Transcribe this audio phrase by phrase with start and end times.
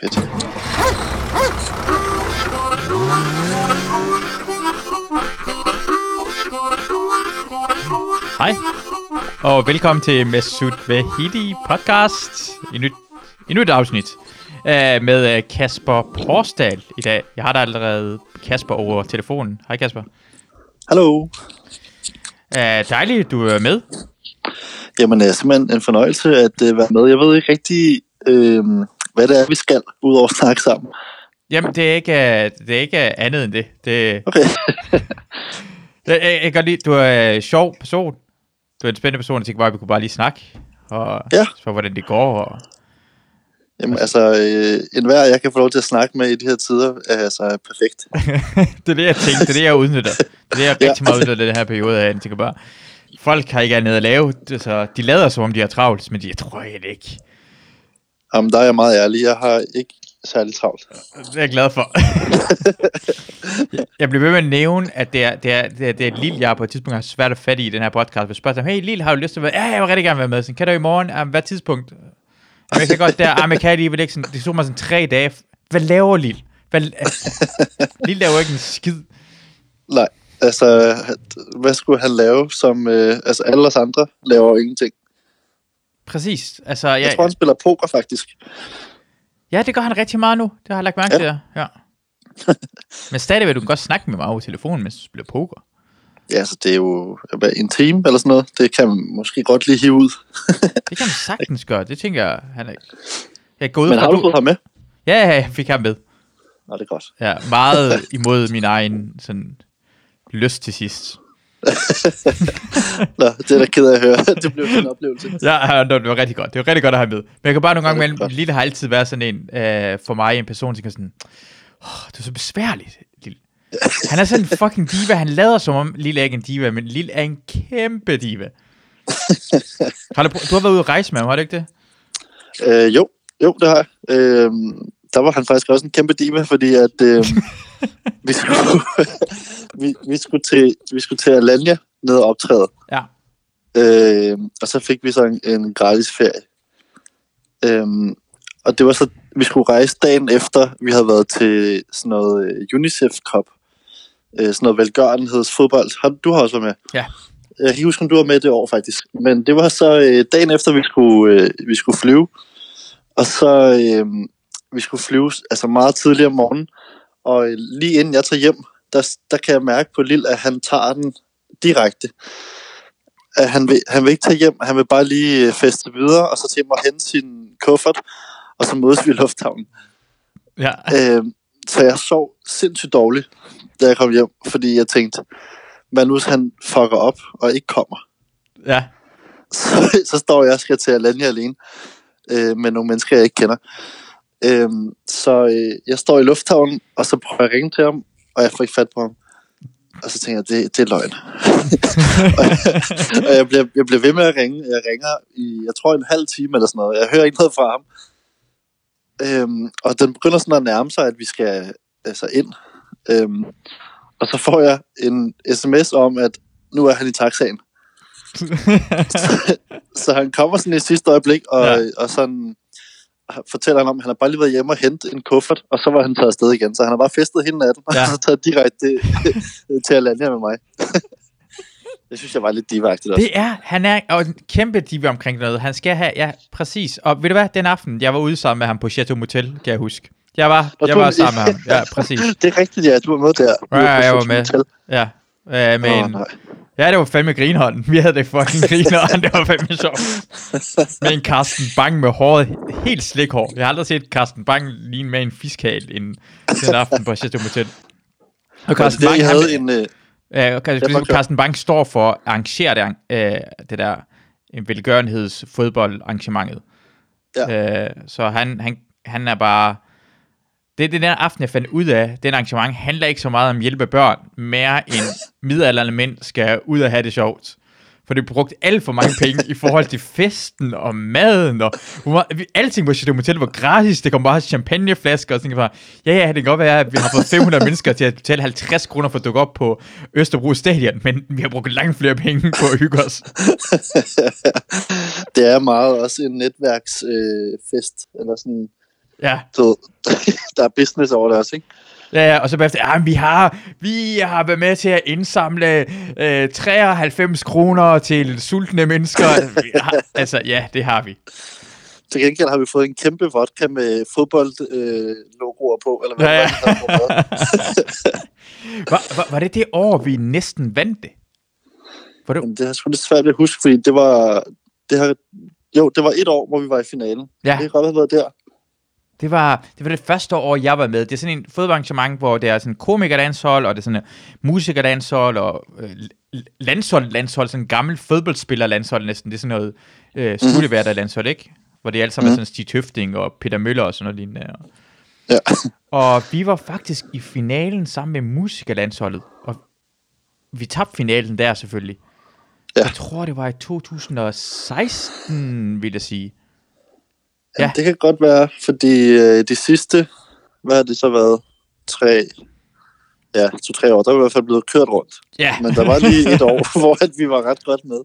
[0.00, 0.16] Fedt.
[8.38, 8.54] Hej,
[9.42, 12.50] og velkommen til Mesut Vahidi podcast.
[12.74, 12.88] Endnu,
[13.48, 14.04] endnu et afsnit
[14.64, 17.22] uh, med uh, Kasper Porsdal i dag.
[17.36, 19.60] Jeg har da allerede Kasper over telefonen.
[19.68, 20.02] Hej Kasper.
[20.88, 21.28] Hallo.
[22.56, 23.80] Uh, dejligt, du er med.
[24.98, 27.08] Jamen, det er simpelthen en fornøjelse at uh, være med.
[27.08, 28.64] Jeg ved ikke rigtig, øh,
[29.16, 30.92] hvad det er, vi skal, udover at snakke sammen.
[31.50, 32.12] Jamen, det er ikke,
[32.66, 33.66] det er ikke andet end det.
[33.84, 34.40] det Okay.
[36.06, 38.14] jeg, jeg, jeg kan godt lide, du er en sjov person.
[38.82, 40.40] Du er en spændende person, jeg tænker bare, at vi kunne bare lige snakke.
[40.90, 41.46] Og Ja.
[41.56, 42.38] spørge, hvordan det går.
[42.44, 42.58] Og...
[43.82, 46.56] Jamen, altså, øh, enhver, jeg kan få lov til at snakke med i de her
[46.56, 48.06] tider, er altså perfekt.
[48.86, 49.40] det er det, jeg tænkte.
[49.40, 50.10] Det er det, jeg udnytter.
[50.10, 50.88] Det er det, jeg Ja.
[50.88, 52.06] rigtig meget udnytter den her periode af.
[52.12, 52.54] Jeg tænker bare,
[53.20, 54.32] folk har ikke andet at lave.
[54.58, 57.18] Så de lader som om, de har travlt, men de jeg tror jeg ikke.
[58.34, 59.22] Jamen, der er jeg meget ærlig.
[59.22, 59.94] Jeg har ikke
[60.24, 60.86] særlig travlt.
[61.32, 61.90] Det er jeg glad for.
[63.76, 66.06] Jeg- jeg bliver ved med at nævne, at det er, det er, det er, det
[66.06, 68.26] er Lille, jeg på et tidspunkt har svært at fatte i den her podcast.
[68.26, 69.52] Hvis spørger hey Lille, har du lyst til at være?
[69.54, 70.42] Ja, jeg vil rigtig gerne være med.
[70.42, 71.08] Sådan, kan du i morgen?
[71.08, 71.90] Jamen, hvad tidspunkt?
[71.90, 73.28] Jamen, jeg kan godt der.
[73.40, 74.30] Jamen, jeg kan lige, ikke sådan.
[74.32, 75.32] Det tog mig sådan tre dage.
[75.70, 76.40] Hvad laver Lille?
[76.70, 76.80] Hvad,
[78.06, 78.96] Lille laver ikke en skid.
[79.92, 80.08] Nej,
[80.40, 80.96] altså,
[81.60, 84.92] hvad skulle han lave, som øh, altså, alle os andre laver jo ingenting?
[86.06, 86.60] Præcis.
[86.66, 88.28] Altså, Jeg jeg, tror, han spiller poker, faktisk.
[89.52, 90.44] Ja, det gør han rigtig meget nu.
[90.44, 91.18] Det har jeg lagt mærke Ja.
[91.18, 91.60] til, ja.
[91.60, 91.66] ja.
[93.10, 95.64] Men stadigvæk, du kan godt snakke med mig over telefonen, mens du spiller poker.
[96.30, 97.18] Ja, altså, det er jo
[97.56, 98.46] en time eller sådan noget.
[98.58, 100.10] Det kan man måske godt lige hive ud.
[100.90, 101.84] Det kan man sagtens gøre.
[101.84, 102.74] Det tænker jeg, han er...
[103.60, 104.56] Jeg går ud Men har du fået ham med?
[105.06, 105.94] Ja, ja, jeg fik ham med.
[106.68, 107.04] Nå, det er godt.
[107.20, 109.56] Ja, meget imod min egen sådan,
[110.32, 111.16] lyst til sidst.
[113.18, 114.16] Nå, det er da ked af at høre.
[114.42, 115.28] det blev en oplevelse.
[115.42, 116.54] Ja, det var rigtig godt.
[116.54, 117.22] Det var rigtig godt at have med.
[117.22, 118.32] Men jeg kan bare nogle gange mellem, godt.
[118.32, 121.12] Lille har altid været sådan en, øh, for mig, en person, som kan sådan,
[121.80, 123.38] oh, det er så besværligt, Lille.
[124.10, 125.14] Han er sådan en fucking diva.
[125.14, 128.48] Han lader som om Lille er ikke en diva, men Lille er en kæmpe diva.
[130.16, 131.66] Har du, du har været ude at rejse med ham, har du ikke det?
[132.66, 133.08] Øh, jo,
[133.42, 134.16] jo, det har jeg.
[134.16, 134.50] Øh,
[135.16, 137.24] der var han faktisk også en kæmpe diva, fordi at øh,
[138.28, 138.56] vi, skulle,
[139.80, 142.68] vi, vi, skulle til, vi skulle til Alanya ned og optræde.
[142.92, 143.02] Ja.
[143.76, 146.42] Øh, og så fik vi så en, en gratis ferie.
[147.64, 147.86] Øh,
[148.64, 152.46] og det var så, vi skulle rejse dagen efter, vi havde været til sådan noget
[152.46, 153.46] øh, UNICEF Cup.
[154.40, 155.90] Øh, sådan noget velgørenhedsfodbold.
[156.02, 156.74] Har, du har også været med.
[156.94, 157.04] Ja.
[157.58, 159.04] Jeg kan ikke huske, om du var med det år faktisk.
[159.20, 162.28] Men det var så øh, dagen efter, vi skulle, øh, vi skulle flyve.
[163.16, 163.50] Og så
[163.82, 164.06] øh,
[164.74, 166.68] vi skulle flyve altså meget tidligere om morgenen.
[167.24, 168.56] Og øh, lige inden jeg tager hjem,
[168.92, 171.14] der, der kan jeg mærke på Lille, at han tager den
[171.62, 172.08] direkte.
[173.36, 176.30] At han, vil, han vil ikke tage hjem, han vil bare lige øh, feste videre,
[176.30, 178.00] og så til mig hente sin kuffert,
[178.58, 179.66] og så mødes vi i lufthavnen.
[180.58, 180.72] Ja.
[180.94, 181.24] Øh,
[181.68, 183.28] så jeg sov sindssygt dårligt,
[183.80, 185.22] da jeg kom hjem, fordi jeg tænkte,
[185.92, 187.96] hvad nu hvis han fucker op og ikke kommer?
[188.66, 188.84] Ja.
[189.52, 191.54] så, så står jeg og skal til Alanya alene
[192.30, 193.56] øh, med nogle mennesker, jeg ikke kender.
[194.44, 194.70] Øh,
[195.08, 198.04] så øh, jeg står i lufthavnen, og så prøver jeg at ringe til ham,
[198.34, 199.16] og jeg får ikke fat på ham.
[200.02, 201.12] Og så tænker jeg, det, det er løgn.
[202.38, 202.44] og
[203.28, 204.58] og jeg, bliver, jeg bliver ved med at ringe.
[204.58, 206.98] Jeg ringer i, jeg tror, en halv time eller sådan noget.
[207.00, 207.82] Jeg hører ikke noget fra ham.
[209.22, 212.52] Øhm, og den begynder sådan at nærme sig, at vi skal altså ind.
[213.10, 213.44] Øhm,
[214.20, 216.38] og så får jeg en sms om, at
[216.74, 217.58] nu er han i taxaen.
[220.02, 221.90] så han kommer sådan i sidste øjeblik, og, ja.
[221.96, 222.56] og sådan
[223.50, 225.78] fortæller han om, at han har bare lige været hjemme og hentet en kuffert, og
[225.78, 226.74] så var han taget afsted igen.
[226.74, 228.00] Så han har bare festet hele natten, Ja.
[228.02, 228.98] og så taget direkte
[229.86, 230.56] til Alanya med mig.
[232.10, 233.22] det synes jeg var lidt divagtigt også.
[233.26, 235.60] Det er, han er og en kæmpe diva omkring noget.
[235.60, 236.98] Han skal have, ja, præcis.
[236.98, 239.44] Og ved du hvad, den aften, jeg var ude sammen med ham på Chateau Motel,
[239.64, 240.08] kan jeg huske.
[240.36, 241.62] Jeg var, Og jeg var sammen med ham.
[241.66, 242.20] Ja, præcis.
[242.42, 242.98] Det er rigtigt, ja.
[242.98, 243.54] Du var med der.
[243.72, 244.64] Ja, jeg var med.
[244.88, 245.08] Ja,
[245.74, 246.24] øh, med en, nej.
[246.78, 247.84] Ja, det var fandme grinhånden.
[247.88, 249.22] Vi havde det fucking grinhånden.
[249.22, 250.00] Det var fandme sjovt.
[251.02, 253.52] Med en Carsten Bang med håret helt slikhår.
[253.56, 256.16] Jeg har aldrig set Carsten Bang ligne med en fiskhal en,
[256.66, 257.66] den aften på Chateau Motel.
[258.66, 259.70] Og Carsten det, Bang, jeg han, havde en...
[259.70, 259.86] Øh,
[260.34, 261.14] Ja, fuck, ja.
[261.14, 263.40] Carsten Bang står for at arrangere det, øh,
[263.70, 263.96] det der
[264.54, 266.62] en velgørenheds fodboldarrangementet.
[267.36, 267.84] Ja.
[267.84, 268.76] Øh, så han, han,
[269.06, 269.76] han er bare...
[270.78, 273.50] Det er den der aften, jeg fandt ud af, den arrangement handler ikke så meget
[273.50, 275.04] om hjælpe børn, mere end
[275.42, 277.56] midaldrende mænd skal ud og have det sjovt.
[278.06, 282.12] For det brugte alt for mange penge i forhold til festen og maden, og hvor
[282.12, 285.68] meget, vi- alting på Chateau Motel var gratis, det kom bare champagneflasker, og sådan bare,
[286.06, 288.42] ja ja, det kan godt være, at vi har fået 500 mennesker til at betale
[288.42, 289.82] 50 kroner for at dukke op på
[290.14, 293.22] Østerbro Stadion, men vi har brugt langt flere penge på at hygge os.
[295.36, 298.68] det er meget også en netværksfest, øh, fest, eller sådan
[299.22, 299.74] Ja, ved,
[300.56, 301.66] der er business over det også, ikke?
[302.12, 305.00] ja, ja, og så bagefter, ja, men vi har, vi har været med til at
[305.06, 305.86] indsamle
[306.16, 309.24] øh, 93 kroner til sultne mennesker.
[309.82, 311.18] Har, altså, ja, det har vi.
[312.12, 316.40] Til gengæld har vi fået en kæmpe vodka med fodboldlogoer øh, på, eller hvad Ja,
[316.40, 316.48] ja.
[316.88, 317.26] var.
[318.90, 321.10] Var, var, det det år, vi næsten vandt det?
[322.26, 324.44] Var det, Men det er sgu lidt svært at huske, fordi det var...
[324.90, 325.14] Det har,
[325.76, 327.26] jo, det var et år, hvor vi var i finalen.
[327.44, 327.50] Ja.
[327.50, 328.24] Det kan godt have været der.
[329.20, 331.00] Det var, det var det første år, jeg var med.
[331.00, 334.02] Det er sådan en fodboldarrangement, hvor det er sådan komikerdanshold, og det er sådan en
[334.42, 335.90] musikerdanshold, og øh,
[336.60, 339.30] landshold, landshold, sådan en gammel fodboldspiller-landshold næsten.
[339.30, 339.74] Det er sådan noget
[340.16, 341.52] øh, studieværter-landshold, ikke?
[341.82, 342.34] Hvor det er alt sammen mm.
[342.34, 344.46] sådan Stig Tøfting og Peter Møller og sådan noget lignende.
[344.52, 344.58] Og,
[345.30, 345.38] Ja.
[345.92, 349.56] og vi var faktisk i finalen sammen med musikerlandsholdet, og
[350.52, 351.96] vi tabte finalen der selvfølgelig.
[352.76, 352.82] Ja.
[352.82, 356.34] Jeg tror, det var i 2016, vil jeg sige.
[357.58, 357.64] Ja.
[357.64, 357.72] Ja.
[357.76, 360.06] Det kan godt være, fordi øh, de sidste,
[360.64, 361.40] hvad har det så været?
[361.86, 362.24] Tre,
[363.34, 365.14] ja, to-tre år, der var i hvert fald blevet kørt rundt.
[365.38, 365.56] Ja.
[365.62, 368.00] Men der var lige et år, hvor at vi var ret godt med.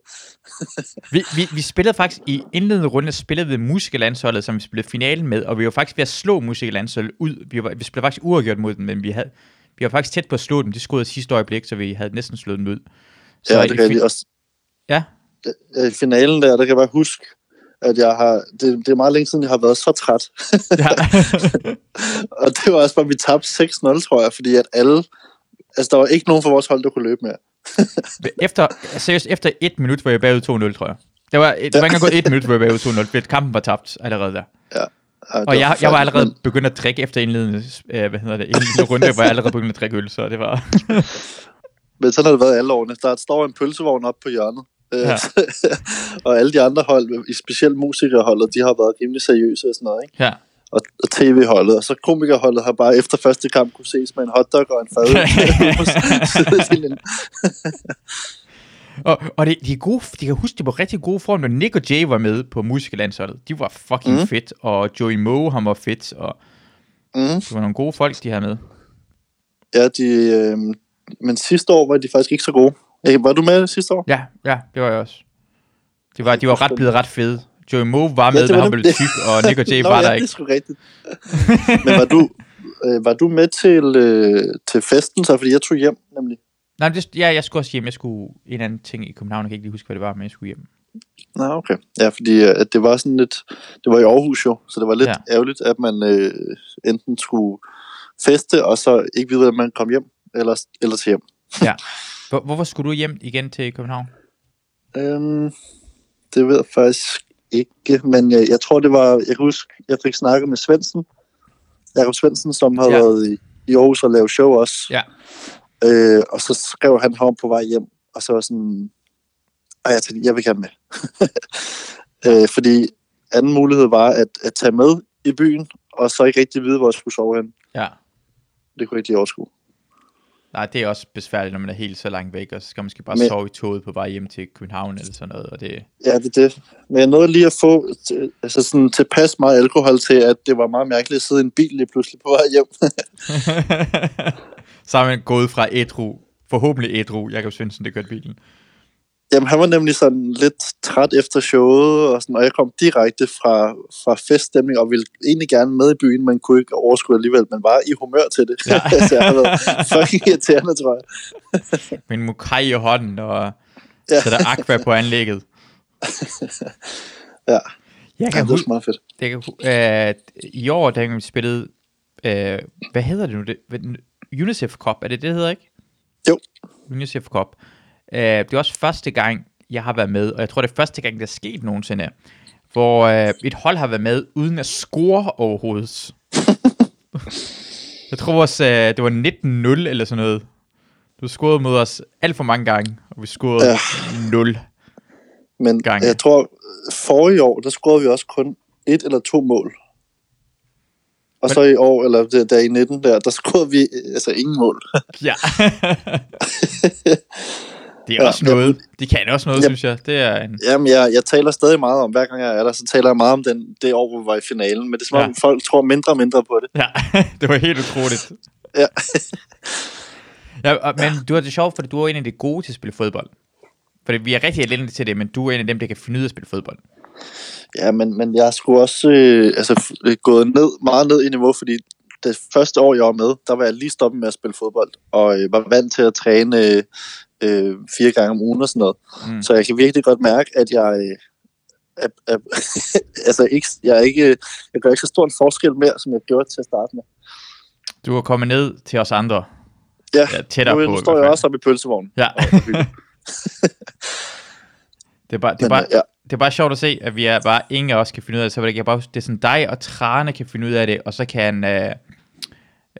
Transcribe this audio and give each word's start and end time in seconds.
Vi, 1.11 1.23
vi, 1.35 1.49
vi 1.55 1.61
spillede 1.61 1.93
faktisk 1.93 2.21
i 2.27 2.43
indledende 2.53 2.87
runde, 2.87 3.11
spillede 3.11 3.47
vi 3.47 3.57
musikerlandsholdet, 3.57 4.43
som 4.43 4.55
vi 4.55 4.59
spillede 4.59 4.89
finalen 4.89 5.27
med, 5.27 5.43
og 5.43 5.59
vi 5.59 5.65
var 5.65 5.71
faktisk 5.71 5.97
ved 5.97 6.01
at 6.01 6.07
slå 6.07 6.39
musikerlandsholdet 6.39 7.11
ud. 7.19 7.45
Vi, 7.49 7.63
var, 7.63 7.73
vi 7.75 7.83
spillede 7.83 8.05
faktisk 8.05 8.23
uafgjort 8.25 8.57
mod 8.59 8.73
dem, 8.75 8.85
men 8.85 9.03
vi, 9.03 9.11
havde, 9.11 9.29
vi 9.77 9.83
var 9.85 9.89
faktisk 9.89 10.13
tæt 10.13 10.27
på 10.29 10.35
at 10.35 10.39
slå 10.39 10.61
dem. 10.61 10.71
De 10.71 10.79
skudde 10.79 11.05
sidste 11.05 11.35
øjeblik, 11.35 11.65
så 11.65 11.75
vi 11.75 11.93
havde 11.93 12.15
næsten 12.15 12.37
slået 12.37 12.59
dem 12.59 12.67
ud. 12.67 12.77
Så 13.43 13.53
Ja, 13.59 13.67
det 13.67 13.77
kan 13.77 13.91
jeg 13.91 14.03
også. 14.03 14.25
ja, 14.89 15.03
I 15.87 15.91
finalen 15.99 16.41
der, 16.41 16.49
der 16.49 16.57
kan 16.57 16.67
jeg 16.67 16.75
bare 16.75 16.89
huske, 16.91 17.25
at 17.81 17.97
jeg 17.97 18.15
har, 18.15 18.43
det, 18.59 18.77
det 18.85 18.87
er 18.87 18.95
meget 18.95 19.13
længe 19.13 19.25
siden, 19.25 19.43
jeg 19.43 19.49
har 19.49 19.57
været 19.57 19.77
så 19.77 19.91
træt. 19.91 20.29
ja. 20.79 20.89
Og 22.43 22.47
det 22.47 22.73
var 22.73 22.81
også 22.81 22.95
bare, 22.95 23.07
vi 23.07 23.15
tabte 23.15 23.63
6-0, 23.63 24.07
tror 24.07 24.21
jeg, 24.21 24.33
fordi 24.33 24.55
at 24.55 24.67
alle, 24.73 25.03
altså 25.77 25.89
der 25.91 25.97
var 25.97 26.05
ikke 26.05 26.27
nogen 26.27 26.43
fra 26.43 26.49
vores 26.49 26.67
hold, 26.67 26.83
der 26.83 26.89
kunne 26.89 27.03
løbe 27.09 27.21
mere. 27.21 27.37
efter, 28.45 28.67
seriøst, 28.81 29.27
efter 29.29 29.51
et 29.61 29.79
minut 29.79 30.05
var 30.05 30.11
jeg 30.11 30.21
bagud 30.21 30.69
2-0, 30.71 30.77
tror 30.77 30.87
jeg. 30.87 30.95
Det 31.31 31.39
var, 31.39 31.51
det 31.51 31.59
var 31.59 31.65
ikke 31.65 31.77
engang 31.77 32.01
gået 32.01 32.17
et 32.17 32.29
minut, 32.29 32.43
hvor 32.43 32.53
jeg 32.53 32.61
var 32.61 32.67
bagud 32.67 32.79
2-0, 32.79 33.05
fordi 33.05 33.27
kampen 33.27 33.53
var 33.53 33.59
tabt 33.59 33.97
allerede 34.01 34.33
der. 34.33 34.43
Ja, 34.75 34.85
det 35.39 35.47
Og 35.47 35.59
jeg, 35.59 35.77
jeg 35.81 35.91
var 35.91 35.97
allerede 35.97 36.35
begyndt 36.43 36.67
at 36.67 36.77
drikke 36.77 37.01
efter 37.01 37.21
indledende, 37.21 37.63
øh, 37.93 38.09
hvad 38.09 38.19
hedder 38.19 38.37
det, 38.37 38.45
indledende 38.45 38.83
runde, 38.83 39.17
var 39.17 39.23
jeg 39.23 39.29
allerede 39.29 39.51
begyndt 39.51 39.69
at 39.69 39.79
drikke 39.79 39.97
øl, 39.97 40.09
så 40.09 40.29
det 40.29 40.39
var... 40.39 40.69
men 42.01 42.11
sådan 42.11 42.25
har 42.25 42.31
det 42.31 42.41
været 42.41 42.57
alle 42.57 42.73
årene. 42.73 42.95
Der 43.01 43.15
står 43.15 43.45
en 43.45 43.53
pølsevogn 43.53 44.05
op 44.05 44.15
på 44.23 44.29
hjørnet. 44.29 44.65
Ja. 44.93 45.09
Ja. 45.09 45.17
og 46.25 46.39
alle 46.39 46.51
de 46.53 46.61
andre 46.61 46.83
hold, 46.87 47.33
specielt 47.43 47.77
musikerholdet, 47.77 48.53
de 48.53 48.59
har 48.59 48.75
været 48.81 48.93
rimelig 49.01 49.21
seriøse 49.21 49.67
og 49.69 49.75
sådan 49.75 49.85
noget, 49.85 50.03
ikke? 50.03 50.23
Ja. 50.23 50.31
Og, 50.71 50.79
og 51.03 51.11
tv-holdet, 51.11 51.75
og 51.77 51.83
så 51.83 51.95
komikerholdet 52.03 52.63
har 52.63 52.71
bare 52.71 52.97
efter 52.97 53.17
første 53.17 53.49
kamp 53.49 53.73
kunne 53.73 53.85
ses 53.85 54.15
med 54.15 54.23
en 54.23 54.31
hotdog 54.35 54.65
og 54.69 54.81
en 54.81 54.87
fad. 54.95 55.07
Og, 59.05 59.17
og 59.37 59.45
det, 59.45 59.57
de, 59.65 59.73
er 59.73 59.77
gode, 59.77 60.01
de 60.19 60.25
kan 60.25 60.35
huske, 60.35 60.57
de 60.57 60.65
var 60.65 60.79
rigtig 60.79 61.01
gode 61.01 61.19
form, 61.19 61.39
når 61.39 61.47
Nick 61.47 61.75
og 61.75 61.81
Jay 61.89 62.03
var 62.03 62.17
med 62.17 62.43
på 62.43 62.61
musikerlandsholdet. 62.61 63.39
De 63.47 63.59
var 63.59 63.69
fucking 63.69 64.19
mm. 64.19 64.27
Fedt, 64.27 64.53
og 64.61 64.89
Joey 64.99 65.15
Moe, 65.15 65.51
han 65.51 65.65
var 65.65 65.73
fedt, 65.73 66.13
og 66.13 66.37
mm. 67.15 67.21
det 67.21 67.53
var 67.53 67.59
nogle 67.59 67.73
gode 67.73 67.93
folk, 67.93 68.23
de 68.23 68.29
havde 68.29 68.41
med. 68.41 68.57
Ja, 69.75 69.87
de, 69.87 70.03
øh, 70.03 70.57
men 71.21 71.37
sidste 71.37 71.73
år 71.73 71.87
var 71.87 71.97
de 71.97 72.09
faktisk 72.11 72.31
ikke 72.31 72.43
så 72.43 72.51
gode. 72.51 72.73
Øh, 73.07 73.23
Var 73.23 73.33
du 73.33 73.41
med 73.41 73.67
sidste 73.67 73.93
år? 73.93 74.03
Ja, 74.07 74.21
ja, 74.45 74.59
det 74.73 74.81
var 74.81 74.89
jeg 74.89 74.99
også. 74.99 75.15
De 76.17 76.25
var, 76.25 76.35
de 76.35 76.47
var 76.47 76.61
ret 76.61 76.71
blevet 76.75 76.93
ret 76.93 77.07
fede. 77.07 77.41
Joey 77.73 77.81
Moe 77.83 78.17
var 78.17 78.31
med, 78.31 78.41
det 78.41 78.49
ja, 78.49 78.55
var 78.55 78.63
men 78.63 78.73
han 78.73 78.81
blev 78.81 78.93
tyk, 78.93 79.07
og 79.27 79.41
Nick 79.47 79.59
og 79.59 79.67
Jay 79.67 79.81
Nå, 79.81 79.89
var 79.89 79.95
ja, 79.95 80.01
der 80.07 80.13
det 80.19 80.33
er 80.35 80.39
ikke. 80.39 80.53
rigtigt. 80.53 80.79
men 81.85 81.93
var 81.99 82.05
du, 82.05 82.29
øh, 82.85 83.05
var 83.05 83.13
du 83.13 83.27
med 83.27 83.47
til, 83.47 83.95
øh, 83.95 84.53
til 84.71 84.81
festen 84.81 85.23
så? 85.25 85.37
Fordi 85.37 85.51
jeg 85.51 85.61
tog 85.61 85.77
hjem, 85.77 85.97
nemlig. 86.15 86.37
Nej, 86.79 86.89
det, 86.89 87.15
ja, 87.15 87.33
jeg 87.33 87.43
skulle 87.43 87.61
også 87.61 87.71
hjem. 87.71 87.85
Jeg 87.85 87.93
skulle 87.93 88.33
en 88.45 88.61
anden 88.61 88.79
ting 88.79 89.09
i 89.09 89.11
København. 89.11 89.45
Jeg 89.45 89.49
kan 89.49 89.55
ikke 89.55 89.63
lige 89.63 89.71
huske, 89.71 89.85
hvad 89.87 89.95
det 89.95 90.01
var, 90.01 90.13
men 90.13 90.23
jeg 90.23 90.31
skulle 90.31 90.47
hjem. 90.47 90.65
Nå, 91.35 91.43
okay. 91.43 91.77
Ja, 91.99 92.09
fordi 92.09 92.43
øh, 92.43 92.53
at 92.57 92.73
det 92.73 92.83
var 92.83 92.97
sådan 92.97 93.17
lidt... 93.17 93.35
Det 93.83 93.91
var 93.93 93.99
i 93.99 94.03
Aarhus 94.03 94.45
jo, 94.45 94.59
så 94.69 94.79
det 94.79 94.87
var 94.87 94.95
lidt 94.95 95.09
Ja. 95.09 95.15
ærgerligt, 95.31 95.61
at 95.61 95.79
man 95.79 96.03
øh, 96.03 96.33
enten 96.85 97.17
skulle 97.17 97.57
feste, 98.25 98.65
og 98.65 98.77
så 98.77 99.05
ikke 99.17 99.29
vide, 99.35 99.47
at 99.47 99.53
man 99.53 99.71
kom 99.75 99.89
hjem, 99.89 100.03
eller, 100.35 100.61
eller 100.81 100.95
til 100.95 101.09
hjem. 101.09 101.21
Ja. 101.61 101.73
Hvor, 102.31 102.39
hvorfor 102.39 102.63
skulle 102.63 102.89
du 102.89 102.93
hjem 102.93 103.17
igen 103.21 103.49
til 103.49 103.73
København? 103.73 104.05
Øhm, 104.97 105.51
det 106.33 106.47
ved 106.47 106.55
jeg 106.55 106.65
faktisk 106.73 107.21
ikke, 107.51 107.99
men 108.03 108.31
jeg, 108.31 108.49
jeg 108.49 108.61
tror, 108.61 108.79
det 108.79 108.91
var... 108.91 109.11
Jeg 109.17 109.25
kan 109.25 109.45
huske, 109.45 109.73
jeg 109.89 109.97
fik 110.03 110.15
snakket 110.15 110.49
med 110.49 110.57
Svendsen. 110.57 111.05
Jakob 111.95 112.13
Svendsen, 112.13 112.53
som 112.53 112.77
havde 112.77 112.91
Ja. 112.91 112.97
været 112.97 113.27
i, 113.27 113.37
i 113.67 113.75
Aarhus 113.75 114.03
og 114.03 114.11
lavet 114.11 114.31
show 114.31 114.51
også. 114.51 114.75
Ja. 114.89 115.01
Øh, 115.83 116.23
og 116.29 116.41
så 116.41 116.53
skrev 116.53 116.99
han 117.01 117.13
ham 117.13 117.35
på 117.41 117.47
vej 117.47 117.63
hjem, 117.63 117.85
og 118.15 118.23
så 118.23 118.33
var 118.33 118.41
sådan, 118.41 118.91
og 119.83 119.91
jeg 119.91 120.03
tænkte, 120.03 120.27
jeg 120.27 120.35
vil 120.35 120.43
gerne 120.43 120.59
med. 120.59 120.69
øh, 122.27 122.47
fordi 122.49 122.87
anden 123.31 123.53
mulighed 123.53 123.89
var 123.89 124.09
at, 124.09 124.27
at 124.43 124.53
tage 124.53 124.71
med 124.71 125.01
i 125.25 125.31
byen, 125.31 125.67
og 125.93 126.11
så 126.11 126.23
ikke 126.23 126.39
rigtig 126.39 126.63
vide, 126.63 126.77
hvor 126.77 126.87
jeg 126.87 126.93
skulle 126.93 127.13
sove 127.13 127.35
hen. 127.35 127.53
Ja. 127.75 127.87
Det 128.79 128.89
kunne 128.89 128.97
jeg 128.97 129.09
ikke 129.09 129.17
overskue. 129.17 129.47
Nej, 130.53 130.65
det 130.65 130.81
er 130.81 130.87
også 130.87 131.07
besværligt, 131.13 131.53
når 131.53 131.59
man 131.59 131.69
er 131.69 131.73
helt 131.73 131.97
så 131.97 132.09
langt 132.09 132.33
væk, 132.33 132.51
og 132.51 132.61
så 132.61 132.67
skal 132.69 132.81
man 132.81 132.85
måske 132.85 133.03
bare 133.03 133.15
Men- 133.15 133.27
sove 133.27 133.45
i 133.45 133.49
toget 133.49 133.83
på 133.83 133.91
vej 133.91 134.09
hjem 134.09 134.27
til 134.27 134.47
København 134.55 134.97
eller 134.97 135.13
sådan 135.13 135.29
noget, 135.29 135.45
og 135.45 135.59
det... 135.59 135.83
Ja, 136.05 136.19
det 136.19 136.37
er 136.37 136.41
det. 136.41 136.61
Men 136.89 136.99
jeg 136.99 137.07
nåede 137.07 137.31
lige 137.31 137.45
at 137.45 137.55
få 137.61 137.93
altså 138.43 138.63
sådan 138.63 138.89
tilpas 138.89 139.39
meget 139.39 139.57
alkohol 139.57 139.99
til, 139.99 140.13
at 140.13 140.35
det 140.45 140.57
var 140.57 140.67
meget 140.67 140.87
mærkeligt 140.87 141.15
at 141.15 141.21
sidde 141.21 141.41
i 141.41 141.43
en 141.43 141.51
bil 141.51 141.69
lige 141.71 141.87
pludselig 141.91 142.19
på 142.25 142.29
vej 142.29 142.47
hjem. 142.51 142.65
så 144.89 144.97
har 144.97 145.05
man 145.05 145.21
gået 145.21 145.49
fra 145.49 145.67
ædru, 145.71 146.19
forhåbentlig 146.49 146.95
ædru, 146.95 147.29
Jakob 147.29 147.53
Svendsen, 147.53 147.85
det 147.85 147.93
kørte 147.93 148.07
bilen. 148.09 148.39
Jamen, 149.33 149.47
han 149.47 149.59
var 149.59 149.65
nemlig 149.65 149.95
sådan 149.95 150.33
lidt 150.33 150.63
træt 150.83 151.13
efter 151.13 151.39
showet, 151.39 152.07
og, 152.15 152.21
sådan, 152.21 152.35
og 152.35 152.43
jeg 152.43 152.51
kom 152.53 152.71
direkte 152.79 153.27
fra, 153.27 153.71
fra 154.03 154.15
feststemning, 154.27 154.79
og 154.79 154.89
ville 154.89 155.05
egentlig 155.27 155.49
gerne 155.49 155.71
med 155.71 155.91
i 155.91 155.95
byen, 155.99 156.25
men 156.25 156.39
kunne 156.39 156.59
ikke 156.59 156.75
overskue 156.75 157.15
alligevel, 157.15 157.45
men 157.51 157.63
var 157.63 157.79
i 157.87 157.91
humør 158.01 158.27
til 158.35 158.43
det. 158.47 158.55
Ja. 158.67 158.79
Ja. 158.91 158.99
så 159.07 159.15
jeg 159.15 159.23
har 159.23 159.33
været 159.33 159.59
fucking 159.93 160.27
irriterende, 160.27 160.73
tror 160.75 160.93
jeg. 160.97 161.03
Med 162.09 162.17
en 162.17 162.23
mukai 162.23 162.69
i 162.69 162.73
hånden, 162.73 163.19
og 163.19 163.51
Ja. 164.11 164.21
sætter 164.21 164.39
aqua 164.47 164.77
på 164.83 164.91
anlægget. 164.91 165.43
Ja, 167.47 167.53
Jeg 167.53 167.61
ja 168.19 168.29
kan 168.29 168.41
det 168.41 168.49
var 168.49 168.53
huske, 168.53 168.67
meget 168.67 168.83
fedt. 168.85 168.97
jeg 169.21 169.29
kan, 169.29 169.43
øh, 169.63 170.13
i 170.53 170.69
år, 170.69 170.91
da 170.91 171.05
vi 171.05 171.21
spillede, 171.21 171.67
øh, 172.25 172.59
hvad 172.91 173.01
hedder 173.01 173.25
det 173.27 173.35
nu? 173.35 173.43
Det, 173.43 173.57
UNICEF 174.41 174.75
Cup, 174.75 174.95
er 175.01 175.07
det 175.07 175.11
det, 175.11 175.21
det 175.21 175.33
hedder 175.33 175.49
ikke? 175.49 175.71
Jo. 176.29 176.39
UNICEF 176.91 177.25
Cup. 177.25 177.47
Øh, 178.13 178.21
det 178.21 178.53
er 178.53 178.57
også 178.57 178.79
første 178.79 179.11
gang, 179.11 179.45
jeg 179.69 179.83
har 179.83 179.93
været 179.93 180.09
med, 180.09 180.31
og 180.31 180.41
jeg 180.41 180.49
tror, 180.49 180.61
det 180.61 180.71
er 180.71 180.75
første 180.75 181.01
gang, 181.01 181.15
der 181.15 181.21
er 181.21 181.27
sket 181.27 181.63
nogensinde, 181.63 182.09
hvor 182.73 183.05
øh, 183.05 183.33
et 183.43 183.53
hold 183.53 183.77
har 183.77 183.87
været 183.87 184.01
med, 184.01 184.25
uden 184.35 184.59
at 184.59 184.65
score 184.65 185.31
overhovedet. 185.31 186.11
jeg 188.11 188.19
tror 188.19 188.41
også, 188.41 188.65
øh, 188.65 188.69
det 188.71 189.03
var 189.03 189.09
19-0 189.09 189.89
eller 189.89 190.05
sådan 190.05 190.23
noget. 190.23 190.45
Du 191.21 191.27
scorede 191.27 191.59
mod 191.59 191.77
os 191.77 192.01
alt 192.21 192.35
for 192.35 192.43
mange 192.43 192.65
gange, 192.65 192.97
og 193.09 193.21
vi 193.21 193.27
scorede 193.27 193.65
ja. 193.65 193.71
Ja. 193.71 194.29
0. 194.31 194.57
Men 195.59 195.83
Gange. 195.83 196.07
jeg 196.07 196.17
tror, 196.17 196.51
forrige 196.93 197.43
år, 197.43 197.59
der 197.59 197.69
scorede 197.69 198.01
vi 198.01 198.07
også 198.07 198.25
kun 198.25 198.55
et 198.87 199.03
eller 199.03 199.19
to 199.19 199.41
mål. 199.41 199.73
Og 201.41 201.49
så 201.49 201.61
i 201.61 201.75
år, 201.75 202.03
eller 202.03 202.23
der, 202.23 202.43
der 202.43 202.59
i 202.59 202.67
19 202.67 203.03
der, 203.03 203.19
der 203.19 203.29
scorede 203.29 203.69
vi 203.69 203.79
øh, 203.81 204.13
altså 204.13 204.31
ingen 204.31 204.55
mål. 204.59 204.81
Ja. 205.21 205.33
det 208.11 208.19
er 208.19 208.23
Ja, 208.23 208.27
også 208.27 208.45
noget. 208.45 208.77
De 208.99 209.07
kan 209.07 209.19
også 209.29 209.49
noget, 209.49 209.61
Ja. 209.61 209.67
synes 209.67 209.83
jeg. 209.83 209.97
Det 210.05 210.17
er 210.17 210.35
en... 210.35 210.59
Jamen, 210.65 210.87
jeg, 210.87 211.09
jeg 211.13 211.25
taler 211.25 211.51
stadig 211.51 211.79
meget 211.79 212.01
om, 212.01 212.11
hver 212.11 212.25
gang 212.25 212.41
jeg 212.41 212.57
er 212.57 212.63
der, 212.63 212.71
så 212.71 212.83
taler 212.91 213.09
jeg 213.09 213.17
meget 213.17 213.33
om 213.33 213.43
den, 213.43 213.75
det 213.81 213.93
år, 213.93 214.09
hvor 214.09 214.19
vi 214.21 214.25
var 214.25 214.35
i 214.35 214.41
finalen. 214.47 214.83
Men 214.91 214.93
det 214.99 215.01
er 215.01 215.07
som 215.07 215.17
om, 215.17 215.29
Ja. 215.43 215.47
folk 215.47 215.63
tror 215.63 215.81
mindre 215.81 216.11
og 216.11 216.17
mindre 216.17 216.43
på 216.43 216.59
det. 216.61 216.81
Ja, 216.81 216.87
det 217.41 217.49
var 217.49 217.55
helt 217.57 217.79
utroligt. 217.79 218.31
Ja. 218.77 218.85
ja, 220.63 220.91
men 220.97 221.11
du 221.27 221.33
har 221.33 221.41
det 221.41 221.53
sjovt, 221.53 221.75
fordi 221.75 221.87
du 221.87 222.01
er 222.03 222.07
en 222.07 222.15
af 222.15 222.23
de 222.23 222.31
gode 222.31 222.65
til 222.65 222.71
at 222.71 222.75
spille 222.75 222.93
fodbold. 222.93 223.27
Fordi 224.05 224.17
vi 224.17 224.33
er 224.33 224.43
rigtig 224.43 224.63
elendige 224.63 224.91
til 224.91 225.07
det, 225.07 225.17
men 225.17 225.27
du 225.27 225.47
er 225.47 225.51
en 225.51 225.59
af 225.59 225.67
dem, 225.67 225.79
der 225.79 225.87
kan 225.87 225.97
finde 225.97 226.17
ud 226.19 226.23
af 226.23 226.27
at 226.27 226.31
spille 226.31 226.47
fodbold. 226.49 226.77
Ja, 227.77 227.91
men, 227.91 228.17
men 228.17 228.35
jeg 228.35 228.53
sgu 228.53 228.79
også 228.79 229.09
øh, 229.09 229.53
altså, 229.57 229.93
øh, 230.05 230.17
gået 230.23 230.47
ned, 230.55 230.83
meget 230.83 231.07
ned 231.07 231.23
i 231.23 231.29
niveau, 231.29 231.53
fordi 231.53 231.77
det 232.23 232.39
første 232.53 232.81
år, 232.81 232.93
jeg 232.93 233.03
var 233.03 233.11
med, 233.11 233.35
der 233.47 233.55
var 233.55 233.63
jeg 233.63 233.73
lige 233.73 233.89
stoppet 233.89 234.19
med 234.19 234.27
at 234.27 234.33
spille 234.33 234.53
fodbold, 234.53 234.91
og 235.11 235.39
øh, 235.41 235.51
var 235.51 235.65
vant 235.69 235.93
til 235.93 236.01
at 236.01 236.13
træne 236.13 236.57
øh, 236.67 236.83
øh, 237.41 237.75
fire 237.97 238.11
gange 238.11 238.29
om 238.29 238.41
ugen 238.41 238.61
og 238.61 238.69
sådan 238.69 238.79
noget. 238.79 238.97
Mm. 239.27 239.41
Så 239.41 239.53
jeg 239.53 239.65
kan 239.65 239.77
virkelig 239.77 240.03
godt 240.03 240.21
mærke, 240.21 240.51
at 240.55 240.71
jeg... 240.71 240.93
Øh, 240.99 241.17
er, 241.97 242.07
er, 242.27 242.37
altså 243.27 243.47
ikke, 243.51 243.67
jeg, 243.83 243.97
er 243.97 244.01
ikke, 244.01 244.37
jeg 244.73 244.81
gør 244.81 244.89
ikke 244.89 245.01
så 245.01 245.07
stor 245.07 245.25
en 245.25 245.31
forskel 245.37 245.75
mere, 245.75 245.93
som 245.97 246.13
jeg 246.13 246.21
gjorde 246.27 246.49
til 246.49 246.59
at 246.59 246.65
starte 246.65 246.95
med. 246.95 247.03
Du 248.05 248.17
er 248.17 248.21
kommet 248.21 248.47
ned 248.47 248.73
til 248.85 248.99
os 248.99 249.11
andre. 249.11 249.43
Ja, 250.13 250.27
Ja, 250.33 250.41
tættere 250.49 250.75
nu, 250.75 250.85
på. 250.85 250.91
nu 250.91 250.97
står 250.97 251.17
jeg 251.17 251.29
også 251.29 251.47
oppe 251.47 251.55
i 251.55 251.59
pølsevognen. 251.59 252.11
Ja. 252.17 252.27
det, 255.29 255.35
er 255.35 255.37
bare, 255.37 255.53
det, 255.53 255.59
er 255.59 255.63
Men, 255.63 255.69
bare, 255.69 255.85
ja. 255.91 256.01
det 256.23 256.33
er 256.33 256.37
bare 256.37 256.51
sjovt 256.51 256.71
at 256.71 256.77
se, 256.77 256.99
at 257.01 257.15
vi 257.15 257.25
er 257.25 257.39
bare 257.39 257.61
ingen 257.69 257.89
af 257.89 257.95
os 257.95 258.11
kan 258.11 258.23
finde 258.23 258.37
ud 258.37 258.41
af 258.41 258.45
det. 258.45 258.53
Så 258.53 258.61
det 258.61 258.79
er, 258.79 258.83
bare, 258.83 258.97
det 258.97 259.17
er 259.17 259.21
sådan 259.21 259.37
dig 259.37 259.69
og 259.69 259.79
Trane 259.79 260.33
kan 260.33 260.45
finde 260.45 260.67
ud 260.67 260.71
af 260.71 260.87
det, 260.87 261.01
og 261.05 261.13
så 261.13 261.25
kan 261.25 261.63
øh, 261.63 261.95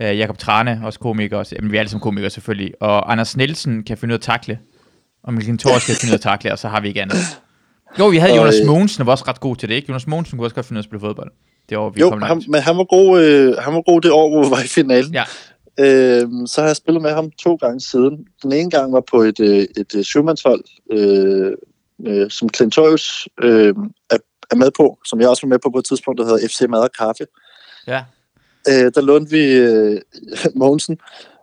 øh, 0.02 0.18
Jakob 0.18 0.38
Trane, 0.38 0.82
også 0.84 1.00
komiker, 1.00 1.38
også, 1.38 1.56
jamen 1.56 1.72
vi 1.72 1.78
er 1.78 1.80
alle 1.80 1.90
sammen 1.90 2.02
komikere 2.02 2.30
selvfølgelig, 2.30 2.74
og 2.82 3.12
Anders 3.12 3.38
Nielsen 3.38 3.84
kan 3.84 3.98
finde 3.98 4.12
ud 4.12 4.16
af 4.16 4.18
at 4.18 4.22
takle, 4.22 4.60
og 5.24 5.34
Mikkel 5.34 5.58
Thors 5.58 5.86
kan 5.86 5.96
finde 5.96 6.12
ud 6.12 6.14
af 6.14 6.18
at 6.18 6.22
takle, 6.22 6.52
og 6.52 6.60
så 6.60 6.68
har 6.68 6.82
vi 6.82 6.88
ikke 6.88 7.02
andet. 7.02 7.18
Jo, 8.00 8.08
vi 8.08 8.18
havde 8.18 8.34
Og, 8.34 8.38
Jonas 8.38 8.56
øh, 8.62 8.68
Mogensen, 8.68 9.06
var 9.06 9.12
også 9.12 9.26
ret 9.28 9.40
god 9.40 9.56
til 9.56 9.70
det, 9.70 9.76
ikke? 9.76 9.90
Jonas 9.90 10.08
Mogensen 10.08 10.38
kunne 10.38 10.46
også 10.46 10.56
godt 10.56 10.66
finde 10.66 10.78
ud 10.78 10.80
af 10.80 10.82
at 10.82 10.86
spille 10.86 11.00
fodbold. 11.00 11.32
Det 11.70 11.78
år, 11.78 11.90
vi 11.90 12.00
Jo, 12.00 12.10
kom 12.10 12.22
ham, 12.22 12.42
men 12.48 12.62
han 12.62 12.78
var, 12.78 12.84
god, 12.84 13.22
øh, 13.22 13.56
han 13.58 13.74
var 13.74 13.82
god 13.82 14.02
det 14.02 14.12
år, 14.12 14.30
hvor 14.30 14.44
vi 14.44 14.50
var 14.50 14.60
i 14.64 14.68
finalen. 14.68 15.14
Ja, 15.14 15.24
Øhm, 15.80 16.48
så 16.48 16.62
har 16.62 16.68
jeg 16.68 16.76
spillet 16.76 17.02
med 17.02 17.12
ham 17.12 17.32
to 17.32 17.56
gange 17.56 17.80
siden. 17.80 18.26
Den 18.44 18.52
ene 18.52 18.70
gang 18.70 18.94
var 18.94 19.04
på 19.12 19.22
et, 19.22 19.40
øh, 19.40 19.66
et 19.78 19.96
øh, 19.96 20.04
syvmandshold, 20.04 20.64
øh, 20.92 21.52
øh, 22.08 22.30
som 22.30 22.50
Clintorius 22.56 23.28
øh, 23.44 23.76
er, 24.10 24.18
er 24.52 24.56
med 24.56 24.72
på, 24.78 24.98
som 25.06 25.22
jeg 25.22 25.30
også 25.30 25.46
var 25.46 25.50
med 25.50 25.60
på 25.60 25.70
på 25.70 25.80
et 25.80 25.86
tidspunkt, 25.86 26.18
der 26.18 26.26
hedder 26.26 26.48
FC 26.48 26.62
Mad 26.70 26.80
og 26.80 26.92
Kaffe. 27.00 27.26
ja. 27.88 28.04
Øh, 28.70 28.92
der 28.96 29.02
lånte 29.02 29.32
vi 29.32 29.44
øh, 29.54 30.02
Mogensen, 30.62 30.98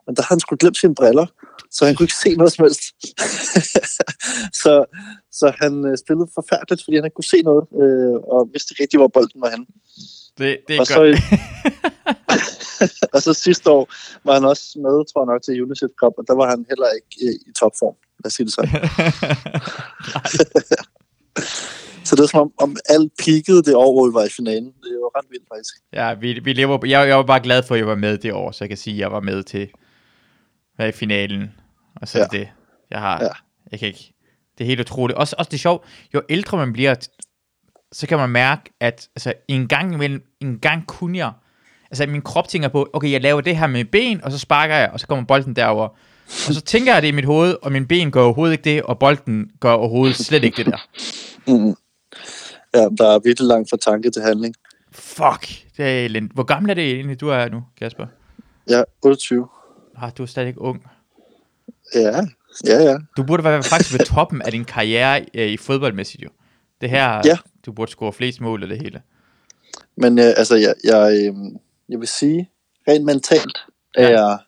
men 0.06 0.16
der 0.16 0.22
havde 0.22 0.36
han 0.36 0.40
sgu 0.40 0.56
glemt 0.60 0.78
sine 0.78 0.94
briller, 0.94 1.26
så 1.70 1.86
han 1.86 1.94
kunne 1.94 2.04
ikke 2.04 2.22
se 2.24 2.34
noget 2.34 2.52
som 2.52 2.64
helst. 2.64 2.82
så, 4.62 4.72
så 5.32 5.52
han 5.62 5.84
øh, 5.88 5.98
spillede 5.98 6.28
forfærdeligt, 6.34 6.84
fordi 6.84 6.96
han 6.96 7.04
ikke 7.04 7.14
kunne 7.14 7.34
se 7.34 7.42
noget, 7.42 7.64
øh, 7.82 8.16
og 8.34 8.48
vidste 8.52 8.72
ikke 8.72 8.82
rigtig, 8.82 8.98
hvor 8.98 9.08
bolden 9.08 9.40
var 9.40 9.50
henne. 9.50 9.66
Det, 10.38 10.58
det 10.68 10.76
er 10.76 10.80
Og 10.80 10.86
så, 10.86 10.94
godt. 10.94 11.18
og 13.14 13.22
så 13.22 13.32
sidste 13.32 13.70
år 13.70 13.84
var 14.24 14.34
han 14.34 14.44
også 14.44 14.64
med, 14.84 14.94
tror 15.08 15.20
jeg 15.22 15.32
nok, 15.32 15.42
til 15.42 15.62
UNICEF 15.62 15.92
Cup, 16.00 16.14
og 16.18 16.24
der 16.28 16.34
var 16.40 16.46
han 16.50 16.66
heller 16.70 16.88
ikke 16.98 17.12
øh, 17.26 17.34
i 17.48 17.52
topform. 17.60 17.96
Lad 18.20 18.26
os 18.26 18.34
sige 18.34 18.46
det 18.46 18.54
sådan. 18.54 18.70
Så 22.08 22.16
det 22.16 22.22
er 22.22 22.26
som 22.26 22.40
om, 22.40 22.52
om 22.58 22.76
alt 22.88 23.12
peakede 23.24 23.62
det 23.62 23.74
år, 23.74 23.92
hvor 23.92 24.06
vi 24.08 24.14
var 24.14 24.24
i 24.24 24.28
finalen. 24.28 24.66
Det 24.66 24.92
var 25.02 25.18
ret 25.18 25.26
vildt 25.30 25.44
faktisk. 25.52 25.74
Ja, 25.92 26.14
vi, 26.14 26.40
vi 26.44 26.52
lever, 26.52 26.78
jeg, 26.86 27.08
jeg 27.08 27.16
var 27.16 27.22
bare 27.22 27.40
glad 27.40 27.62
for, 27.62 27.74
at 27.74 27.78
jeg 27.78 27.86
var 27.86 27.94
med 27.94 28.18
det 28.18 28.32
år, 28.32 28.50
så 28.50 28.64
jeg 28.64 28.68
kan 28.68 28.78
sige, 28.78 28.94
at 28.94 29.00
jeg 29.00 29.12
var 29.12 29.20
med 29.20 29.42
til 29.42 29.68
hvad, 30.76 30.88
i 30.88 30.92
finalen. 30.92 31.52
Og 31.96 32.08
så 32.08 32.18
ja. 32.18 32.24
Det, 32.24 32.48
jeg 32.90 33.00
har, 33.00 33.22
ja. 33.22 33.28
Jeg 33.70 33.78
kan 33.78 33.88
ikke, 33.88 34.14
det 34.58 34.64
er 34.64 34.68
helt 34.68 34.80
utroligt. 34.80 35.18
Også, 35.18 35.36
også 35.38 35.48
det 35.48 35.56
er 35.56 35.58
sjovt, 35.58 35.84
jo 36.14 36.22
ældre 36.28 36.58
man 36.58 36.72
bliver, 36.72 36.94
så 37.92 38.06
kan 38.06 38.18
man 38.18 38.30
mærke, 38.30 38.62
at 38.80 39.08
altså, 39.16 39.32
en 39.48 39.68
gang 39.68 39.94
imellem, 39.94 40.22
en 40.40 40.58
gang 40.58 40.86
kunne 40.86 41.18
jeg, 41.18 41.32
altså 41.90 42.06
min 42.06 42.22
krop 42.22 42.48
tænker 42.48 42.68
på, 42.68 42.90
okay, 42.92 43.10
jeg 43.10 43.20
laver 43.20 43.40
det 43.40 43.56
her 43.56 43.66
med 43.66 43.84
ben, 43.84 44.24
og 44.24 44.32
så 44.32 44.38
sparker 44.38 44.74
jeg, 44.74 44.90
og 44.92 45.00
så 45.00 45.06
kommer 45.06 45.24
bolden 45.24 45.56
derover. 45.56 45.88
Og 46.48 46.54
så 46.54 46.60
tænker 46.60 46.92
jeg 46.92 47.02
det 47.02 47.08
i 47.08 47.12
mit 47.12 47.24
hoved, 47.24 47.56
og 47.62 47.72
min 47.72 47.86
ben 47.86 48.10
gør 48.10 48.22
overhovedet 48.22 48.52
ikke 48.52 48.64
det, 48.64 48.82
og 48.82 48.98
bolden 48.98 49.50
gør 49.60 49.72
overhovedet 49.72 50.16
slet 50.16 50.44
ikke 50.44 50.56
det 50.56 50.66
der. 50.66 50.78
Mm. 51.48 51.74
Ja, 52.74 52.78
der 52.98 53.08
er 53.14 53.18
virkelig 53.18 53.46
langt 53.48 53.70
fra 53.70 53.76
tanke 53.76 54.10
til 54.10 54.22
handling. 54.22 54.54
Fuck, 54.92 55.48
det 55.76 55.84
er 55.86 56.04
elendigt. 56.04 56.34
Hvor 56.34 56.42
gammel 56.42 56.70
er 56.70 56.74
det 56.74 56.90
egentlig, 56.92 57.20
du 57.20 57.28
er 57.28 57.48
nu, 57.48 57.62
Kasper? 57.80 58.06
Ja, 58.70 58.82
28. 59.02 59.48
Ah, 59.96 60.10
du 60.18 60.22
er 60.22 60.26
stadig 60.26 60.58
ung. 60.60 60.82
Ja, 61.94 62.20
ja, 62.66 62.82
ja. 62.82 62.96
Du 63.16 63.22
burde 63.22 63.44
være 63.44 63.62
faktisk 63.62 63.92
ved 63.98 64.06
toppen 64.06 64.42
af 64.42 64.52
din 64.52 64.64
karriere 64.64 65.26
øh, 65.34 65.46
i 65.48 65.56
fodboldmæssigt 65.56 66.22
jo. 66.24 66.28
Det 66.80 66.90
her, 66.90 67.20
Ja. 67.24 67.38
du 67.66 67.72
burde 67.72 67.90
score 67.90 68.12
flest 68.12 68.40
mål 68.40 68.62
af 68.62 68.68
det 68.68 68.78
hele. 68.82 69.02
Men 69.96 70.18
øh, 70.18 70.24
altså, 70.36 70.54
jeg, 70.56 70.74
jeg, 70.84 71.12
øh, 71.12 71.34
jeg 71.88 72.00
vil 72.00 72.08
sige, 72.08 72.50
rent 72.88 73.04
mentalt, 73.04 73.58
er 73.94 74.08
Ja. 74.08 74.26
jeg, 74.26 74.38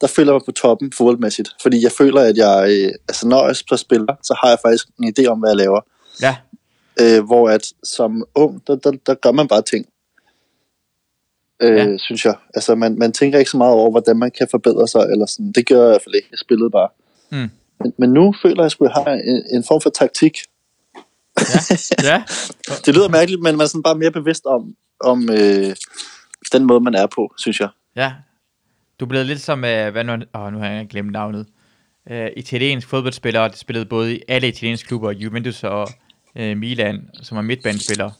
der 0.00 0.06
føler 0.06 0.32
jeg 0.32 0.34
mig 0.34 0.42
på 0.46 0.52
toppen 0.52 0.92
fodboldmæssigt. 0.92 1.48
Fordi 1.62 1.82
jeg 1.82 1.92
føler, 1.92 2.20
at 2.20 2.36
jeg, 2.36 2.66
øh, 2.70 2.92
altså 3.08 3.28
når 3.28 3.46
jeg 3.46 3.56
så 3.56 3.76
spiller, 3.76 4.14
så 4.22 4.34
har 4.42 4.48
jeg 4.48 4.58
faktisk 4.64 4.86
en 5.02 5.14
idé 5.18 5.26
om, 5.26 5.38
hvad 5.38 5.50
jeg 5.50 5.56
laver. 5.56 5.80
Ja, 6.22 6.36
Øh, 7.00 7.24
hvor 7.24 7.48
at 7.50 7.72
som 7.84 8.24
ung, 8.34 8.66
der, 8.66 8.76
der, 8.76 8.92
der 9.06 9.14
gør 9.14 9.32
man 9.32 9.48
bare 9.48 9.62
ting. 9.62 9.86
Øh, 11.62 11.76
Ja. 11.76 11.96
Synes 11.98 12.24
jeg. 12.24 12.34
Altså, 12.54 12.74
man, 12.74 12.98
man 12.98 13.12
tænker 13.12 13.38
ikke 13.38 13.50
så 13.50 13.56
meget 13.56 13.72
over, 13.72 13.90
hvordan 13.90 14.16
man 14.18 14.30
kan 14.30 14.48
forbedre 14.50 14.88
sig. 14.88 15.00
Eller 15.00 15.26
sådan. 15.26 15.52
Det 15.52 15.66
gør 15.66 15.76
jeg 15.76 15.86
i 15.86 15.90
hvert 15.90 16.02
fald 16.04 16.14
ikke. 16.14 16.28
Jeg 16.30 16.38
spillede 16.38 16.70
bare. 16.70 16.88
Mm. 17.32 17.50
Men, 17.80 17.92
men 17.98 18.10
nu 18.10 18.34
føler 18.42 18.62
jeg, 18.62 18.72
at 18.72 18.76
jeg 18.80 18.90
har 18.90 19.12
en, 19.12 19.42
en 19.56 19.64
form 19.68 19.80
for 19.80 19.90
taktik. 19.90 20.38
ja, 22.02 22.12
ja. 22.12 22.22
Det 22.86 22.94
lyder 22.94 23.08
mærkeligt, 23.08 23.42
men 23.42 23.56
man 23.56 23.64
er 23.64 23.68
sådan 23.68 23.82
bare 23.82 23.94
mere 23.94 24.10
bevidst 24.10 24.46
om, 24.46 24.74
om 25.00 25.28
øh, 25.32 25.76
den 26.52 26.64
måde, 26.64 26.80
man 26.80 26.94
er 26.94 27.06
på, 27.06 27.34
synes 27.38 27.60
jeg. 27.60 27.68
ja. 27.96 28.12
Du 29.00 29.04
er 29.04 29.08
blevet 29.08 29.26
lidt 29.26 29.40
som, 29.40 29.64
øh, 29.64 29.92
hvad 29.92 30.04
nu, 30.04 30.12
åh, 30.34 30.52
nu 30.52 30.58
har 30.58 30.68
jeg 30.70 30.86
glemt 30.90 31.12
navnet. 31.12 31.46
Øh, 32.10 32.30
italiensk 32.36 32.88
fodboldspiller, 32.88 33.48
der 33.48 33.56
spillede 33.56 33.86
både 33.86 34.16
i 34.16 34.22
alle 34.28 34.48
italienske 34.48 34.86
klubber, 34.88 35.10
Juventus 35.12 35.64
og 35.64 35.88
øh, 36.38 36.56
Milan, 36.56 37.08
som 37.22 37.36
var 37.36 37.42
midtbanespiller, 37.42 38.10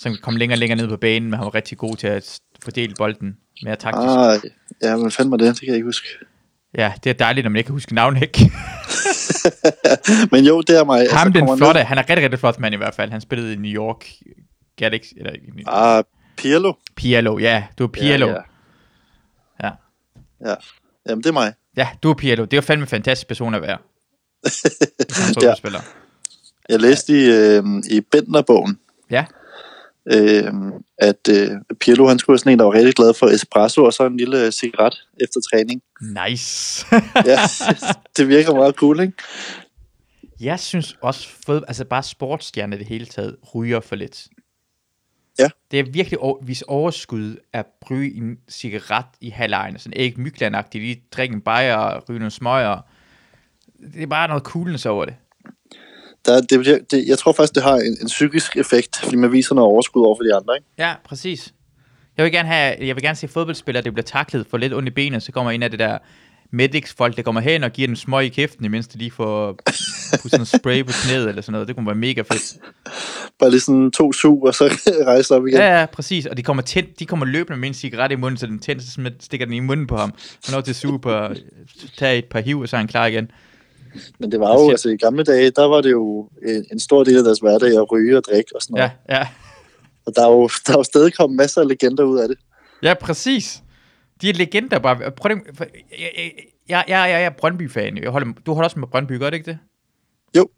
som 0.00 0.16
kom 0.22 0.36
længere 0.36 0.54
og 0.54 0.58
længere 0.58 0.76
ned 0.78 0.88
på 0.88 0.96
banen, 0.96 1.30
men 1.30 1.34
han 1.38 1.44
var 1.44 1.54
rigtig 1.54 1.78
god 1.78 1.96
til 1.96 2.06
at 2.06 2.40
fordele 2.64 2.94
bolden 2.98 3.36
mere 3.62 3.76
taktisk. 3.76 4.06
Ah, 4.08 4.40
ja, 4.82 4.96
men 4.96 5.10
fandme 5.10 5.36
det, 5.36 5.46
det 5.46 5.60
kan 5.60 5.68
jeg 5.68 5.74
ikke 5.76 5.86
huske. 5.86 6.08
Ja, 6.78 6.92
det 7.04 7.10
er 7.10 7.14
dejligt, 7.14 7.44
når 7.44 7.50
man 7.50 7.56
ikke 7.56 7.66
kan 7.66 7.72
huske 7.72 7.94
navnet, 7.94 8.22
ikke? 8.22 8.50
Men 10.32 10.44
jo, 10.44 10.60
det 10.60 10.78
er 10.78 10.84
mig. 10.84 11.06
Ham, 11.10 11.32
kommer 11.32 11.32
den 11.32 11.44
ned- 11.44 11.56
flotte, 11.56 11.80
han 11.82 11.98
er 11.98 12.02
rigtig, 12.02 12.22
rigtig 12.24 12.38
flot 12.40 12.58
mand 12.60 12.74
i 12.74 12.76
hvert 12.76 12.94
fald. 12.94 13.10
Han 13.10 13.20
spillede 13.20 13.52
i 13.52 13.56
New 13.56 13.70
York 13.70 14.06
Galaxy, 14.76 15.12
eller 15.16 15.32
Ah, 15.66 16.04
Pirlo. 16.36 16.72
Pirlo, 16.96 17.38
ja, 17.38 17.64
du 17.78 17.84
er 17.84 17.88
Pirlo. 17.88 18.26
Ja, 18.26 18.32
Ja, 18.32 18.38
ja. 19.62 19.70
ja. 20.44 20.50
ja. 20.50 20.54
Jamen, 21.08 21.22
det 21.22 21.28
er 21.28 21.32
mig. 21.32 21.52
ja 21.76 21.88
du 22.02 22.10
er 22.10 22.14
Pirlo. 22.14 22.44
Det 22.44 22.52
er 22.52 22.56
jo 22.56 22.60
fandme 22.62 22.82
en 22.82 22.88
fantastisk 22.88 23.28
person 23.28 23.54
at 23.54 23.62
være. 23.62 23.78
Som 25.08 25.34
fodboldspiller. 25.34 25.80
Jeg 26.68 26.80
læste 26.80 27.12
i, 27.12 27.24
øh, 27.30 27.64
i 27.90 28.00
Bentner-bogen, 28.00 28.78
Ja. 29.10 29.24
øh, 30.12 30.52
at 30.98 31.28
øh, 31.30 31.50
Pirlo, 31.80 32.08
han 32.08 32.18
skulle 32.18 32.38
sådan 32.38 32.52
en, 32.52 32.58
der 32.58 32.64
var 32.64 32.72
rigtig 32.74 32.94
glad 32.94 33.14
for 33.14 33.26
espresso 33.26 33.84
og 33.84 33.92
så 33.92 34.06
en 34.06 34.16
lille 34.16 34.52
cigaret 34.52 34.94
efter 35.20 35.40
træning. 35.40 35.82
Nice. 36.00 36.86
Ja, 37.26 37.38
det 38.16 38.28
virker 38.28 38.54
meget 38.54 38.74
cool, 38.74 39.00
ikke? 39.00 39.12
jeg 40.40 40.60
synes 40.60 40.96
også, 41.00 41.28
fod, 41.46 41.62
altså 41.68 41.84
bare 41.84 42.02
sportsstjerner 42.02 42.76
i 42.76 42.78
det 42.78 42.86
hele 42.86 43.06
taget, 43.06 43.36
ryger 43.54 43.80
for 43.80 43.96
lidt. 43.96 44.26
Ja. 45.38 45.48
Det 45.70 45.78
er 45.80 45.84
virkelig 45.90 46.18
over, 46.18 46.44
vis 46.44 46.62
overskud 46.62 47.36
at 47.52 47.66
ryge 47.90 48.14
en 48.16 48.38
cigaret 48.48 49.06
i 49.20 49.30
halvlejen. 49.30 49.78
Sådan 49.78 49.92
ikke 50.00 50.20
myglandagtigt, 50.20 50.84
lige 50.84 51.02
drikke 51.12 51.34
en 51.34 51.40
bajer 51.40 51.76
og 51.76 52.08
ryge 52.08 52.18
nogle 52.18 52.30
smøger. 52.30 52.80
Det 53.94 54.02
er 54.02 54.06
bare 54.06 54.28
noget 54.28 54.42
coolness 54.42 54.86
over 54.86 55.04
det. 55.04 55.14
Der, 56.26 56.40
det, 56.40 56.58
bliver- 56.60 56.78
det, 56.90 57.04
jeg 57.08 57.18
tror 57.18 57.32
faktisk, 57.32 57.54
det 57.54 57.62
har 57.62 57.76
en, 57.76 57.96
en 58.00 58.06
psykisk 58.06 58.56
effekt, 58.56 58.96
fordi 59.02 59.16
man 59.16 59.32
viser 59.32 59.54
noget 59.54 59.70
overskud 59.70 60.06
over 60.06 60.16
for 60.16 60.22
de 60.22 60.34
andre, 60.34 60.56
ikke? 60.56 60.66
Ja, 60.78 60.94
præcis. 61.04 61.52
Jeg 62.16 62.24
vil 62.24 62.32
gerne 62.32 62.48
have, 62.48 62.76
jeg 62.86 62.96
vil 62.96 63.02
gerne 63.02 63.16
se 63.16 63.28
fodboldspillere, 63.28 63.84
der 63.84 63.90
bliver 63.90 64.04
taklet 64.04 64.46
for 64.50 64.56
lidt 64.56 64.74
ondt 64.74 64.88
i 64.88 64.92
benet, 64.92 65.22
så 65.22 65.32
kommer 65.32 65.50
en 65.50 65.62
af 65.62 65.70
det 65.70 65.78
der 65.78 65.98
medics 66.50 66.94
folk, 66.98 67.16
der 67.16 67.22
kommer 67.22 67.40
hen 67.40 67.64
og 67.64 67.70
giver 67.72 67.86
dem 67.88 67.96
smøg 67.96 68.24
i 68.24 68.28
kæften, 68.28 68.64
imens 68.64 68.88
de 68.88 68.98
lige 68.98 69.10
får 69.10 69.52
pudset 70.22 70.32
noget 70.38 70.48
spray 70.48 70.84
på 70.84 70.92
knæet 71.04 71.28
eller 71.28 71.42
sådan 71.42 71.52
noget. 71.52 71.68
Det 71.68 71.76
kunne 71.76 71.86
være 71.86 71.94
mega 71.94 72.20
fedt. 72.20 72.56
Bare 73.38 73.50
lige 73.50 73.60
sådan 73.60 73.90
to 73.90 74.12
sug, 74.12 74.46
og 74.46 74.54
så 74.54 74.64
rejse 75.06 75.34
op 75.34 75.46
igen. 75.46 75.58
Ja, 75.58 75.78
ja, 75.80 75.86
præcis. 75.86 76.26
Og 76.26 76.36
de 76.36 76.42
kommer, 76.42 76.62
tænd, 76.62 76.86
de 76.98 77.06
kommer 77.06 77.26
løbende 77.26 77.58
med 77.60 77.68
en 77.68 77.74
cigaret 77.74 78.12
i 78.12 78.14
munden, 78.16 78.38
så 78.38 78.46
den 78.46 78.58
tænder, 78.58 78.82
så 78.82 79.10
stikker 79.20 79.46
den 79.46 79.54
i 79.54 79.60
munden 79.60 79.86
på 79.86 79.96
ham. 79.96 80.14
Han 80.46 80.54
er 80.54 80.60
til 80.60 80.72
at 80.72 80.76
suge 80.76 80.98
på, 81.00 81.28
tage 81.98 82.18
et 82.18 82.24
par 82.24 82.40
hiv, 82.40 82.58
og 82.60 82.68
så 82.68 82.76
er 82.76 82.78
han 82.78 82.88
klar 82.88 83.06
igen. 83.06 83.30
Men 84.18 84.32
det 84.32 84.40
var 84.40 84.52
jo, 84.52 84.70
altså 84.70 84.88
i 84.88 84.96
gamle 84.96 85.24
dage, 85.24 85.50
der 85.50 85.64
var 85.68 85.80
det 85.80 85.90
jo 85.90 86.28
en, 86.48 86.64
en 86.72 86.80
stor 86.80 87.04
del 87.04 87.16
af 87.18 87.24
deres 87.24 87.38
hverdag 87.38 87.76
at 87.76 87.92
ryge 87.92 88.16
og 88.16 88.22
drikke 88.24 88.50
og 88.54 88.62
sådan 88.62 88.74
noget. 88.74 88.90
Ja, 89.08 89.16
ja. 89.18 89.28
Og 90.06 90.12
der 90.16 90.26
er, 90.26 90.30
jo, 90.30 90.48
der 90.66 90.72
er 90.72 90.78
jo 90.78 90.82
stadig 90.82 91.14
kommet 91.14 91.36
masser 91.36 91.60
af 91.60 91.68
legender 91.68 92.04
ud 92.04 92.18
af 92.18 92.28
det. 92.28 92.38
Ja, 92.82 92.94
præcis. 92.94 93.62
De 94.20 94.28
er 94.30 94.34
legender 94.34 94.78
bare. 94.78 95.10
Prøv 95.10 95.36
for- 95.54 95.64
jeg, 95.98 96.10
jeg, 96.16 96.32
jeg, 96.68 96.84
jeg, 96.88 97.10
jeg 97.10 97.22
er 97.24 97.30
Brøndby-fan. 97.30 97.96
Jeg 98.02 98.10
holder, 98.10 98.32
du 98.46 98.52
holder 98.54 98.66
også 98.66 98.78
med 98.78 98.88
Brøndby, 98.88 99.18
gør 99.18 99.30
det 99.30 99.36
ikke 99.36 99.50
det? 99.50 99.58
Jo. 100.36 100.48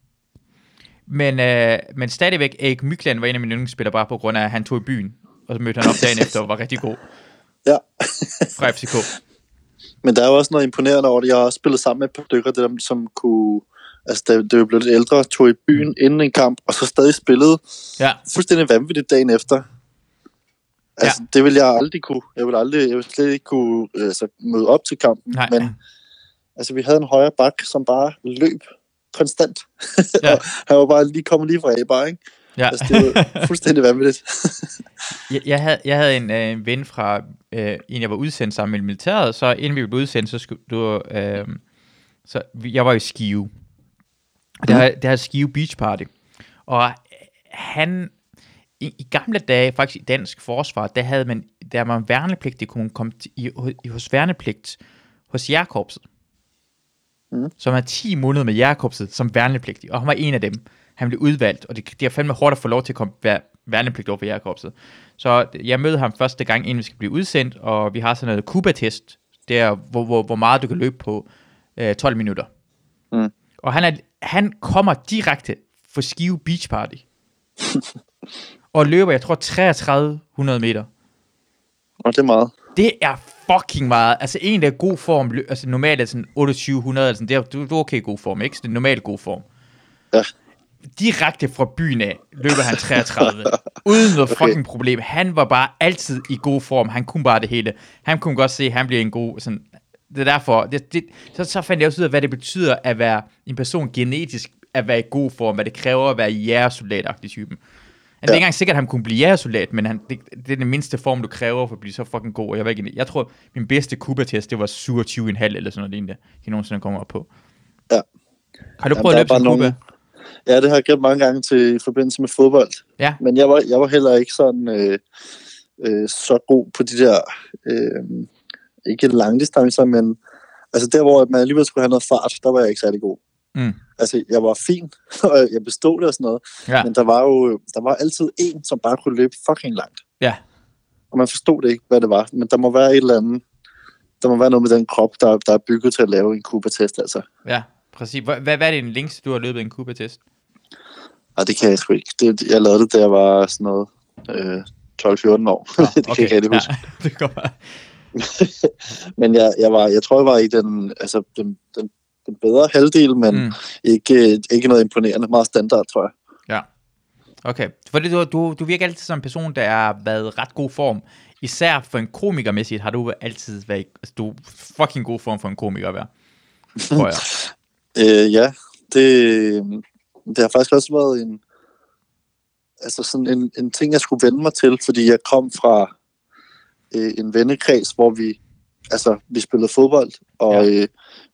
Men, 1.07 1.41
øh, 1.41 1.79
men 1.97 2.09
stadigvæk, 2.09 2.57
Erik 2.61 2.83
Mykland 2.83 3.21
var 3.21 3.27
en 3.27 3.35
af 3.35 3.41
mine 3.41 3.53
yndlingsspillere, 3.55 3.93
bare 3.93 4.07
på 4.07 4.19
grund 4.19 4.39
af, 4.39 4.43
at 4.45 4.51
han 4.51 4.65
tog 4.65 4.79
i 4.79 4.81
byen. 4.81 5.15
Og 5.49 5.55
så 5.55 5.63
mødte 5.63 5.81
han 5.81 5.89
op 5.91 5.95
dagen 6.03 6.19
efter 6.25 6.41
og 6.41 6.49
var 6.49 6.59
rigtig 6.61 6.79
god 6.79 6.97
Ja. 7.67 7.77
fra 8.59 8.71
FCK. 8.71 9.23
Men 10.05 10.17
der 10.17 10.23
er 10.23 10.27
jo 10.27 10.37
også 10.37 10.49
noget 10.53 10.65
imponerende 10.65 11.09
over 11.09 11.21
det. 11.21 11.29
Jeg 11.29 11.37
har 11.37 11.43
også 11.43 11.57
spillet 11.57 11.81
sammen 11.81 11.99
med 11.99 12.09
et 12.09 12.13
par 12.13 12.25
stykker, 12.25 12.51
det 12.51 12.71
der, 12.71 12.77
som 12.79 13.07
kunne 13.15 13.61
Altså, 14.09 14.25
da, 14.29 14.43
da 14.43 14.57
vi 14.57 14.65
blev 14.65 14.81
lidt 14.81 14.95
ældre, 14.95 15.25
tog 15.25 15.51
i 15.51 15.53
byen 15.67 15.95
inden 16.01 16.21
en 16.21 16.33
kamp, 16.33 16.59
og 16.67 16.75
så 16.75 16.87
stadig 16.87 17.15
spillede 17.15 17.59
Ja, 18.01 18.13
fuldstændig 18.35 18.69
vanvittigt 18.69 19.11
dagen 19.11 19.31
efter. 19.31 19.63
Altså, 20.97 21.23
ja. 21.23 21.27
det 21.33 21.45
vil 21.45 21.55
jeg 21.55 21.67
aldrig 21.67 22.03
kunne. 22.03 22.21
Jeg 22.37 22.47
vil 22.47 22.55
aldrig, 22.55 22.89
jeg 22.89 22.97
vil 22.97 23.05
slet 23.05 23.33
ikke 23.33 23.45
kunne 23.45 23.89
altså, 23.95 24.29
møde 24.41 24.67
op 24.67 24.85
til 24.85 24.99
kampen. 24.99 25.33
nej. 25.35 25.49
Men 25.51 25.77
altså, 26.57 26.75
vi 26.75 26.83
havde 26.83 26.97
en 26.97 27.05
højre 27.05 27.31
bak, 27.39 27.55
som 27.65 27.85
bare 27.85 28.13
løb 28.25 28.61
konstant. 29.15 29.59
Ja. 30.23 30.37
han 30.69 30.77
var 30.77 30.87
bare 30.87 31.09
lige 31.09 31.23
kommet 31.23 31.51
lige 31.51 31.61
fra 31.61 31.73
A 31.73 31.85
bare, 31.89 32.09
ikke? 32.09 32.23
Ja. 32.59 32.69
Altså, 32.69 32.85
det 32.89 33.15
var 33.35 33.47
fuldstændig 33.47 33.83
vanvittigt. 33.85 34.23
Jeg, 35.31 35.41
jeg, 35.47 35.63
havde, 35.63 35.79
jeg 35.85 35.97
havde 35.97 36.17
en, 36.17 36.31
øh, 36.31 36.51
en 36.51 36.67
ven 36.67 36.85
fra 36.85 37.23
øh, 37.53 37.79
en, 37.89 38.03
jeg 38.03 38.11
var 38.11 38.17
udsendt 38.17 38.55
sammen 38.55 38.73
med 38.73 38.87
militæret, 38.87 39.35
så 39.35 39.53
inden 39.53 39.77
vi 39.77 39.87
blev 39.87 40.01
udsendt, 40.01 40.29
så 40.29 40.39
skulle 40.39 40.63
du, 40.71 41.03
øh, 41.11 41.47
så 42.25 42.43
jeg 42.65 42.87
var 42.87 42.93
i 42.93 43.01
Skive. 43.01 43.51
Og 44.61 44.69
der, 44.69 44.91
mm. 44.91 45.01
der 45.01 45.11
er 45.11 45.17
Skive 45.17 45.53
Beach 45.53 45.77
Party. 45.77 46.03
Og 46.67 46.93
han, 47.51 48.11
i, 48.81 48.95
i 48.99 49.07
gamle 49.11 49.39
dage, 49.39 49.73
faktisk 49.73 49.97
i 50.03 50.05
dansk 50.05 50.41
forsvar, 50.41 50.87
der 50.87 51.03
havde 51.03 51.25
man, 51.25 51.45
der 51.73 51.83
var 51.83 51.97
en 51.97 52.09
værnepligtig, 52.09 52.69
kunne 52.69 52.85
man 52.85 52.91
komme 52.91 53.13
til, 53.21 53.31
i, 53.37 53.51
i, 53.85 53.89
hos 53.89 54.13
værnepligt 54.13 54.77
hos 55.29 55.51
jærkorpset. 55.51 56.03
Mm. 57.33 57.51
Som 57.59 57.75
er 57.75 57.81
10 57.81 58.15
måneder 58.15 58.45
med 58.45 58.55
jærkorpset 58.55 59.15
som 59.15 59.35
værnepligtig, 59.35 59.93
og 59.93 60.01
han 60.01 60.07
var 60.07 60.13
en 60.13 60.35
af 60.35 60.41
dem. 60.41 60.55
Han 60.99 61.09
blev 61.09 61.21
udvalgt, 61.21 61.65
og 61.65 61.77
det, 61.77 62.01
det 62.01 62.07
er 62.07 62.11
fandme 62.11 62.33
hårdt 62.33 62.53
at 62.53 62.59
få 62.59 62.69
lov 62.69 62.83
til 62.83 62.93
at 62.93 62.97
komme 62.97 63.13
være 63.23 63.41
værnepligt 63.67 64.09
over 64.09 64.19
for 64.19 64.25
jærkorpset. 64.25 64.73
Så 65.17 65.47
jeg 65.65 65.81
mødte 65.81 65.99
ham 65.99 66.13
første 66.19 66.45
gang, 66.45 66.65
inden 66.65 66.79
vi 66.79 66.83
skal 66.83 66.99
blive 66.99 67.13
udsendt, 67.13 67.57
og 67.57 67.95
vi 67.95 68.01
har 68.01 68.15
sådan 68.15 68.27
noget 68.27 68.45
Cuba-test, 68.45 69.19
der 69.49 69.75
hvor, 69.75 70.05
hvor, 70.05 70.23
hvor 70.23 70.37
meget 70.37 70.63
du 70.63 70.67
kan 70.67 70.77
løbe 70.77 70.97
på 70.99 71.29
øh, 71.77 71.95
12 71.95 72.17
minutter. 72.17 72.45
Mm. 73.13 73.33
Og 73.59 73.73
han, 73.73 73.85
er, 73.85 73.91
han 74.23 74.53
kommer 74.61 74.95
direkte 75.11 75.57
fra 75.95 76.03
Skive 76.03 76.39
Beach 76.39 76.69
Party. 76.69 76.97
og 78.73 78.87
løber, 78.87 79.11
jeg 79.11 79.21
tror, 79.21 79.35
3300 79.35 80.61
meter. 80.61 80.85
Og 81.99 82.13
det 82.13 82.19
er 82.19 82.23
meget. 82.23 82.51
Det 82.77 82.93
er 83.03 83.17
fucking 83.47 83.89
meget. 83.89 84.17
Altså 84.21 84.39
en, 84.43 84.63
der 84.63 84.67
er 84.67 84.73
god 84.73 84.97
form, 84.97 85.33
altså 85.49 85.69
normalt 85.69 86.01
er 86.01 86.05
sådan 86.05 86.25
2800, 86.25 87.09
altså 87.09 87.25
det 87.25 87.35
er, 87.35 87.43
du, 87.43 87.67
du 87.67 87.75
er 87.75 87.81
okay 87.81 87.97
i 87.97 88.01
god 88.01 88.19
form, 88.19 88.43
ikke? 88.43 88.57
Så 88.57 88.63
det 88.63 88.69
er 88.69 88.73
normalt 88.73 89.03
god 89.03 89.19
form. 89.19 89.43
Ja. 90.15 90.23
Direkte 90.99 91.49
fra 91.49 91.65
byen 91.77 92.01
af 92.01 92.19
løber 92.33 92.63
han 92.63 92.77
33, 92.77 93.45
uden 93.87 94.15
noget 94.17 94.33
Okay. 94.33 94.47
fucking 94.47 94.65
problem. 94.65 94.99
Han 95.03 95.37
var 95.37 95.45
bare 95.45 95.69
altid 95.81 96.21
i 96.31 96.39
god 96.43 96.61
form, 96.61 96.89
han 96.89 97.05
kunne 97.05 97.25
bare 97.25 97.41
det 97.41 97.49
hele. 97.49 97.73
Han 98.03 98.19
kunne 98.19 98.37
godt 98.37 98.51
se, 98.51 98.65
at 98.65 98.73
han 98.73 98.87
bliver 98.87 99.03
en 99.03 99.11
god, 99.11 99.41
sådan, 99.41 99.61
det 100.09 100.19
er 100.21 100.25
derfor, 100.25 100.63
det, 100.67 100.93
det, 100.93 101.05
så, 101.35 101.45
så 101.45 101.63
fandt 101.63 101.81
jeg 101.81 101.87
også 101.87 102.01
ud 102.01 102.05
af, 102.05 102.11
hvad 102.11 102.23
det 102.23 102.31
betyder 102.31 102.77
at 102.85 102.99
være 102.99 103.23
en 103.47 103.57
person 103.57 103.91
genetisk, 103.93 104.51
at 104.75 104.89
være 104.89 104.99
i 104.99 105.03
god 105.11 105.31
form, 105.31 105.55
hvad 105.55 105.65
det 105.65 105.73
kræver 105.75 106.11
at 106.11 106.17
være 106.19 106.31
jægersoldatagtig 106.31 107.31
typen. 107.31 107.57
Han 108.21 108.29
er 108.29 108.33
Ja. 108.33 108.37
ikke 108.37 108.43
engang 108.43 108.55
sikkert, 108.55 108.75
at 108.75 108.77
han 108.77 108.87
kunne 108.87 109.03
blive 109.03 109.19
jægersoldat, 109.19 109.73
men 109.73 109.87
han, 109.87 110.01
det, 110.11 110.19
det, 110.47 110.53
er 110.53 110.57
den 110.57 110.67
mindste 110.67 110.99
form, 110.99 111.23
du 111.23 111.29
kræver 111.29 111.67
for 111.67 111.75
at 111.75 111.81
blive 111.81 111.93
så 111.93 112.05
fucking 112.05 112.35
god. 112.35 112.57
Jeg, 112.57 112.65
var 112.65 112.71
ikke, 112.71 112.93
jeg 112.95 113.07
tror, 113.07 113.31
min 113.55 113.67
bedste 113.67 113.97
Cuba-test, 113.97 114.51
det 114.51 114.59
var 114.59 114.67
27,5 114.67 115.45
eller 115.45 115.71
sådan 115.71 115.81
noget 115.81 115.91
lignende, 115.91 116.17
jeg 116.47 116.51
nogensinde 116.51 116.81
kommer 116.81 117.01
op 117.01 117.09
på. 117.09 117.27
Ja. 117.93 118.01
Har 118.81 118.89
du 118.89 118.95
Jamen, 118.95 119.03
prøvet 119.03 119.15
der 119.15 119.21
at 119.21 119.31
er 119.31 119.35
løbe 119.39 119.45
til 119.45 119.51
Cuba? 119.51 119.65
nogle- 119.65 119.75
Ja, 120.47 120.61
det 120.61 120.69
har 120.69 120.77
jeg 120.77 120.83
gjort 120.85 121.01
mange 121.01 121.25
gange 121.25 121.43
til, 121.43 121.75
i 121.75 121.79
forbindelse 121.79 122.23
med 122.23 122.29
fodbold. 122.29 122.73
Ja. 122.99 123.15
Men 123.21 123.37
jeg 123.37 123.49
var, 123.49 123.63
jeg 123.69 123.81
var 123.81 123.87
heller 123.87 124.15
ikke 124.15 124.33
sådan 124.33 124.69
øh, 124.69 124.99
øh, 125.87 126.09
så 126.09 126.39
god 126.49 126.71
på 126.75 126.83
de 126.83 126.99
der, 126.99 127.21
øh, 127.71 128.27
ikke 128.87 129.09
langdistancer, 129.09 129.85
men 129.85 130.17
altså 130.73 130.89
der, 130.89 131.03
hvor 131.03 131.27
man 131.31 131.41
alligevel 131.41 131.65
skulle 131.67 131.83
have 131.83 131.89
noget 131.89 132.03
fart, 132.09 132.33
der 132.43 132.51
var 132.53 132.61
jeg 132.61 132.69
ikke 132.69 132.81
særlig 132.81 133.01
god. 133.01 133.19
Mm. 133.55 133.73
Altså, 133.99 134.25
jeg 134.31 134.43
var 134.43 134.55
fin, 134.67 134.91
og 135.33 135.49
jeg 135.53 135.65
bestod 135.65 136.01
det 136.01 136.09
og 136.09 136.15
sådan 136.15 136.25
noget, 136.25 136.43
Ja. 136.69 136.85
men 136.85 136.95
der 136.95 137.03
var 137.05 137.23
jo 137.23 137.61
der 137.75 137.81
var 137.81 137.95
altid 137.95 138.29
en, 138.39 138.65
som 138.65 138.79
bare 138.83 138.97
kunne 139.03 139.17
løbe 139.17 139.37
fucking 139.49 139.75
langt. 139.75 140.01
Ja. 140.21 140.35
Og 141.11 141.19
man 141.19 141.29
forstod 141.29 141.63
det 141.63 141.71
ikke, 141.71 141.85
hvad 141.89 142.01
det 142.01 142.11
var, 142.11 142.29
men 142.33 142.49
der 142.51 142.57
må 142.57 142.71
være 142.71 142.91
et 142.91 142.97
eller 142.97 143.17
andet, 143.17 143.43
der 144.23 144.29
må 144.29 144.37
være 144.37 144.51
noget 144.51 144.63
med 144.63 144.71
den 144.71 144.87
krop, 144.87 145.11
der, 145.21 145.39
der 145.47 145.53
er 145.53 145.59
bygget 145.67 145.95
til 145.95 146.03
at 146.03 146.11
lave 146.11 146.35
en 146.37 146.43
Cuba-test, 146.43 146.99
altså. 146.99 147.23
Ja, 147.47 147.63
præcis. 147.99 148.25
Hvad, 148.25 148.41
hvad, 148.41 148.63
er 148.63 148.71
det 148.71 148.83
den 148.83 148.93
længste, 148.93 149.21
du 149.25 149.33
har 149.33 149.39
løbet 149.39 149.61
en 149.61 149.71
Cuba-test? 149.71 150.21
Ej, 151.39 151.45
det 151.45 151.57
kan 151.61 151.71
jeg 151.71 151.79
sgu 151.79 151.93
ikke. 151.93 152.11
Det, 152.21 152.43
jeg 152.43 152.63
lavede 152.63 152.81
det, 152.81 152.93
da 152.93 152.99
jeg 152.99 153.11
var 153.11 153.47
sådan 153.47 153.65
noget 153.65 153.89
øh, 154.31 154.61
12-14 155.03 155.49
år. 155.49 155.67
Nå, 155.81 155.87
det 155.95 156.17
kan 156.17 156.25
jeg 156.25 156.33
ikke 156.33 156.49
huske. 156.53 156.73
Ja, 156.73 157.09
det 157.09 157.19
går 157.19 157.27
bare. 157.27 157.51
Men 159.21 159.35
jeg, 159.35 159.53
jeg, 159.59 159.73
var, 159.73 159.89
jeg 159.89 160.03
tror, 160.03 160.19
jeg 160.19 160.27
var 160.27 160.39
i 160.39 160.47
den, 160.49 160.93
altså, 161.01 161.23
den, 161.37 161.59
den, 161.75 161.91
den 162.27 162.37
bedre 162.41 162.69
halvdel, 162.73 163.17
men 163.17 163.35
Mm. 163.45 163.53
ikke, 163.85 164.43
ikke 164.51 164.69
noget 164.69 164.83
imponerende. 164.83 165.29
Meget 165.29 165.47
standard, 165.47 165.87
tror 165.93 166.03
jeg. 166.03 166.11
Ja. 166.49 166.61
Okay. 167.45 167.69
Fordi 167.91 168.11
du, 168.11 168.25
du, 168.25 168.55
du 168.59 168.65
virker 168.65 168.87
altid 168.87 169.05
som 169.05 169.19
en 169.19 169.23
person, 169.23 169.53
der 169.55 169.69
har 169.69 169.97
været 170.05 170.39
ret 170.39 170.55
god 170.55 170.71
form. 170.71 171.03
Især 171.43 171.81
for 171.91 171.99
en 171.99 172.07
komikermæssigt 172.07 172.83
har 172.83 172.91
du 172.91 173.13
altid 173.21 173.63
været... 173.69 173.87
Altså, 174.03 174.15
du 174.19 174.31
er 174.31 174.35
fucking 174.77 175.05
god 175.05 175.19
form 175.19 175.41
for 175.41 175.49
en 175.49 175.57
komiker 175.57 175.91
være. 175.93 176.07
Tror 176.81 177.07
jeg. 177.07 177.15
Øh, 177.99 178.33
ja, 178.33 178.53
det, 178.93 179.83
det 180.27 180.39
har 180.39 180.49
faktisk 180.49 180.73
også 180.73 180.93
været 180.93 181.23
en, 181.23 181.41
altså 182.81 183.03
sådan 183.03 183.27
en, 183.27 183.51
en 183.59 183.71
ting, 183.71 183.93
jeg 183.93 184.01
skulle 184.01 184.27
vende 184.27 184.43
mig 184.43 184.55
til, 184.55 184.79
fordi 184.85 185.11
jeg 185.11 185.19
kom 185.31 185.51
fra 185.51 185.97
øh, 186.95 187.13
en 187.19 187.35
vennekreds, 187.35 187.91
hvor 187.91 188.11
vi, 188.11 188.41
altså, 188.91 189.19
vi 189.29 189.41
spillede 189.41 189.73
fodbold, 189.75 190.13
og 190.39 190.55
Ja. 190.55 190.63
ja. 190.63 190.83
øh, 190.83 190.89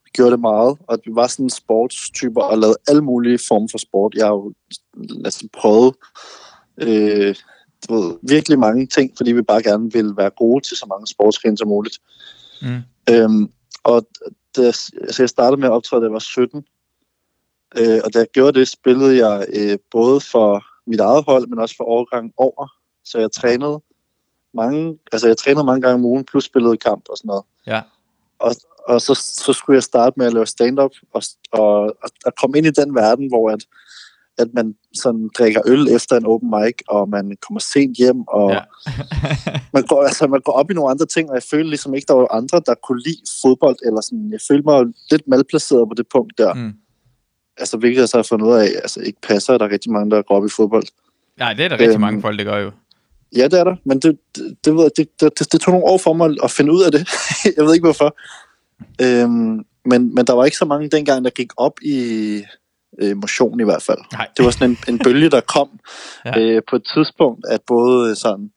vi 0.05 0.11
gjorde 0.15 0.33
det 0.33 0.41
meget, 0.41 0.79
og 0.89 0.99
vi 1.07 1.11
var 1.15 1.27
sådan 1.27 1.51
sportstyper 1.51 2.43
og 2.43 2.59
lavede 2.59 2.77
alle 2.89 3.03
mulige 3.05 3.39
former 3.49 3.69
for 3.71 3.79
sport. 3.79 4.15
Jeg 4.15 4.27
har 4.27 4.33
jo 4.33 4.53
altså, 5.25 5.49
prøvet 5.53 5.95
øh, 6.81 7.35
du 7.89 7.95
ved, 7.95 8.17
virkelig 8.23 8.59
mange 8.59 8.87
ting, 8.87 9.13
fordi 9.17 9.33
vi 9.33 9.43
bare 9.43 9.63
gerne 9.63 9.93
ville 9.93 10.17
være 10.17 10.31
gode 10.31 10.65
til 10.65 10.77
så 10.77 10.87
mange 10.89 11.07
sportsgrene 11.07 11.59
som 11.59 11.69
muligt. 11.69 11.99
Mm. 12.63 12.81
Øhm, 13.11 13.51
og 13.85 14.07
det, 14.57 14.67
altså 15.01 15.23
jeg 15.23 15.29
startede 15.29 15.61
med 15.61 15.69
at 15.69 15.73
optræde, 15.73 16.01
da 16.01 16.07
jeg 16.07 16.13
var 16.13 16.19
17. 16.19 16.65
Øh, 17.79 18.01
og 18.05 18.15
da 18.15 18.19
jeg 18.19 18.29
gjorde 18.33 18.59
det, 18.59 18.69
spillede 18.69 19.27
jeg 19.27 19.47
øh, 19.53 19.79
både 19.91 20.21
for 20.21 20.65
mit 20.87 21.01
eget 21.01 21.25
hold, 21.25 21.47
men 21.47 21.59
også 21.59 21.77
for 21.77 21.85
årgang 21.85 22.33
over. 22.37 22.69
Så 23.05 23.19
jeg 23.19 23.33
trænede 23.33 23.81
mange, 24.55 24.99
altså 25.13 25.27
jeg 25.27 25.37
trænede 25.37 25.65
mange 25.65 25.83
gange 25.83 25.95
om 25.95 26.05
ugen, 26.05 26.25
plus 26.25 26.45
spillede 26.45 26.77
kamp 26.77 27.05
og 27.11 27.17
sådan 27.17 27.29
noget. 27.29 27.45
Ja. 27.67 27.83
Og, 28.39 28.55
og 28.89 29.01
så, 29.01 29.15
så 29.15 29.53
skulle 29.53 29.75
jeg 29.75 29.83
starte 29.83 30.15
med 30.17 30.27
at 30.27 30.33
lave 30.33 30.47
stand-up 30.47 30.91
og, 31.13 31.23
og, 31.53 31.81
og, 31.81 32.11
og 32.27 32.33
komme 32.41 32.59
ind 32.59 32.67
i 32.67 32.71
den 32.71 32.95
verden, 32.95 33.29
hvor 33.29 33.51
at, 33.51 33.65
at 34.39 34.49
man 34.55 34.75
sådan 34.95 35.31
drikker 35.39 35.61
øl 35.67 35.89
efter 35.89 36.17
en 36.17 36.27
open 36.27 36.51
mic, 36.51 36.75
og 36.89 37.09
man 37.09 37.37
kommer 37.49 37.61
sent 37.61 37.97
hjem, 37.97 38.21
og 38.29 38.51
Ja. 38.51 38.61
man 39.77 39.83
går, 39.83 40.03
altså, 40.03 40.27
man 40.27 40.41
går 40.41 40.53
op 40.53 40.71
i 40.71 40.75
nogle 40.75 40.91
andre 40.91 41.07
ting, 41.07 41.31
og 41.31 41.35
jeg 41.35 41.43
følte 41.43 41.69
ligesom 41.69 41.95
ikke, 41.95 42.07
der 42.07 42.15
var 42.15 42.35
andre, 42.35 42.61
der 42.67 42.75
kunne 42.75 43.03
lide 43.03 43.21
fodbold, 43.43 43.77
eller 43.87 44.01
sådan, 44.01 44.29
jeg 44.33 44.41
følte 44.49 44.65
mig 44.65 44.85
lidt 45.11 45.23
malplaceret 45.29 45.89
på 45.89 45.95
det 45.97 46.07
punkt 46.13 46.39
der. 46.39 46.55
Mm. 46.55 46.61
Mm. 46.61 46.73
Altså, 47.57 47.77
hvilket 47.77 48.01
jeg 48.01 48.09
så 48.09 48.17
har 48.19 48.23
fundet 48.23 48.47
ud 48.47 48.55
af, 48.55 48.65
altså 48.65 49.01
ikke 49.01 49.21
passer, 49.21 49.59
der 49.59 49.65
er 49.65 49.71
rigtig 49.71 49.93
mange, 49.93 50.11
der 50.11 50.23
går 50.23 50.37
op 50.37 50.47
i 50.47 50.49
fodbold. 50.49 50.85
Nej, 51.39 51.53
det 51.53 51.65
er 51.65 51.69
der 51.69 51.77
rigtig 51.79 51.95
Øhm, 51.95 52.01
mange 52.01 52.21
folk, 52.21 52.39
der 52.39 52.45
gør 52.45 52.57
jo. 52.59 52.71
Ja, 53.37 53.45
det 53.45 53.61
er 53.61 53.65
der, 53.65 53.77
men 53.85 53.99
det, 53.99 54.19
det, 54.37 54.57
det, 54.65 54.75
ved 54.75 54.83
jeg, 54.83 54.91
det, 54.97 55.21
det, 55.21 55.39
det, 55.39 55.53
det 55.53 55.61
tog 55.61 55.73
nogle 55.73 55.87
år 55.87 55.99
for 55.99 56.13
mig 56.13 56.37
at 56.45 56.51
finde 56.51 56.73
ud 56.73 56.83
af 56.83 56.93
det. 56.93 57.09
jeg 57.57 57.65
ved 57.65 57.75
ikke, 57.75 57.87
hvorfor. 57.87 58.17
Øhm, 59.03 59.65
men, 59.85 60.15
men 60.15 60.25
der 60.27 60.33
var 60.33 60.45
ikke 60.45 60.57
så 60.57 60.65
mange 60.65 60.89
dengang, 60.89 61.25
der 61.25 61.31
gik 61.31 61.51
op 61.57 61.73
i 61.83 62.43
øh, 63.03 63.17
motion 63.17 63.61
i 63.61 63.65
hvert 63.65 63.83
fald. 63.83 63.99
Nej. 64.13 64.29
Det 64.37 64.45
var 64.45 64.51
sådan 64.51 64.71
en, 64.71 64.79
en 64.89 64.99
bølge, 64.99 65.31
der 65.31 65.41
kom 65.41 65.69
Ja. 66.25 66.39
øh, 66.41 66.63
på 66.71 66.77
et 66.77 66.83
tidspunkt, 66.95 67.45
at 67.49 67.61
både 67.67 68.17
sådan 68.17 68.51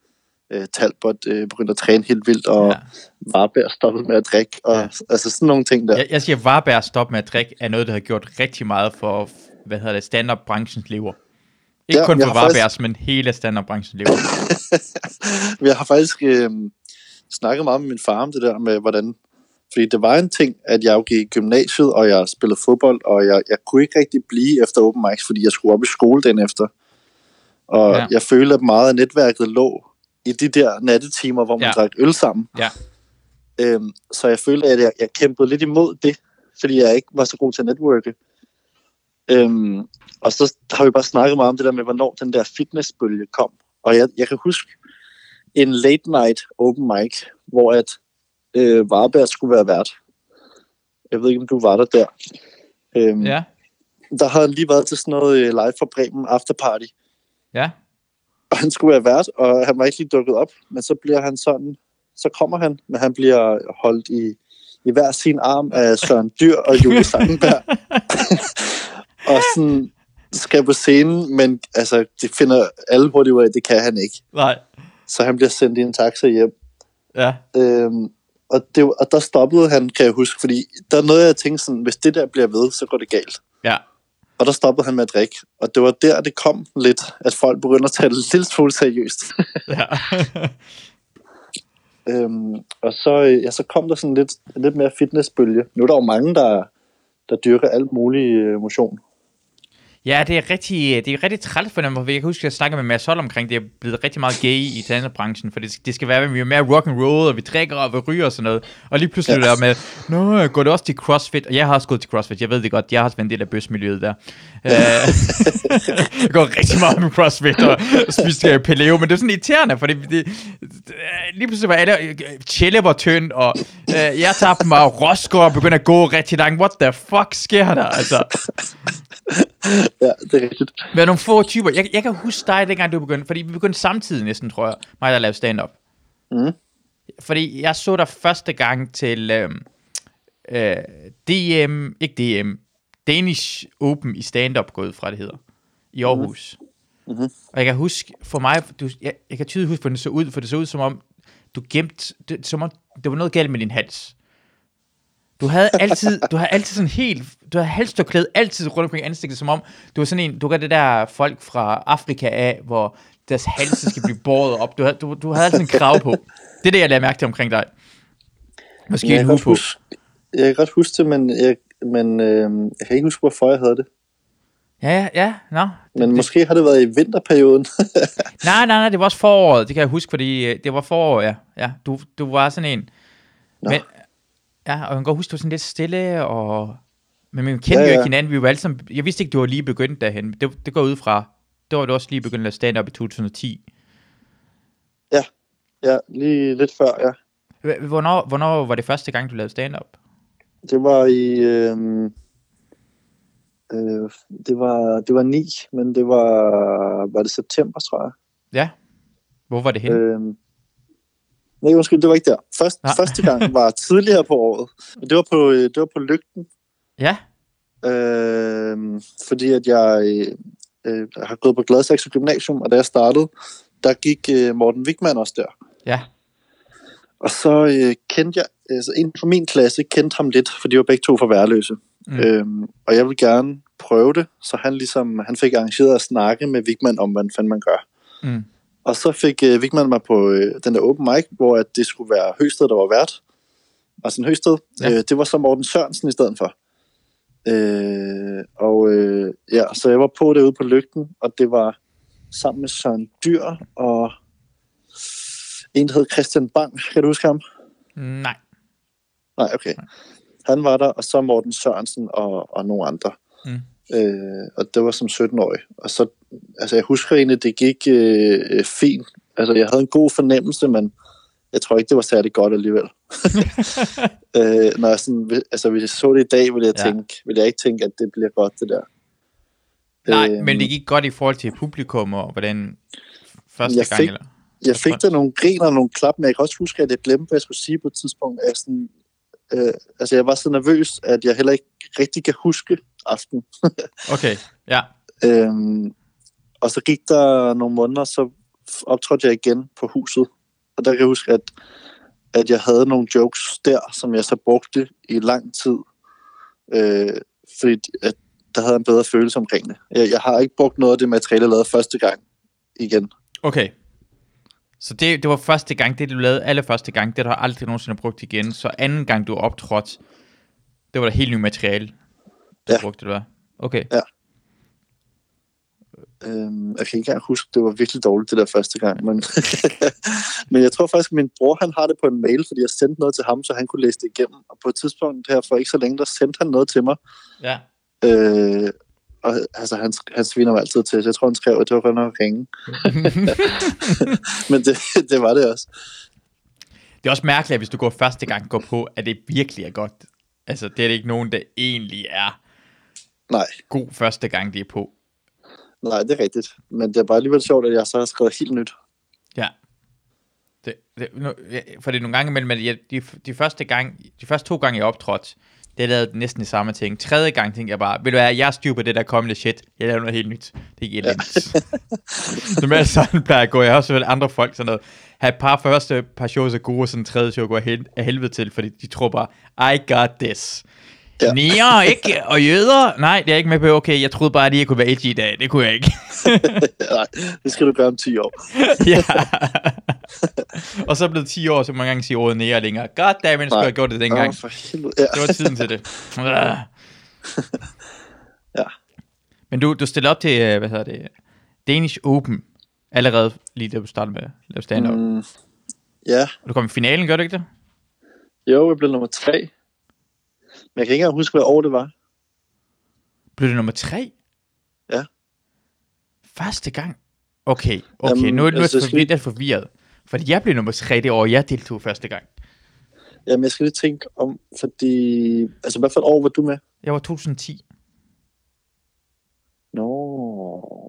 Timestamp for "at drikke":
4.16-4.60, 7.20-7.56, 85.04-85.36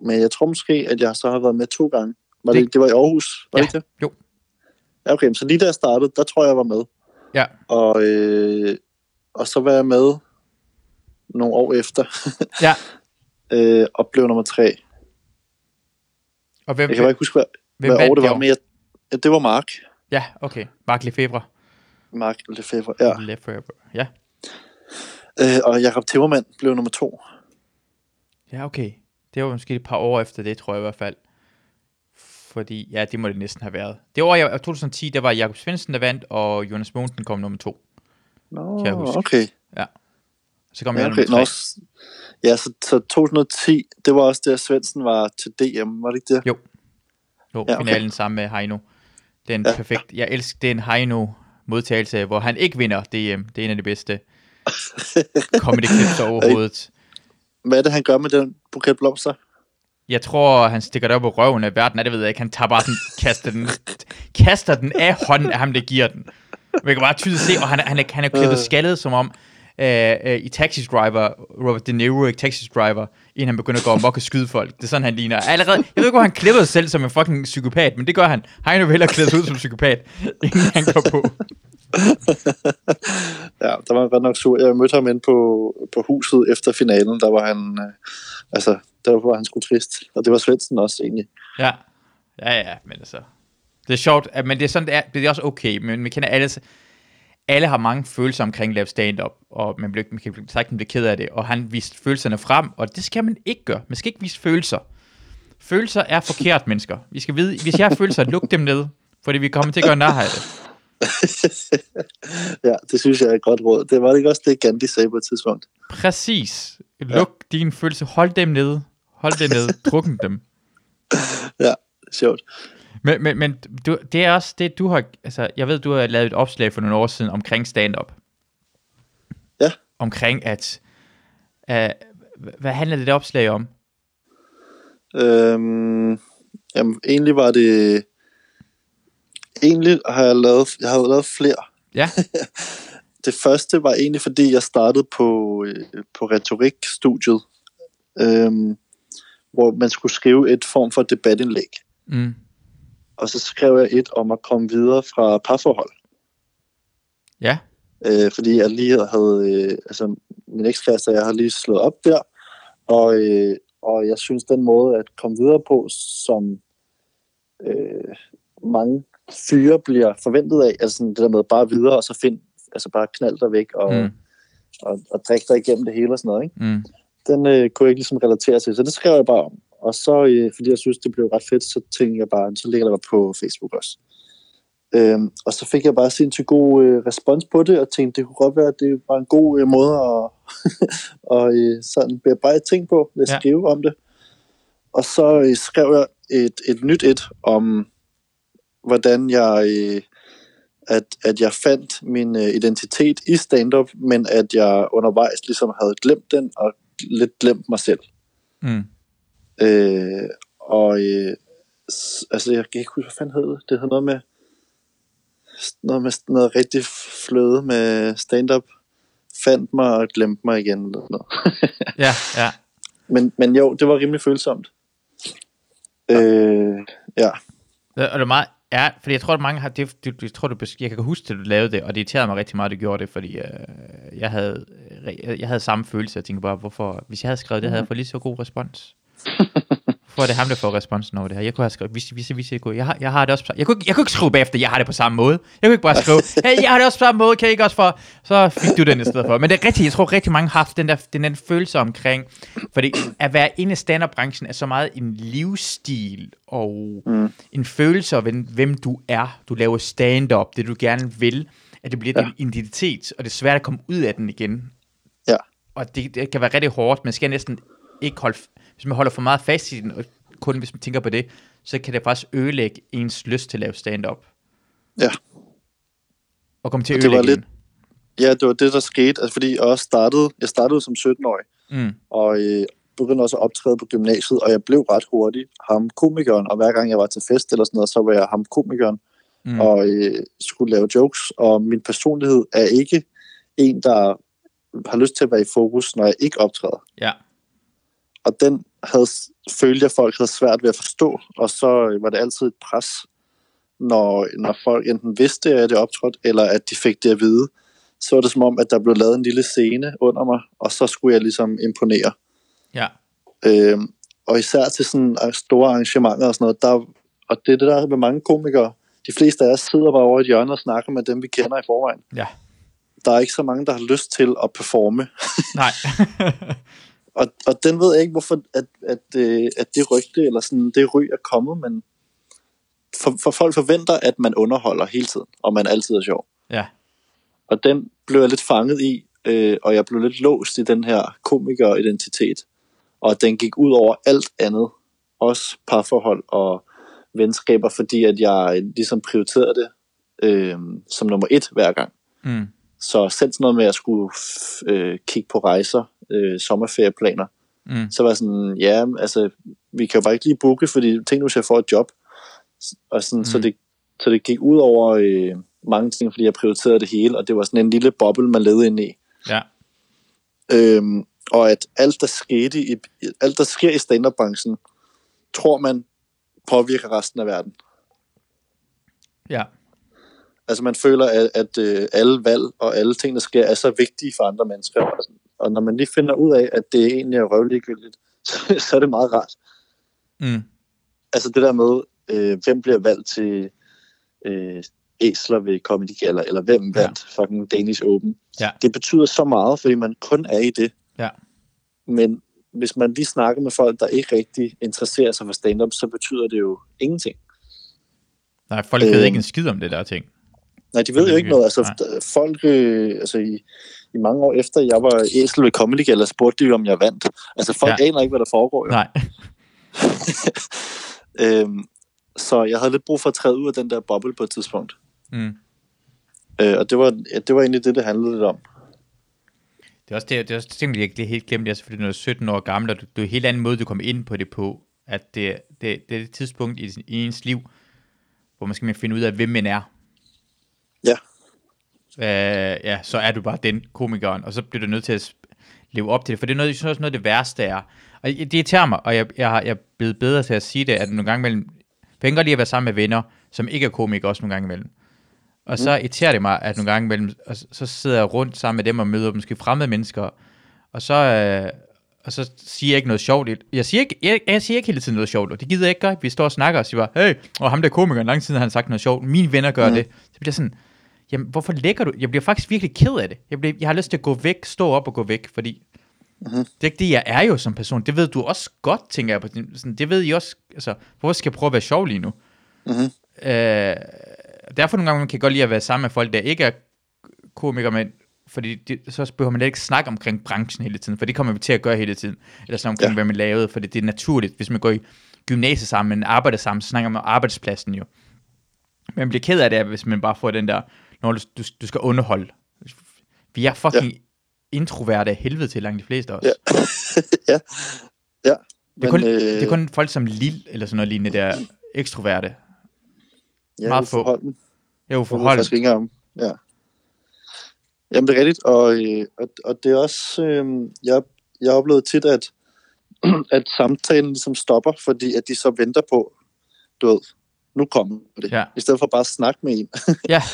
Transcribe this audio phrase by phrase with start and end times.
[0.03, 2.14] men jeg tror måske, at jeg så har været med to gange.
[2.44, 4.03] Var det, Det- det, det var i Aarhus, var Ja, det ikke det?
[4.03, 4.12] jo.
[5.07, 6.83] Ja, okay, så lige da jeg startede, der tror jeg, jeg var med.
[7.35, 7.44] Ja.
[7.68, 8.77] Og, øh,
[9.35, 10.14] og så var jeg med
[11.29, 12.05] nogle år efter,
[12.67, 12.75] Ja.
[13.53, 14.77] øh, og blev nummer tre.
[16.67, 17.45] Og hvem, Jeg kan bare ikke huske, hvad,
[17.79, 18.57] hvem hvad år det var, men jeg,
[19.12, 19.71] ja, det var Mark.
[20.11, 20.67] Ja, okay.
[20.87, 21.41] Mark Lefebvre.
[22.12, 23.14] Mark Lefebvre, ja.
[23.21, 23.75] Lefebvre.
[23.95, 24.07] Ja.
[25.41, 27.21] Øh, og Jakob Timmermand blev nummer to.
[28.53, 28.93] Ja, okay.
[29.35, 31.14] Det var måske et par år efter det, tror jeg i hvert fald.
[32.51, 33.97] Fordi, ja, det må det næsten have været.
[34.14, 37.59] Det år, jeg, 2010, der var Jakob Svendsen, der vandt, og Jonas Mogensen kom nummer
[37.59, 37.85] to.
[38.51, 39.17] Nå, Kan jeg huske.
[39.19, 39.47] okay.
[40.73, 41.25] Så kom Ja, jeg okay.
[41.29, 41.39] Nå,
[42.45, 46.35] ja, så, så 2010, det var også der Svendsen var til DM, var det ikke
[46.35, 46.43] det?
[46.47, 46.57] Jo.
[47.55, 47.87] Jo, Ja, ja, okay.
[47.87, 48.79] finalen sammen med Heino.
[49.47, 49.71] Det er en Ja.
[49.71, 49.77] ja.
[49.77, 51.27] perfekt, jeg elsker, det er en Heino
[51.67, 53.43] modtagelse, hvor han ikke vinder DM.
[53.57, 54.21] Det er en af de bedste
[55.65, 56.91] comedy clips overhovedet.
[57.65, 59.33] Hvad er det, han gør med den buket blomster?
[60.09, 62.41] Jeg tror, han stikker det op i røven af verden, det ved jeg ikke.
[62.41, 63.69] Han tager bare sådan, kaster den,
[64.35, 66.27] kaster den af hånden af ham, der giver den.
[66.85, 68.64] Man kan bare tydeligt se, og han, er- han, er, han er klippet Øh.
[68.64, 69.31] skaldet, som om
[69.81, 71.29] øh, øh, i Taxi Driver,
[71.67, 74.77] Robert De Niro i Taxi Driver, inden han begynder at gå amok og skyde folk.
[74.77, 75.37] Det er sådan, han ligner.
[75.41, 78.14] Allerede, jeg ved ikke, hvor han klipper sig selv som en fucking psykopat, men det
[78.14, 78.43] gør han.
[78.64, 80.07] Han vil hellere klæde sig ud som psykopat,
[80.45, 81.23] inden han går på.
[83.62, 84.67] Ja, der var han godt nok sur.
[84.67, 85.35] Jeg mødte ham inde på,
[85.95, 87.21] på huset efter finalen.
[87.21, 87.93] Der var han, øh,
[88.53, 89.93] altså, der var han sgu trist.
[90.17, 91.27] Og det var Svendsen også egentlig.
[91.59, 91.71] Ja,
[92.43, 93.17] ja, ja, men altså...
[93.88, 96.05] Det er sjovt, at- men det er sådan, det er, det er også okay, men
[96.05, 96.51] vi kender alle,
[97.48, 100.88] alle har mange følelser omkring lave stand-up, og man, bliver, man kan sagt, man bliver
[100.88, 103.81] ked af det, og han viste følelserne frem, og det skal man ikke gøre.
[103.88, 104.79] Man skal ikke vise følelser.
[105.61, 106.98] Følelser er forkert, mennesker.
[107.11, 108.87] Vi skal vide, hvis jeg har følelser, luk dem ned,
[109.24, 110.42] fordi vi kommer til at gøre nær af det.
[112.64, 113.85] ja, det synes jeg er et godt råd.
[113.85, 115.66] Det var det ikke også det, Gandhi sagde på et tidspunkt.
[115.90, 116.79] Præcis.
[117.01, 117.59] Luk ja.
[117.59, 118.07] dine følelser.
[118.07, 118.83] Hold dem nede.
[119.14, 119.72] Hold dem nede.
[119.90, 120.40] Drukken dem.
[121.61, 121.74] Ja,
[122.12, 122.40] sjovt.
[123.03, 125.05] Men, men, men du, det er også det, du har...
[125.25, 128.13] Altså, jeg ved, du har lavet et opslag for nogle år siden omkring stand-up.
[129.61, 129.73] Ja.
[129.99, 130.81] Omkring at...
[131.71, 131.89] Uh,
[132.59, 133.69] hvad handler det opslag om?
[135.15, 136.21] Øhm,
[136.75, 138.05] jamen, egentlig var det...
[139.63, 141.65] Egentlig har jeg lavet, jeg har lavet flere.
[141.95, 142.11] Ja,
[143.25, 147.41] Det første var egentlig, fordi jeg startede på, øh, på retorikstudiet,
[148.21, 148.77] øhm,
[149.53, 151.73] hvor man skulle skrive et form for debatindlæg.
[152.07, 152.35] mm,
[153.18, 155.90] Og så skrev jeg et om at komme videre fra parforhold.
[157.40, 157.59] ja,
[158.07, 160.14] Øh, fordi jeg lige havde, øh, altså
[160.46, 162.20] min ekskæreste og jeg har lige slået op der,
[162.87, 165.87] og, øh, og jeg synes den måde at komme videre på,
[166.24, 166.59] som
[167.66, 168.14] øh,
[168.64, 169.04] mange
[169.50, 172.40] fyre bliver forventet af, altså sådan det der med bare videre, og så find,
[172.72, 174.00] altså bare knald dig væk, og, Mm.
[174.00, 174.11] mm.
[174.83, 176.57] og, og drik dig igennem det hele og sådan noget, ikke?
[176.64, 176.85] mm,
[177.26, 179.59] den øh, kunne jeg ikke ligesom relatere til, så det skrev jeg bare om.
[179.83, 182.69] Og så, øh, fordi jeg synes, det blev ret fedt, så tænkte jeg bare, så
[182.69, 183.99] ligger det bare på Facebook også.
[184.95, 188.27] Øhm, og så fik jeg bare sindssygt god øh, respons på det, og tænkte, det
[188.27, 190.31] kunne godt være, at det var en god øh, måde at
[191.37, 193.38] og, øh, sådan bearbejde ting på, at Ja.
[193.38, 193.95] skrive om det.
[194.93, 196.07] Og så øh, skrev jeg
[196.45, 197.87] et, et nyt et om,
[198.87, 200.03] hvordan jeg, øh,
[200.88, 205.95] at, at jeg fandt min øh, identitet i stand-up, men at jeg undervejs ligesom havde
[206.03, 206.73] glemt den, og
[207.11, 208.01] lidt glemt mig selv.
[208.62, 208.85] mm.
[209.62, 210.29] Øh,
[210.61, 211.37] og øh,
[212.31, 213.62] altså, jeg kan ikke huske, hvad fanden hed det?
[213.68, 214.21] Det hed noget med
[215.83, 216.85] noget med noget rigtig
[217.29, 218.64] fløde med stand-up
[219.44, 220.85] fandt mig og glemte mig igen.
[220.85, 221.27] Eller noget.
[221.99, 222.51] Ja, ja.
[223.09, 224.73] men, men jo, det var rimelig følsomt.
[226.11, 226.79] Øh,
[227.16, 227.31] ja.
[227.97, 230.49] Og det er meget, ja, fordi jeg tror, at mange har, det, du, jeg tror,
[230.49, 232.77] du, jeg kan huske, at du lavede det, og det irriterede mig rigtig meget, at
[232.77, 233.44] du gjorde det, fordi øh,
[234.18, 234.64] jeg, havde,
[235.05, 237.81] jeg, jeg havde samme følelse, jeg tænkte bare, hvorfor, hvis jeg havde skrevet det, havde
[237.81, 238.97] jeg fået lige så god respons.
[240.22, 241.44] Er det ham, der får responsen over det her?
[241.44, 243.52] Jeg kunne have skrevet, hvis, hvis, hvis jeg kunne, jeg har, jeg har det også,
[243.57, 245.38] jeg kunne, jeg kunne ikke skrive bagefter, jeg har det på samme måde.
[245.62, 247.50] Jeg kunne ikke bare skrive, hey, jeg har det også på samme måde, kan jeg
[247.50, 249.38] ikke også for, så fik du den i stedet for.
[249.38, 251.78] Men det er rigtigt, jeg tror rigtig mange har haft den der, den der følelse
[251.78, 252.24] omkring,
[252.74, 257.33] fordi at være inde i stand-up-branchen er så meget en livsstil, og mm.
[257.52, 259.40] en følelse af, hvem, du er.
[259.48, 261.48] Du laver stand-up, det du gerne vil,
[261.83, 262.14] at det bliver.
[262.20, 262.31] Ja.
[262.38, 264.70] din identitet, og det er svært at komme ud af den igen
[265.28, 265.37] Ja.
[265.74, 267.59] og det, det kan være rigtig hårdt, man skal næsten
[268.02, 268.38] ikke holde,
[268.79, 270.05] hvis man holder for meget fast i den, og
[270.41, 271.27] kun hvis man tænker på det,
[271.64, 274.27] så kan det faktisk ødelægge ens lyst til at lave stand-up,
[275.01, 275.11] Ja.
[276.62, 277.49] og komme til at Og det var ødelægge lidt-
[278.21, 279.21] Ja, det var det, der skete.
[279.23, 281.85] Altså, fordi jeg også startede, jeg startede som 17-årig, den.
[281.87, 281.93] Mm.
[282.11, 286.47] og øh, begyndte også at optræde på gymnasiet, og jeg blev ret hurtig ham komikeren,
[286.51, 289.01] og hver gang jeg var til fest eller sådan noget, så var jeg ham komikeren,
[289.45, 289.61] mm.
[289.61, 293.03] og øh, skulle lave jokes, og min personlighed er ikke
[293.57, 293.99] en, der
[294.91, 296.83] har lyst til at være i fokus, når jeg ikke optræder.
[297.01, 297.12] Ja,
[298.24, 299.07] Og den havde,
[299.61, 302.54] følte jeg, folk havde svært ved at forstå, og så øh, var det altid et
[302.70, 302.87] pres,
[303.81, 307.48] når, når folk enten vidste, at jeg optrådte, eller at de fik det at vide.
[308.00, 310.72] Så var det som om, at der blev lavet en lille scene under mig, og
[310.72, 312.12] så skulle jeg ligesom imponere.
[312.74, 312.87] ja,
[313.46, 313.92] Øhm,
[314.26, 316.72] og især til sådan øh, store arrangementer og sådan noget, der,
[317.28, 318.72] og det er det der med mange komikere.
[319.07, 321.26] De fleste af os sidder bare over i et hjørne og snakker med dem, vi
[321.28, 322.00] kender i forvejen.
[322.16, 322.26] ja,
[323.04, 325.07] Der er ikke så mange, der har lyst til at performe.
[325.54, 325.70] nej,
[327.18, 330.70] Og, og den ved jeg ikke, hvorfor at, at, øh, at det rygte, eller sådan,
[330.70, 331.83] det ry er kommet, men
[333.02, 336.26] for, for folk forventer, at man underholder hele tiden, og man altid er sjov.
[336.50, 336.66] ja,
[337.48, 340.85] Og den blev jeg lidt fanget i, øh, og jeg blev lidt låst i den
[340.85, 342.38] her komikeridentitet.
[343.00, 344.68] Og den gik ud over alt andet,
[345.20, 346.64] også parforhold og
[347.14, 349.68] venskaber, fordi at jeg ligesom prioriterede det
[350.22, 350.59] øh,
[350.90, 351.92] som nummer et hver gang.
[352.22, 352.46] mm.
[352.81, 354.11] Så selv sådan noget med, at jeg skulle
[354.66, 357.27] øh, kigge på rejser, øh, sommerferieplaner,
[357.71, 357.90] Mm.
[357.90, 359.31] så var sådan, ja, altså,
[359.73, 361.92] vi kan jo bare ikke lige booke, fordi tænk nu, hvis jeg får et job.
[362.90, 363.25] Og sådan, mm.
[363.25, 363.57] så, det,
[364.01, 365.37] så det gik ud over øh,
[365.68, 368.42] mange ting, fordi jeg prioriterede det hele, og det var sådan en lille boble, man
[368.42, 368.97] levede ind i.
[369.29, 369.40] ja,
[370.53, 372.77] Øhm, og at alt der skete i,
[373.21, 374.57] alt der sker i stand-up-branchen,
[375.35, 375.85] tror man
[376.51, 377.55] påvirker resten af verden.
[379.31, 379.42] ja,
[380.49, 383.71] Altså man føler, at, at øh, alle valg og alle ting, der sker, er så
[383.79, 384.81] vigtige for andre mennesker.
[384.81, 385.16] Og, sådan.
[385.38, 387.96] Og når man lige finder ud af, at det egentlig er røvligegyldigt,
[388.29, 389.33] så, så er det meget rart.
[390.20, 390.42] mm.
[391.12, 393.51] Altså det der med, øh, hvem bliver valgt til
[394.27, 394.62] øh,
[395.01, 396.81] æsler ved Comedy Gala, eller hvem Ja.
[396.83, 398.16] vandt fucking Danish Open.
[398.40, 398.51] Ja.
[398.62, 400.72] Det betyder så meget, fordi man kun er i det.
[400.98, 401.09] Ja.
[401.87, 402.22] Men
[402.53, 406.29] hvis man lige snakker med folk, der ikke rigtig interesserer sig for stand-up, så betyder
[406.29, 407.16] det jo ingenting.
[408.51, 409.05] Nej, folk ved Øhm.
[409.05, 410.05] ikke en skid om det der ting.
[410.74, 411.44] Nej, de ved jo ikke noget.
[411.44, 412.01] Altså, nej.
[412.14, 413.44] folk, øh, altså i,
[413.94, 417.09] i mange år efter, jeg var æsel ved Comedy Gala, spurgte de, om jeg vandt.
[417.37, 417.85] Altså, folk Ja.
[417.87, 418.66] aner ikke, hvad der foregår.
[418.66, 418.70] Jo.
[418.70, 418.88] Nej,
[421.24, 421.64] øhm,
[422.16, 424.31] så jeg havde lidt brug for at træde ud af den der boble på et
[424.31, 424.77] tidspunkt.
[425.12, 425.33] mm.
[426.40, 428.37] Øh, og det var, ja, det var egentlig det, det handlede lidt om.
[429.59, 431.92] Det er også det, det er også jeg ikke helt glemt, det er selvfølgelig, er
[431.92, 434.16] 17 år gammel, og du, du er en helt anden måde, du kommer ind på
[434.16, 437.40] det på, at det, det, det er et tidspunkt i, i ens liv,
[438.38, 439.70] hvor man skal finde ud af, hvem man er.
[440.85, 440.96] Ja.
[441.99, 442.05] Øh,
[442.65, 445.13] ja, så er du bare den komikeren, og så bliver du nødt til at
[445.73, 447.45] leve op til det, for det er noget, jeg synes også noget af det værste
[447.45, 447.57] er.
[448.03, 450.65] Og det irriterer mig, og jeg, jeg, har, jeg er blevet bedre til at sige
[450.65, 451.49] det, at nogle gange imellem,
[451.83, 454.23] for jeg kan godt lide at være sammen med venner, som ikke er komikere også
[454.23, 454.71] nogle gange imellem.
[455.47, 458.57] Og så irriterer det mig, at nogle gange imellem, og så- sidder jeg rundt sammen
[458.57, 460.11] med dem og møder måske fremmede mennesker,
[460.73, 461.51] og så, øh,
[462.05, 463.29] og så siger jeg ikke noget sjovt.
[463.53, 465.69] Jeg siger ikke, jeg, jeg siger ikke hele tiden noget sjovt, og det gider jeg
[465.71, 465.97] ikke gøre.
[466.03, 468.41] Vi står og snakker og siger bare, hey, og ham der komikeren, lang tid har
[468.41, 469.05] han sagt noget sjovt.
[469.05, 469.75] Mine venner gør mm.
[469.75, 469.85] Det.
[470.13, 470.55] Så bliver jeg sådan,
[471.12, 471.92] jamen, hvorfor lægger du?
[471.99, 473.18] Jeg bliver faktisk virkelig ked af det.
[473.31, 475.62] Jeg, bliver, jeg har lyst til at gå væk, stå op og gå væk, fordi
[476.21, 476.31] Mhm.
[476.37, 477.83] det er ikke det, jeg er jo som person.
[477.83, 479.29] Det ved du også godt, tænker jeg på.
[479.55, 480.37] Sådan, det ved I også.
[480.54, 482.13] Altså, hvorfor skal jeg prøve at være sjov lige nu?
[482.67, 482.75] Mhm.
[483.23, 483.75] Øh,
[484.56, 486.50] derfor nogle gange kan jeg godt lide at være sammen med folk, der ikke er
[487.35, 487.88] komikere, men
[488.27, 491.38] fordi det, så behøver man ikke snakke omkring branchen hele tiden, for det kommer vi
[491.38, 492.17] til at gøre hele tiden.
[492.46, 492.94] Eller sådan omkring, ja.
[492.94, 494.37] Hvad man lavede, for det, det er naturligt.
[494.37, 494.81] Hvis man går i
[495.27, 497.85] gymnasiet sammen, men arbejder sammen, så snakker man om arbejdspladsen jo.
[498.88, 500.61] Men man bliver ked af det, hvis man bare får den der,
[501.03, 502.29] når du, du, du skal underholde.
[503.35, 503.99] Vi er fucking ja.
[504.53, 506.35] introverte af helvede til langt de fleste også.
[506.49, 506.61] Ja.
[507.33, 507.38] ja.
[508.25, 508.35] Ja.
[508.75, 511.25] Det er, kun, øh, det er kun folk som Lil, eller sådan noget lignende, der
[511.25, 511.38] er
[511.75, 512.35] ekstroverte.
[513.61, 514.21] ja, meget få.
[514.88, 515.05] Jeg er jo
[515.61, 515.90] Jeg om.
[516.17, 516.33] Ja.
[517.94, 521.03] Jamen, det er rigtigt, og, øh, og, og det er også, øh, jeg,
[521.40, 522.31] jeg har oplevet tit, at,
[523.37, 526.13] at samtalen ligesom stopper, fordi at de så venter på,
[526.81, 527.01] du ved,
[527.59, 528.44] nu kommer det, Ja.
[528.56, 529.69] i stedet for bare at snakke med en.
[530.09, 530.23] Ja,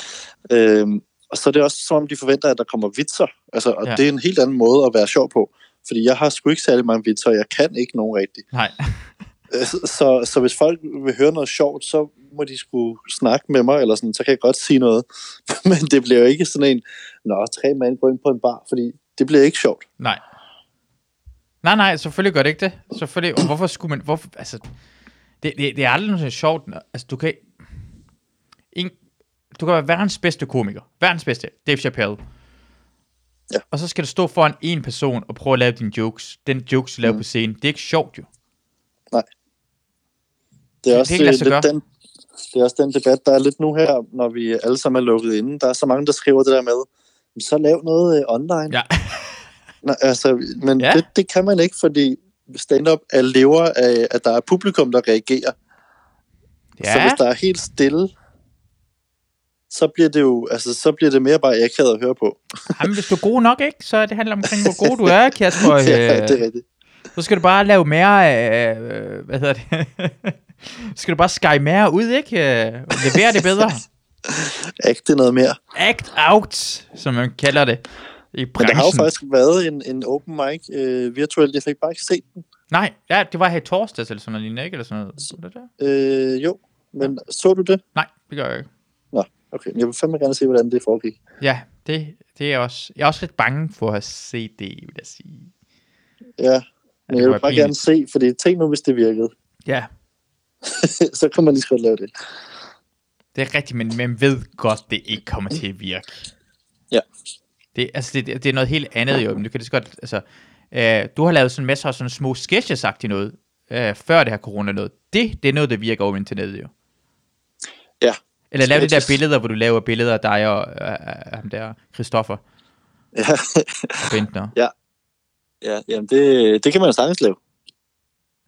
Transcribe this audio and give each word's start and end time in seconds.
Øhm, 0.53 1.01
og 1.31 1.37
så 1.39 1.51
er 1.51 1.53
det 1.53 1.63
også 1.63 1.77
som 1.87 1.97
om, 1.97 2.07
de 2.09 2.17
forventer, 2.17 2.49
at 2.51 2.59
der 2.59 2.65
kommer 2.65 2.89
vitser. 2.97 3.27
Altså, 3.53 3.71
og 3.73 3.87
Ja. 3.87 3.95
det 3.97 4.05
er 4.05 4.09
en 4.09 4.19
helt 4.19 4.39
anden 4.39 4.57
måde 4.57 4.87
at 4.87 4.91
være 4.95 5.07
sjov 5.07 5.31
på. 5.31 5.51
Fordi 5.87 6.05
jeg 6.05 6.17
har 6.17 6.29
sgu 6.29 6.51
ikke 6.51 6.63
særlig 6.63 6.85
mange 6.87 7.05
vitser, 7.05 7.31
og 7.31 7.37
jeg 7.37 7.49
kan 7.57 7.77
ikke 7.77 7.97
nogen 7.97 8.17
rigtigt. 8.17 8.53
nej. 8.53 8.71
Øh, 9.55 9.65
Så, 9.67 10.21
så 10.33 10.41
hvis 10.41 10.55
folk 10.59 10.81
vil 11.05 11.15
høre 11.19 11.33
noget 11.33 11.49
sjovt, 11.49 11.85
så 11.85 12.09
må 12.37 12.45
de 12.45 12.59
skulle 12.59 12.99
snakke 13.19 13.53
med 13.53 13.63
mig, 13.63 13.81
eller 13.81 13.95
sådan, 13.95 14.15
så 14.15 14.25
kan 14.25 14.31
jeg 14.31 14.39
godt 14.41 14.57
sige 14.57 14.79
noget. 14.79 15.05
Men 15.71 15.79
det 15.91 16.03
bliver 16.03 16.19
jo 16.21 16.25
ikke 16.27 16.45
sådan 16.45 16.69
en, 16.77 16.83
nå, 17.25 17.47
tre 17.47 17.75
mand 17.75 17.99
går 17.99 18.09
ind 18.09 18.19
på 18.25 18.29
en 18.31 18.41
bar, 18.41 18.65
fordi 18.69 18.93
det 19.19 19.27
bliver 19.27 19.43
ikke 19.43 19.59
sjovt. 19.59 19.85
Nej. 19.99 20.19
Nej, 21.63 21.77
nej, 21.77 21.97
selvfølgelig 21.97 22.35
gør 22.35 22.43
det 22.43 22.51
ikke 22.51 22.61
det. 22.61 22.73
Selvfølgelig. 22.99 23.39
Og 23.39 23.47
hvorfor 23.47 23.67
skulle 23.67 23.91
man... 23.91 24.01
Hvorfor, 24.05 24.29
altså, 24.37 24.59
det, 25.45 25.53
det, 25.59 25.77
det 25.77 25.85
er 25.85 25.91
aldrig 25.91 26.11
noget 26.17 26.33
sjovt. 26.33 26.69
når- 26.69 26.83
Altså, 26.95 27.07
du 27.11 27.17
kan... 27.17 27.35
En, 28.73 28.91
du 29.61 29.67
kan 29.67 29.75
være 29.75 29.89
verdens 29.89 30.19
bedste 30.19 30.47
komiker. 30.47 30.81
Verdens 31.01 31.25
bedste. 31.25 31.49
Dave 31.67 31.77
Chappelle. 31.77 32.17
Ja. 33.53 33.59
Og 33.71 33.79
så 33.79 33.89
skal 33.89 34.05
du 34.05 34.09
stå 34.09 34.27
foran 34.27 34.55
en 34.61 34.83
person 34.83 35.25
og 35.29 35.35
prøve 35.35 35.53
at 35.55 35.59
lave 35.59 35.73
dine 35.73 35.99
jokes. 35.99 36.39
Den 36.47 36.59
jokes, 36.73 36.97
du 36.97 37.03
laver 37.03 37.13
Mm. 37.13 37.19
på 37.19 37.23
scenen. 37.23 37.55
Det 37.57 37.65
er 37.65 37.69
ikke 37.69 37.81
sjovt, 37.81 38.19
jo. 38.19 38.23
Det 40.85 40.91
er 40.91 40.95
Det 40.95 41.01
også 41.01 41.11
kan 41.11 41.15
ikke 41.15 41.25
lade 41.25 41.39
sig 41.39 41.47
øh, 41.47 41.51
gøre. 41.51 41.63
lidt 41.63 41.73
den, 41.73 41.83
det 42.55 42.61
er 42.61 42.65
også 42.65 42.77
den 42.79 42.93
debat, 42.93 43.19
der 43.27 43.33
er 43.33 43.39
lidt 43.39 43.61
nu 43.61 43.75
her, 43.75 44.07
når 44.13 44.29
vi 44.29 44.53
alle 44.53 44.79
sammen 44.79 45.01
er 45.01 45.05
lukket 45.05 45.35
inde. 45.35 45.59
Der 45.59 45.67
er 45.69 45.73
så 45.73 45.87
mange, 45.87 46.07
der 46.07 46.13
skriver 46.13 46.43
det 46.43 46.53
der 46.53 46.63
med, 46.63 46.85
så 47.43 47.59
lav 47.59 47.83
noget 47.85 48.19
øh, 48.19 48.25
online. 48.29 48.79
Ja. 48.79 48.83
Nå, 49.83 49.95
altså, 50.01 50.55
men 50.63 50.81
Ja. 50.81 50.87
ja. 50.87 50.93
det, 50.93 51.05
det 51.17 51.29
kan 51.33 51.45
man 51.45 51.61
ikke, 51.61 51.77
fordi 51.81 52.17
stand-up 52.57 52.99
er 53.13 53.23
lever 53.23 53.63
af, 53.77 54.07
at 54.11 54.25
der 54.25 54.37
er 54.37 54.41
publikum, 54.47 54.93
der 54.93 55.01
reagerer. 55.09 55.53
Ja. 56.85 56.93
Så 56.93 57.01
hvis 57.01 57.13
der 57.19 57.29
er 57.29 57.35
helt 57.35 57.61
stille, 57.61 58.09
så 59.71 59.89
bliver 59.95 60.09
det 60.09 60.21
jo, 60.21 60.49
altså, 60.51 60.75
så 60.75 60.93
bliver 60.93 61.11
det 61.11 61.23
mere 61.23 61.39
bare 61.39 61.55
akavet 61.57 61.95
at 61.95 62.01
høre 62.01 62.15
på. 62.15 62.39
Jamen, 62.83 62.95
hvis 62.95 63.07
du 63.07 63.15
er 63.15 63.21
god 63.21 63.43
nok, 63.43 63.61
ikke? 63.61 63.77
Så 63.81 64.07
det 64.07 64.17
handler 64.17 64.37
omkring, 64.37 64.63
hvor 64.63 64.89
god 64.89 64.97
du 64.97 65.05
er, 65.05 65.31
Kasper. 65.39 65.75
ja, 65.77 66.23
Øh, 66.23 66.29
det 66.29 66.41
er 66.41 66.45
rigtigt. 66.45 66.67
Så 67.15 67.23
skal 67.23 67.37
du 67.37 67.43
bare 67.43 67.65
lave 67.65 67.85
mere, 67.85 68.17
øh, 68.77 69.25
hvad 69.27 69.39
hedder 69.41 69.53
det? 69.53 69.87
så 70.97 70.97
skal 71.03 71.13
du 71.13 71.17
bare 71.17 71.29
sky 71.29 71.57
mere 71.61 71.93
ud, 71.93 72.09
ikke? 72.09 72.37
Øh, 72.67 72.73
levere 73.05 73.33
det 73.33 73.43
bedre. 73.43 73.71
Ægte 74.87 75.17
noget 75.17 75.35
mere. 75.35 75.55
Act 75.77 76.13
out, 76.29 76.55
som 76.97 77.15
man 77.15 77.31
kalder 77.39 77.65
det 77.65 77.79
i 78.35 78.45
Men 78.45 78.69
der 78.69 78.75
har 78.75 78.83
jo 78.83 78.91
branchen. 78.97 78.99
faktisk 78.99 79.23
været 79.33 79.67
en, 79.67 79.83
en 79.87 80.05
open 80.07 80.37
mic 80.37 80.69
øh, 80.73 81.17
virtuelt. 81.17 81.55
Jeg 81.55 81.63
fik 81.63 81.77
bare 81.77 81.91
ikke 81.91 82.03
set 82.03 82.25
den. 82.35 82.45
Nej, 82.73 82.93
ja, 83.11 83.25
det 83.33 83.41
var 83.41 83.49
her 83.49 83.57
i 83.57 83.61
torsdags 83.61 84.11
eller 84.11 84.21
sådan 84.21 84.33
noget 84.33 84.43
lignende, 84.43 84.65
ikke? 84.65 84.75
Eller 84.75 84.85
sådan 84.85 85.01
noget. 85.01 85.33
Var 85.39 85.49
det 85.49 85.59
der? 85.81 86.35
Øh, 86.35 86.45
jo, 86.45 86.59
men 86.93 87.19
så 87.31 87.55
du 87.55 87.63
det? 87.63 87.81
Nej, 87.95 88.07
det 88.31 88.37
gør 88.37 88.49
jeg 88.49 88.59
ikke. 88.59 88.71
Nå, 89.13 89.25
okay. 89.53 89.71
Jeg 89.77 89.87
vil 89.87 89.95
fandme 89.95 90.19
gerne 90.19 90.35
se, 90.35 90.47
hvordan 90.47 90.71
det 90.71 90.83
foregik. 90.83 91.21
Ja, 91.43 91.61
det, 91.87 92.15
det 92.39 92.53
er 92.53 92.59
også... 92.59 92.93
Jeg 92.97 93.03
er 93.03 93.07
også 93.07 93.27
lidt 93.27 93.37
bange 93.37 93.69
for 93.73 93.91
at 93.91 94.05
se 94.05 94.49
det, 94.59 94.69
vil 94.69 94.95
jeg 94.99 95.07
sige. 95.07 95.53
Ja, 96.39 96.55
det 96.55 96.63
men 97.09 97.19
jeg 97.19 97.31
vil 97.31 97.41
bare 97.41 97.55
gerne 97.55 97.75
se, 97.75 98.07
fordi 98.13 98.33
tænk 98.33 98.59
nu, 98.59 98.69
hvis 98.69 98.81
det 98.81 98.97
virkede. 98.97 99.29
Ja, 99.67 99.85
så 101.21 101.29
kan 101.35 101.45
man 101.45 101.55
lige 101.55 101.63
så 101.63 101.69
godt 101.69 101.81
lave 101.81 101.97
det. 101.97 102.11
det 103.37 103.43
er 103.43 103.55
rigtigt, 103.55 103.77
men 103.77 103.97
man 103.97 104.21
ved 104.21 104.57
godt, 104.57 104.81
det 104.91 105.03
ikke 105.05 105.25
kommer 105.25 105.51
til 105.51 105.69
at 105.69 105.81
virke. 105.81 106.13
Ja. 106.93 107.01
Det, 107.77 107.91
altså, 107.95 108.11
det, 108.15 108.27
det 108.27 108.47
er 108.47 108.53
noget 108.53 108.69
helt 108.69 108.89
andet 108.93 109.25
jo, 109.25 109.35
men 109.35 109.45
du 109.45 109.51
kan 109.51 109.59
det 109.59 109.67
så 109.67 109.71
godt, 109.71 109.95
altså, 110.03 110.21
øh, 110.73 111.09
du 111.17 111.25
har 111.25 111.33
lavet 111.33 111.53
sådan 111.53 111.67
masser 111.67 111.89
af 111.89 111.95
sådan 111.95 112.11
små 112.11 112.35
sketches 112.35 112.85
noget, 113.05 113.35
øh, 113.71 113.95
før 113.95 114.25
det 114.25 114.33
her 114.33 114.39
corona 114.39 114.73
noget. 114.73 114.91
Det, 115.13 115.43
det 115.43 115.49
er 115.49 115.53
noget, 115.53 115.71
der 115.71 115.77
virker 115.77 116.05
over 116.05 116.17
internettet 116.17 116.63
jo. 116.63 116.69
Ja. 118.03 118.15
Eller 118.51 118.67
lave 118.67 118.81
de 118.81 118.89
der 118.89 119.05
billeder, 119.09 119.39
hvor 119.39 119.49
du 119.49 119.55
laver 119.55 119.81
billeder 119.81 120.15
af 120.15 120.21
dig 120.21 120.49
og 120.49 120.73
øh, 120.81 120.97
ham 121.33 121.51
der, 121.51 121.75
Christoffer 121.95 122.37
Ja, 123.17 123.33
og 123.83 124.11
Bentner. 124.11 124.49
ja 124.57 124.69
jamen 125.89 126.07
det, 126.07 126.65
det 126.65 126.73
kan 126.73 126.81
man 126.81 126.89
jo 126.89 126.93
sagtens 126.93 127.21
lave. 127.21 127.37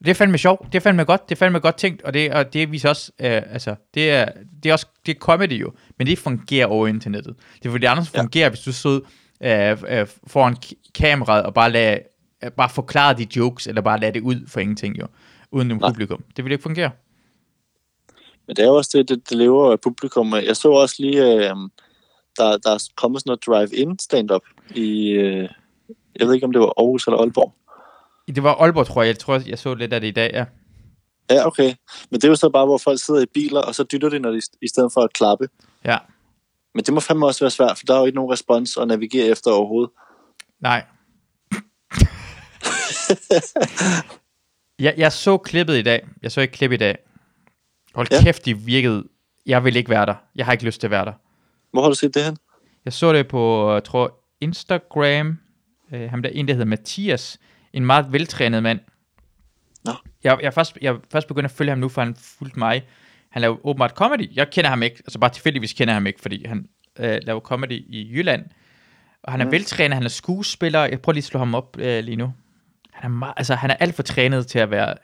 Det 0.07 0.11
er 0.11 0.15
fandme 0.15 0.39
sjovt. 0.39 0.67
Det 0.67 0.75
er 0.75 0.81
fandme 0.81 1.05
godt. 1.05 1.29
Det 1.29 1.35
er 1.35 1.39
fandme 1.39 1.59
godt 1.59 1.77
tænkt, 1.77 2.03
og 2.03 2.15
det, 2.15 2.33
og 2.33 2.53
det 2.53 2.73
viser 2.73 2.89
også, 2.89 3.13
øh, 3.21 3.43
altså, 3.53 3.75
det 3.95 4.11
er, 4.11 4.29
det 4.63 4.69
er 4.69 4.73
også, 4.73 4.87
det 5.07 5.15
er 5.15 5.19
comedy 5.19 5.61
jo, 5.61 5.73
men 5.99 6.07
det 6.07 6.19
fungerer 6.19 6.67
over 6.67 6.87
internettet. 6.87 7.35
Det 7.59 7.67
er 7.67 7.71
fordi, 7.71 7.83
det 7.83 7.89
andet 7.89 8.15
Ja. 8.15 8.21
fungerer, 8.21 8.49
hvis 8.49 8.61
du 8.61 8.73
stod 8.73 9.01
øh, 9.43 9.83
øh, 9.89 10.07
foran 10.27 10.57
kameraet 10.95 11.45
og 11.45 11.55
bare 11.55 11.73
lade, 11.73 11.99
øh, 12.45 12.51
bare 12.51 12.69
forklare 12.69 13.15
de 13.15 13.27
jokes, 13.37 13.67
eller 13.67 13.81
bare 13.83 14.01
lade 14.01 14.13
det 14.13 14.21
ud 14.21 14.49
for 14.49 14.61
ingenting 14.61 14.99
jo, 14.99 15.07
uden 15.53 15.69
Nej. 15.69 15.91
publikum. 15.91 16.25
Det 16.37 16.45
vil 16.45 16.53
ikke 16.53 16.63
fungere. 16.63 16.91
Men 18.47 18.57
det 18.57 18.63
er 18.63 18.67
jo 18.67 18.75
også 18.75 18.91
det, 18.99 19.09
det, 19.09 19.31
det 19.31 19.37
lever 19.37 19.73
af 19.73 19.81
publikum. 19.81 20.35
Jeg 20.35 20.57
så 20.57 20.71
også 20.71 20.95
lige, 20.99 21.25
øh, 21.25 21.57
der, 22.37 22.59
der 22.65 22.71
er 22.71 22.89
kommet 22.97 23.21
sådan 23.21 23.31
noget 23.31 23.47
drive-in 23.47 23.99
stand-up 23.99 24.43
i, 24.75 25.09
øh, 25.09 25.49
jeg 26.21 26.27
ved 26.27 26.35
ikke, 26.35 26.47
om 26.47 26.53
det 26.53 26.61
var 26.61 26.73
Aarhus 26.79 27.07
eller 27.07 27.19
Aalborg. 27.19 27.53
Det 28.35 28.43
var 28.43 28.55
Aalborg, 28.55 28.87
tror 28.87 29.03
jeg. 29.03 29.09
Jeg 29.09 29.19
tror, 29.19 29.43
jeg 29.47 29.59
så 29.59 29.75
lidt 29.75 29.93
af 29.93 30.01
det 30.01 30.09
i 30.09 30.11
dag, 30.11 30.31
ja. 30.35 30.45
Ja, 31.31 31.47
okay. 31.47 31.75
Men 32.11 32.21
det 32.21 32.25
er 32.25 32.29
jo 32.29 32.37
så 32.37 32.49
bare, 32.49 32.67
hvor 32.67 32.79
folk 32.79 33.01
sidder 33.01 33.23
i 33.23 33.27
biler, 33.35 33.61
og 33.61 33.75
så 33.75 33.85
dytter 33.85 34.09
de, 34.09 34.19
når 34.19 34.31
de, 34.31 34.41
i 34.63 34.69
stedet 34.69 34.93
for 34.93 35.01
at 35.01 35.13
klappe. 35.13 35.49
Ja. 35.85 35.99
Men 36.75 36.85
det 36.85 36.95
må 36.95 37.01
fandme 37.01 37.27
også 37.27 37.45
være 37.45 37.51
svært, 37.51 37.79
for 37.79 37.85
der 37.87 37.95
er 37.95 37.99
jo 37.99 38.05
ikke 38.07 38.17
nogen 38.17 38.33
respons 38.33 38.77
at 38.77 38.89
navigere 38.89 39.27
efter 39.27 39.51
overhovedet. 39.51 39.91
Nej. 40.61 40.85
jeg, 44.79 44.95
jeg 44.97 45.13
så 45.13 45.37
klippet 45.39 45.79
i 45.79 45.83
dag. 45.83 46.07
Jeg 46.23 46.33
så 46.33 46.41
ikke 46.41 46.53
klip 46.53 46.73
i 46.73 46.77
dag. 46.77 46.99
Hold 47.95 48.07
Ja. 48.11 48.23
kæft, 48.23 48.45
de 48.45 48.59
virkede. 48.59 49.05
Jeg 49.47 49.65
vil 49.65 49.77
ikke 49.77 49.91
være 49.91 50.07
der. 50.07 50.15
Jeg 50.35 50.45
har 50.45 50.53
ikke 50.53 50.65
lyst 50.65 50.81
til 50.81 50.87
at 50.87 50.91
være 50.91 51.05
der. 51.05 51.13
Hvor 51.73 51.83
har 51.83 51.89
du 51.89 51.95
set 51.95 52.15
det 52.15 52.25
hen? 52.25 52.37
Jeg 52.85 52.93
så 52.93 53.13
det 53.13 53.29
på, 53.29 53.73
jeg 53.73 53.85
tror, 53.85 54.19
Instagram. 54.41 55.39
Øh, 55.93 56.11
ham 56.11 56.23
der 56.23 56.31
en, 56.31 56.49
der 56.49 56.55
hedder 56.55 56.67
Mathias. 56.67 57.39
En 57.73 57.87
meget 57.87 58.13
veltrænet 58.13 58.63
mand. 58.63 58.81
Nå. 59.85 59.93
Jeg, 60.25 60.39
jeg, 60.41 60.47
er 60.47 60.51
først, 60.51 60.79
jeg 60.83 60.95
er 60.95 60.99
først 61.13 61.29
begyndt 61.29 61.45
at 61.45 61.51
følge 61.51 61.71
ham 61.71 61.79
nu, 61.79 61.89
for 61.89 62.03
han 62.03 62.15
fulgte 62.15 62.59
mig. 62.59 62.83
Han 63.31 63.43
laver 63.43 63.67
åbenbart 63.67 63.91
comedy. 63.91 64.37
Jeg 64.37 64.51
kender 64.51 64.71
ham 64.71 64.83
ikke. 64.83 64.97
Altså 64.99 65.19
bare 65.19 65.31
tilfældigvis 65.31 65.73
kender 65.73 65.93
jeg 65.93 65.97
ham 65.97 66.07
ikke, 66.07 66.21
fordi 66.21 66.47
han 66.47 66.69
øh, 66.99 67.19
laver 67.23 67.41
comedy 67.41 67.85
i 67.89 68.11
Jylland. 68.13 68.45
Og 69.23 69.33
han 69.33 69.41
er 69.41 69.45
mm. 69.45 69.53
Veltrænet. 69.53 69.95
Han 69.95 70.05
er 70.05 70.09
skuespiller. 70.09 70.85
Jeg 70.85 71.01
prøver 71.01 71.15
lige 71.15 71.21
at 71.21 71.25
slå 71.25 71.39
ham 71.39 71.55
op 71.55 71.77
øh, 71.79 72.05
lige 72.05 72.17
nu. 72.17 72.33
Han 72.93 73.11
er, 73.11 73.15
meget, 73.15 73.35
altså, 73.37 73.55
han 73.55 73.71
er 73.71 73.75
alt 73.75 73.95
for 73.95 74.03
trænet 74.03 74.47
til 74.47 74.59
at 74.59 74.71
være... 74.71 74.95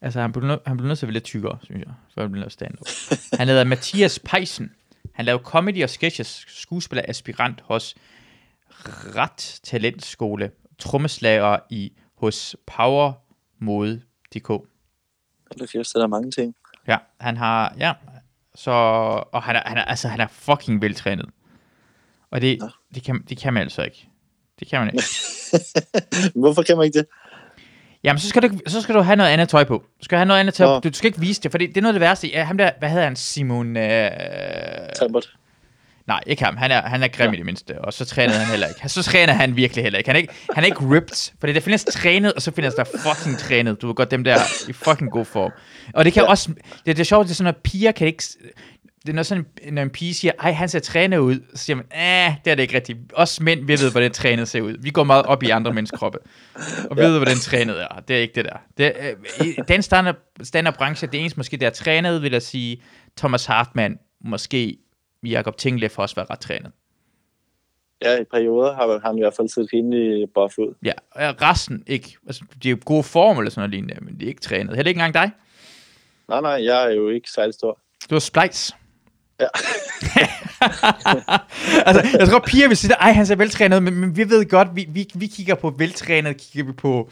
Altså, 0.00 0.20
han 0.20 0.32
bliver, 0.32 0.56
nø- 0.56 0.62
han 0.66 0.76
bliver 0.76 0.88
nødt 0.88 0.98
til 0.98 1.06
at 1.06 1.08
være 1.08 1.12
lidt 1.12 1.24
tykkere, 1.24 1.58
synes 1.62 1.84
jeg, 1.84 1.94
for 2.14 2.22
at 2.22 2.30
blive 2.30 2.40
lavet 2.40 2.52
stand-up. 2.52 2.86
han 3.38 3.48
hedder 3.48 3.64
Mathias 3.64 4.18
Peisen. 4.18 4.72
Han 5.14 5.24
laver 5.24 5.38
comedy 5.38 5.82
og 5.82 5.90
sketches, 5.90 6.44
skuespiller 6.48 7.04
aspirant 7.08 7.60
hos 7.60 7.94
Ret 9.16 9.60
Talentskole, 9.62 10.50
trommeslager 10.78 11.58
i 11.70 11.92
hos 12.14 12.56
Powermode.dk. 12.66 14.50
Eller 15.50 15.66
kæft, 15.72 15.92
der 15.94 16.02
er 16.02 16.06
mange 16.06 16.30
ting. 16.30 16.54
Ja, 16.88 16.96
han 17.20 17.36
har, 17.36 17.74
ja, 17.78 17.92
så, 18.54 18.70
og 19.32 19.42
han 19.42 19.56
er, 19.56 19.62
han 19.66 19.78
er, 19.78 19.84
altså, 19.84 20.08
han 20.08 20.20
er 20.20 20.26
fucking 20.30 20.82
veltrænet. 20.82 21.26
Og 22.30 22.40
det, 22.40 22.58
det, 22.94 23.02
kan, 23.02 23.22
det 23.28 23.38
kan 23.38 23.54
man 23.54 23.62
altså 23.62 23.82
ikke. 23.82 24.08
Det 24.60 24.68
kan 24.68 24.80
man 24.80 24.88
ikke. 24.94 25.04
Hvorfor 26.40 26.62
kan 26.62 26.76
man 26.76 26.86
ikke 26.86 26.98
det? 26.98 27.06
Jamen, 28.04 28.20
så 28.20 28.28
skal, 28.28 28.42
du, 28.42 28.58
så 28.66 28.82
skal 28.82 28.94
du 28.94 29.00
have 29.00 29.16
noget 29.16 29.30
andet 29.30 29.48
tøj 29.48 29.64
på. 29.64 29.84
Du 30.00 30.04
skal 30.04 30.18
have 30.18 30.26
noget 30.26 30.40
andet 30.40 30.54
tøj 30.54 30.76
på. 30.76 30.80
Du, 30.80 30.88
du 30.88 30.94
skal 30.94 31.06
ikke 31.08 31.20
vise 31.20 31.42
det, 31.42 31.50
for 31.50 31.58
det, 31.58 31.68
det 31.68 31.76
er 31.76 31.82
noget 31.82 31.94
af 31.94 32.00
det 32.00 32.08
værste. 32.08 32.28
Ja, 32.28 32.44
ham 32.44 32.58
der, 32.58 32.70
hvad 32.78 32.88
hedder 32.88 33.04
han? 33.04 33.16
Simon... 33.16 33.76
Øh, 33.76 34.10
Talbot. 34.94 35.36
Nej, 36.06 36.20
ikke 36.26 36.44
ham. 36.44 36.56
Han 36.56 36.70
er, 36.70 36.82
han 36.82 37.02
er 37.02 37.08
grim 37.08 37.32
i 37.34 37.36
det 37.36 37.46
mindste. 37.46 37.80
Og 37.84 37.92
så 37.92 38.04
trænede 38.04 38.38
han 38.38 38.46
heller 38.46 38.66
ikke. 38.66 38.88
Så 38.88 39.02
træner 39.02 39.32
han 39.32 39.56
virkelig 39.56 39.82
heller 39.84 39.98
ikke. 39.98 40.08
Han 40.08 40.16
er 40.16 40.20
ikke, 40.20 40.32
han 40.54 40.64
er 40.64 40.66
ikke 40.66 40.80
ripped. 40.94 41.32
Fordi 41.40 41.52
der 41.52 41.60
findes 41.60 41.84
trænet, 41.84 42.32
og 42.32 42.42
så 42.42 42.52
findes 42.52 42.74
der 42.74 42.84
fucking 42.84 43.38
trænet. 43.38 43.82
Du 43.82 43.86
ved 43.86 43.94
godt, 43.94 44.10
dem 44.10 44.24
der 44.24 44.36
i 44.68 44.72
fucking 44.72 45.10
god 45.10 45.24
form. 45.24 45.52
Og 45.94 46.04
det 46.04 46.12
kan 46.12 46.22
Ja. 46.22 46.28
også... 46.28 46.48
Det, 46.48 46.86
det 46.86 46.98
er 47.00 47.04
sjovt, 47.04 47.24
det 47.26 47.30
er 47.30 47.34
sådan, 47.34 47.48
at 47.54 47.56
piger 47.56 47.92
kan 47.92 48.06
ikke... 48.06 48.22
Det 49.02 49.12
er 49.12 49.14
noget 49.14 49.26
sådan, 49.26 49.46
når 49.72 49.82
en 49.82 49.90
pige 49.90 50.14
siger, 50.14 50.32
ej, 50.40 50.52
han 50.52 50.68
ser 50.68 50.78
trænet 50.78 51.18
ud, 51.18 51.40
så 51.54 51.64
siger 51.64 51.76
man, 51.76 51.84
ah, 51.90 52.32
det 52.44 52.50
er 52.50 52.54
det 52.54 52.62
ikke 52.62 52.74
rigtigt. 52.74 52.98
Os 53.14 53.40
mænd, 53.40 53.66
vi 53.66 53.72
ved, 53.72 53.90
hvordan 53.90 54.12
trænet 54.12 54.48
ser 54.48 54.60
ud. 54.60 54.76
Vi 54.82 54.90
går 54.90 55.04
meget 55.04 55.26
op 55.26 55.42
i 55.42 55.50
andre 55.50 55.72
menneskers 55.72 55.98
kroppe. 55.98 56.18
Og 56.90 56.96
vi 56.96 57.02
ved, 57.02 57.16
hvordan 57.16 57.36
trænet 57.36 57.82
er. 57.82 58.02
Det 58.08 58.16
er 58.16 58.20
ikke 58.20 58.34
det 58.34 58.44
der. 58.44 58.56
Det 58.78 58.92
øh, 59.40 59.46
I 59.46 59.54
den 59.68 59.82
standard, 59.82 60.16
standard 60.42 60.74
branche, 60.76 61.06
det 61.12 61.20
eneste 61.20 61.36
måske, 61.36 61.56
der 61.56 61.66
er 61.66 61.70
trænet, 61.70 62.22
vil 62.22 62.32
jeg 62.32 62.42
sige, 62.42 62.82
Thomas 63.16 63.46
Hartmann, 63.46 63.94
måske 64.24 64.76
Jakob 65.22 65.56
Tingle 65.56 65.88
for 65.88 66.02
også 66.02 66.14
være 66.14 66.26
ret 66.30 66.40
trænet. 66.40 66.72
Ja, 68.02 68.20
i 68.20 68.24
perioder 68.24 68.74
har 68.74 69.00
han 69.04 69.18
i 69.18 69.20
hvert 69.20 69.34
fald 69.34 69.48
set 69.48 69.68
rimelig 69.72 70.30
buff 70.34 70.58
ud. 70.58 70.74
Ja, 70.84 70.92
og 71.10 71.42
resten 71.42 71.82
ikke. 71.86 72.16
Altså, 72.26 72.44
de 72.62 72.68
er 72.68 72.70
jo 72.70 72.78
gode 72.84 73.02
form 73.02 73.38
eller 73.38 73.50
sådan 73.50 73.60
noget 73.60 73.70
lignende, 73.70 74.04
men 74.04 74.20
de 74.20 74.24
er 74.24 74.28
ikke 74.28 74.40
trænet. 74.40 74.76
Heller 74.76 74.88
ikke 74.88 74.98
engang 74.98 75.14
dig. 75.14 75.30
Nej, 76.28 76.40
nej, 76.40 76.64
jeg 76.64 76.84
er 76.84 76.90
jo 76.90 77.08
ikke 77.08 77.30
særlig 77.30 77.54
stor. 77.54 77.80
Du 78.10 78.14
har 78.14 78.20
splice. 78.20 78.74
Ja. 79.40 79.46
altså, 81.88 82.18
jeg 82.18 82.28
tror, 82.28 82.42
piger 82.46 82.68
vil 82.68 82.76
sige, 82.76 82.94
ej, 82.94 83.12
han 83.12 83.26
ser 83.26 83.36
veltrænet, 83.36 83.82
men, 83.82 83.94
men 83.94 84.16
vi 84.16 84.30
ved 84.30 84.48
godt, 84.48 84.68
vi, 84.74 84.86
vi, 84.88 85.10
vi 85.14 85.26
kigger 85.26 85.54
på 85.54 85.70
veltrænet, 85.70 86.36
kigger 86.36 86.66
vi 86.66 86.72
på 86.72 87.10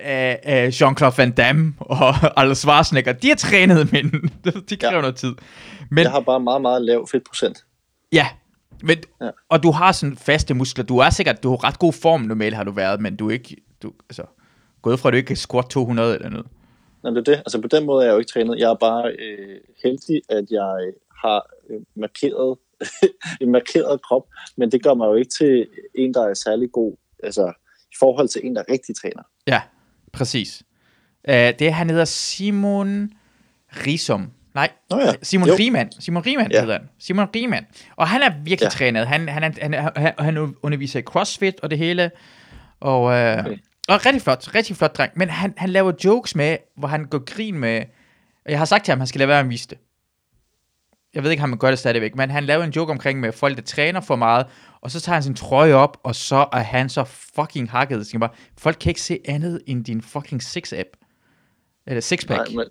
øh, 0.00 0.68
Jean-Claude 0.68 1.14
Van 1.16 1.32
Damme 1.32 1.74
og 1.78 2.14
Arnold 2.38 2.54
Schwarzenegger. 2.54 3.12
De 3.12 3.30
er 3.30 3.34
trænet, 3.34 3.88
men 3.92 4.30
de 4.70 4.76
kræver 4.76 4.94
ja. 4.94 5.00
noget 5.00 5.16
tid. 5.16 5.34
Men, 5.90 6.02
Jeg 6.02 6.10
har 6.10 6.20
bare 6.20 6.40
meget, 6.40 6.62
meget 6.62 6.82
lav 6.82 7.08
fedtprocent. 7.10 7.64
Ja, 8.12 8.26
men, 8.82 8.98
ja. 9.20 9.30
Og 9.48 9.62
du 9.62 9.70
har 9.70 9.92
sådan 9.92 10.16
faste 10.16 10.54
muskler. 10.54 10.84
Du 10.84 10.98
er 10.98 11.10
sikkert, 11.10 11.42
du 11.42 11.50
har 11.50 11.64
ret 11.64 11.78
god 11.78 11.92
form 11.92 12.20
normalt 12.20 12.54
har 12.54 12.64
du 12.64 12.72
været, 12.72 13.00
men 13.00 13.16
du 13.16 13.28
er 13.28 13.32
ikke, 13.32 13.56
du, 13.82 13.92
altså, 14.10 14.22
gået 14.82 15.00
fra, 15.00 15.08
at 15.08 15.12
du 15.12 15.16
ikke 15.16 15.26
kan 15.26 15.36
squat 15.36 15.70
200 15.70 16.14
eller 16.14 16.28
noget. 16.30 16.46
Nå, 17.02 17.10
det 17.10 17.18
er 17.18 17.22
det. 17.22 17.34
Altså 17.34 17.60
på 17.60 17.68
den 17.68 17.86
måde 17.86 18.02
er 18.02 18.06
jeg 18.06 18.14
jo 18.14 18.18
ikke 18.18 18.32
trænet. 18.32 18.58
Jeg 18.58 18.70
er 18.70 18.74
bare 18.74 19.12
øh, 19.18 19.60
heldig, 19.82 20.22
at 20.28 20.44
jeg 20.50 20.76
øh, 20.86 20.92
har 21.24 21.46
øh, 21.70 21.80
markeret 21.94 22.58
en 23.42 23.52
markeret 23.52 24.02
krop, 24.02 24.22
men 24.56 24.72
det 24.72 24.82
gør 24.82 24.94
mig 24.94 25.06
jo 25.06 25.14
ikke 25.14 25.30
til 25.38 25.66
en, 25.94 26.14
der 26.14 26.28
er 26.28 26.34
særlig 26.34 26.72
god, 26.72 26.96
altså 27.22 27.52
i 27.92 27.96
forhold 27.98 28.28
til 28.28 28.40
en, 28.46 28.56
der 28.56 28.62
er 28.68 28.72
rigtig 28.72 28.96
træner. 28.96 29.22
Ja, 29.46 29.62
præcis. 30.16 30.62
Uh, 31.28 31.34
det 31.34 31.62
er, 31.62 31.70
han 31.70 31.90
hedder 31.90 32.04
Simon 32.04 33.10
Risum. 33.86 34.30
Nej, 34.54 34.70
Nå 34.90 35.00
ja. 35.00 35.12
Simon 35.22 35.48
Jo. 35.48 35.54
Riemann. 35.58 35.90
Simon 36.00 36.22
Riemann 36.26 36.52
Ja. 36.52 36.60
hedder 36.60 36.78
han. 36.78 36.88
Simon 36.98 37.26
Riemann. 37.36 37.66
Og 37.96 38.08
han 38.08 38.22
er 38.22 38.30
virkelig 38.44 38.66
ja. 38.66 38.68
Trænet. 38.70 39.06
Han, 39.06 39.28
han, 39.28 39.42
han, 39.62 39.74
han, 39.96 40.12
han 40.18 40.54
underviser 40.62 40.98
i 40.98 41.02
CrossFit 41.02 41.60
og 41.62 41.70
det 41.70 41.78
hele. 41.78 42.10
Og, 42.80 43.02
uh. 43.02 43.08
Okay. 43.10 43.56
og 43.88 44.06
rigtig 44.06 44.22
flot, 44.22 44.54
rigtig 44.54 44.76
flot 44.76 44.96
dreng. 44.96 45.12
Men 45.16 45.30
han, 45.30 45.54
han 45.56 45.68
laver 45.70 45.92
jokes 46.04 46.34
med, 46.34 46.56
hvor 46.76 46.88
han 46.88 47.04
går 47.04 47.24
grin 47.24 47.58
med... 47.58 47.84
og 48.44 48.50
Jeg 48.50 48.58
har 48.58 48.64
sagt 48.64 48.84
til 48.84 48.92
ham, 48.92 48.98
at 48.98 49.00
han 49.00 49.06
skal 49.06 49.18
lade 49.18 49.28
være 49.28 49.44
med 49.44 49.48
at 49.48 49.52
vise 49.52 49.68
det. 49.68 49.78
Jeg 51.16 51.24
ved 51.24 51.30
ikke, 51.30 51.42
om 51.42 51.50
han 51.50 51.58
gør 51.58 51.68
det 51.70 51.78
stadigvæk, 51.78 52.14
men 52.16 52.30
han 52.30 52.44
laver 52.44 52.64
en 52.64 52.70
joke 52.70 52.90
omkring 52.92 53.20
med 53.20 53.32
folk, 53.32 53.56
der 53.56 53.62
træner 53.62 54.00
for 54.00 54.16
meget, 54.16 54.46
og 54.80 54.90
så 54.90 55.00
tager 55.00 55.14
han 55.14 55.22
sin 55.22 55.34
trøje 55.34 55.72
op, 55.74 55.96
og 56.02 56.14
så 56.14 56.46
er 56.52 56.58
han 56.62 56.88
så 56.88 57.04
fucking 57.04 57.70
hakket. 57.70 58.06
Så 58.06 58.18
bare, 58.18 58.30
folk 58.58 58.76
kan 58.80 58.90
ikke 58.90 59.00
se 59.00 59.18
andet 59.28 59.62
end 59.66 59.84
din 59.84 60.02
fucking 60.02 60.42
six-app. 60.42 61.02
Eller 61.86 62.00
six-pack. 62.00 62.36
Nej, 62.36 62.46
men, 62.54 62.64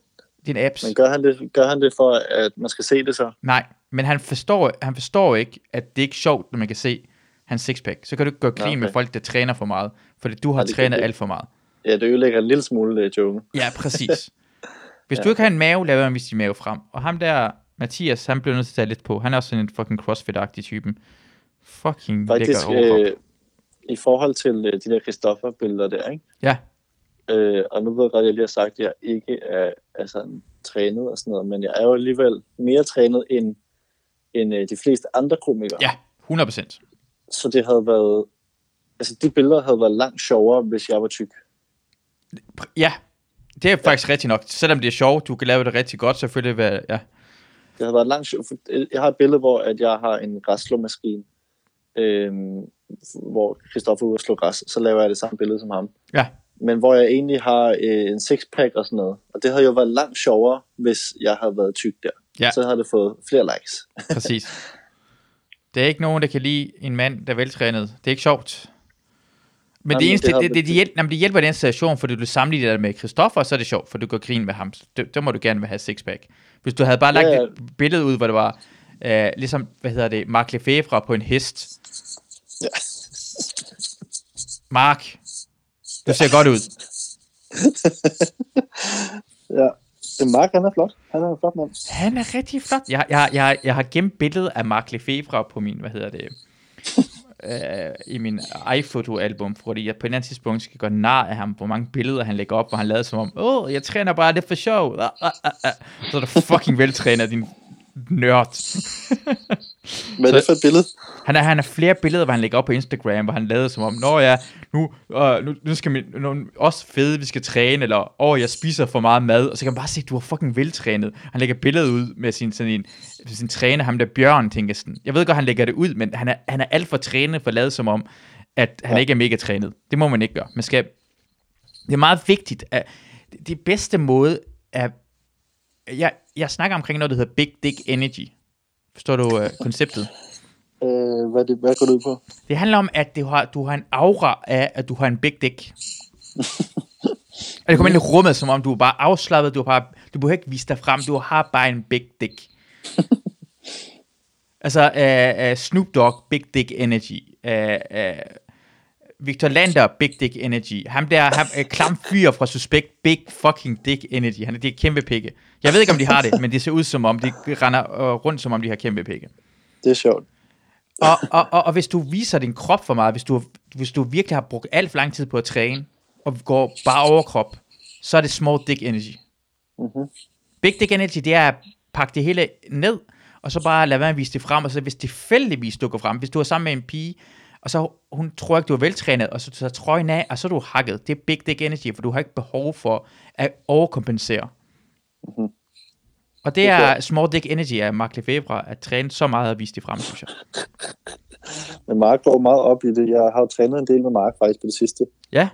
din 0.45 0.57
apps. 0.57 0.83
men 0.83 0.93
gør, 0.93 1.09
han 1.09 1.23
det, 1.23 1.53
gør 1.53 1.67
han 1.67 1.81
det 1.81 1.93
for, 1.97 2.21
at 2.31 2.51
man 2.57 2.69
skal 2.69 2.85
se 2.85 3.03
det 3.03 3.15
så? 3.15 3.31
Nej, 3.43 3.65
men 3.91 4.05
han 4.05 4.19
forstår, 4.19 4.71
han 4.81 4.93
forstår 4.95 5.35
ikke, 5.35 5.59
at 5.73 5.95
det 5.95 6.01
ikke 6.01 6.13
er 6.13 6.15
sjovt, 6.15 6.51
når 6.51 6.59
man 6.59 6.67
kan 6.67 6.75
se 6.75 7.07
hans 7.47 7.61
sixpack. 7.61 8.05
Så 8.05 8.15
kan 8.15 8.25
du 8.25 8.29
ikke 8.29 8.39
gøre 8.39 8.51
grin 8.51 8.67
okay. 8.67 8.77
med 8.77 8.91
folk, 8.91 9.13
der 9.13 9.19
træner 9.19 9.53
for 9.53 9.65
meget, 9.65 9.91
fordi 10.21 10.35
du 10.35 10.51
har 10.51 10.63
det 10.63 10.75
kan 10.75 10.83
trænet 10.83 10.97
det. 10.97 11.03
alt 11.03 11.15
for 11.15 11.25
meget. 11.25 11.45
Ja, 11.85 11.93
det 11.93 12.03
ødelægger 12.03 12.39
en 12.39 12.47
lille 12.47 12.61
smule 12.63 13.05
uh, 13.05 13.17
joken. 13.17 13.41
Ja, 13.55 13.65
præcis. 13.75 14.09
Hvis 15.07 15.17
ja. 15.17 15.23
du 15.23 15.27
Ja. 15.29 15.31
ikke 15.31 15.41
har 15.41 15.47
en 15.49 15.57
mave, 15.57 15.87
laver 15.87 16.03
han 16.03 16.13
vise 16.13 16.29
din 16.29 16.37
mave 16.37 16.55
frem. 16.55 16.79
Og 16.93 17.01
ham 17.01 17.19
der, 17.19 17.51
Mathias, 17.77 18.25
han 18.25 18.41
bliver 18.41 18.55
nødt 18.55 18.67
til 18.67 18.71
at 18.71 18.75
tage 18.75 18.85
lidt 18.85 19.03
på. 19.03 19.19
Han 19.19 19.33
er 19.33 19.37
også 19.37 19.49
sådan 19.49 19.65
en 19.65 19.69
fucking 19.69 19.99
crossfit-agtig 20.01 20.63
typen. 20.63 20.97
Fucking 21.63 22.27
Faktisk, 22.27 22.69
lækker 22.69 22.95
øh, 22.95 23.11
i 23.89 23.95
forhold 23.95 24.35
til 24.35 24.65
øh, 24.65 24.73
de 24.73 24.93
der 24.93 24.99
Christoffer-billeder 24.99 25.87
der, 25.87 26.09
ikke? 26.09 26.23
Ja, 26.41 26.57
Øh, 27.29 27.63
og 27.71 27.83
nu 27.83 27.93
ved 27.93 28.03
jeg 28.03 28.11
godt, 28.11 28.25
jeg 28.25 28.33
lige 28.33 28.41
har 28.41 28.47
sagt, 28.47 28.71
at 28.71 28.79
jeg 28.79 28.93
ikke 29.01 29.39
er, 29.43 29.71
er 29.95 30.05
sådan 30.05 30.43
trænet 30.63 31.09
og 31.09 31.17
sådan 31.17 31.31
noget, 31.31 31.47
men 31.47 31.63
jeg 31.63 31.71
er 31.75 31.83
jo 31.83 31.93
alligevel 31.93 32.41
mere 32.57 32.83
trænet 32.83 33.23
end, 33.29 33.55
end 34.33 34.53
øh, 34.53 34.67
de 34.69 34.77
fleste 34.83 35.15
andre 35.15 35.37
komikere. 35.45 35.79
ja, 35.81 35.91
100%. 36.31 36.79
Så 37.31 37.49
det 37.49 37.65
havde 37.65 37.87
været, 37.87 38.25
altså 38.99 39.15
de 39.21 39.29
billeder 39.29 39.61
havde 39.61 39.79
været 39.79 39.91
langt 39.91 40.21
sjovere, 40.21 40.61
hvis 40.61 40.89
jeg 40.89 41.01
var 41.01 41.07
tyk. 41.07 41.29
Ja, 42.77 42.93
det 43.61 43.71
er 43.71 43.77
faktisk 43.77 44.07
ja. 44.07 44.13
rigtigt 44.13 44.29
nok. 44.29 44.43
Selvom 44.45 44.79
det 44.79 44.87
er 44.87 44.91
sjovt, 44.91 45.27
du 45.27 45.35
kan 45.35 45.47
lave 45.47 45.63
det 45.63 45.73
rigtig 45.73 45.99
godt, 45.99 46.17
selvfølgelig. 46.17 46.53
Hvad, 46.53 46.79
ja. 46.89 46.99
Det 47.77 47.85
havde 47.85 47.93
været 47.93 48.07
langt 48.07 48.27
sjovt. 48.27 48.47
for- 48.47 48.57
øh, 48.69 48.87
Jeg 48.93 49.01
har 49.01 49.07
et 49.07 49.15
billede, 49.17 49.39
hvor 49.39 49.59
at 49.59 49.79
jeg 49.79 49.89
har 49.97 50.17
en 50.17 50.41
græsslåmaskine, 50.41 51.23
øhm, 51.97 52.61
hvor 53.31 53.57
Christoffer 53.71 54.05
er 54.05 54.07
ude 54.09 54.15
at 54.15 54.21
slå 54.21 54.35
græs, 54.35 54.63
så 54.67 54.79
laver 54.79 55.01
jeg 55.01 55.09
det 55.09 55.17
samme 55.17 55.37
billede 55.37 55.59
som 55.59 55.69
ham. 55.69 55.89
ja, 56.13 56.27
Men 56.61 56.79
hvor 56.79 56.93
jeg 56.93 57.05
egentlig 57.05 57.41
har 57.41 57.67
øh, 57.83 58.05
en 58.11 58.19
sixpack 58.19 58.75
og 58.75 58.85
sådan 58.85 58.97
noget. 58.97 59.17
Og 59.33 59.43
det 59.43 59.51
havde 59.51 59.63
jo 59.65 59.71
været 59.71 59.87
langt 59.87 60.17
sjovere, 60.17 60.61
hvis 60.75 60.99
jeg 61.21 61.37
havde 61.41 61.57
været 61.57 61.75
tyk 61.75 61.93
der. 62.03 62.09
Ja. 62.39 62.51
Så 62.51 62.63
havde 62.63 62.77
det 62.77 62.87
fået 62.91 63.15
flere 63.29 63.43
likes. 63.43 63.73
præcis. 64.13 64.45
Det 65.73 65.83
er 65.83 65.87
ikke 65.87 66.01
nogen, 66.01 66.21
der 66.21 66.27
kan 66.27 66.41
lide 66.41 66.71
en 66.81 66.95
mand, 66.95 67.25
der 67.25 67.33
er 67.33 67.37
veltrænet. 67.37 67.81
Det 67.81 68.07
er 68.07 68.11
ikke 68.11 68.21
sjovt. 68.21 68.69
Men 69.85 69.99
det 69.99 70.09
eneste, 70.09 70.27
det 70.27 70.41
det, 70.41 70.65
det, 70.65 70.73
hjælper, 70.73 70.93
jamen, 70.97 71.09
det 71.09 71.17
hjælper 71.17 71.41
den 71.41 71.53
situation, 71.53 71.97
fordi 71.97 72.15
du 72.15 72.25
sammenligner 72.25 72.71
det 72.71 72.81
med 72.81 72.93
Christoffer, 72.93 73.43
så 73.43 73.55
er 73.55 73.57
det 73.57 73.67
sjovt, 73.67 73.89
for 73.89 73.97
du 73.97 74.07
går 74.07 74.17
grin 74.17 74.45
med 74.45 74.53
ham. 74.53 74.73
Det, 74.97 75.15
det 75.15 75.23
må 75.23 75.31
du 75.31 75.39
gerne 75.41 75.67
have 75.67 75.79
sixpack. 75.79 76.25
Hvis 76.63 76.73
du 76.73 76.83
havde 76.83 76.97
bare 76.97 77.13
lagt 77.13 77.27
Ja, 77.27 77.33
ja, 77.33 77.43
et 77.43 77.77
billede 77.77 78.05
ud, 78.05 78.17
hvor 78.17 78.27
det 78.27 78.33
var, 78.33 78.59
øh, 79.05 79.31
ligesom, 79.37 79.67
hvad 79.81 79.91
hedder 79.91 80.07
det, 80.07 80.27
Mark 80.27 80.53
Lefebvre 80.53 81.01
på 81.07 81.13
en 81.13 81.21
hest. 81.21 81.79
Ja. 82.61 82.67
Mark, 84.71 85.15
du 86.07 86.13
ser 86.13 86.31
godt 86.31 86.47
ud. 86.47 86.59
Ja. 89.49 89.69
Mark, 90.25 90.49
han 90.53 90.65
er 90.65 90.71
flot. 90.73 90.91
Han 91.11 91.23
er 91.23 91.31
en 91.31 91.37
flot 91.39 91.55
mand. 91.55 91.91
Han 91.91 92.17
er 92.17 92.33
rigtig 92.33 92.61
flot. 92.61 92.81
Jeg, 92.89 93.05
jeg, 93.09 93.29
jeg, 93.33 93.57
jeg 93.63 93.75
har 93.75 93.85
gemt 93.91 94.17
billedet 94.17 94.51
af 94.55 94.65
Mark 94.65 94.91
Lefebvre 94.91 95.43
på 95.51 95.59
min, 95.59 95.79
hvad 95.79 95.89
hedder 95.89 96.09
det, 96.09 96.27
øh, 97.45 97.91
i 98.07 98.17
min 98.17 98.39
iPhoto-album, 98.75 99.55
fordi 99.55 99.87
jeg 99.87 99.95
på 99.95 99.99
et 99.99 100.07
eller 100.07 100.17
andet 100.17 100.27
tidspunkt 100.27 100.63
skal 100.63 100.77
gå 100.77 100.89
nar 100.89 101.25
af 101.25 101.35
ham, 101.35 101.49
hvor 101.49 101.65
mange 101.65 101.87
billeder 101.93 102.23
han 102.23 102.35
lægger 102.35 102.55
op, 102.55 102.69
hvor 102.69 102.77
han 102.77 102.87
lavede 102.87 103.03
som 103.03 103.19
om, 103.19 103.31
åh, 103.35 103.73
jeg 103.73 103.83
træner 103.83 104.13
bare 104.13 104.33
det 104.33 104.43
for 104.43 104.55
sjov. 104.55 104.99
Ah, 104.99 105.09
ah, 105.21 105.31
ah, 105.43 105.51
ah. 105.63 105.73
Så 106.11 106.17
er 106.17 106.21
du 106.21 106.27
fucking 106.27 106.77
veltrænet, 106.77 107.29
din 107.29 107.45
nørd. 108.09 108.55
Hvad 110.19 110.29
er 110.29 110.35
det 110.35 110.43
for 110.45 110.53
et 110.53 110.59
billede? 110.61 110.83
Han 111.25 111.35
har, 111.35 111.43
han 111.43 111.57
har 111.57 111.63
flere 111.63 111.95
billeder, 112.01 112.25
hvor 112.25 112.31
han 112.31 112.41
lægger 112.41 112.57
op 112.57 112.65
på 112.65 112.71
Instagram, 112.71 113.25
hvor 113.25 113.33
han 113.33 113.47
lavede 113.47 113.69
som 113.69 113.83
om, 113.83 113.93
nå 113.93 114.19
ja, 114.19 114.37
nu, 114.73 114.89
øh, 115.17 115.45
nu, 115.45 115.53
nu 115.65 115.75
skal 115.75 115.93
vi, 115.93 116.03
nu, 116.19 116.35
også 116.57 116.85
fede, 116.87 117.19
vi 117.19 117.25
skal 117.25 117.41
træne, 117.41 117.83
eller 117.83 118.21
åh, 118.21 118.39
jeg 118.39 118.49
spiser 118.49 118.85
for 118.85 118.99
meget 118.99 119.23
mad, 119.23 119.47
og 119.47 119.57
så 119.57 119.65
kan 119.65 119.73
man 119.73 119.75
bare 119.79 119.87
se, 119.87 120.01
du 120.01 120.15
er 120.15 120.19
fucking 120.19 120.55
veltrænet. 120.55 121.11
Han 121.31 121.39
lægger 121.39 121.55
billedet 121.55 121.89
ud 121.89 122.13
med 122.17 122.31
sin, 122.31 122.51
sådan 122.51 122.73
en, 122.73 122.85
sin 123.27 123.47
træner, 123.47 123.83
ham 123.83 123.97
der 123.97 124.05
Bjørn, 124.15 124.49
tænker 124.49 124.69
jeg 124.69 124.75
sådan. 124.75 124.97
Jeg 125.05 125.13
ved 125.13 125.25
godt, 125.25 125.35
han 125.35 125.45
lægger 125.45 125.65
det 125.65 125.73
ud, 125.73 125.93
men 125.93 126.13
han 126.13 126.27
er, 126.27 126.35
han 126.49 126.61
er 126.61 126.65
alt 126.71 126.87
for 126.87 126.97
trænet 126.97 127.41
for 127.41 127.47
at 127.47 127.53
lade 127.53 127.71
som 127.71 127.87
om, 127.87 128.05
at 128.57 128.81
han 128.85 128.95
ja. 128.95 128.99
Ikke 128.99 129.11
er 129.11 129.15
mega 129.15 129.35
trænet. 129.35 129.73
Det 129.91 129.99
må 129.99 130.07
man 130.07 130.21
ikke 130.21 130.33
gøre. 130.33 130.47
Man 130.55 130.63
skal, 130.63 130.83
det 131.87 131.93
er 131.93 131.97
meget 131.97 132.19
vigtigt, 132.27 132.65
at 132.71 132.83
det- 133.31 133.47
det 133.47 133.59
bedste 133.59 133.97
måde 133.97 134.39
er, 134.73 134.89
jeg, 135.97 136.11
jeg 136.37 136.51
snakker 136.51 136.75
omkring 136.75 136.99
noget, 136.99 137.09
der 137.09 137.15
hedder 137.17 137.33
Big 137.37 137.51
Dick 137.63 137.77
Energy. 137.85 138.27
Forstår 138.95 139.15
du 139.15 139.37
uh, 139.37 139.45
konceptet? 139.61 140.07
Øh, 140.83 141.31
hvad, 141.31 141.45
det, 141.45 141.57
hvad 141.57 141.75
går 141.79 141.85
det 141.85 141.93
ud 141.93 142.01
på? 142.05 142.21
Det 142.47 142.57
handler 142.57 142.77
om, 142.77 142.89
at 142.93 143.15
du 143.15 143.25
har, 143.25 143.45
du 143.45 143.65
har 143.65 143.73
en 143.73 143.83
aura 143.91 144.43
af, 144.47 144.71
at 144.75 144.89
du 144.89 144.95
har 144.95 145.07
en 145.07 145.17
big 145.17 145.41
dick. 145.41 145.73
og 147.65 147.67
det 147.67 147.77
kommer 147.77 147.87
ind 147.87 147.95
i 147.95 148.07
rummet, 148.13 148.35
som 148.35 148.49
om 148.49 148.61
du 148.61 148.71
er 148.71 148.75
bare 148.75 149.01
afslappet, 149.01 149.55
du, 149.55 149.59
har 149.59 149.79
bare, 149.79 149.83
du 150.13 150.19
behøver 150.19 150.37
ikke 150.37 150.49
vise 150.49 150.67
dig 150.67 150.77
frem, 150.77 151.01
du 151.07 151.17
har 151.17 151.49
bare 151.53 151.69
en 151.69 151.83
big 151.89 152.01
dick. 152.21 152.41
altså, 154.65 154.81
uh, 154.81 155.51
uh, 155.51 155.57
Snoop 155.57 155.87
Dogg, 155.95 156.15
Big 156.29 156.41
Dick 156.53 156.71
Energy. 156.75 157.19
Uh, 157.47 157.97
uh, 157.99 158.44
Victor 159.19 159.47
Lander, 159.47 159.87
Big 159.99 160.19
Dick 160.19 160.37
Energy. 160.37 160.87
Ham 160.87 161.07
der, 161.07 161.21
ham, 161.21 161.47
uh, 161.59 161.63
klam 161.63 161.97
fyr 162.09 162.31
fra 162.31 162.45
Suspekt, 162.45 162.87
Big 163.03 163.19
fucking 163.29 163.85
Dick 163.85 164.05
Energy. 164.09 164.45
Han 164.45 164.55
er 164.55 164.59
de 164.59 164.71
kæmpe 164.71 165.01
pikke. 165.01 165.31
Jeg 165.63 165.73
ved 165.73 165.81
ikke, 165.81 165.93
om 165.93 165.97
de 165.97 166.05
har 166.05 166.21
det, 166.21 166.41
men 166.41 166.51
det 166.51 166.61
ser 166.61 166.71
ud 166.71 166.83
som 166.83 167.05
om, 167.05 167.19
de 167.19 167.31
render 167.47 168.13
uh, 168.13 168.25
rundt, 168.25 168.41
som 168.41 168.51
om 168.51 168.61
de 168.61 168.69
har 168.69 168.75
kæmpe 168.75 169.03
pikke. 169.03 169.27
Det 169.83 169.89
er 169.89 169.93
sjovt. 169.93 170.27
Og, 171.01 171.17
og, 171.31 171.47
og, 171.51 171.63
og 171.63 171.73
hvis 171.73 171.87
du 171.87 171.99
viser 171.99 172.39
din 172.39 172.53
krop 172.53 172.85
for 172.85 172.93
meget, 172.93 173.13
hvis 173.13 173.23
du, 173.23 173.43
hvis 173.75 173.91
du 173.91 174.03
virkelig 174.03 174.35
har 174.35 174.41
brugt 174.41 174.67
alt 174.71 174.91
for 174.91 174.97
lang 174.97 175.13
tid 175.13 175.25
på 175.25 175.37
at 175.37 175.43
træne, 175.43 175.85
og 176.25 176.37
går 176.45 176.77
bare 176.85 177.03
overkrop, 177.03 177.57
så 178.01 178.17
er 178.17 178.21
det 178.21 178.31
small 178.31 178.59
dick 178.67 178.83
energy. 178.83 179.15
Mm-hmm. 179.79 180.09
Big 180.61 180.73
dick 180.79 180.91
energy, 180.91 181.17
det 181.17 181.33
er 181.33 181.47
at 181.47 181.55
pakke 181.93 182.15
det 182.15 182.23
hele 182.23 182.49
ned, 182.71 182.99
og 183.41 183.51
så 183.51 183.63
bare 183.63 183.87
lade 183.87 183.99
være 183.99 184.07
med 184.07 184.09
at 184.09 184.17
vise 184.17 184.33
det 184.33 184.41
frem, 184.41 184.65
og 184.65 184.71
så 184.71 184.81
hvis 184.81 184.95
tilfældigvis 184.95 185.77
du 185.77 185.87
går 185.87 185.97
frem, 185.97 186.17
hvis 186.17 186.29
du 186.29 186.39
er 186.39 186.43
sammen 186.43 186.63
med 186.63 186.73
en 186.73 186.81
pige, 186.81 187.15
og 187.65 187.69
så 187.69 187.87
hun 188.11 188.31
tror 188.37 188.57
ikke, 188.57 188.67
du 188.67 188.73
er 188.73 188.77
veltrænet, 188.77 189.29
og 189.29 189.41
så 189.41 189.51
tager 189.51 189.69
trøjen 189.69 190.09
af, 190.09 190.27
og 190.29 190.37
så 190.37 190.47
er 190.47 190.49
du 190.49 190.61
hakket. 190.65 191.07
Det 191.07 191.17
er 191.17 191.21
big 191.27 191.47
dick 191.47 191.61
energy, 191.61 191.95
for 191.95 192.01
du 192.01 192.11
har 192.11 192.19
ikke 192.19 192.33
behov 192.33 192.73
for 192.73 193.07
at 193.35 193.53
overkompensere. 193.67 194.47
Mhm. 195.37 195.49
Og 196.45 196.55
det 196.55 196.69
er 196.69 196.75
er 196.75 196.99
small 196.99 197.31
dick 197.31 197.45
energy 197.51 197.81
af 197.81 197.93
Mark 197.93 198.15
Lefebvre, 198.15 198.69
at 198.69 198.79
træne 198.79 199.11
så 199.11 199.27
meget 199.27 199.51
og 199.51 199.59
vise 199.59 199.75
det 199.75 199.83
frem, 199.83 199.99
synes 199.99 200.21
jeg. 200.21 200.29
Men 201.87 201.99
Mark 201.99 202.23
går 202.23 202.39
meget 202.39 202.59
op 202.59 202.83
i 202.83 202.87
det. 202.87 203.09
Jeg 203.09 203.31
har 203.33 203.39
jo 203.39 203.47
trænet 203.47 203.79
en 203.79 203.87
del 203.87 204.01
med 204.01 204.11
Mark 204.11 204.33
faktisk 204.39 204.59
på 204.59 204.67
det 204.67 204.73
sidste. 204.73 205.05
Ja, 205.31 205.49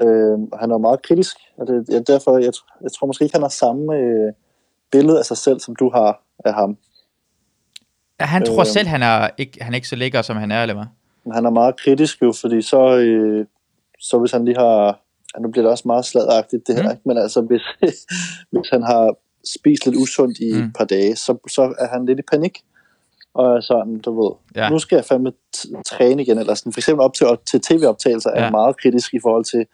Øh, 0.00 0.38
han 0.60 0.70
er 0.70 0.78
meget 0.78 1.02
kritisk, 1.02 1.36
og 1.58 1.66
det 1.66 1.94
er 1.94 2.00
derfor, 2.00 2.38
jeg, 2.38 2.52
jeg 2.82 2.92
tror 2.92 3.06
måske 3.06 3.24
ikke, 3.24 3.34
han 3.34 3.42
har 3.42 3.48
samme 3.48 3.96
øh, 3.96 4.32
billede 4.92 5.18
af 5.18 5.24
sig 5.24 5.36
selv, 5.36 5.60
som 5.60 5.76
du 5.76 5.90
har 5.90 6.22
af 6.44 6.54
ham. 6.54 6.76
han 8.20 8.44
tror 8.44 8.60
Øhm. 8.60 8.64
selv, 8.64 8.88
han 8.88 9.02
er, 9.02 9.28
ikke, 9.38 9.64
han 9.64 9.72
er 9.72 9.74
ikke 9.74 9.88
så 9.88 9.96
lækker, 9.96 10.22
som 10.22 10.36
han 10.36 10.50
er, 10.50 10.62
eller 10.62 10.74
hvad? 10.74 10.84
Han 11.32 11.44
er 11.46 11.50
meget 11.50 11.76
kritisk 11.80 12.22
jo, 12.22 12.32
fordi 12.40 12.62
så, 12.62 12.96
øh, 12.98 13.46
så 14.00 14.18
hvis 14.18 14.32
han 14.32 14.44
lige 14.44 14.56
har... 14.56 15.00
Ja, 15.36 15.40
nu 15.40 15.48
bliver 15.48 15.62
det 15.64 15.70
også 15.70 15.82
meget 15.86 16.04
sladagtigt 16.04 16.66
det 16.66 16.74
her, 16.76 16.82
Mm. 16.82 16.90
ikke? 16.90 17.02
men 17.04 17.18
altså 17.18 17.40
hvis, 17.40 17.62
hvis 18.52 18.68
han 18.72 18.82
har 18.82 19.14
spist 19.58 19.86
lidt 19.86 19.96
usundt 19.96 20.38
i 20.38 20.52
mm. 20.52 20.58
Et 20.58 20.72
par 20.78 20.84
dage, 20.84 21.16
så, 21.16 21.36
så 21.48 21.74
er 21.78 21.88
han 21.88 22.06
lidt 22.06 22.18
i 22.18 22.22
panik. 22.22 22.58
Og 23.34 23.56
er 23.56 23.60
sådan, 23.60 23.98
du 23.98 24.22
ved, 24.22 24.30
Ja. 24.56 24.68
nu 24.70 24.78
skal 24.78 24.96
jeg 24.96 25.04
fandme 25.04 25.32
træne 25.86 26.22
igen. 26.22 26.38
Eller 26.38 26.54
sådan, 26.54 26.72
for 26.72 26.80
eksempel 26.80 27.04
op 27.04 27.14
til, 27.14 27.26
til 27.46 27.60
tv-optagelser 27.60 28.30
er 28.30 28.38
Ja. 28.38 28.42
han 28.44 28.52
meget 28.52 28.76
kritisk 28.76 29.14
i 29.14 29.18
forhold 29.22 29.44
til, 29.44 29.66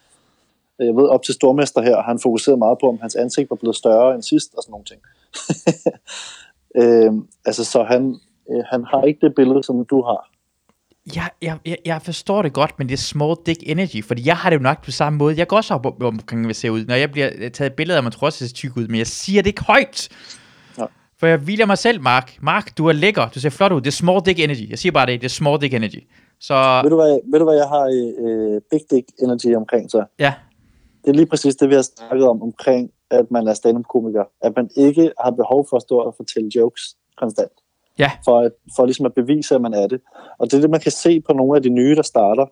jeg 0.78 0.94
ved, 0.96 1.08
op 1.08 1.22
til 1.22 1.34
Stormester 1.34 1.80
her, 1.82 2.02
han 2.02 2.18
fokuseret 2.18 2.58
meget 2.58 2.78
på, 2.80 2.88
om 2.88 2.98
hans 3.00 3.14
ansigt 3.14 3.50
var 3.50 3.56
blevet 3.56 3.76
større 3.76 4.14
end 4.14 4.22
sidst, 4.22 4.54
og 4.56 4.62
sådan 4.62 4.70
nogle 4.70 4.84
ting. 4.84 5.00
øhm, 6.82 7.28
altså, 7.44 7.64
så 7.64 7.82
han, 7.82 8.16
øh, 8.50 8.64
han 8.70 8.84
har 8.84 9.02
ikke 9.02 9.26
det 9.26 9.34
billede, 9.34 9.62
som 9.62 9.84
du 9.84 10.02
har. 10.02 10.30
Jeg, 11.16 11.30
jeg, 11.42 11.58
jeg, 11.66 11.76
jeg 11.84 12.02
forstår 12.02 12.42
det 12.42 12.52
godt, 12.52 12.78
men 12.78 12.88
det 12.88 12.92
er 12.94 12.98
small 12.98 13.36
dick 13.46 13.58
energy, 13.62 14.04
fordi 14.04 14.26
jeg 14.26 14.36
har 14.36 14.50
det 14.50 14.56
jo 14.56 14.62
nok 14.62 14.84
på 14.84 14.90
samme 14.90 15.16
måde. 15.18 15.38
Jeg 15.38 15.46
går 15.48 15.56
også 15.56 15.74
op 15.74 15.86
om- 15.86 15.94
omkring, 16.02 16.44
hvad 16.44 16.54
ser 16.54 16.70
ud. 16.70 16.84
Når 16.84 16.94
jeg 16.94 17.10
bliver 17.12 17.48
taget 17.52 17.72
billeder 17.72 17.96
af, 17.96 18.02
man 18.02 18.12
tror 18.12 18.26
også, 18.26 18.44
det 18.44 18.50
ser 18.50 18.54
tyk 18.54 18.76
ud, 18.76 18.86
men 18.88 18.98
jeg 18.98 19.06
siger 19.06 19.42
det 19.42 19.46
ikke 19.50 19.64
højt. 19.64 20.08
Ja. 20.78 20.84
For 21.20 21.26
jeg 21.26 21.38
hviler 21.38 21.66
mig 21.66 21.78
selv, 21.78 22.00
Mark. 22.02 22.36
Mark, 22.42 22.78
du 22.78 22.86
er 22.86 22.92
lækker. 22.92 23.28
Du 23.28 23.40
ser 23.40 23.50
flot 23.50 23.72
ud. 23.72 23.80
Det 23.80 23.86
er 23.86 23.90
small 23.92 24.20
dick 24.26 24.38
energy. 24.40 24.70
Jeg 24.70 24.78
siger 24.78 24.92
bare 24.92 25.06
det. 25.06 25.20
Det 25.20 25.26
er 25.26 25.30
small 25.30 25.60
dick 25.60 25.74
energy. 25.74 26.02
Så 26.40 26.80
Ved 26.82 26.90
du, 26.90 26.96
hvad, 26.96 27.20
ved 27.32 27.38
du, 27.38 27.44
hvad 27.44 27.56
jeg 27.56 27.68
har 27.68 27.84
øh, 28.24 28.60
Big 28.70 28.80
Dick 28.90 29.06
Energy 29.22 29.56
omkring 29.56 29.90
så? 29.90 30.04
ja, 30.18 30.34
Det 31.04 31.10
er 31.10 31.14
lige 31.14 31.26
præcis 31.26 31.56
det, 31.56 31.68
vi 31.68 31.74
har 31.74 31.82
snakket 31.82 32.28
om, 32.28 32.42
omkring, 32.42 32.90
at 33.10 33.30
man 33.30 33.48
er 33.48 33.54
stand-up-komiker. 33.54 34.24
At 34.42 34.52
man 34.56 34.70
ikke 34.76 35.12
har 35.24 35.30
behov 35.30 35.66
for 35.70 35.76
at 35.76 35.82
stå 35.82 35.98
og 35.98 36.14
fortælle 36.16 36.50
jokes 36.56 36.82
konstant. 37.16 37.52
Ja. 38.00 38.10
For, 38.24 38.40
at, 38.40 38.52
for 38.76 38.84
ligesom 38.86 39.06
at 39.06 39.14
bevise, 39.14 39.54
at 39.54 39.60
man 39.60 39.74
er 39.74 39.86
det. 39.86 40.00
Og 40.38 40.46
det 40.50 40.54
er 40.56 40.60
det, 40.60 40.70
man 40.70 40.80
kan 40.80 40.92
se 40.92 41.20
på 41.20 41.32
nogle 41.32 41.56
af 41.56 41.62
de 41.62 41.68
nye, 41.68 41.94
der 41.96 42.02
starter. 42.02 42.46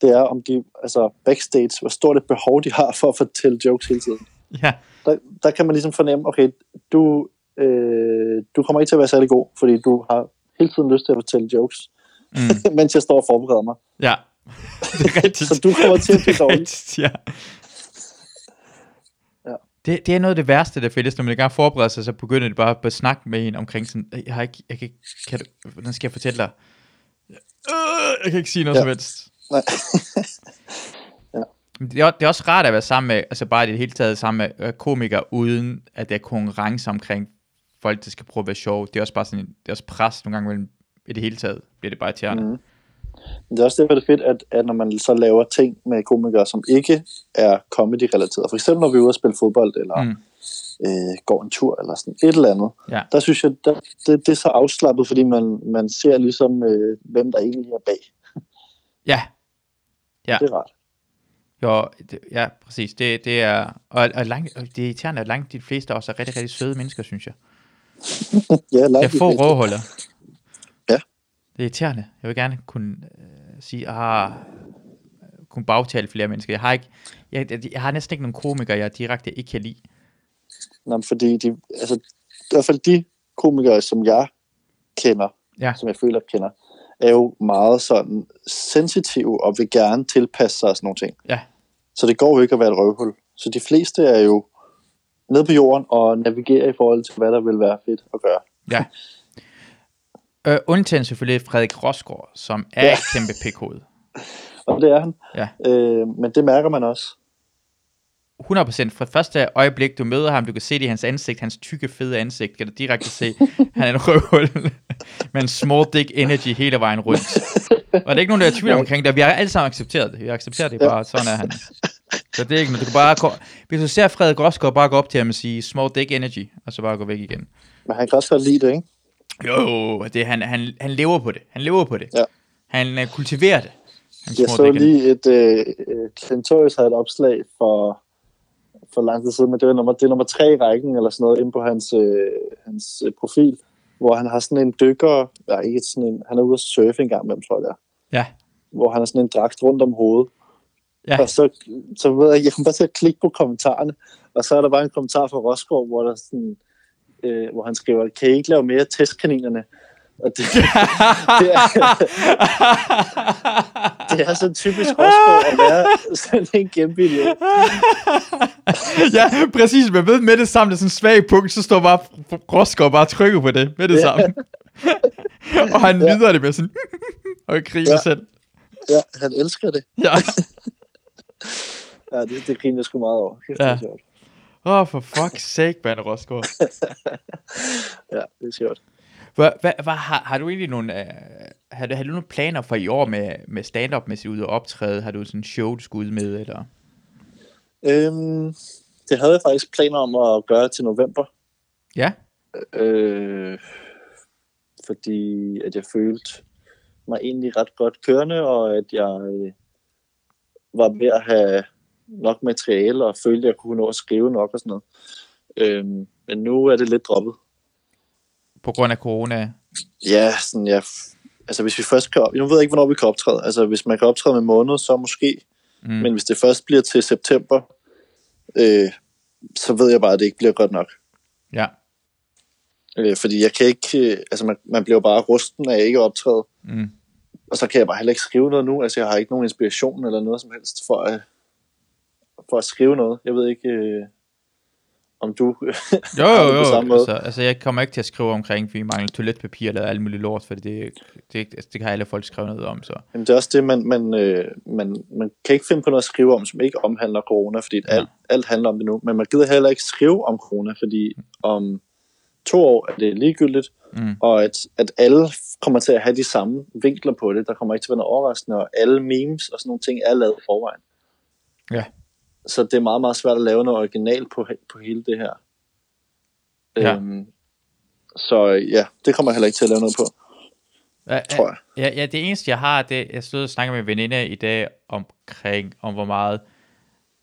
Det 0.00 0.10
er, 0.10 0.20
om 0.20 0.42
de, 0.42 0.64
altså 0.82 1.10
backstage, 1.24 1.70
hvor 1.80 1.88
stort 1.88 2.16
et 2.16 2.24
behov 2.28 2.62
de 2.62 2.72
har 2.72 2.96
for 3.00 3.08
at 3.08 3.16
fortælle 3.16 3.58
jokes 3.64 3.86
hele 3.86 4.00
tiden. 4.00 4.26
ja, 4.62 4.72
Der, 5.06 5.16
der 5.42 5.50
kan 5.50 5.66
man 5.66 5.74
ligesom 5.74 5.92
fornemme, 5.92 6.28
okay, 6.28 6.48
du, 6.92 7.28
øh, 7.58 8.42
du 8.56 8.62
kommer 8.62 8.80
ikke 8.80 8.88
til 8.90 8.94
at 8.94 8.98
være 8.98 9.08
særlig 9.08 9.28
god, 9.28 9.46
fordi 9.58 9.80
du 9.80 10.04
har 10.10 10.26
hele 10.60 10.70
tiden 10.74 10.92
lyst 10.92 11.04
til 11.06 11.12
at 11.12 11.16
fortælle 11.16 11.48
jokes, 11.52 11.78
mm, 12.32 12.74
mens 12.78 12.94
jeg 12.94 13.02
står 13.02 13.16
og 13.20 13.24
forbereder 13.30 13.62
mig. 13.62 13.74
ja. 14.00 14.14
det 14.98 15.06
er 15.10 15.16
rigtigt. 15.24 15.48
Så 15.50 15.60
du 15.64 15.72
kommer 15.82 15.96
til 15.96 16.12
at 16.12 16.20
blive 16.24 16.36
dårlig. 16.44 16.58
rigtigt, 16.60 16.98
Ja. 16.98 17.10
Ja. 19.86 19.92
Det, 19.92 20.06
det 20.06 20.14
er 20.14 20.18
noget 20.18 20.30
af 20.32 20.36
det 20.36 20.48
værste, 20.48 20.80
der 20.80 20.88
findes, 20.88 21.18
når 21.18 21.24
man 21.24 21.36
gerne 21.36 21.50
forbereder 21.50 21.88
sig, 21.88 22.04
så 22.04 22.12
begynder 22.12 22.48
det 22.48 22.56
bare 22.56 22.76
at 22.84 22.92
snakke 22.92 23.28
med 23.28 23.46
en 23.48 23.54
omkring 23.56 23.86
sådan, 23.86 24.06
"Øh, 24.14 24.20
jeg 24.26 24.34
har 24.34 24.42
ikke, 24.42 24.62
jeg 24.68 24.78
kan 24.78 24.86
ikke, 24.86 24.98
kan 25.28 25.38
du, 25.38 25.44
hvordan 25.72 25.92
skal 25.92 26.08
jeg 26.08 26.12
fortælle 26.12 26.36
dig? 26.36 26.50
Øh, 27.30 27.34
jeg 28.24 28.30
kan 28.30 28.38
ikke 28.38 28.50
sige 28.50 28.64
noget 28.64 28.76
Ja. 28.76 28.80
som 28.80 28.88
helst. 28.88 29.28
Nej. 29.50 29.62
Men 31.80 31.90
Det 31.90 32.00
er, 32.00 32.10
det 32.10 32.22
er 32.24 32.28
også 32.28 32.44
rart 32.48 32.66
at 32.66 32.72
være 32.72 32.82
sammen 32.82 33.08
med, 33.08 33.16
altså 33.16 33.46
bare 33.46 33.64
i 33.68 33.70
det 33.70 33.78
hele 33.78 33.92
taget 33.92 34.18
sammen 34.18 34.38
med 34.58 34.66
øh, 34.66 34.72
komikere, 34.72 35.32
uden 35.32 35.82
at 35.94 36.08
der 36.08 36.14
er 36.14 36.18
konkurrence 36.18 36.90
omkring 36.90 37.28
folk, 37.82 38.04
der 38.04 38.10
skal 38.10 38.26
prøve 38.26 38.42
at 38.42 38.46
være 38.46 38.54
sjove. 38.56 38.86
Det 38.86 38.96
er 38.96 39.00
også 39.00 39.14
bare 39.14 39.24
sådan, 39.24 39.46
det 39.46 39.68
er 39.68 39.72
også 39.72 39.86
pres 39.86 40.24
nogle 40.24 40.36
gange 40.36 40.48
mellem, 40.48 40.68
i 41.06 41.12
det 41.12 41.22
hele 41.22 41.36
taget, 41.36 41.60
bliver 41.80 41.90
det 41.90 41.98
bare 41.98 42.08
irriterende. 42.08 42.42
Mm. 42.42 42.56
Men 43.48 43.56
det 43.56 43.60
er 43.62 43.64
også 43.64 43.82
derfor, 43.82 43.94
det 43.94 44.02
er 44.02 44.06
fedt, 44.06 44.20
at, 44.20 44.44
at 44.50 44.66
når 44.66 44.74
man 44.74 44.98
så 44.98 45.14
laver 45.14 45.44
ting 45.44 45.78
med 45.86 46.02
komikere, 46.02 46.46
som 46.46 46.62
ikke 46.68 47.04
er 47.34 47.58
comedy-relateret, 47.76 48.50
for 48.50 48.54
eksempel 48.56 48.80
når 48.80 48.92
vi 48.92 48.98
er 48.98 49.02
ude 49.02 49.10
og 49.10 49.14
spille 49.14 49.36
fodbold, 49.38 49.74
eller 49.76 50.02
Mm. 50.02 50.16
øh, 50.86 51.16
går 51.26 51.42
en 51.42 51.50
tur, 51.50 51.80
eller 51.80 51.94
sådan 51.94 52.14
et 52.22 52.34
eller 52.36 52.50
andet, 52.50 52.70
Ja. 52.90 53.02
der 53.12 53.20
synes 53.20 53.44
jeg, 53.44 53.52
der, 53.64 53.74
det, 54.06 54.26
det 54.26 54.28
er 54.28 54.36
så 54.36 54.48
afslappet, 54.48 55.06
fordi 55.06 55.22
man, 55.22 55.58
man 55.66 55.88
ser 55.88 56.18
ligesom, 56.18 56.62
øh, 56.62 56.98
hvem 57.04 57.32
der 57.32 57.38
egentlig 57.38 57.72
er 57.72 57.82
bag. 57.86 58.00
Ja, 59.06 59.20
Ja. 60.28 60.36
Det 60.40 60.50
er 60.50 60.54
rart. 60.54 60.70
jo, 61.62 61.88
det, 62.10 62.18
ja, 62.32 62.48
præcis. 62.64 62.94
Det, 62.94 63.24
det 63.24 63.42
er, 63.42 63.70
og, 63.90 64.10
og 64.14 64.26
langt, 64.26 64.54
det 64.76 64.78
er 64.78 64.86
irriterende, 64.86 65.20
at 65.20 65.28
langt 65.28 65.52
de 65.52 65.60
fleste 65.60 65.94
også 65.94 66.12
er 66.12 66.18
rigtig, 66.18 66.36
rigtig 66.36 66.50
søde 66.50 66.74
mennesker, 66.78 67.02
synes 67.02 67.26
jeg. 67.26 67.34
Ja, 68.72 68.78
Jeg 68.78 68.90
langt 68.90 69.12
de 69.12 69.18
får 69.18 69.30
råhuller. 69.32 69.78
Det 71.56 71.58
er 71.58 71.64
irriterende. 71.64 72.04
Jeg 72.22 72.28
vil 72.28 72.34
gerne 72.36 72.58
kunne 72.66 72.96
øh, 73.18 73.60
sige, 73.60 73.88
ah, 73.88 74.32
kunne 75.48 75.64
bagtale 75.64 76.08
flere 76.08 76.28
mennesker. 76.28 76.52
Jeg 76.52 76.60
har, 76.60 76.72
ikke, 76.72 76.88
jeg, 77.32 77.50
jeg, 77.50 77.72
jeg 77.72 77.82
har 77.82 77.90
næsten 77.90 78.14
ikke 78.14 78.22
nogen 78.22 78.32
komikere, 78.32 78.78
jeg 78.78 78.98
direkte 78.98 79.38
ikke 79.38 79.50
kan 79.50 79.60
lide. 79.60 79.76
Men 80.86 81.02
fordi 81.02 81.36
de, 81.36 81.56
altså, 81.80 81.94
i 82.30 82.50
hvert 82.50 82.64
fald 82.64 82.78
de 82.78 83.04
komikere, 83.36 83.80
som 83.82 84.04
jeg 84.04 84.28
kender, 85.02 85.28
Ja. 85.60 85.72
som 85.76 85.88
jeg 85.88 85.96
føler, 85.96 86.20
kender, 86.32 86.50
er 87.00 87.10
jo 87.10 87.34
meget 87.40 87.80
sådan 87.80 88.26
sensitive 88.46 89.44
og 89.44 89.54
vil 89.58 89.70
gerne 89.70 90.04
tilpasse 90.04 90.58
sig 90.58 90.68
og 90.68 90.76
sådan 90.76 90.86
nogle 90.86 90.96
ting. 90.96 91.16
Ja. 91.28 91.40
Så 91.94 92.06
det 92.06 92.18
går 92.18 92.36
jo 92.36 92.42
ikke 92.42 92.52
at 92.54 92.58
være 92.60 92.68
et 92.70 92.78
røvhul. 92.78 93.14
Så 93.36 93.50
de 93.50 93.60
fleste 93.60 94.04
er 94.04 94.20
jo 94.20 94.44
nede 95.30 95.44
på 95.44 95.52
jorden 95.52 95.86
og 95.88 96.18
navigerer 96.18 96.68
i 96.68 96.72
forhold 96.76 97.04
til, 97.04 97.14
hvad 97.16 97.32
der 97.32 97.40
vil 97.40 97.58
være 97.60 97.78
fedt 97.84 98.04
at 98.14 98.22
gøre. 98.22 98.38
Ja. 98.70 98.84
Øh, 100.46 100.58
undtagen 100.66 101.04
selvfølgelig 101.04 101.46
Frederik 101.46 101.82
Rosgaard, 101.82 102.30
som 102.34 102.66
er 102.72 102.86
Ja. 102.86 102.92
et 102.92 102.98
kæmpe 103.12 103.32
pikhoved. 103.42 103.80
Og 104.66 104.80
det 104.82 104.90
er 104.90 105.00
han. 105.00 105.14
Ja. 105.34 105.48
Øh, 105.70 106.08
men 106.08 106.30
det 106.34 106.44
mærker 106.44 106.68
man 106.68 106.84
også. 106.84 107.04
100% 108.42 108.46
fra 108.90 109.04
første 109.04 109.46
øjeblik, 109.54 109.98
du 109.98 110.04
møder 110.04 110.30
ham, 110.30 110.44
du 110.44 110.52
kan 110.52 110.60
se 110.60 110.74
det 110.78 110.84
i 110.84 110.88
hans 110.88 111.04
ansigt, 111.04 111.40
hans 111.40 111.56
tykke, 111.56 111.88
fede 111.88 112.18
ansigt, 112.18 112.56
kan 112.56 112.66
du 112.66 112.72
direkte 112.78 113.08
se, 113.10 113.34
han 113.74 113.88
er 113.88 113.90
en 113.92 113.96
røvhul 114.08 114.48
med 115.32 115.42
en 115.42 115.48
small 115.48 115.84
dick 115.92 116.10
energy 116.14 116.48
hele 116.48 116.80
vejen 116.80 117.00
rundt. 117.00 117.38
Og 117.92 118.00
der 118.06 118.14
er 118.14 118.18
ikke 118.18 118.30
nogen, 118.30 118.40
der 118.40 118.46
er 118.46 118.50
tvivl 118.60 118.72
omkring 118.72 119.04
det. 119.04 119.16
Vi 119.16 119.20
har 119.20 119.30
alle 119.32 119.48
sammen 119.50 119.66
accepteret 119.66 120.12
det. 120.12 120.20
Vi 120.20 120.26
har 120.26 120.34
accepteret 120.34 120.70
det 120.70 120.80
bare, 120.80 121.04
sådan 121.04 121.26
er 121.26 121.36
han. 121.36 121.50
Så 122.36 122.44
det 122.44 122.52
er 122.52 122.60
ikke 122.60 122.72
noget. 122.72 122.80
Du 122.86 122.90
kan 122.90 122.92
bare 122.94 123.14
gå, 123.20 123.28
hvis 123.68 123.80
du 123.80 123.88
ser 123.88 124.08
Frederik 124.08 124.40
Rosgaard, 124.40 124.74
bare 124.74 124.88
gå 124.88 124.96
op 124.96 125.08
til 125.08 125.18
ham 125.18 125.28
og 125.28 125.34
sige, 125.34 125.62
small 125.62 125.90
dick 125.94 126.12
energy, 126.12 126.48
og 126.66 126.72
så 126.72 126.82
bare 126.82 126.96
gå 126.96 127.04
væk 127.04 127.18
igen. 127.20 127.48
Men 127.86 127.96
han 127.96 128.08
kan 128.08 128.16
også 128.16 128.28
godt 128.28 128.42
lide 128.42 128.58
det, 128.66 128.72
ikke? 128.74 128.88
Jo, 129.46 130.04
det, 130.04 130.26
han, 130.26 130.42
han, 130.42 130.60
han 130.80 130.90
lever 130.90 131.18
på 131.18 131.32
det. 131.32 131.42
Han 131.50 131.62
lever 131.62 131.84
på 131.84 131.98
det. 131.98 132.08
Ja. 132.14 132.24
Han 132.68 132.98
uh, 132.98 133.14
kultiverer 133.14 133.60
det. 133.60 133.70
Han 134.24 134.34
Jeg 134.38 134.48
så 134.48 134.70
lige 134.72 135.10
et... 135.10 135.26
Øh, 135.26 135.66
øh, 135.88 136.10
Clintorius 136.24 136.74
havde 136.74 136.86
et 136.86 136.94
opslag 136.94 137.42
for, 137.58 138.02
for 138.94 139.02
lang 139.02 139.24
tid 139.24 139.32
siden, 139.32 139.50
men 139.50 139.60
det 139.60 139.68
er, 139.68 139.72
nummer, 139.72 139.92
det 139.92 140.02
er 140.02 140.08
nummer 140.08 140.24
tre 140.24 140.52
i 140.52 140.56
rækken, 140.56 140.96
eller 140.96 141.10
sådan 141.10 141.24
noget, 141.24 141.38
inde 141.40 141.52
på 141.52 141.62
hans, 141.62 141.92
øh, 141.92 142.30
hans 142.64 143.02
øh, 143.06 143.12
profil, 143.20 143.58
hvor 143.98 144.14
han 144.14 144.26
har 144.26 144.38
sådan 144.38 144.66
en 144.66 144.74
dykker... 144.80 145.30
Ja, 145.48 145.58
ikke 145.58 145.80
sådan 145.80 146.08
en... 146.08 146.22
Han 146.28 146.38
er 146.38 146.42
ude 146.42 146.54
at 146.54 146.60
surfe 146.60 147.02
en 147.02 147.08
gang 147.08 147.26
med 147.26 147.36
tror 147.48 147.56
jeg 147.58 147.62
det 147.62 147.70
er. 147.70 147.78
Ja. 148.18 148.26
Hvor 148.70 148.90
han 148.90 149.00
har 149.00 149.06
sådan 149.06 149.20
en 149.20 149.30
dragt 149.34 149.62
rundt 149.62 149.82
om 149.82 149.92
hovedet. 149.92 150.32
Ja. 151.08 151.20
Og 151.20 151.28
så, 151.28 151.48
så 151.96 152.14
ved 152.14 152.34
jeg, 152.34 152.44
jeg 152.44 152.52
kan 152.52 152.64
bare 152.64 152.72
til 152.72 152.84
at 152.84 152.92
klikke 152.92 153.20
på 153.20 153.28
kommentarerne, 153.28 153.94
og 154.34 154.44
så 154.44 154.56
er 154.56 154.60
der 154.60 154.68
bare 154.68 154.82
en 154.82 154.90
kommentar 154.90 155.26
fra 155.26 155.38
Rosgaard, 155.38 155.86
hvor, 155.86 156.02
der 156.02 156.10
er 156.10 156.16
sådan, 156.16 156.50
øh, 156.50 156.56
hvor 157.52 157.64
han 157.64 157.74
skriver, 157.74 158.08
kan 158.20 158.30
I 158.30 158.32
ikke 158.36 158.50
lave 158.50 158.62
mere 158.62 158.84
testkaninerne? 158.84 159.64
Og 160.18 160.32
det, 160.36 160.44
det, 161.40 161.54
er, 161.54 161.94
det 164.10 164.28
er 164.28 164.34
så 164.34 164.52
typisk 164.54 164.90
Rosgaard 164.90 165.44
at 165.52 165.58
være 165.58 166.16
sådan 166.16 166.46
en 166.52 166.68
kæmpe 166.68 167.04
idiot. 167.04 167.36
ja, 169.14 169.30
præcis. 169.52 169.90
Men 169.92 170.06
ved 170.06 170.20
med 170.20 170.36
det 170.36 170.48
samme, 170.48 170.70
det 170.70 170.76
er 170.76 170.78
sådan 170.78 170.86
en 170.86 170.90
svag 170.90 171.26
punkt, 171.26 171.52
så 171.52 171.62
står 171.62 171.80
bare 171.80 171.98
Roskov 172.52 172.92
bare 172.92 173.06
trykker 173.06 173.40
på 173.40 173.50
det 173.50 173.72
med 173.78 173.88
det 173.88 173.94
Ja. 173.94 174.00
samme. 174.00 174.34
og 175.74 175.80
han 175.80 176.02
Ja. 176.02 176.16
nyder 176.16 176.32
det 176.32 176.42
med 176.42 176.52
sådan, 176.52 176.70
og 177.48 177.60
griner 177.64 177.90
Ja. 177.90 177.98
selv. 178.02 178.26
Ja, 178.90 179.00
han 179.22 179.32
elsker 179.32 179.70
det. 179.70 179.84
Ja. 180.04 180.10
Ja, 182.12 182.20
det, 182.20 182.46
det 182.46 182.58
griner 182.60 182.78
jeg 182.78 182.84
sgu 182.84 182.98
meget 182.98 183.16
over. 183.16 183.34
Kæft, 183.46 183.60
Ja. 183.60 183.78
Sjovt. 183.82 184.00
Åh, 184.66 184.80
oh, 184.80 184.86
for 184.86 185.00
fuck's 185.00 185.38
sake, 185.38 185.80
man, 185.84 186.00
Roskov. 186.00 186.42
Ja, 188.12 188.22
det 188.40 188.48
er 188.48 188.52
sjovt. 188.52 188.82
Hvad, 189.34 189.50
hvad, 189.60 189.72
hvad, 189.82 189.94
har, 189.94 190.22
har 190.24 190.38
du 190.38 190.48
egentlig 190.48 190.68
nogle, 190.68 190.92
uh, 190.92 191.48
har, 191.72 191.86
du, 191.86 191.94
har 191.94 192.02
du 192.02 192.08
nogle 192.08 192.22
planer 192.22 192.62
for 192.62 192.76
i 192.76 192.88
år 192.88 193.04
med, 193.04 193.34
med 193.48 193.62
stand-up, 193.62 194.08
med 194.08 194.26
ud 194.26 194.40
og 194.40 194.46
optræde? 194.46 195.02
Har 195.02 195.10
du 195.10 195.24
sådan 195.24 195.40
en 195.40 195.44
show, 195.44 195.74
du 195.74 195.82
skal 195.82 195.98
ud 195.98 196.10
med, 196.10 196.40
eller? 196.40 196.64
Øhm, 197.82 198.54
det 199.08 199.18
havde 199.18 199.32
jeg 199.32 199.40
faktisk 199.46 199.74
planer 199.74 199.98
om 199.98 200.14
at 200.14 200.46
gøre 200.46 200.68
til 200.68 200.84
november. 200.84 201.24
Ja, 201.96 202.12
Øh, 202.72 203.58
fordi 204.86 205.60
at 205.60 205.74
jeg 205.74 205.84
følte 205.92 206.42
mig 207.08 207.18
egentlig 207.22 207.56
ret 207.56 207.76
godt 207.76 208.00
kørende, 208.06 208.46
og 208.46 208.76
at 208.76 208.84
jeg 208.92 209.20
øh, 209.22 209.52
var 210.74 210.88
ved 210.88 211.06
at 211.06 211.22
have 211.22 211.64
nok 212.22 212.42
materiale, 212.42 213.04
og 213.04 213.14
følte, 213.22 213.48
at 213.48 213.52
jeg 213.52 213.56
kunne 213.56 213.76
nå 213.76 213.86
at 213.86 213.94
skrive 213.94 214.30
nok 214.30 214.50
og 214.52 214.58
sådan 214.60 214.70
noget. 214.70 214.82
Øh, 215.56 215.84
men 216.28 216.38
nu 216.38 216.66
er 216.66 216.76
det 216.76 216.88
lidt 216.88 217.06
droppet. 217.06 217.34
på 218.62 218.72
grund 218.72 218.92
af 218.92 218.98
corona. 218.98 219.52
Ja, 220.06 220.32
sådan, 220.40 220.66
ja, 220.66 220.80
altså 221.48 221.62
hvis 221.62 221.78
vi 221.78 221.82
først 221.82 222.10
kan 222.12 222.22
op, 222.22 222.34
jeg 222.34 222.42
ved 222.50 222.60
ikke, 222.60 222.70
hvornår 222.70 222.88
vi 222.88 222.94
kan 222.94 223.08
optræde. 223.08 223.40
Altså 223.44 223.66
hvis 223.66 223.86
man 223.86 223.98
kan 223.98 224.08
optræde 224.08 224.34
med 224.34 224.42
måned, 224.42 224.78
så 224.78 224.96
måske. 224.96 225.40
Mm. 225.82 225.90
Men 225.92 226.12
hvis 226.12 226.24
det 226.24 226.36
først 226.36 226.66
bliver 226.66 226.82
til 226.82 227.02
september, 227.02 227.60
øh, 228.58 228.92
så 229.56 229.72
ved 229.74 229.90
jeg 229.90 230.00
bare, 230.00 230.12
at 230.12 230.18
det 230.18 230.24
ikke 230.24 230.38
bliver 230.38 230.52
godt 230.52 230.72
nok. 230.72 230.86
Ja, 231.52 231.66
Øh, 232.98 233.16
fordi 233.16 233.42
jeg 233.42 233.52
kan 233.52 233.66
ikke, 233.66 234.12
øh, 234.12 234.18
altså 234.30 234.46
man, 234.46 234.56
man 234.64 234.84
bliver 234.84 235.00
bare 235.00 235.20
rusten 235.20 235.70
af 235.70 235.78
ikke 235.78 236.00
optræde. 236.00 236.46
mm. 236.64 236.90
Og 237.50 237.56
så 237.56 237.66
kan 237.66 237.78
jeg 237.78 237.86
bare 237.86 237.96
heller 237.96 238.10
ikke 238.10 238.20
skrive 238.20 238.50
noget 238.50 238.64
nu. 238.64 238.82
Altså 238.82 239.00
jeg 239.00 239.08
har 239.08 239.16
ikke 239.16 239.32
nogen 239.32 239.44
inspiration 239.44 240.04
eller 240.04 240.20
noget 240.20 240.40
som 240.40 240.50
helst 240.50 240.86
for 240.86 241.02
at, 241.02 241.20
for 242.50 242.58
at 242.58 242.64
skrive 242.64 242.96
noget. 242.96 243.18
Jeg 243.24 243.34
ved 243.34 243.48
ikke, 243.48 243.68
øh, 243.68 244.02
om 245.20 245.34
du 245.34 245.44
Jo, 246.18 246.26
jo, 246.26 246.46
det 246.46 246.52
på 246.52 246.58
jo. 246.58 246.64
samme 246.64 246.88
måde. 246.88 247.00
Altså, 247.00 247.12
altså, 247.14 247.42
jeg 247.42 247.60
kommer 247.60 247.82
ikke 247.82 247.92
til 247.92 248.00
at 248.00 248.04
skrive 248.06 248.30
omkring, 248.32 248.66
at 248.68 248.74
vi 248.74 248.82
mangler 248.82 249.08
toiletpapir 249.14 249.68
eller 249.68 249.82
alt 249.82 250.02
muligt 250.02 250.22
lort, 250.22 250.42
for 250.44 250.54
det, 250.54 250.64
det, 251.32 251.52
det, 251.52 251.72
det 251.72 251.82
har 251.82 251.90
alle 251.90 252.04
folk 252.04 252.24
skrevet 252.24 252.50
noget 252.50 252.66
om. 252.66 252.82
Så. 252.82 252.92
Jamen, 253.14 253.26
det 253.26 253.32
er 253.32 253.36
også 253.36 253.50
det, 253.52 253.64
man, 253.64 253.86
man, 253.88 254.14
øh, 254.14 254.44
man, 254.66 254.96
man 255.18 255.30
kan 255.44 255.54
ikke 255.54 255.64
finde 255.68 255.82
på 255.82 255.90
noget 255.90 256.00
at 256.00 256.04
skrive 256.04 256.34
om, 256.34 256.46
som 256.46 256.60
ikke 256.60 256.84
omhandler 256.84 257.20
corona, 257.28 257.60
fordi 257.60 257.76
Ja. 257.88 257.94
alt, 257.96 258.08
alt 258.28 258.46
handler 258.46 258.68
om 258.68 258.78
det 258.78 258.86
nu. 258.86 259.00
Men 259.02 259.16
man 259.16 259.26
gider 259.30 259.52
heller 259.52 259.68
ikke 259.70 259.82
skrive 259.82 260.24
om 260.28 260.38
corona, 260.38 260.72
fordi 260.72 261.12
om 261.42 261.80
to 262.46 262.58
år 262.64 262.90
er 262.92 262.96
det 262.96 263.18
ligegyldigt, 263.18 263.72
Mm. 263.96 264.16
og 264.20 264.44
at, 264.44 264.66
at 264.78 264.92
alle 264.98 265.28
kommer 265.62 265.80
til 265.80 265.92
at 265.92 266.00
have 266.00 266.16
de 266.16 266.24
samme 266.24 266.64
vinkler 266.82 267.12
på 267.12 267.32
det. 267.32 267.46
Der 267.46 267.54
kommer 267.54 267.74
ikke 267.74 267.84
til 267.84 267.88
at 267.88 267.90
være 267.90 267.96
noget 267.96 268.08
overraskende, 268.10 268.56
og 268.56 268.68
alle 268.76 269.00
memes 269.02 269.48
og 269.48 269.60
sådan 269.60 269.68
nogle 269.68 269.80
ting 269.80 270.00
er 270.06 270.14
lavet 270.14 270.34
forvejen. 270.46 270.80
Ja. 271.70 271.84
Så 272.46 272.62
det 272.62 272.74
er 272.74 272.80
meget, 272.80 273.00
meget 273.00 273.16
svært 273.16 273.36
at 273.36 273.42
lave 273.42 273.64
noget 273.64 273.78
original 273.78 274.28
på, 274.28 274.46
på 274.72 274.78
hele 274.78 275.02
det 275.02 275.18
her. 275.18 275.32
Ja. 276.76 276.94
Øhm, 276.94 277.26
så 278.16 278.46
ja, 278.46 278.86
det 279.04 279.14
kommer 279.14 279.32
jeg 279.32 279.36
heller 279.36 279.46
ikke 279.46 279.56
til 279.56 279.64
at 279.64 279.70
lave 279.70 279.80
noget 279.80 279.94
på, 279.98 280.04
Ja, 281.10 281.20
tror 281.30 281.48
jeg. 281.48 281.56
Ja, 281.76 282.00
ja, 282.00 282.06
det 282.06 282.26
eneste 282.26 282.50
jeg 282.50 282.58
har, 282.58 282.82
det 282.82 283.10
jeg 283.12 283.24
stod 283.24 283.42
og 283.42 283.50
snakker 283.50 283.72
med 283.72 283.80
en 283.80 283.86
veninde 283.86 284.28
i 284.28 284.34
dag 284.34 284.68
omkring, 284.88 285.74
om 285.82 285.94
hvor 285.94 286.04
meget, 286.04 286.40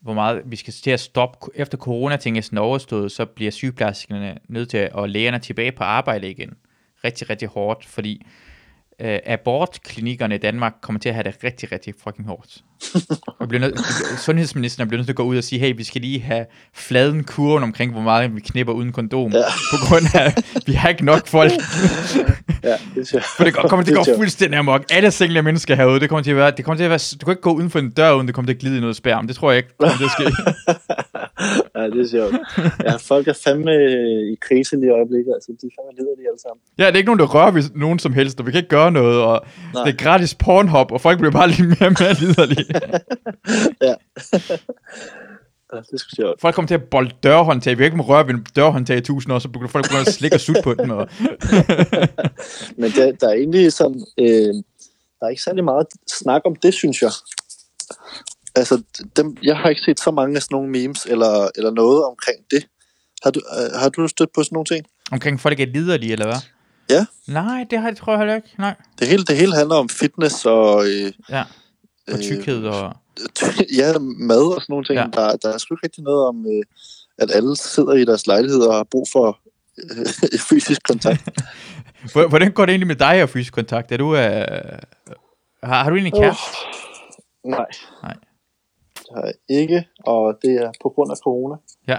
hvor 0.02 0.14
meget 0.14 0.42
vi 0.46 0.56
skal 0.56 0.74
til 0.74 0.92
at 0.92 1.00
stoppe, 1.00 1.50
efter 1.56 1.78
corona-ting 1.78 2.38
er 2.38 2.42
sådan 2.42 2.58
overstået, 2.58 3.12
så 3.12 3.26
bliver 3.26 3.52
sygeplejerskerne 3.52 4.38
nødt 4.48 4.70
til 4.70 4.78
at, 4.78 4.92
og 4.92 5.10
lægerne 5.10 5.40
tilbage 5.40 5.72
på 5.72 5.84
arbejde 5.84 6.30
igen. 6.30 6.54
Rigtig, 7.04 7.30
rigtig 7.30 7.48
hårdt, 7.48 7.86
fordi 7.86 8.26
øh, 9.02 9.20
abortklinikkerne 9.26 10.36
i 10.36 10.38
Danmark 10.38 10.74
kommer 10.82 11.00
til 11.00 11.10
at 11.10 11.16
have 11.16 11.24
det 11.24 11.36
rigtig, 11.44 11.72
rigtig 11.72 11.94
fucking 12.04 12.28
hårdt. 12.28 12.58
Og 13.40 13.48
bliver 13.48 13.60
nødt, 13.62 13.80
sundhedsministeren 14.20 14.90
bliver 14.90 14.98
nødt 14.98 15.08
til 15.08 15.12
at 15.12 15.16
gå 15.16 15.24
ud 15.24 15.38
og 15.38 15.44
sige, 15.44 15.60
hey, 15.60 15.74
vi 15.78 15.84
skal 15.84 16.02
lige 16.02 16.20
have 16.22 16.46
fladen 16.76 17.24
kurven 17.24 17.64
omkring, 17.64 17.92
hvor 17.92 18.02
meget 18.02 18.36
vi 18.36 18.40
knipper 18.40 18.74
uden 18.74 18.92
kondom, 18.92 19.32
Ja. 19.32 19.42
på 19.72 19.78
grund 19.88 20.04
af, 20.16 20.34
vi 20.68 20.74
har 20.74 20.90
ikke 20.90 21.06
nok 21.06 21.28
folk. 21.28 21.52
Ja, 22.64 22.78
det 22.96 23.24
For 23.38 23.44
det 23.44 23.54
kommer 23.54 23.84
til 23.84 23.92
at 23.92 23.98
Det 24.06 24.08
gå 24.08 24.18
fuldstændig 24.18 24.60
amok. 24.60 24.86
Alle 24.92 25.12
single 25.12 25.42
mennesker 25.42 25.76
herude, 25.76 26.00
det 26.00 26.10
kommer 26.10 26.24
til 26.24 26.32
at 26.32 26.38
være, 26.38 26.52
det 26.58 26.66
kommer 26.66 26.78
til 26.78 26.84
at 26.84 26.90
være, 26.90 27.00
du 27.22 27.26
kan 27.26 27.32
ikke 27.32 27.42
gå 27.42 27.54
uden 27.54 27.70
for 27.70 27.80
en 27.80 27.90
dør, 27.92 28.12
uden 28.14 28.28
det 28.28 28.36
kommer 28.36 28.48
til 28.48 28.54
at 28.54 28.60
glide 28.60 28.78
i 28.78 28.80
noget 28.80 28.96
spærm. 28.96 29.28
Det 29.28 29.36
tror 29.36 29.52
jeg 29.52 29.58
ikke 29.58 29.70
kommer 29.80 29.98
til 29.98 30.06
at 30.06 30.12
ske. 30.12 30.24
ja, 31.76 31.84
det 31.90 32.02
er 32.02 32.08
sjovt. 32.08 32.36
Ja, 32.84 32.96
folk 32.96 33.28
er 33.28 33.34
fandme 33.34 33.72
øh, 33.72 34.32
i 34.34 34.36
krise 34.42 34.76
lige 34.76 34.86
i 34.86 34.90
øjeblikket. 34.90 35.34
Altså, 35.34 35.52
de 35.62 35.68
er 35.68 35.72
fandme 35.78 35.92
lider 35.98 36.16
de 36.20 36.24
alle 36.30 36.42
sammen. 36.42 36.62
ja, 36.78 36.86
det 36.88 36.94
er 36.94 36.98
ikke 36.98 37.12
nogen, 37.12 37.20
der 37.20 37.26
rører 37.26 37.52
ved 37.52 37.64
nogen 37.76 38.00
som 38.00 38.14
helst, 38.14 38.40
og 38.40 38.46
vi 38.46 38.52
kan 38.52 38.60
ikke 38.60 38.70
gøre 38.70 38.92
noget, 38.92 39.22
og 39.22 39.46
Nej. 39.74 39.84
det 39.84 39.94
er 39.94 39.98
gratis 39.98 40.36
pornhop, 40.36 40.92
og 40.92 41.02
folk 41.02 41.18
bliver 41.18 41.32
bare 41.32 41.50
lige 41.50 41.68
mere 41.68 41.86
og 41.86 41.96
mere 42.00 42.14
liderlige. 42.14 42.66
Ja. 43.82 43.96
ja, 45.74 45.78
det 45.78 45.94
er 45.94 45.98
sgu 45.98 46.16
sjovt. 46.16 46.42
Folk 46.42 46.56
kommer 46.56 46.68
til 46.68 46.76
at 46.76 46.84
bolde 46.84 47.12
dørhåndtag. 47.24 47.78
Vi 47.78 47.84
ikke 47.84 47.98
må 47.98 48.04
røre 48.04 48.28
ved 48.28 48.34
en 48.34 48.46
dørhåndtag 48.56 48.98
i 48.98 49.02
tusind 49.02 49.34
år, 49.34 49.40
så 49.40 49.48
begynder 49.48 49.72
folk 49.72 49.86
begynde 49.86 50.08
at 50.08 50.14
slikke 50.14 50.36
og 50.36 50.40
sutte 50.40 50.62
på 50.64 50.74
den. 50.74 50.92
Og... 50.92 51.10
Men 52.82 52.92
der, 52.92 53.12
der 53.20 53.28
er 53.30 53.34
egentlig 53.34 53.74
sådan... 53.74 54.06
Øh, 54.18 54.54
der 55.20 55.26
er 55.26 55.30
ikke 55.30 55.44
særlig 55.44 55.64
meget 55.64 55.88
snak 56.08 56.42
om 56.46 56.56
det, 56.56 56.74
synes 56.74 57.02
jeg. 57.02 57.12
Altså, 58.56 58.84
dem, 59.16 59.38
jeg 59.44 59.58
har 59.58 59.70
ikke 59.70 59.82
set 59.82 60.00
så 60.00 60.12
mange 60.12 60.36
af 60.36 60.42
sådan 60.42 60.56
nogle 60.56 60.70
memes 60.70 61.06
eller, 61.06 61.50
eller 61.56 61.72
noget 61.72 62.06
omkring 62.06 62.38
det. 62.52 62.68
Har 63.24 63.32
du, 63.32 63.40
øh, 63.58 63.80
har 63.80 63.90
du 63.90 64.08
stødt 64.08 64.30
på 64.36 64.44
sådan 64.44 64.56
nogle 64.56 64.66
ting? 64.66 64.86
Omkring 65.12 65.40
folk 65.40 65.60
er 65.60 65.66
liderlige, 65.66 66.12
eller 66.12 66.26
hvad? 66.26 66.42
Ja. 66.90 67.06
Nej, 67.28 67.66
det 67.70 67.80
har 67.80 67.88
jeg 67.88 67.98
tror 67.98 68.14
jeg 68.14 68.20
heller 68.20 68.36
ikke. 68.36 68.48
Nej. 68.58 68.76
Det 69.00 69.08
hele, 69.08 69.24
det 69.24 69.38
hele 69.38 69.56
handler 69.56 69.76
om 69.76 69.90
fitness 69.90 70.46
og... 70.46 70.86
Øh, 70.88 71.12
Ja. 71.30 71.44
Og 72.08 72.14
Øh, 72.14 72.20
tykkhed 72.22 72.64
og... 72.66 72.94
ja, 73.80 73.94
mad 74.00 74.56
og 74.56 74.62
sådan 74.62 74.66
nogle 74.74 74.86
ting. 74.86 74.98
Ja. 75.00 75.06
Der, 75.14 75.36
der 75.36 75.54
er 75.54 75.58
sgu 75.58 75.74
ikke 75.76 75.86
rigtig 75.86 76.04
noget 76.04 76.28
om, 76.28 76.46
øh, 76.46 76.64
at 77.18 77.32
alle 77.32 77.58
sidder 77.58 77.94
i 77.94 78.06
deres 78.06 78.28
lejlighed 78.28 78.62
og 78.62 78.74
har 78.76 78.84
brug 78.92 79.08
for 79.12 79.40
øh, 79.84 80.06
fysisk 80.50 80.82
kontakt. 80.84 81.30
Hvor- 82.14 82.28
Hvordan 82.28 82.52
går 82.52 82.66
det 82.66 82.72
egentlig 82.74 82.88
med 82.88 82.96
dig 82.96 83.24
og 83.24 83.30
fysisk 83.30 83.54
kontakt? 83.54 83.92
Er 83.92 83.98
du... 83.98 84.16
Øh... 84.16 84.22
Har, 85.64 85.84
har 85.84 85.90
du 85.90 85.96
egentlig 85.96 86.14
en 86.14 86.22
kæreste? 86.22 86.42
Uh, 87.44 87.52
nej. 87.52 87.66
Nej. 88.04 88.16
Har 89.16 89.32
ikke, 89.50 89.84
og 90.06 90.38
det 90.42 90.52
er 90.52 90.72
på 90.84 90.90
grund 90.96 91.12
af 91.12 91.18
corona. 91.18 91.56
Ja. 91.88 91.98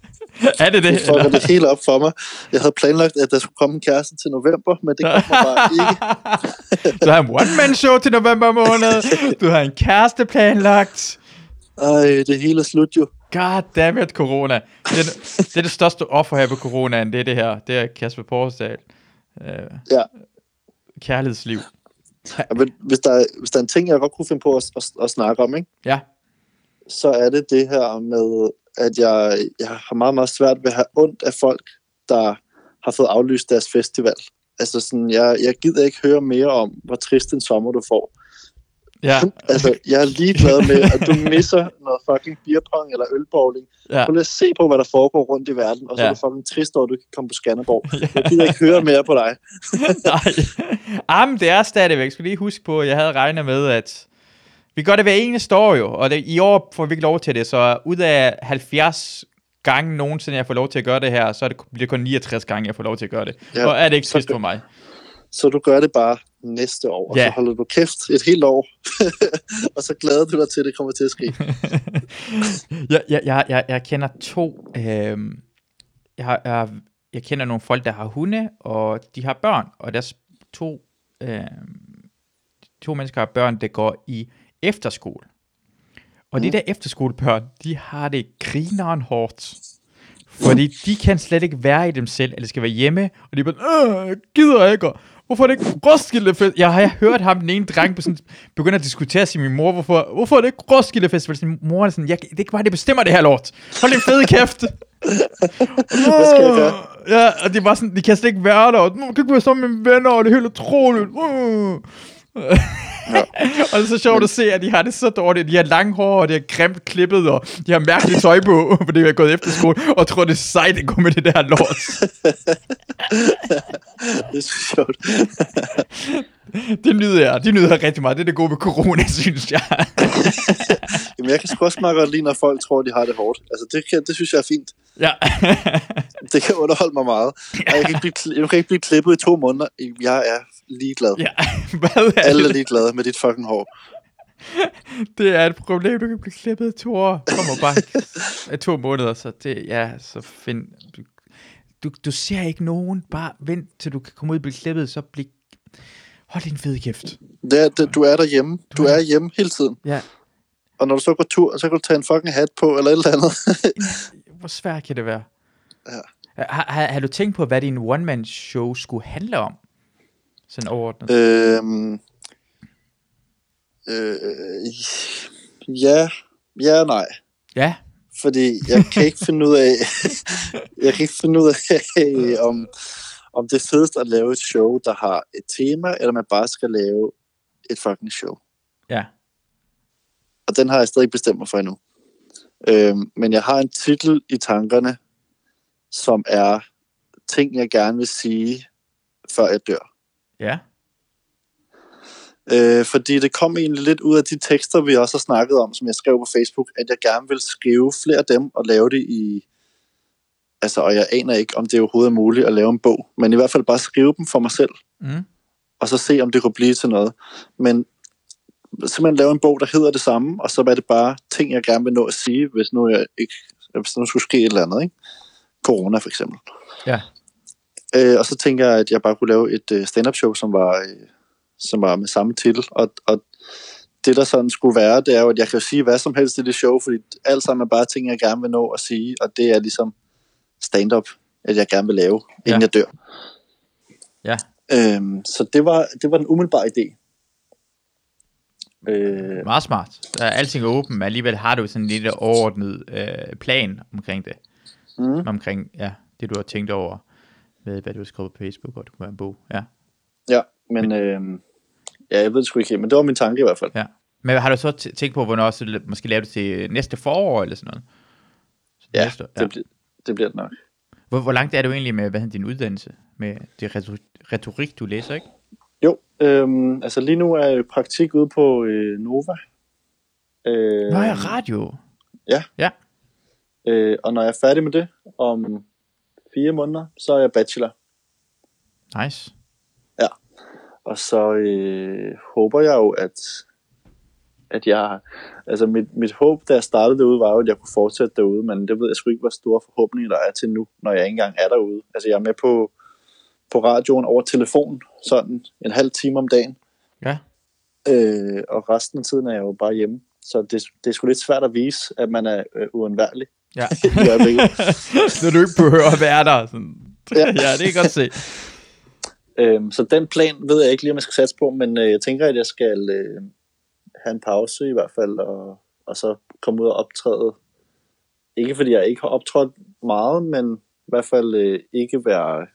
er 0.64 0.70
det 0.70 0.82
det? 0.82 0.92
Det 0.92 1.00
fucker 1.00 1.28
det 1.30 1.46
hele 1.46 1.68
op 1.70 1.78
for 1.84 1.98
mig. 1.98 2.12
Jeg 2.52 2.60
havde 2.60 2.72
planlagt, 2.80 3.16
at 3.16 3.30
der 3.30 3.38
skulle 3.38 3.54
komme 3.60 3.74
en 3.74 3.80
kæreste 3.80 4.16
til 4.16 4.30
november, 4.30 4.74
men 4.82 4.94
det 4.98 5.04
kommer 5.04 5.44
bare 5.44 5.68
ikke. 5.80 7.04
Du 7.04 7.10
har 7.10 7.20
en 7.22 7.28
one-man-show 7.30 7.98
til 7.98 8.12
november 8.12 8.52
måned. 8.52 9.36
Du 9.38 9.46
har 9.48 9.60
en 9.60 9.70
kæreste 9.70 10.24
planlagt. 10.26 11.20
Ej, 11.82 12.22
det 12.26 12.40
hele 12.40 12.60
er 12.60 12.64
slut 12.64 12.96
jo. 12.96 13.06
God 13.32 13.62
damn 13.76 13.98
it, 13.98 14.10
corona. 14.10 14.54
Det 14.88 14.98
er 14.98 15.02
det, 15.38 15.56
er 15.56 15.62
det 15.62 15.70
største 15.70 16.06
offer 16.06 16.36
her 16.36 16.46
på 16.48 16.56
coronaen, 16.56 17.12
det 17.12 17.20
er 17.20 17.24
det 17.24 17.36
her. 17.36 17.58
Det 17.66 17.78
er 17.78 17.86
Kasper 17.96 18.22
Porsdal. 18.22 18.76
Øh, 19.40 19.48
Ja. 19.90 20.02
kærlighedsliv. 21.00 21.58
Ja, 22.38 22.42
men 22.56 22.68
hvis, 22.80 22.98
der, 22.98 23.10
er- 23.12 23.24
hvis 23.38 23.50
der 23.50 23.58
er 23.58 23.62
en 23.62 23.68
ting, 23.68 23.88
jeg 23.88 24.00
godt 24.00 24.12
kunne 24.12 24.26
finde 24.26 24.40
på 24.40 24.56
at, 24.56 24.64
at, 24.76 24.84
at 25.02 25.10
snakke 25.10 25.42
om, 25.42 25.54
ikke? 25.56 25.68
Ja. 25.84 25.98
Så 26.88 27.08
er 27.10 27.30
det 27.30 27.44
det 27.50 27.68
her 27.68 28.00
med, 28.00 28.50
at 28.78 28.98
jeg, 28.98 29.38
jeg 29.60 29.68
har 29.68 29.94
meget, 29.94 30.14
meget 30.14 30.28
svært 30.28 30.56
ved 30.58 30.66
at 30.66 30.72
have 30.74 30.86
ondt 30.96 31.22
af 31.22 31.34
folk, 31.40 31.62
der 32.08 32.34
har 32.84 32.90
fået 32.90 33.06
aflyst 33.10 33.50
deres 33.50 33.68
festival. 33.72 34.14
Altså 34.58 34.80
sådan, 34.80 35.10
jeg, 35.10 35.36
jeg 35.42 35.54
gider 35.62 35.84
ikke 35.84 35.98
høre 36.02 36.20
mere 36.20 36.46
om, 36.46 36.70
hvor 36.84 36.96
trist 36.96 37.32
en 37.32 37.40
sommer 37.40 37.72
du 37.72 37.82
får. 37.88 38.12
Ja. 39.02 39.20
Altså, 39.48 39.74
jeg 39.86 40.00
er 40.00 40.04
ligeglad 40.04 40.58
med, 40.68 40.80
at 40.94 41.00
du 41.06 41.14
misser 41.30 41.68
noget 41.86 42.00
fucking 42.10 42.38
beerpong 42.44 42.92
eller 42.92 43.06
ølbowling. 43.14 43.66
ja. 43.90 44.04
Prøv 44.04 44.12
lige 44.12 44.20
at 44.20 44.26
se 44.26 44.52
på, 44.60 44.68
hvad 44.68 44.78
der 44.78 44.84
foregår 44.90 45.24
rundt 45.24 45.48
i 45.48 45.56
verden, 45.56 45.90
og 45.90 45.96
så 45.96 46.02
Ja. 46.02 46.08
er 46.10 46.14
du 46.14 46.20
fucking 46.26 46.46
trist 46.46 46.76
over, 46.76 46.84
at 46.86 46.90
du 46.90 46.96
kan 46.96 47.10
komme 47.16 47.28
på 47.28 47.34
Skanderborg. 47.34 47.82
Jeg 48.14 48.24
gider 48.28 48.44
ikke 48.44 48.58
høre 48.58 48.80
mere 48.80 49.04
på 49.04 49.14
dig. 49.14 49.36
Nej. 50.12 50.32
Jamen, 51.10 51.36
det 51.40 51.48
er 51.48 51.62
stadigvæk. 51.62 52.04
Jeg 52.04 52.12
skal 52.12 52.22
lige 52.22 52.36
huske 52.36 52.64
på, 52.64 52.80
at 52.80 52.88
jeg 52.88 52.96
havde 52.96 53.12
regnet 53.12 53.44
med, 53.44 53.66
at 53.66 54.06
vi 54.80 54.84
gør 54.84 54.96
det 54.96 55.04
hver 55.04 55.12
eneste 55.12 55.56
år 55.56 55.74
jo, 55.74 55.92
og 55.92 56.10
det, 56.10 56.22
i 56.26 56.38
år 56.38 56.72
får 56.74 56.86
vi 56.86 56.92
ikke 56.92 57.02
lov 57.02 57.20
til 57.20 57.34
det, 57.34 57.46
så 57.46 57.78
ud 57.84 57.96
af 57.96 58.38
70 58.42 59.24
gange 59.62 59.96
nogensinde, 59.96 60.36
jeg 60.36 60.46
får 60.46 60.54
lov 60.54 60.68
til 60.68 60.78
at 60.78 60.84
gøre 60.84 61.00
det 61.00 61.10
her, 61.10 61.32
så 61.32 61.44
er 61.44 61.48
det, 61.48 61.56
bliver 61.72 61.78
det 61.78 61.88
kun 61.88 62.00
69 62.00 62.44
gange, 62.44 62.66
jeg 62.66 62.74
får 62.74 62.82
lov 62.82 62.96
til 62.96 63.04
at 63.04 63.10
gøre 63.10 63.24
det. 63.24 63.36
Ja, 63.54 63.66
og 63.66 63.78
er 63.78 63.88
det 63.88 63.96
ikke 63.96 64.08
trist 64.08 64.28
for 64.30 64.38
mig? 64.38 64.60
Så 65.32 65.48
du 65.48 65.58
gør 65.58 65.80
det 65.80 65.92
bare 65.92 66.16
næste 66.44 66.90
år, 66.90 67.10
og 67.10 67.16
Ja. 67.16 67.26
så 67.26 67.30
holder 67.30 67.54
du 67.54 67.64
kæft 67.64 68.10
et 68.10 68.22
helt 68.26 68.44
år, 68.44 68.66
og 69.76 69.82
så 69.82 69.94
glæder 69.94 70.24
du 70.24 70.40
dig 70.40 70.48
til, 70.48 70.60
at 70.60 70.66
det 70.66 70.76
kommer 70.76 70.92
til 70.92 71.04
at 71.04 71.10
ske. 71.10 71.34
jeg, 72.94 73.02
jeg, 73.08 73.20
jeg, 73.24 73.44
jeg, 73.48 73.64
jeg 73.68 73.82
kender 73.82 74.08
to... 74.20 74.66
Øh, 74.76 75.18
jeg, 76.18 76.38
jeg, 76.44 76.68
jeg 77.12 77.22
kender 77.22 77.44
nogle 77.44 77.60
folk, 77.60 77.84
der 77.84 77.92
har 77.92 78.04
hunde, 78.04 78.48
og 78.60 79.00
de 79.14 79.24
har 79.24 79.38
børn, 79.42 79.66
og 79.78 79.92
deres 79.94 80.14
to, 80.52 80.80
øh, 81.22 81.40
to 82.82 82.94
mennesker 82.94 83.20
har 83.20 83.26
børn, 83.34 83.56
der 83.56 83.68
går 83.68 84.04
i 84.06 84.28
efterskole. 84.62 85.26
Og 86.32 86.38
mm. 86.38 86.42
de 86.42 86.50
der 86.52 86.60
efterskolebørn, 86.66 87.42
de 87.64 87.76
har 87.76 88.08
det 88.08 88.26
grineren 88.40 89.02
hårdt. 89.02 89.54
Fordi 90.28 90.66
de 90.86 90.96
kan 90.96 91.18
slet 91.18 91.42
ikke 91.42 91.64
være 91.64 91.88
i 91.88 91.92
dem 91.92 92.06
selv, 92.06 92.32
eller 92.34 92.48
skal 92.48 92.62
være 92.62 92.70
hjemme, 92.70 93.10
og 93.30 93.36
de 93.36 93.40
er 93.40 93.44
bare, 93.44 94.10
øh, 94.10 94.16
gider 94.34 94.66
ikke, 94.72 94.88
og 94.88 94.98
hvorfor 95.26 95.44
er 95.44 95.46
det 95.48 95.58
ikke 95.60 95.80
Roskilde 95.86 96.28
Festival? 96.34 96.52
Jeg 96.56 96.72
har 96.74 96.90
hørt 97.00 97.20
ham, 97.20 97.40
den 97.40 97.50
ene 97.50 97.64
dreng, 97.64 97.96
på 97.96 98.02
sådan, 98.02 98.18
begynde 98.56 98.74
at 98.74 98.82
diskutere 98.82 99.26
til 99.26 99.40
min 99.40 99.52
mor, 99.52 99.72
hvorfor, 99.72 100.08
hvorfor 100.14 100.36
er 100.36 100.40
det 100.40 100.48
ikke 100.48 100.64
Roskilde 100.70 101.08
Festival? 101.08 101.36
Sin 101.36 101.58
mor 101.62 101.86
er 101.86 101.90
sådan, 101.90 102.08
jeg, 102.08 102.18
det 102.22 102.32
er 102.32 102.38
ikke 102.38 102.56
mig, 102.56 102.64
det 102.64 102.72
bestemmer 102.72 103.02
det 103.02 103.12
her 103.12 103.20
lort. 103.20 103.50
Hold 103.80 103.92
din 103.92 104.00
fede 104.00 104.24
kæft. 104.26 104.60
Hvad 105.00 106.26
skal 106.30 106.44
jeg 106.44 106.54
gøre? 106.56 106.72
Ja, 107.08 107.30
og 107.44 107.54
det 107.54 107.64
var 107.64 107.74
sådan, 107.74 107.96
de 107.96 108.02
kan 108.02 108.16
slet 108.16 108.28
ikke 108.28 108.44
være 108.44 108.72
der, 108.72 108.78
og 108.78 108.96
"Nå, 108.96 109.04
jeg 109.06 109.14
kan 109.14 109.24
ikke 109.24 109.32
være 109.32 109.40
sammen 109.40 109.60
med 109.60 109.68
mine 109.78 109.90
venner, 109.90 110.10
og 110.10 110.24
det 110.24 110.30
er 110.30 110.34
helt 110.36 110.46
utroligt. 110.46 111.08
Uh. 111.10 111.80
og 113.72 113.78
det 113.78 113.84
er 113.84 113.86
så 113.86 113.98
sjovt 113.98 114.24
at 114.24 114.30
se, 114.30 114.52
at 114.52 114.62
de 114.62 114.70
har 114.70 114.82
det 114.82 114.94
så 114.94 115.10
dårligt. 115.10 115.48
De 115.48 115.56
har 115.56 115.62
lange 115.62 115.94
hår, 115.94 116.20
og 116.20 116.28
de 116.28 116.32
har 116.32 116.40
grimt 116.48 116.84
klippet, 116.84 117.30
og 117.30 117.44
de 117.66 117.72
har 117.72 117.78
mærkeligt 117.78 118.22
tøj 118.22 118.40
på, 118.40 118.76
fordi 118.86 119.00
de 119.00 119.06
har 119.06 119.12
gået 119.12 119.32
efter 119.32 119.50
skole, 119.50 119.76
og 119.96 120.06
tror, 120.06 120.24
det 120.24 120.32
er 120.32 120.36
sejt 120.36 120.78
at 120.78 120.86
gå 120.86 121.00
med 121.00 121.10
det 121.12 121.24
der 121.24 121.42
lort. 121.42 121.80
Det 124.32 124.38
er 124.38 124.42
så 124.42 124.74
sjovt. 124.74 124.96
Det 126.84 126.96
nyder 126.96 127.20
jeg. 127.20 127.44
Det 127.44 127.54
nyder 127.54 127.68
jeg 127.68 127.82
rigtig 127.82 128.02
meget. 128.02 128.16
Det 128.16 128.22
er 128.22 128.24
det 128.24 128.34
gode 128.34 128.50
ved 128.50 128.56
corona, 128.56 129.04
synes 129.08 129.52
jeg. 129.52 129.62
Jamen, 131.18 131.30
jeg 131.30 131.40
kan 131.40 131.48
sgu 131.48 131.64
også 131.64 131.78
meget 131.80 131.96
godt 131.96 132.10
lide, 132.10 132.22
når 132.22 132.32
folk 132.40 132.60
tror, 132.60 132.82
de 132.82 132.92
har 132.92 133.04
det 133.04 133.14
hårdt. 133.16 133.38
Altså, 133.50 133.66
det, 133.72 133.82
kan, 133.90 134.02
det 134.06 134.14
synes 134.14 134.32
jeg 134.32 134.38
er 134.38 134.42
fint. 134.48 134.70
ja. 135.00 135.10
Det 136.32 136.42
kan 136.42 136.54
underholde 136.54 136.94
mig 136.94 137.04
meget. 137.04 137.32
Og 137.52 137.76
jeg 137.76 137.84
kan 137.84 137.94
ikke 137.94 138.00
blive, 138.00 138.40
jeg 138.40 138.50
kan 138.50 138.56
ikke 138.56 138.68
blive 138.68 138.80
klippet 138.80 139.12
i 139.12 139.16
to 139.16 139.36
måneder. 139.36 139.66
Jeg 140.00 140.18
er 140.18 140.38
ligeglad. 140.68 141.14
ja. 141.18 141.32
Hvad 141.80 142.12
er 142.16 142.20
Alle 142.22 142.48
er 142.48 142.52
ligeglade 142.52 142.92
med 142.92 143.04
dit 143.04 143.18
fucking 143.18 143.46
hår. 143.46 143.76
Det 145.18 145.28
er 145.28 145.46
et 145.46 145.56
problem, 145.56 146.00
du 146.00 146.08
kan 146.08 146.18
blive 146.20 146.32
klippet 146.32 146.74
i 146.74 146.78
to 146.82 146.94
år. 146.94 147.24
Kommer 147.26 147.60
bare 147.60 148.56
to 148.56 148.76
måneder, 148.76 149.14
så 149.14 149.32
det, 149.42 149.64
ja, 149.66 149.92
så 149.98 150.20
find... 150.20 150.62
Du, 150.96 151.02
du, 151.82 151.90
du 152.04 152.10
ser 152.10 152.42
ikke 152.42 152.64
nogen, 152.64 153.04
bare 153.10 153.32
vent 153.40 153.68
til 153.78 153.92
du 153.92 153.98
kan 153.98 154.12
komme 154.16 154.32
ud 154.32 154.38
og 154.38 154.42
blive 154.42 154.54
klippet, 154.54 154.90
så 154.90 155.00
bliv... 155.02 155.26
Hold 156.26 156.44
din 156.44 156.58
fede 156.58 156.80
kæft. 156.80 157.18
Det 157.50 157.64
er, 157.64 157.68
det, 157.68 157.94
du 157.94 158.02
er 158.02 158.16
derhjemme. 158.16 158.58
Du 158.76 158.84
er 158.84 159.00
hjemme 159.00 159.30
hele 159.36 159.50
tiden. 159.50 159.76
Ja, 159.84 160.00
Og 160.78 160.88
når 160.88 160.94
du 160.94 161.00
så 161.02 161.14
går 161.14 161.24
tur, 161.30 161.58
så 161.58 161.68
kan 161.68 161.76
du 161.78 161.82
tage 161.82 161.96
en 161.96 162.04
fucking 162.04 162.34
hat 162.34 162.48
på, 162.60 162.78
eller 162.78 162.90
et 162.90 162.92
eller 162.92 163.12
andet. 163.12 163.32
hvor 164.40 164.48
svært 164.48 164.84
kan 164.84 164.96
det 164.96 165.06
være? 165.06 165.22
Ja. 165.88 166.00
Har, 166.48 166.64
har, 166.68 166.86
har 166.86 167.00
du 167.00 167.08
tænkt 167.08 167.36
på, 167.36 167.44
hvad 167.44 167.60
din 167.60 167.78
one-man-show 167.78 168.74
skulle 168.74 169.04
handle 169.04 169.38
om? 169.38 169.54
Sådan 170.48 170.68
overordnet. 170.68 171.10
Øhm, 171.10 171.92
øh, 173.88 174.66
ja, 175.68 176.08
ja 176.62 176.84
nej. 176.84 177.06
Ja, 177.56 177.74
Fordi 178.22 178.60
jeg 178.68 178.84
kan 178.92 179.04
ikke 179.04 179.18
finde 179.18 179.48
ud 179.48 179.56
af, 179.56 179.72
jeg 180.84 180.94
kan 180.94 181.02
ikke 181.02 181.14
finde 181.20 181.40
ud 181.40 181.48
af, 181.48 182.42
om, 182.48 182.68
om 183.32 183.48
det 183.48 183.56
er 183.56 183.68
fedest 183.70 183.96
at 183.96 184.06
lave 184.08 184.32
et 184.32 184.38
show, 184.38 184.78
der 184.84 184.94
har 184.94 185.22
et 185.34 185.44
tema, 185.58 185.94
eller 186.00 186.12
man 186.12 186.24
bare 186.30 186.48
skal 186.48 186.70
lave 186.70 187.12
et 187.70 187.78
fucking 187.78 188.12
show. 188.12 188.36
ja, 188.90 189.04
Og 190.46 190.56
den 190.56 190.68
har 190.68 190.78
jeg 190.78 190.88
stadig 190.88 191.04
ikke 191.04 191.12
bestemt 191.12 191.38
mig 191.38 191.48
for 191.48 191.58
endnu. 191.58 191.78
Øhm, 192.68 193.12
men 193.16 193.32
jeg 193.32 193.42
har 193.42 193.58
en 193.58 193.68
titel 193.68 194.22
i 194.28 194.36
tankerne, 194.36 194.96
som 195.90 196.24
er 196.26 196.60
ting, 197.28 197.54
jeg 197.54 197.70
gerne 197.70 197.98
vil 197.98 198.06
sige, 198.06 198.66
før 199.30 199.48
jeg 199.48 199.66
dør. 199.66 199.94
ja, 200.40 200.58
Øh, 202.52 202.84
fordi 202.84 203.18
det 203.18 203.32
kom 203.32 203.56
egentlig 203.56 203.84
lidt 203.84 204.00
ud 204.00 204.16
af 204.16 204.24
de 204.24 204.38
tekster, 204.38 204.80
vi 204.80 204.96
også 204.96 205.16
har 205.16 205.20
snakket 205.20 205.58
om, 205.58 205.74
som 205.74 205.86
jeg 205.86 205.94
skrev 205.94 206.18
på 206.18 206.26
Facebook, 206.36 206.68
at 206.78 206.86
jeg 206.88 206.96
gerne 207.02 207.28
vil 207.28 207.40
skrive 207.40 207.92
flere 208.04 208.18
af 208.18 208.24
dem 208.24 208.50
og 208.54 208.64
lave 208.66 208.90
det 208.90 209.00
i... 209.08 209.46
Altså, 210.62 210.80
og 210.80 210.94
jeg 210.94 211.06
aner 211.12 211.34
ikke, 211.34 211.56
om 211.56 211.66
det 211.66 211.80
overhovedet 211.80 212.10
er 212.10 212.14
muligt 212.14 212.46
at 212.46 212.52
lave 212.52 212.70
en 212.70 212.78
bog, 212.78 213.10
men 213.18 213.32
i 213.32 213.36
hvert 213.36 213.50
fald 213.50 213.62
bare 213.62 213.78
skrive 213.78 214.14
dem 214.18 214.26
for 214.26 214.38
mig 214.38 214.50
selv, 214.50 214.70
mm, 215.00 215.24
og 215.80 215.88
så 215.88 215.98
se, 215.98 216.20
om 216.20 216.30
det 216.30 216.42
kunne 216.42 216.52
blive 216.52 216.74
til 216.74 216.88
noget. 216.88 217.12
Men 217.58 217.86
simpelthen 218.86 219.16
lave 219.16 219.30
en 219.30 219.38
bog, 219.38 219.60
der 219.60 219.66
hedder 219.72 219.90
det 219.90 220.00
samme, 220.00 220.42
og 220.42 220.50
så 220.50 220.60
er 220.60 220.74
det 220.74 220.84
bare 220.84 221.16
ting, 221.30 221.52
jeg 221.52 221.62
gerne 221.62 221.84
vil 221.84 221.92
nå 221.92 222.04
at 222.04 222.14
sige, 222.14 222.48
hvis 222.48 222.72
nu, 222.72 222.88
jeg 222.88 223.06
ikke, 223.18 223.34
hvis 223.74 223.96
nu 223.96 224.06
skulle 224.06 224.22
ske 224.22 224.38
et 224.38 224.44
eller 224.44 224.62
andet, 224.62 224.82
ikke? 224.82 224.94
Corona 225.64 225.98
for 225.98 226.08
eksempel. 226.08 226.38
ja, 226.86 227.00
Øh, 227.96 228.18
og 228.18 228.26
så 228.26 228.36
tænker 228.36 228.66
jeg, 228.68 228.78
at 228.78 228.90
jeg 228.90 229.02
bare 229.02 229.16
kunne 229.16 229.28
lave 229.28 229.52
et 229.54 229.70
øh, 229.72 229.86
stand-up 229.86 230.14
show, 230.14 230.34
som 230.34 230.52
var, 230.52 230.76
øh, 230.80 231.06
som 231.58 231.82
var 231.82 231.96
med 231.96 232.06
samme 232.08 232.34
titel. 232.34 232.64
Og, 232.70 232.92
og 233.06 233.22
det, 234.04 234.16
der 234.16 234.24
sådan 234.24 234.50
skulle 234.50 234.76
være, 234.80 235.00
det 235.00 235.16
er 235.16 235.20
jo, 235.20 235.28
at 235.28 235.38
jeg 235.38 235.48
kan 235.48 235.56
jo 235.56 235.60
sige 235.66 235.82
hvad 235.82 235.98
som 235.98 236.14
helst 236.14 236.38
i 236.38 236.42
det 236.42 236.54
show, 236.54 236.80
fordi 236.80 236.96
alt 237.24 237.42
sammen 237.42 237.64
er 237.64 237.68
bare 237.68 237.84
ting, 237.84 238.08
jeg 238.08 238.18
gerne 238.18 238.40
vil 238.42 238.50
nå 238.50 238.66
at 238.68 238.80
sige, 238.80 239.16
og 239.20 239.36
det 239.36 239.50
er 239.50 239.60
ligesom 239.60 239.94
stand-up, 240.62 241.04
at 241.44 241.56
jeg 241.56 241.66
gerne 241.70 241.86
vil 241.86 241.96
lave, 241.96 242.20
inden 242.46 242.60
Ja. 242.62 242.66
jeg 242.66 242.74
dør. 242.74 242.84
ja. 244.24 244.36
Øhm, 244.96 245.24
så 245.24 245.46
det 245.52 245.64
var, 245.64 245.86
det 246.02 246.10
var 246.10 246.16
den 246.16 246.26
umiddelbare 246.26 246.66
idé. 246.66 246.96
Øh, 248.88 249.44
Meget 249.44 249.62
smart. 249.62 250.00
Alting 250.20 250.64
er 250.64 250.68
åben, 250.68 250.98
men 250.98 251.02
alligevel 251.06 251.36
har 251.36 251.54
du 251.54 251.66
sådan 251.66 251.82
en 251.82 251.88
lille 251.88 252.12
overordnet 252.14 252.84
øh, 252.92 253.36
plan 253.36 253.80
omkring 253.92 254.24
det. 254.24 254.32
Mm, 254.98 255.22
Omkring, 255.26 255.70
ja, 255.78 255.92
det 256.20 256.30
du 256.30 256.38
har 256.38 256.42
tænkt 256.42 256.70
over, 256.70 256.98
med 257.64 257.82
hvad 257.82 257.92
du 257.94 257.98
har 257.98 258.04
skrevet 258.04 258.32
på 258.32 258.38
Facebook, 258.38 258.76
og 258.76 258.84
det 258.84 258.92
kunne 258.92 259.00
være 259.00 259.10
en 259.10 259.16
bog. 259.16 259.36
Ja, 259.54 259.62
ja, 260.28 260.40
men 260.70 260.92
øh, 260.92 261.20
ja, 262.10 262.20
jeg 262.22 262.32
ved 262.32 262.38
det 262.38 262.46
sgu 262.46 262.58
ikke 262.58 262.78
men 262.78 262.90
det 262.90 262.96
var 262.96 263.02
min 263.02 263.14
tanke 263.14 263.40
i 263.40 263.42
hvert 263.44 263.58
fald. 263.58 263.70
ja. 263.74 263.84
Men 264.22 264.38
har 264.38 264.50
du 264.50 264.56
så 264.56 264.72
tænkt 264.72 265.14
på, 265.14 265.24
hvornår 265.24 265.44
også 265.44 265.80
måske 265.86 266.08
lave 266.08 266.20
det 266.20 266.28
til 266.28 266.70
næste 266.72 266.96
forår, 266.96 267.42
eller 267.42 267.56
sådan 267.56 267.70
noget? 267.70 267.82
Så 268.80 268.88
Ja, 268.94 269.04
næste, 269.04 269.26
det, 269.38 269.48
bliver, 269.50 269.64
det 270.06 270.14
bliver 270.14 270.28
det 270.28 270.36
nok. 270.36 270.50
Hvor, 271.08 271.20
hvor 271.20 271.32
langt 271.32 271.54
er 271.54 271.62
du 271.62 271.70
egentlig 271.70 271.94
med 271.94 272.10
hvad 272.10 272.30
din 272.30 272.44
uddannelse? 272.44 272.94
Med 273.16 273.36
det 273.60 273.76
retor- 273.76 274.32
retorik, 274.32 274.78
du 274.78 274.86
læser, 274.86 275.14
ikke? 275.14 275.26
Jo, 275.84 275.98
øhm, 276.20 276.82
altså 276.82 277.00
lige 277.00 277.16
nu 277.16 277.32
er 277.32 277.46
jeg 277.46 277.66
praktik 277.66 278.14
ude 278.14 278.28
på 278.28 278.64
øh, 278.64 278.98
Nova. 278.98 279.32
Øh, 280.46 280.92
Nå 280.92 280.98
ja, 280.98 281.14
radio. 281.14 281.74
Ja. 282.28 282.42
Ja. 282.58 282.70
Øh, 283.70 283.98
og 284.04 284.14
når 284.14 284.22
jeg 284.22 284.28
er 284.28 284.38
færdig 284.40 284.62
med 284.64 284.72
det 284.72 284.88
om 285.18 285.64
fire 286.34 286.52
måneder, 286.52 286.86
så 286.98 287.14
er 287.14 287.20
jeg 287.20 287.32
bachelor. 287.32 287.76
Nice. 289.02 289.32
Og 290.84 290.98
så 290.98 291.32
øh, 291.32 292.14
håber 292.34 292.60
jeg 292.60 292.74
jo, 292.74 292.90
at, 292.90 293.20
at 294.50 294.66
jeg... 294.66 294.98
Altså 295.46 295.66
mit, 295.66 295.96
mit 295.96 296.12
håb, 296.12 296.48
da 296.48 296.54
jeg 296.54 296.64
startede 296.64 296.98
derude, 296.98 297.20
var 297.20 297.32
jo, 297.32 297.40
at 297.40 297.46
jeg 297.46 297.56
kunne 297.56 297.74
fortsætte 297.74 298.14
derude, 298.16 298.42
men 298.42 298.68
det 298.68 298.80
ved 298.80 298.88
jeg 298.88 298.96
sgu 298.96 299.10
ikke, 299.10 299.20
hvor 299.20 299.30
store 299.30 299.60
forhåbninger 299.64 300.08
der 300.08 300.18
er 300.28 300.32
til 300.32 300.50
nu, 300.50 300.66
når 300.82 300.92
jeg 300.92 301.04
ikke 301.04 301.10
engang 301.10 301.34
er 301.38 301.48
derude. 301.48 301.82
Altså 301.94 302.08
jeg 302.08 302.14
er 302.14 302.20
med 302.20 302.34
på, 302.40 302.70
på 303.52 303.64
radioen 303.64 304.04
over 304.04 304.22
telefon, 304.22 304.80
sådan 305.08 305.44
en 305.64 305.70
halv 305.70 305.90
time 305.90 306.18
om 306.18 306.28
dagen. 306.28 306.56
Ja. 307.04 307.18
Øh, 307.88 308.42
og 308.48 308.70
resten 308.70 308.98
af 308.98 309.04
tiden 309.04 309.26
er 309.26 309.32
jeg 309.32 309.40
jo 309.40 309.52
bare 309.52 309.74
hjemme. 309.74 310.00
Så 310.20 310.42
det, 310.42 310.62
det 310.84 310.90
er 310.90 310.94
sgu 310.94 311.06
lidt 311.06 311.18
svært 311.18 311.44
at 311.44 311.54
vise, 311.54 311.94
at 311.98 312.10
man 312.10 312.26
er 312.26 312.44
øh, 312.56 312.68
uundværlig 312.72 313.26
Ja. 313.56 313.66
øjeblikket. 314.10 314.50
Når 315.22 315.30
du 315.30 315.38
ikke 315.38 315.56
behøver 315.56 315.90
at 315.92 316.00
være 316.00 316.24
der. 316.24 316.46
Sådan. 316.46 316.76
Ja. 317.16 317.26
ja, 317.44 317.50
det 317.58 317.72
kan 317.72 317.82
godt 317.82 317.90
se. 317.90 318.10
Øhm, 319.38 319.70
så 319.70 319.84
den 319.84 320.06
plan 320.06 320.34
ved 320.48 320.62
jeg 320.62 320.72
ikke 320.72 320.82
lige, 320.82 320.92
om 320.92 320.96
jeg 320.96 321.02
skal 321.02 321.14
satse 321.14 321.36
på, 321.38 321.50
men 321.50 321.78
øh, 321.78 321.90
jeg 321.90 322.00
tænker, 322.00 322.26
at 322.26 322.36
jeg 322.36 322.46
skal 322.46 322.88
øh, 322.90 323.22
have 324.04 324.14
en 324.14 324.20
pause 324.20 324.68
i 324.68 324.72
hvert 324.72 324.90
fald, 324.94 325.18
og, 325.18 325.60
og 325.86 325.96
så 325.96 326.16
komme 326.42 326.62
ud 326.62 326.66
og 326.66 326.74
optræde. 326.74 327.34
Ikke 328.36 328.54
fordi 328.54 328.72
jeg 328.72 328.86
ikke 328.86 329.00
har 329.00 329.08
optrådt 329.08 329.52
meget, 329.82 330.22
men 330.22 330.54
i 330.56 330.90
hvert 330.90 331.04
fald 331.04 331.34
øh, 331.34 331.60
ikke 331.72 332.04
være 332.04 332.46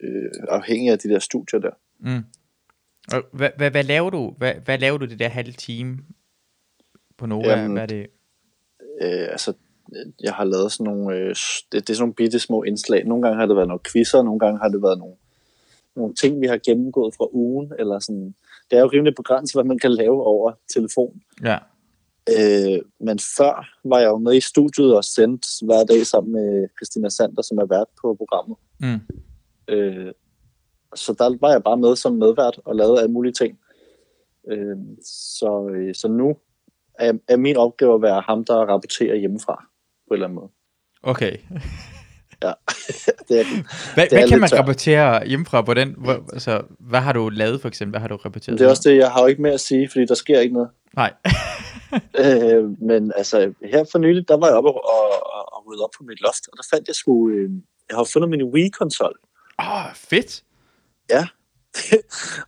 øh, 0.00 0.30
afhængig 0.48 0.92
af 0.92 0.98
de 0.98 1.08
der 1.08 1.18
studier 1.18 1.60
der. 1.60 1.70
Mm. 2.00 2.24
Og 3.12 3.22
hvad, 3.32 3.50
hvad, 3.56 3.70
hvad, 3.70 3.84
laver 3.84 4.10
du? 4.10 4.34
Hvad, 4.38 4.54
hvad 4.64 4.78
laver 4.78 4.98
du 4.98 5.06
det 5.06 5.18
der 5.18 5.28
halve 5.28 5.52
time 5.52 5.98
på 7.18 7.26
Nova? 7.26 7.50
Jamen, 7.50 7.72
hvad 7.72 7.82
er 7.82 7.86
det? 7.86 8.06
Øh, 9.02 9.28
altså, 9.30 9.52
jeg 10.20 10.32
har 10.32 10.44
lavet 10.44 10.72
sådan 10.72 10.92
nogle, 10.92 11.16
øh, 11.16 11.28
det, 11.28 11.72
det 11.72 11.90
er 11.90 11.94
sådan 11.94 12.02
nogle 12.02 12.14
bitte 12.14 12.38
små 12.38 12.62
indslag. 12.62 13.06
Nogle 13.06 13.22
gange 13.22 13.38
har 13.38 13.46
det 13.46 13.56
været 13.56 13.68
nogle 13.68 13.86
quizzer, 13.92 14.22
nogle 14.22 14.40
gange 14.40 14.58
har 14.58 14.68
det 14.68 14.82
været 14.82 14.98
nogle, 14.98 15.14
nogle 15.96 16.14
ting, 16.14 16.40
vi 16.40 16.46
har 16.46 16.58
gennemgået 16.66 17.14
fra 17.14 17.26
ugen, 17.32 17.72
eller 17.78 17.98
sådan. 17.98 18.34
Det 18.70 18.76
er 18.78 18.82
jo 18.82 18.90
rimelig 18.92 19.14
begrænset, 19.14 19.54
hvad 19.56 19.64
man 19.64 19.78
kan 19.78 19.92
lave 19.92 20.24
over 20.24 20.52
telefon. 20.74 21.20
Ja. 21.44 21.58
Øh, 22.28 22.80
men 23.00 23.18
før 23.36 23.68
var 23.84 23.98
jeg 23.98 24.08
jo 24.08 24.18
med 24.18 24.34
i 24.34 24.40
studiet 24.40 24.96
og 24.96 25.04
sendt 25.04 25.46
hver 25.64 25.84
dag 25.84 26.06
sammen 26.06 26.32
med 26.32 26.68
Christina 26.78 27.08
Sander, 27.08 27.42
som 27.42 27.58
er 27.58 27.66
vært 27.66 27.86
på 28.02 28.14
programmet. 28.14 28.56
Mm. 28.80 29.00
Øh, 29.68 30.12
så 30.94 31.12
der 31.12 31.36
var 31.40 31.50
jeg 31.50 31.62
bare 31.62 31.76
med 31.76 31.96
som 31.96 32.12
medvært 32.12 32.60
og 32.64 32.76
lavede 32.76 33.00
alle 33.00 33.12
mulige 33.12 33.32
ting. 33.32 33.58
Øh, 34.50 34.76
så, 35.38 35.70
øh, 35.74 35.94
så 35.94 36.08
nu 36.08 36.36
er, 36.94 37.12
er 37.28 37.36
min 37.36 37.56
opgave 37.56 37.94
at 37.94 38.02
være 38.02 38.20
ham, 38.20 38.44
der 38.44 38.54
rapporterer 38.54 39.16
hjemmefra 39.16 39.71
på 40.12 40.14
en 40.14 40.22
eller 40.22 40.26
anden 40.26 40.34
måde. 40.34 40.50
Okay. 41.02 41.36
Ja, 42.42 42.52
det 43.28 43.40
er, 43.40 43.44
Hvad, 43.94 44.04
Det 44.04 44.12
er 44.12 44.18
hvad 44.18 44.28
kan 44.28 44.40
man 44.40 44.48
tørt. 44.48 44.58
rapportere 44.58 45.26
hjemmefra 45.26 45.62
på 45.62 45.74
den? 45.74 45.94
Hvor, 45.98 46.12
altså, 46.32 46.62
hvad 46.80 47.00
har 47.00 47.12
du 47.12 47.28
lavet 47.28 47.60
for 47.60 47.68
eksempel? 47.68 47.92
Hvad 47.92 48.00
har 48.00 48.08
du 48.08 48.16
rapporteret? 48.16 48.58
det 48.58 48.64
er 48.64 48.70
også 48.70 48.90
det, 48.90 48.96
jeg 48.96 49.10
har 49.10 49.20
jo 49.20 49.26
ikke 49.26 49.42
mere 49.42 49.52
at 49.52 49.60
sige, 49.60 49.88
fordi 49.88 50.06
der 50.06 50.14
sker 50.14 50.40
ikke 50.40 50.54
noget. 50.54 50.70
Nej. 50.96 51.12
Øh, 52.18 52.82
men 52.82 53.12
altså, 53.16 53.52
her 53.64 53.84
for 53.92 53.98
nylig, 53.98 54.28
der 54.28 54.36
var 54.36 54.46
jeg 54.46 54.56
oppe 54.56 54.70
og, 54.70 54.74
og, 54.74 55.52
og 55.54 55.66
rydde 55.66 55.82
op 55.84 55.90
på 55.98 56.04
mit 56.04 56.20
loft, 56.20 56.48
og 56.52 56.56
der 56.56 56.62
fandt 56.74 56.88
jeg 56.88 56.94
sgu, 56.94 57.28
øh, 57.30 57.50
jeg 57.88 57.96
har 57.96 58.04
fundet 58.12 58.30
min 58.30 58.42
Wii-konsol. 58.42 59.14
Åh, 59.58 59.86
oh, 59.86 59.94
fedt. 59.94 60.44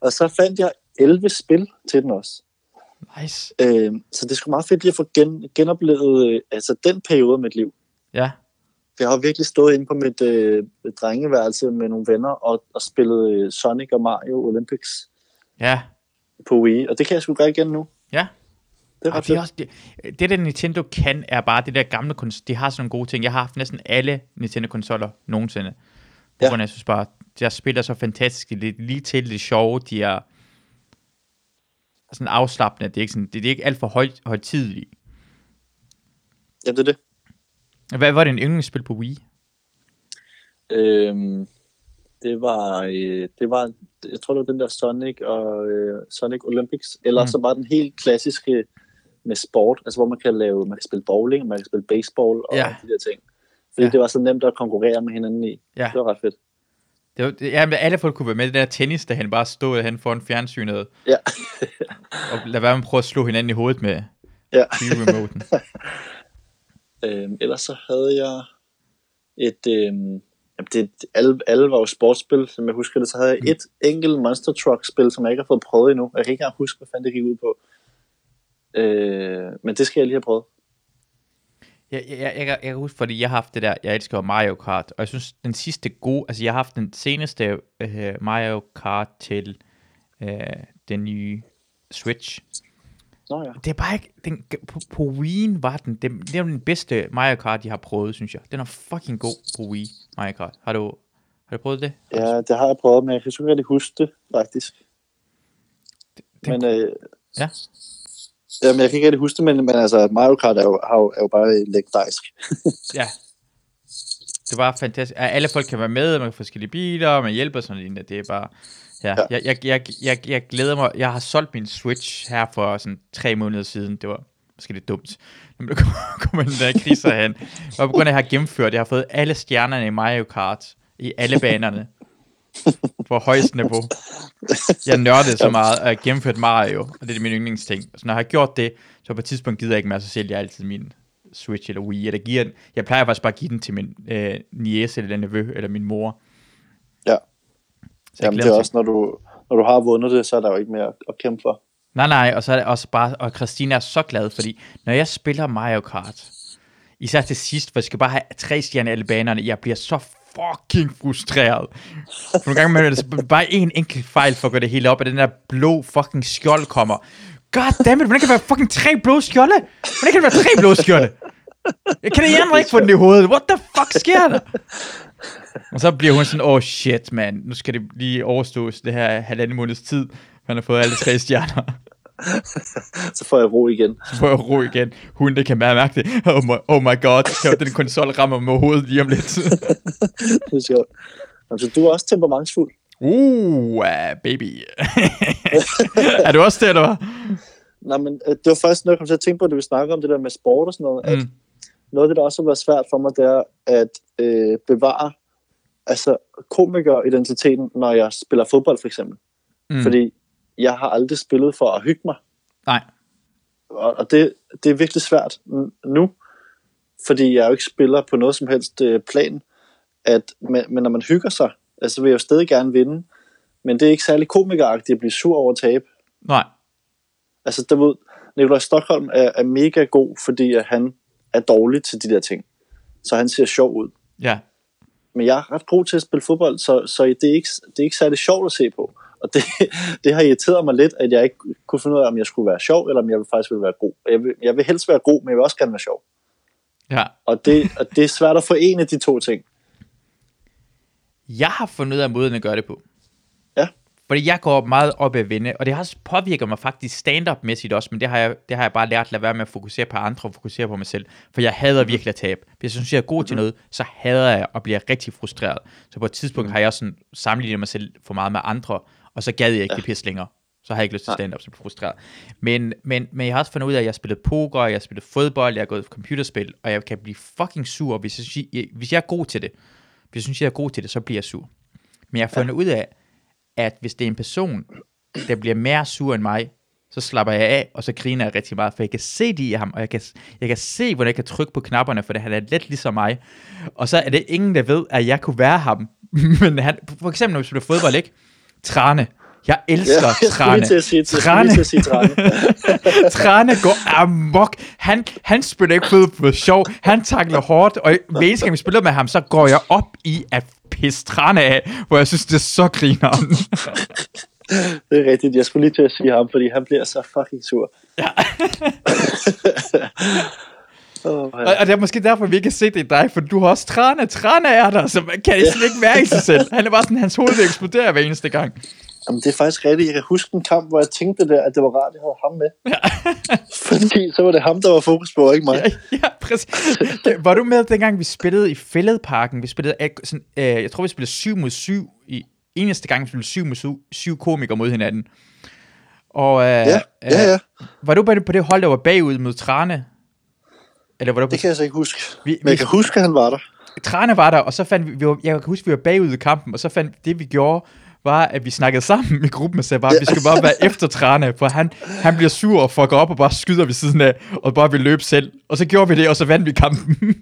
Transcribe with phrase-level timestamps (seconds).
[0.01, 2.43] og så fandt jeg 11 spil til den også.
[3.21, 3.55] Nice.
[3.61, 7.01] Øh, så det er sgu meget fedt lige at få gen, genoplevet øh, altså den
[7.09, 7.75] periode af mit liv.
[8.15, 8.31] Ja.
[9.01, 10.65] Jeg har virkelig stået inde på mit øh,
[11.01, 14.89] drengeværelse med nogle venner og, og spillet øh, Sonic og Mario Olympics
[15.61, 15.81] Ja.
[16.49, 17.87] på Wii, og det kan jeg sgu gøre igen nu.
[18.13, 18.27] Ja.
[19.03, 19.69] Det er Og det, er også, det,
[20.19, 23.11] det der Nintendo kan, er bare det der gamle kons- De har sådan nogle gode
[23.11, 23.25] ting.
[23.25, 25.71] Jeg har haft næsten alle Nintendo-konsoller nogensinde.
[25.71, 25.77] På
[26.43, 26.49] Ja.
[26.49, 27.07] grund af, jeg synes bare,
[27.41, 28.49] jeg spiller så fantastisk.
[28.51, 29.79] Det er lige til det sjove.
[29.91, 30.21] De er
[32.15, 32.89] sådan afslappende.
[32.89, 34.91] Det er ikke, sådan, det er ikke alt for højt, højtidligt.
[36.67, 36.97] Ja, det er det.
[37.99, 39.17] Hvad var din yndlingsspil på Wii?
[40.73, 41.47] Øhm,
[42.23, 43.73] det var, øh, det var,
[44.13, 47.27] jeg tror det var den der Sonic og øh, Sonic Olympics, eller Mm.
[47.27, 48.65] så var den helt klassiske
[49.25, 52.39] med sport, altså hvor man kan lave, man kan spille bowling, man kan spille baseball
[52.51, 52.77] og Ja.
[52.83, 53.23] de der ting.
[53.75, 53.91] Fordi ja.
[53.91, 55.61] det var så nemt at konkurrere med hinanden i.
[55.77, 55.91] Ja.
[55.93, 56.35] Det var ret fedt.
[57.17, 58.45] Det var, det, ja, men alle folk kunne være med.
[58.47, 60.87] Det der tennis, der han bare stod hen foran fjernsynet.
[61.07, 61.17] Ja.
[62.33, 64.03] og lad være med at prøve at slå hinanden i hovedet med
[64.53, 64.65] Ja.
[64.65, 65.43] Wii-remoten.
[67.05, 68.43] Øhm, ellers så havde jeg,
[69.47, 73.31] et, øh, jamen det, alle, alle var jo sportsspil, som jeg husker det, så havde
[73.31, 73.49] jeg Mm.
[73.49, 76.11] et enkelt Monster Truck-spil, som jeg ikke har fået prøvet endnu.
[76.17, 77.59] Jeg kan ikke engang huske, hvad fanden det gik ud på.
[78.81, 80.45] Øh, men det skal jeg lige have prøvet.
[81.91, 84.55] Jeg, jeg, jeg, jeg, kan- huske, fordi jeg har haft det der, jeg elsker Mario
[84.55, 88.63] Kart, og jeg synes, den sidste gode, altså jeg har haft den seneste øh, Mario
[88.77, 89.59] Kart til
[90.21, 90.39] øh,
[90.89, 91.43] den nye
[91.91, 92.41] Switch.
[93.31, 93.53] Nå ja.
[93.65, 97.09] Det er bare ikke, den, på, på Wii var den, det, det er den bedste
[97.13, 98.43] Mario Kart, jeg har prøvet, synes jeg.
[98.53, 100.55] Den er fucking god på Wii, Mario Kart.
[100.63, 100.93] Har du,
[101.47, 101.93] har du prøvet det?
[102.13, 104.75] Ja, det har jeg prøvet, men jeg kan ikke rigtig huske det, faktisk.
[106.47, 106.93] Den- Men, øh,
[107.39, 107.49] Ja.
[108.63, 110.75] Jamen, jeg kan ikke rigtig huske det, men, men altså, Mario Kart er jo,
[111.17, 112.23] er jo bare legendarisk.
[112.95, 113.07] Ja.
[114.51, 115.15] Det var fantastisk.
[115.17, 118.09] Alle folk kan være med, man kan få forskellige biler, man hjælper sådan noget.
[118.09, 118.49] Det er bare...
[119.05, 119.27] Ja, Ja.
[119.31, 120.91] jeg, jeg, jeg, jeg, jeg glæder mig.
[120.97, 123.97] Jeg har solgt min Switch her for sådan tre måneder siden.
[123.97, 124.23] Det var
[124.57, 125.17] måske lidt dumt.
[125.59, 125.75] Men der
[126.21, 127.35] kommer den der krise hen.
[127.79, 130.25] Og på grund af, at jeg har gennemført, jeg har fået alle stjernerne i Mario
[130.25, 131.87] Kart i alle banerne.
[133.09, 133.83] På højst niveau.
[134.87, 137.83] Jeg nørdede så meget, at jeg gennemført Mario, og det er min yndlingsting.
[137.83, 140.09] Så når jeg har gjort det, så på et tidspunkt gider jeg ikke mere, så
[140.09, 140.93] sælger jeg altid min
[141.33, 142.53] Switch eller Wii, eller giver den.
[142.77, 145.85] Jeg plejer faktisk bare at give den til min øh, niece eller nevø, eller min
[145.85, 146.19] mor.
[147.07, 147.17] Ja.
[148.07, 149.19] Så jeg Jamen, det er også, når du,
[149.51, 151.63] når du har vundet det, så er der jo ikke mere at, kæmpe for.
[151.95, 154.93] Nej, nej, og så er det også bare, og Christina er så glad, fordi når
[154.93, 156.31] jeg spiller Mario Kart,
[157.01, 159.99] især til sidst, hvor jeg skal bare have tre stjerner alle banerne, jeg bliver så
[160.37, 161.67] fucking frustreret.
[162.33, 165.01] For nogle gange med det bare en enkelt fejl for at gøre det hele op,
[165.01, 167.05] og den der blå fucking skjold kommer.
[167.53, 169.55] God damn it, hvordan kan der være fucking tre blå skjolde?
[170.01, 171.11] Hvordan kan der være tre blå skjolde?
[172.03, 173.31] Jeg kan det ikke få den i hovedet.
[173.31, 174.39] What the fuck sker der?
[175.73, 179.21] Og så bliver hun sådan, oh shit, man, nu skal det lige overstås det her
[179.21, 180.07] halvanden måneds tid.
[180.49, 181.63] Man har fået alle tre stjerner.
[183.19, 183.97] Så får jeg ro igen.
[184.13, 184.93] Så får jeg ro igen.
[185.15, 186.07] Hun, det kan bare mærke det.
[186.27, 189.35] Oh my, oh my god, den konsol rammer mig hovedet lige om lidt.
[190.51, 190.89] Det er sjovt.
[191.51, 192.71] Jamen, så du er også temperamentsfuld.
[193.01, 193.85] Uh, uh
[194.25, 194.63] baby.
[196.27, 197.07] er du også det, eller hvad?
[197.81, 199.63] Nej, men øh, det var faktisk noget, jeg kom til at tænke på, da vi
[199.63, 201.07] snakker om det der med sport og sådan noget.
[201.07, 201.31] At Mm.
[201.93, 203.89] noget af det, der også har været svært for mig, det er at
[204.19, 205.13] øh, bevare
[205.87, 206.17] altså
[206.51, 209.19] komikeridentiteten, når jeg spiller fodbold for eksempel.
[209.71, 209.83] Mm.
[209.83, 210.13] Fordi
[210.59, 212.15] jeg har aldrig spillet for at hygge mig.
[212.67, 212.83] Nej.
[213.69, 215.41] Og, og det, det er virkelig svært
[215.85, 216.11] nu,
[217.07, 219.43] fordi jeg jo ikke spiller på noget som helst øh, plan.
[220.05, 221.51] At, men, men når man hygger sig,
[221.83, 223.05] altså vil jeg jo stadig gerne vinde,
[223.65, 225.85] men det er ikke særlig komikeragtigt at blive sur over at tabe.
[226.21, 226.45] Nej.
[227.45, 227.95] Altså, der ved,
[228.37, 230.95] Nikolaj Stockholm er, er mega god, fordi at han
[231.33, 232.45] er dårlig til de der ting.
[233.03, 233.89] Så han ser sjov ud.
[234.21, 234.39] Ja.
[235.15, 237.79] Men jeg er ret god til at spille fodbold, så, så det, er ikke, det
[237.79, 238.95] er ikke særlig sjovt at se på.
[239.25, 239.43] Og det,
[240.05, 242.51] det har irriteret mig lidt, at jeg ikke kunne finde ud af, om jeg skulle
[242.51, 243.93] være sjov, eller om jeg faktisk ville være god.
[244.11, 246.03] Jeg vil, jeg vil helst være god, men jeg vil også gerne være sjov.
[246.91, 247.05] Ja.
[247.27, 249.45] Og det, og det er svært at forene de to ting.
[251.29, 252.81] Jeg har fundet ud af måden at gøre det på.
[253.57, 253.69] Ja.
[254.09, 257.73] Fordi jeg går meget op at vinde, og det har også påvirket mig faktisk stand-up-mæssigt
[257.73, 259.49] også, men det har, jeg, det har jeg bare lært at lade være med at
[259.49, 261.07] fokusere på andre og fokusere på mig selv.
[261.35, 262.41] For jeg hader virkelig at tabe.
[262.61, 265.59] Hvis jeg synes, jeg er god til noget, så hader jeg og bliver rigtig frustreret.
[265.91, 268.81] Så på et tidspunkt har jeg også sådan sammenlignet mig selv for meget med andre,
[269.17, 270.27] og så gad jeg ikke det pis længere.
[270.65, 271.95] Så har jeg ikke lyst til stand-up, så jeg frustreret.
[272.41, 274.75] Men, men, men jeg har også fundet ud af, at jeg har spillet poker, jeg
[274.75, 278.25] har spillet fodbold, jeg har gået computerspil, og jeg kan blive fucking sur, hvis jeg,
[278.27, 279.51] synes- hvis jeg er god til det.
[280.11, 281.49] Hvis jeg synes, jeg er god til det, så bliver jeg sur.
[282.11, 282.89] Men jeg har fundet ud af,
[283.57, 284.65] at hvis det er en person,
[285.29, 286.51] der bliver mere sur end mig,
[286.91, 289.41] så slapper jeg af, og så griner jeg rigtig meget, for jeg kan se det
[289.45, 290.01] i ham, og jeg kan,
[290.41, 292.95] jeg kan se, hvordan jeg kan trykke på knapperne, for det han er lidt ligesom
[292.95, 293.19] mig.
[293.75, 295.89] Og så er det ingen, der ved, at jeg kunne være ham.
[296.41, 298.13] Men han, for eksempel, når vi spiller fodbold, ikke?
[298.65, 299.07] Trane.
[299.49, 300.67] Jeg elsker Ja, Trane.
[300.83, 301.65] sige, jeg skulle Trane.
[301.65, 302.09] sige Trane.
[303.11, 304.55] Trane går amok.
[304.79, 306.65] Han, han spiller ikke fodbold for sjov.
[306.83, 309.85] Han takler hårdt, og hver eneste gang vi spiller med ham, så går jeg op
[310.05, 313.31] i at pisse Trane af, hvor jeg synes, det er så grineren.
[314.91, 315.37] Det er rigtigt.
[315.37, 317.73] Jeg skulle lige til at sige ham, fordi han bliver så fucking sur.
[317.99, 318.09] Ja.
[321.05, 323.21] Oh, Og, og det er måske derfor, vi ikke kan se det i dig, for
[323.21, 324.07] du har også Trane.
[324.07, 326.53] Trane er der, så man kan slet ikke i sig selv.
[326.53, 328.53] Han er bare sådan, hans hoved vil eksplodere hver eneste gang.
[329.09, 329.87] Jamen, det er faktisk rigtigt.
[329.87, 332.03] Jeg kan huske en kamp, hvor jeg tænkte der, at det var rart, at jeg
[332.07, 332.51] havde ham med.
[332.73, 332.79] Ja.
[333.69, 335.63] Fordi så var det ham, der var fokus på, og ikke mig.
[335.93, 336.79] Ja, ja, præcis.
[337.19, 339.43] Var du med dengang, vi spillede i Fælledparken?
[339.43, 342.23] Vi spillede, øh, sådan, øh, jeg tror, vi spillede 7 mod 7 i
[342.55, 345.05] eneste gang, vi spillede 7 mod 7, 7 komikere mod hinanden.
[346.11, 347.39] Og øh, Ja, ja, ja.
[347.83, 349.85] var du bare på det hold, der var bagud mod Trane?
[351.01, 352.01] Eller var på Det kan jeg så ikke huske.
[352.25, 353.39] Vi- Men jeg vi- kan huske, at han var der.
[353.83, 356.13] Trane var der, og så fandt vi, vi var, jeg kan huske, vi var bagud
[356.13, 357.65] i kampen, og så fandt det, vi gjorde,
[358.05, 360.65] var, at vi snakkede sammen i gruppen og sagde bare, at vi skal bare være
[360.71, 361.71] efter Trane, for han,
[362.03, 364.81] han bliver sur og fucker op og bare skyder ved siden af, og bare vil
[364.81, 365.33] løbe selv.
[365.49, 366.97] Og så gjorde vi det, og så vandt vi kampen.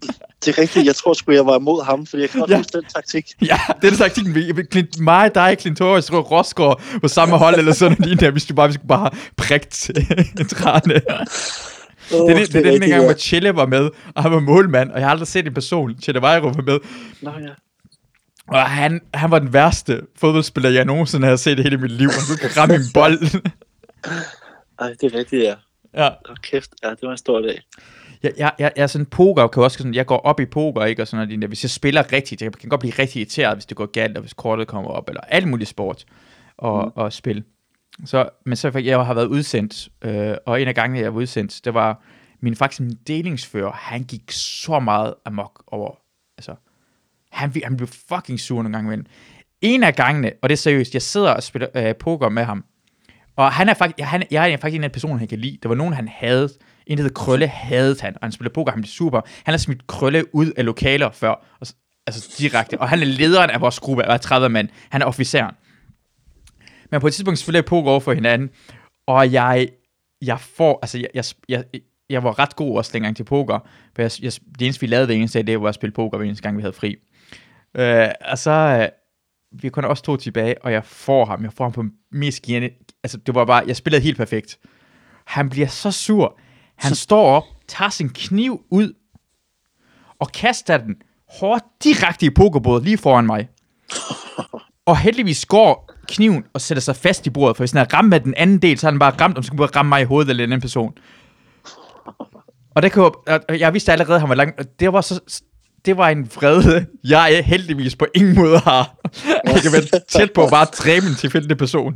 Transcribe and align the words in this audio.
Det 0.45 0.59
er 0.59 0.62
rigtigt. 0.62 0.87
Jeg 0.87 0.97
tror 0.97 1.12
sgu, 1.14 1.33
jeg 1.33 1.47
var 1.47 1.59
imod 1.59 1.85
ham, 1.85 2.07
fordi 2.07 2.23
jeg 2.23 2.31
kan 2.31 2.41
godt 2.41 2.51
Ja. 2.51 2.57
huske 2.57 2.73
den 2.73 2.85
taktik. 2.95 3.27
ja, 3.43 3.59
det 3.83 3.93
er 3.93 3.97
taktikken. 3.97 4.35
Vi, 4.35 4.53
Clint, 4.73 5.01
mig, 5.01 5.35
dig, 5.35 5.57
Clint 5.61 5.79
Torres, 5.79 6.07
tror 6.07 6.20
Rosgaard 6.20 6.83
på 7.01 7.09
samme 7.09 7.37
hold, 7.39 7.55
eller 7.59 7.73
sådan 7.73 7.97
noget. 8.01 8.20
Der. 8.20 8.31
Vi 8.31 8.41
skulle 8.41 8.57
bare, 8.57 8.68
vi 8.68 8.75
skulle 8.75 8.89
bare 8.89 9.11
prigt 9.37 9.91
Trane. 10.57 11.01
Oh, 12.15 12.29
Det 12.29 12.37
er, 12.37 12.45
det, 12.45 12.55
det 12.55 12.67
er 12.67 12.79
den 12.81 12.91
gang, 12.91 13.05
hvor 13.05 13.15
Chelle 13.15 13.57
var 13.57 13.67
med, 13.67 13.91
og 14.15 14.23
han 14.23 14.33
var 14.33 14.41
målmand, 14.41 14.91
og 14.91 14.99
jeg 14.99 15.07
har 15.07 15.11
aldrig 15.11 15.29
set 15.29 15.47
en 15.47 15.55
person, 15.55 15.99
Chelle 16.03 16.21
Vejro 16.21 16.49
var 16.49 16.63
med, 16.63 16.79
Nå, 17.23 17.31
ja. 17.31 17.53
og 18.49 18.63
han, 18.63 19.01
han 19.15 19.31
var 19.31 19.39
den 19.39 19.53
værste 19.53 20.01
fodboldspiller, 20.17 20.71
jeg 20.71 20.85
nogensinde 20.85 21.27
har 21.27 21.37
set 21.37 21.59
i 21.59 21.63
hele 21.63 21.77
mit 21.77 21.91
liv. 21.91 22.09
Han 22.09 22.21
kunne 22.27 22.49
ikke 22.49 22.61
ramme 22.61 22.75
en 22.75 22.83
bold. 22.95 23.19
Ej, 24.81 24.95
det 25.01 25.15
er 25.15 25.19
rigtigt, 25.19 25.43
ja. 25.43 25.55
ja. 25.95 26.09
Åh, 26.09 26.37
kæft. 26.43 26.71
Ja, 26.83 26.91
det 26.91 26.99
var 27.03 27.11
en 27.11 27.17
stor 27.19 27.41
dag. 27.41 27.61
Jeg, 28.23 28.33
jeg, 28.37 28.53
jeg, 28.59 28.73
jeg 28.77 28.83
er 28.83 28.87
sådan 28.87 29.07
poker, 29.07 29.47
kan 29.47 29.63
også 29.63 29.79
sådan, 29.79 29.95
jeg 29.95 30.07
går 30.07 30.19
op 30.19 30.41
i 30.41 30.47
poker, 30.47 30.85
ikke, 30.85 31.03
og 31.03 31.09
sådan 31.09 31.29
noget, 31.29 31.49
hvis 31.49 31.65
jeg 31.65 31.71
spiller 31.71 32.13
rigtigt, 32.13 32.43
jeg 32.43 32.53
kan 32.53 32.69
godt 32.69 32.81
blive 32.81 32.95
rigtig 32.99 33.21
irriteret, 33.21 33.57
hvis 33.57 33.67
det 33.67 33.77
går 33.77 33.87
galt, 33.87 34.17
og 34.17 34.21
hvis 34.21 34.33
kortet 34.33 34.69
kommer 34.69 34.91
op, 34.91 35.09
eller 35.09 35.21
alt 35.21 35.49
muligt 35.49 35.71
sport 35.71 36.05
og, 36.59 36.85
mm. 36.85 36.93
og 36.95 37.13
spil. 37.13 37.45
Så, 38.05 38.28
men 38.47 38.57
så 38.57 38.78
jeg 38.78 39.07
har 39.07 39.14
været 39.14 39.26
udsendt, 39.26 39.88
øh, 40.03 40.36
og 40.47 40.62
en 40.62 40.68
af 40.68 40.74
gangene, 40.74 41.01
jeg 41.01 41.14
var 41.14 41.20
udsendt, 41.20 41.61
det 41.64 41.74
var 41.74 42.03
min 42.40 42.57
faktisk 42.57 42.80
min 42.80 42.99
delingsfører, 43.07 43.72
han 43.72 44.03
gik 44.03 44.30
så 44.30 44.80
meget 44.80 45.14
amok 45.24 45.62
over, 45.66 45.95
altså, 46.38 46.55
han, 47.30 47.53
han 47.64 47.76
blev 47.76 47.88
fucking 48.09 48.40
sur 48.40 48.62
nogle 48.62 48.76
gange 48.76 48.88
imellem. 48.88 49.07
En 49.61 49.82
af 49.82 49.95
gangene, 49.95 50.32
og 50.43 50.49
det 50.49 50.55
er 50.55 50.59
seriøst, 50.59 50.95
jeg 50.95 51.03
sidder 51.03 51.30
og 51.30 51.43
spiller 51.43 51.68
øh, 51.74 51.95
poker 51.97 52.28
med 52.28 52.45
ham, 52.45 52.64
og 53.36 53.53
han 53.53 53.68
er 53.68 53.74
faktisk, 53.74 54.09
han, 54.09 54.22
jeg 54.30 54.53
er 54.53 54.57
faktisk 54.57 54.76
en 54.76 54.84
af 54.84 54.90
de 54.90 54.95
personer, 54.95 55.18
han 55.18 55.28
kan 55.28 55.38
lide. 55.38 55.59
Der 55.62 55.68
var 55.68 55.76
nogen, 55.76 55.95
han 55.95 56.09
havde. 56.09 56.49
En, 56.86 56.99
der 56.99 57.03
hed 57.03 57.11
Krølle, 57.11 57.47
havde 57.47 57.97
han. 58.01 58.14
Og 58.14 58.20
han 58.22 58.32
spillede 58.32 58.55
poker, 58.55 58.72
han 58.72 58.80
blev 58.80 58.88
super. 58.88 59.20
Han 59.45 59.53
har 59.53 59.59
smidt 59.59 59.86
Krølle 59.86 60.34
ud 60.34 60.53
af 60.57 60.64
lokaler 60.64 61.11
før. 61.11 61.30
Og, 61.61 61.66
altså 62.07 62.34
direkte. 62.38 62.80
Og 62.80 62.88
han 62.88 63.01
er 63.01 63.05
lederen 63.05 63.51
af 63.51 63.61
vores 63.61 63.80
gruppe 63.80 64.05
af 64.05 64.20
30 64.20 64.49
mand. 64.49 64.68
Han 64.90 65.03
er 65.03 65.07
officeren. 65.07 65.55
Men 66.93 67.01
på 67.01 67.07
et 67.07 67.14
tidspunkt 67.14 67.38
spillede 67.38 67.62
jeg 67.62 67.64
poker 67.64 67.90
over 67.90 68.01
for 68.01 68.12
hinanden. 68.12 68.51
Og 69.07 69.32
jeg, 69.32 69.68
jeg 70.22 70.40
får, 70.40 70.78
altså 70.82 70.99
jeg, 70.99 71.09
jeg, 71.14 71.24
jeg, 71.49 71.64
jeg 72.11 72.22
var 72.22 72.38
ret 72.38 72.57
god 72.57 72.76
også 72.76 72.90
dengang 72.95 73.16
til 73.16 73.24
poker. 73.24 73.59
For 73.95 74.03
jeg, 74.03 74.11
jeg, 74.22 74.32
det 74.59 74.64
eneste, 74.64 74.80
vi 74.80 74.86
lavede 74.86 75.09
det 75.09 75.16
eneste 75.16 75.38
dag, 75.38 75.47
det 75.47 75.61
var 75.61 75.68
at 75.68 75.74
spille 75.74 75.93
poker 75.93 76.18
hver 76.18 76.26
eneste 76.26 76.43
gang, 76.43 76.57
vi 76.57 76.62
havde 76.62 76.72
fri. 76.72 76.97
Øh, 77.76 78.09
og 78.20 78.38
så, 78.38 78.51
øh, 78.51 78.88
vi 79.61 79.66
er 79.66 79.70
kun 79.70 79.84
også 79.84 80.03
to 80.03 80.16
tilbage, 80.16 80.64
og 80.64 80.72
jeg 80.72 80.84
får 80.84 81.24
ham. 81.24 81.45
Jeg 81.45 81.53
får 81.53 81.64
ham 81.64 81.72
på 81.72 81.84
mest 82.12 82.43
gene. 82.43 82.70
Altså, 83.03 83.18
det 83.18 83.34
var 83.34 83.45
bare, 83.45 83.64
jeg 83.66 83.76
spillede 83.76 84.03
helt 84.03 84.16
perfekt. 84.16 84.59
Han 85.26 85.49
bliver 85.49 85.68
så 85.68 85.90
sur. 85.90 86.38
Han 86.76 86.95
står 86.95 87.26
op, 87.26 87.45
tager 87.68 87.90
sin 87.90 88.09
kniv 88.09 88.64
ud, 88.70 88.93
og 90.18 90.32
kaster 90.32 90.76
den 90.76 90.97
hårdt 91.28 91.64
direkte 91.84 92.26
i 92.26 92.30
pokerbordet 92.30 92.84
lige 92.84 92.99
foran 92.99 93.26
mig. 93.26 93.49
Og 94.86 94.99
heldigvis 94.99 95.47
går 95.47 95.91
kniven 96.13 96.45
og 96.55 96.61
sætter 96.61 96.81
sig 96.81 96.97
fast 96.97 97.27
i 97.27 97.31
bordet, 97.31 97.57
for 97.57 97.63
hvis 97.63 97.71
den 97.71 97.81
er 97.81 97.95
ramt 97.95 98.09
med 98.09 98.21
den 98.21 98.35
anden 98.37 98.59
del, 98.59 98.79
så 98.79 98.87
har 98.87 98.91
den 98.91 98.99
bare 98.99 99.15
ramt, 99.21 99.37
så 99.37 99.43
skulle 99.43 99.59
bare 99.59 99.77
ramme 99.77 99.89
mig 99.89 100.01
i 100.01 100.05
hovedet 100.05 100.31
eller 100.31 100.45
en 100.45 100.53
anden 100.53 100.61
person. 100.61 100.93
Og 102.75 102.83
det 102.83 102.93
kan 102.93 103.03
jo, 103.03 103.13
og 103.49 103.61
jeg 103.61 103.73
vidste 103.73 103.93
allerede, 103.93 104.15
at 104.15 104.21
han 104.21 104.29
var 104.29 104.35
lang, 104.35 104.55
det 104.81 104.93
var 104.93 105.01
så, 105.01 105.43
det 105.85 105.97
var 105.97 106.09
en 106.09 106.31
vrede, 106.35 106.87
jeg 107.05 107.43
heldigvis 107.45 107.97
på 107.97 108.07
ingen 108.15 108.35
måde 108.35 108.59
har. 108.59 108.97
Jeg 109.45 109.63
kan 109.63 109.73
være 109.73 110.01
tæt 110.09 110.33
på 110.33 110.45
at 110.45 110.51
bare 110.51 110.65
dræbe 110.65 111.07
en 111.07 111.15
tilfældig 111.15 111.59
person. 111.59 111.95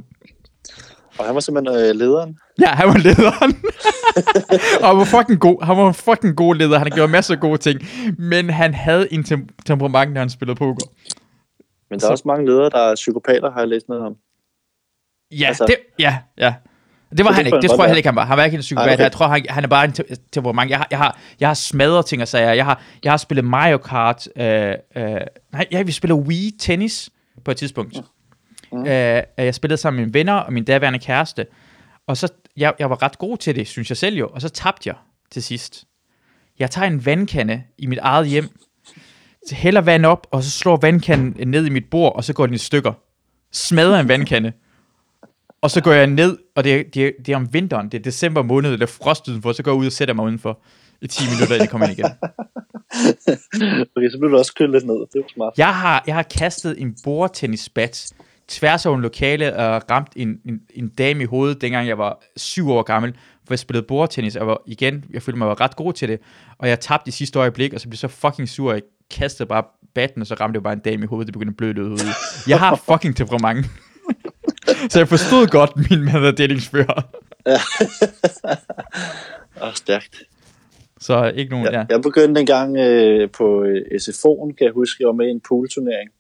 Og 1.18 1.24
han 1.26 1.34
var 1.34 1.40
simpelthen 1.40 1.78
øh, 1.78 1.94
lederen. 1.94 2.36
Ja, 2.60 2.68
han 2.68 2.88
var 2.88 2.96
lederen. 2.96 3.56
og 4.80 4.88
han 4.88 4.96
var 4.96 5.04
fucking 5.04 5.40
god. 5.40 5.64
Han 5.64 5.76
var 5.76 5.88
en 5.88 5.94
fucking 5.94 6.36
god 6.36 6.54
leder. 6.54 6.78
Han 6.78 6.90
gjorde 6.94 7.12
masser 7.12 7.34
af 7.34 7.40
gode 7.40 7.58
ting. 7.58 7.80
Men 8.18 8.50
han 8.50 8.74
havde 8.74 9.12
en 9.12 9.24
tem- 9.24 9.64
temperament, 9.66 10.12
når 10.12 10.20
han 10.20 10.30
spillede 10.30 10.58
poker. 10.58 10.86
Men 11.90 11.98
der 12.00 12.06
er 12.06 12.08
Så- 12.08 12.12
også 12.12 12.24
mange 12.26 12.46
ledere, 12.46 12.70
der 12.70 12.78
er 12.78 12.94
psykopater, 12.94 13.50
har 13.50 13.60
jeg 13.60 13.68
læst 13.68 13.88
noget 13.88 14.04
om. 14.04 14.16
Ja, 15.30 15.46
Altså- 15.46 15.64
det, 15.66 15.76
ja, 15.98 16.18
ja. 16.38 16.54
Det 17.16 17.24
var 17.24 17.30
Så 17.30 17.34
han 17.34 17.44
det 17.44 17.48
ikke. 17.52 17.62
Det 17.62 17.70
tror 17.70 17.76
jeg 17.78 17.86
heller 17.88 17.96
ikke, 17.96 18.08
han 18.08 18.16
var. 18.16 18.24
Han 18.24 18.36
var 18.38 18.44
ikke 18.44 18.54
en 18.54 18.60
psykopat. 18.60 18.86
Ej, 18.88 18.92
okay. 18.94 19.02
Jeg 19.02 19.12
tror, 19.12 19.26
han, 19.28 19.46
han 19.48 19.64
er 19.64 19.68
bare 19.68 19.84
en 19.84 19.92
te- 19.92 20.16
temperament. 20.32 20.70
Jeg 20.70 20.78
har, 20.78 20.86
jeg 20.90 20.98
har, 20.98 21.18
jeg 21.40 21.48
har 21.48 21.54
smadret 21.54 22.06
ting 22.06 22.22
og 22.22 22.28
sager. 22.28 22.52
Jeg 22.52 22.64
har, 22.64 22.82
jeg 23.04 23.12
har 23.12 23.16
spillet 23.16 23.44
Mario 23.44 23.78
Kart. 23.78 24.28
Øh, 24.36 24.74
øh, 24.96 25.20
nej, 25.52 25.66
jeg, 25.70 25.86
vi 25.86 25.92
spiller 25.92 26.14
Wii 26.14 26.50
Tennis 26.58 27.10
på 27.44 27.50
et 27.50 27.56
tidspunkt. 27.56 27.96
Mm. 28.72 28.86
Øh, 28.86 29.22
jeg 29.38 29.54
spillede 29.54 29.76
sammen 29.76 29.96
med 30.00 30.06
mine 30.06 30.14
venner 30.14 30.32
og 30.34 30.52
min 30.52 30.64
daværende 30.64 30.98
kæreste. 30.98 31.46
Og 32.06 32.16
så, 32.16 32.32
jeg, 32.56 32.74
jeg 32.78 32.90
var 32.90 33.02
ret 33.02 33.18
god 33.18 33.36
til 33.36 33.54
det, 33.56 33.66
synes 33.68 33.90
jeg 33.90 33.96
selv 33.96 34.16
jo. 34.16 34.28
Og 34.28 34.40
så 34.42 34.48
tabte 34.48 34.88
jeg 34.88 34.96
til 35.30 35.42
sidst. 35.42 35.84
Jeg 36.58 36.70
tager 36.70 36.86
en 36.86 37.06
vandkande 37.06 37.62
i 37.78 37.86
mit 37.86 37.98
eget 37.98 38.26
hjem, 38.28 38.48
hælder 39.52 39.80
vand 39.80 40.06
op, 40.06 40.26
og 40.30 40.42
så 40.42 40.50
slår 40.50 40.76
vandkanden 40.76 41.48
ned 41.48 41.66
i 41.66 41.70
mit 41.70 41.84
bord, 41.90 42.16
og 42.16 42.24
så 42.24 42.32
går 42.32 42.46
den 42.46 42.54
i 42.54 42.58
stykker. 42.58 42.92
Smadrer 43.52 44.00
en 44.00 44.08
vandkande. 44.08 44.52
Og 45.62 45.70
så 45.70 45.80
går 45.80 45.92
jeg 45.92 46.06
ned, 46.06 46.38
og 46.54 46.64
det 46.64 46.74
er, 46.74 46.82
det, 46.94 47.06
er, 47.06 47.10
det 47.26 47.32
er 47.32 47.36
om 47.36 47.52
vinteren, 47.52 47.88
det 47.88 47.98
er 47.98 48.02
december 48.02 48.42
måned, 48.42 48.72
eller 48.72 48.86
frost 48.86 49.28
udenfor, 49.28 49.52
så 49.52 49.62
går 49.62 49.70
jeg 49.70 49.78
ud 49.78 49.86
og 49.86 49.92
sætter 49.92 50.14
mig 50.14 50.24
udenfor 50.24 50.58
i 51.02 51.06
10 51.06 51.24
minutter, 51.24 51.54
inden 51.54 51.60
jeg 51.60 51.70
kommer 51.70 51.86
ind 51.86 51.98
igen. 51.98 52.10
Okay, 53.96 54.10
så 54.10 54.18
blev 54.18 54.30
du 54.30 54.36
også 54.36 54.54
kølet 54.54 54.72
lidt 54.72 54.86
ned. 54.86 54.94
Det 54.94 55.08
var 55.14 55.24
smart. 55.34 55.52
Jeg 55.58 55.74
har, 55.74 56.04
jeg 56.06 56.14
har 56.14 56.22
kastet 56.22 56.80
en 56.80 56.96
bordtennisbat 57.04 58.12
tværs 58.48 58.86
over 58.86 58.96
en 58.96 59.02
lokale 59.02 59.56
og 59.56 59.82
ramt 59.90 60.12
en, 60.16 60.40
en, 60.44 60.60
en 60.74 60.88
dame 60.88 61.22
i 61.22 61.26
hovedet, 61.26 61.60
dengang 61.60 61.88
jeg 61.88 61.98
var 61.98 62.22
syv 62.36 62.70
år 62.70 62.82
gammel, 62.82 63.12
hvor 63.44 63.52
jeg 63.52 63.58
spillede 63.58 63.86
bordtennis, 63.86 64.36
og 64.36 64.46
var, 64.46 64.62
igen, 64.66 65.04
jeg 65.10 65.22
følte 65.22 65.38
mig 65.38 65.48
var 65.48 65.60
ret 65.60 65.76
god 65.76 65.92
til 65.92 66.08
det, 66.08 66.20
og 66.58 66.68
jeg 66.68 66.80
tabte 66.80 67.08
i 67.08 67.12
sidste 67.12 67.38
øjeblik, 67.38 67.74
og 67.74 67.80
så 67.80 67.88
blev 67.88 67.98
jeg 68.02 68.10
så 68.10 68.16
fucking 68.16 68.48
sur, 68.48 68.68
og 68.68 68.74
jeg 68.74 68.82
kastede 69.10 69.48
bare 69.48 69.64
batten, 69.94 70.20
og 70.20 70.26
så 70.26 70.34
ramte 70.34 70.56
jeg 70.56 70.62
bare 70.62 70.72
en 70.72 70.78
dame 70.78 71.04
i 71.04 71.06
hovedet, 71.06 71.26
det 71.26 71.32
begyndte 71.32 71.50
at 71.52 71.56
bløde 71.56 71.90
ud. 71.90 71.98
Jeg 72.48 72.58
har 72.58 72.76
fucking 72.76 73.16
temperament. 73.16 73.66
så 74.90 74.98
jeg 74.98 75.08
forstod 75.08 75.46
godt 75.46 75.90
min 75.90 76.04
maderdelingsfører. 76.04 77.02
Åh, 79.62 79.72
stærkt. 79.74 80.22
Så 80.98 81.32
ikke 81.36 81.50
nogen, 81.50 81.66
ja. 81.66 81.78
Ja. 81.78 81.86
Jeg 81.90 82.02
begyndte 82.02 82.40
en 82.40 82.46
gang 82.46 82.76
øh, 82.76 83.30
på 83.30 83.62
øh, 83.64 83.82
SFO'en, 84.00 84.54
kan 84.54 84.64
jeg 84.66 84.72
huske, 84.72 85.02
jeg 85.02 85.06
var 85.06 85.12
med 85.12 85.26
i 85.26 85.30
en 85.30 85.40
poolturnering. 85.48 86.10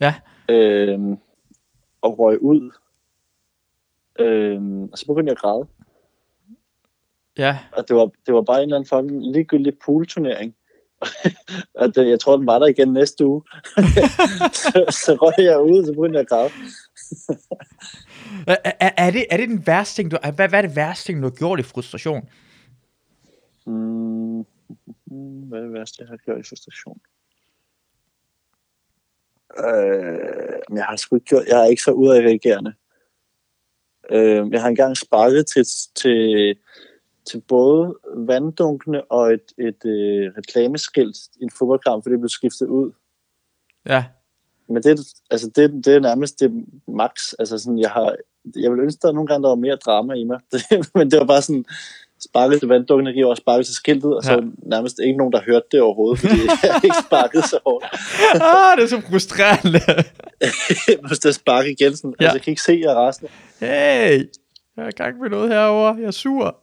Ja, 0.00 0.14
Øh, 0.48 0.98
og 2.02 2.18
røg 2.18 2.42
ud. 2.42 2.70
Øh, 4.18 4.60
og 4.92 4.98
så 4.98 5.06
begyndte 5.06 5.30
jeg 5.30 5.36
at 5.36 5.38
græde. 5.38 5.66
ja. 7.38 7.58
Og 7.72 7.88
det 7.88 7.96
var, 7.96 8.10
det 8.26 8.34
var 8.34 8.42
bare 8.42 8.56
en 8.58 8.62
eller 8.62 8.76
anden 8.76 8.88
fucking 8.88 9.32
ligegyldig 9.32 9.72
poolturnering. 9.84 10.54
Og 11.74 11.88
det, 11.94 12.08
jeg 12.08 12.20
tror, 12.20 12.36
den 12.36 12.46
var 12.46 12.58
der 12.58 12.66
igen 12.66 12.92
næste 12.92 13.26
uge. 13.26 13.42
så, 14.52 14.84
så 15.04 15.18
røg 15.22 15.44
jeg 15.44 15.60
ud, 15.60 15.78
og 15.78 15.86
så 15.86 15.92
begyndte 15.92 16.18
jeg 16.18 16.40
at. 16.40 16.52
Er, 18.46 18.56
er, 18.80 18.90
er, 18.96 19.10
det, 19.10 19.26
er 19.30 19.36
det 19.36 19.48
den 19.48 19.66
værste 19.66 20.02
ting, 20.02 20.10
du, 20.10 20.16
hvad, 20.34 20.48
hvad 20.48 20.58
er 20.58 20.62
det 20.62 20.76
værste 20.76 21.04
ting, 21.04 21.22
du 21.22 21.26
har 21.26 21.36
gjort 21.36 21.60
i 21.60 21.62
frustration? 21.62 22.28
Mm, 23.66 24.38
hvad 25.48 25.58
er 25.58 25.62
det 25.62 25.72
værste, 25.72 25.96
jeg 26.00 26.08
har 26.08 26.16
gjort 26.16 26.40
i 26.40 26.48
frustration? 26.48 27.00
Øh, 29.58 30.60
men 30.68 30.78
jeg 30.78 30.84
har 30.84 30.96
sgu 30.96 31.16
ikke 31.16 31.26
gjort, 31.26 31.46
jeg 31.48 31.60
er 31.60 31.64
ikke 31.64 31.82
så 31.82 31.90
udadreagerende. 31.90 32.74
Øh, 34.10 34.52
jeg 34.52 34.60
har 34.60 34.68
engang 34.68 34.96
sparket 34.96 35.46
til, 35.46 35.64
til, 35.94 36.56
til 37.26 37.40
både 37.48 37.94
vanddunkene 38.16 39.04
og 39.10 39.32
et, 39.32 39.52
et 39.58 39.84
øh, 39.84 40.32
reklameskilt 40.38 41.16
i 41.40 41.42
en 41.42 41.50
fodboldkamp, 41.58 42.04
fordi 42.04 42.12
det 42.12 42.20
blev 42.20 42.28
skiftet 42.28 42.66
ud. 42.66 42.92
Ja, 43.88 44.04
Men 44.68 44.82
det, 44.82 45.00
altså 45.30 45.50
det, 45.56 45.84
det 45.84 45.94
er 45.94 46.00
nærmest 46.00 46.40
det 46.40 46.64
max. 46.88 47.32
Altså 47.38 47.58
sådan, 47.58 47.78
jeg, 47.78 47.90
har, 47.90 48.16
jeg 48.56 48.70
vil 48.72 48.80
ønske, 48.80 48.98
at 48.98 49.02
der 49.02 49.12
nogle 49.12 49.26
gange 49.26 49.42
der 49.42 49.48
var 49.48 49.54
mere 49.56 49.76
drama 49.76 50.14
i 50.14 50.24
mig. 50.24 50.40
men 50.94 51.10
det 51.10 51.18
var 51.18 51.26
bare 51.26 51.42
sådan, 51.42 51.64
sparket 52.20 52.58
til 52.58 52.68
vanddukken, 52.68 53.24
og 53.24 53.36
sparket 53.36 53.66
til 53.66 53.74
skiltet, 53.74 54.16
og 54.16 54.22
så 54.24 54.32
Ja. 54.32 54.40
nærmest 54.62 54.96
ikke 55.06 55.18
nogen, 55.18 55.32
der 55.32 55.40
hørte 55.46 55.66
det 55.72 55.80
overhovedet, 55.80 56.18
fordi 56.20 56.34
jeg 56.62 56.80
ikke 56.84 56.96
sparket 57.06 57.44
så 57.44 57.58
hårdt. 57.66 57.84
ah, 58.50 58.76
det 58.76 58.84
er 58.84 58.88
så 58.88 59.00
frustrerende. 59.10 59.80
Hvis 61.08 61.18
det 61.18 61.34
sparke 61.34 61.70
igen, 61.70 61.96
sådan, 61.96 62.14
Ja. 62.20 62.24
ja. 62.24 62.28
altså 62.28 62.36
jeg 62.36 62.42
kan 62.42 62.50
ikke 62.50 62.62
se 62.62 62.80
jer 62.84 63.06
resten. 63.08 63.28
Hey, 63.60 64.30
jeg 64.76 64.84
er 64.84 64.88
i 64.88 64.90
gang 64.90 65.18
med 65.20 65.30
noget 65.30 65.48
herovre. 65.48 65.94
Jeg 66.00 66.06
er 66.06 66.10
sur. 66.10 66.56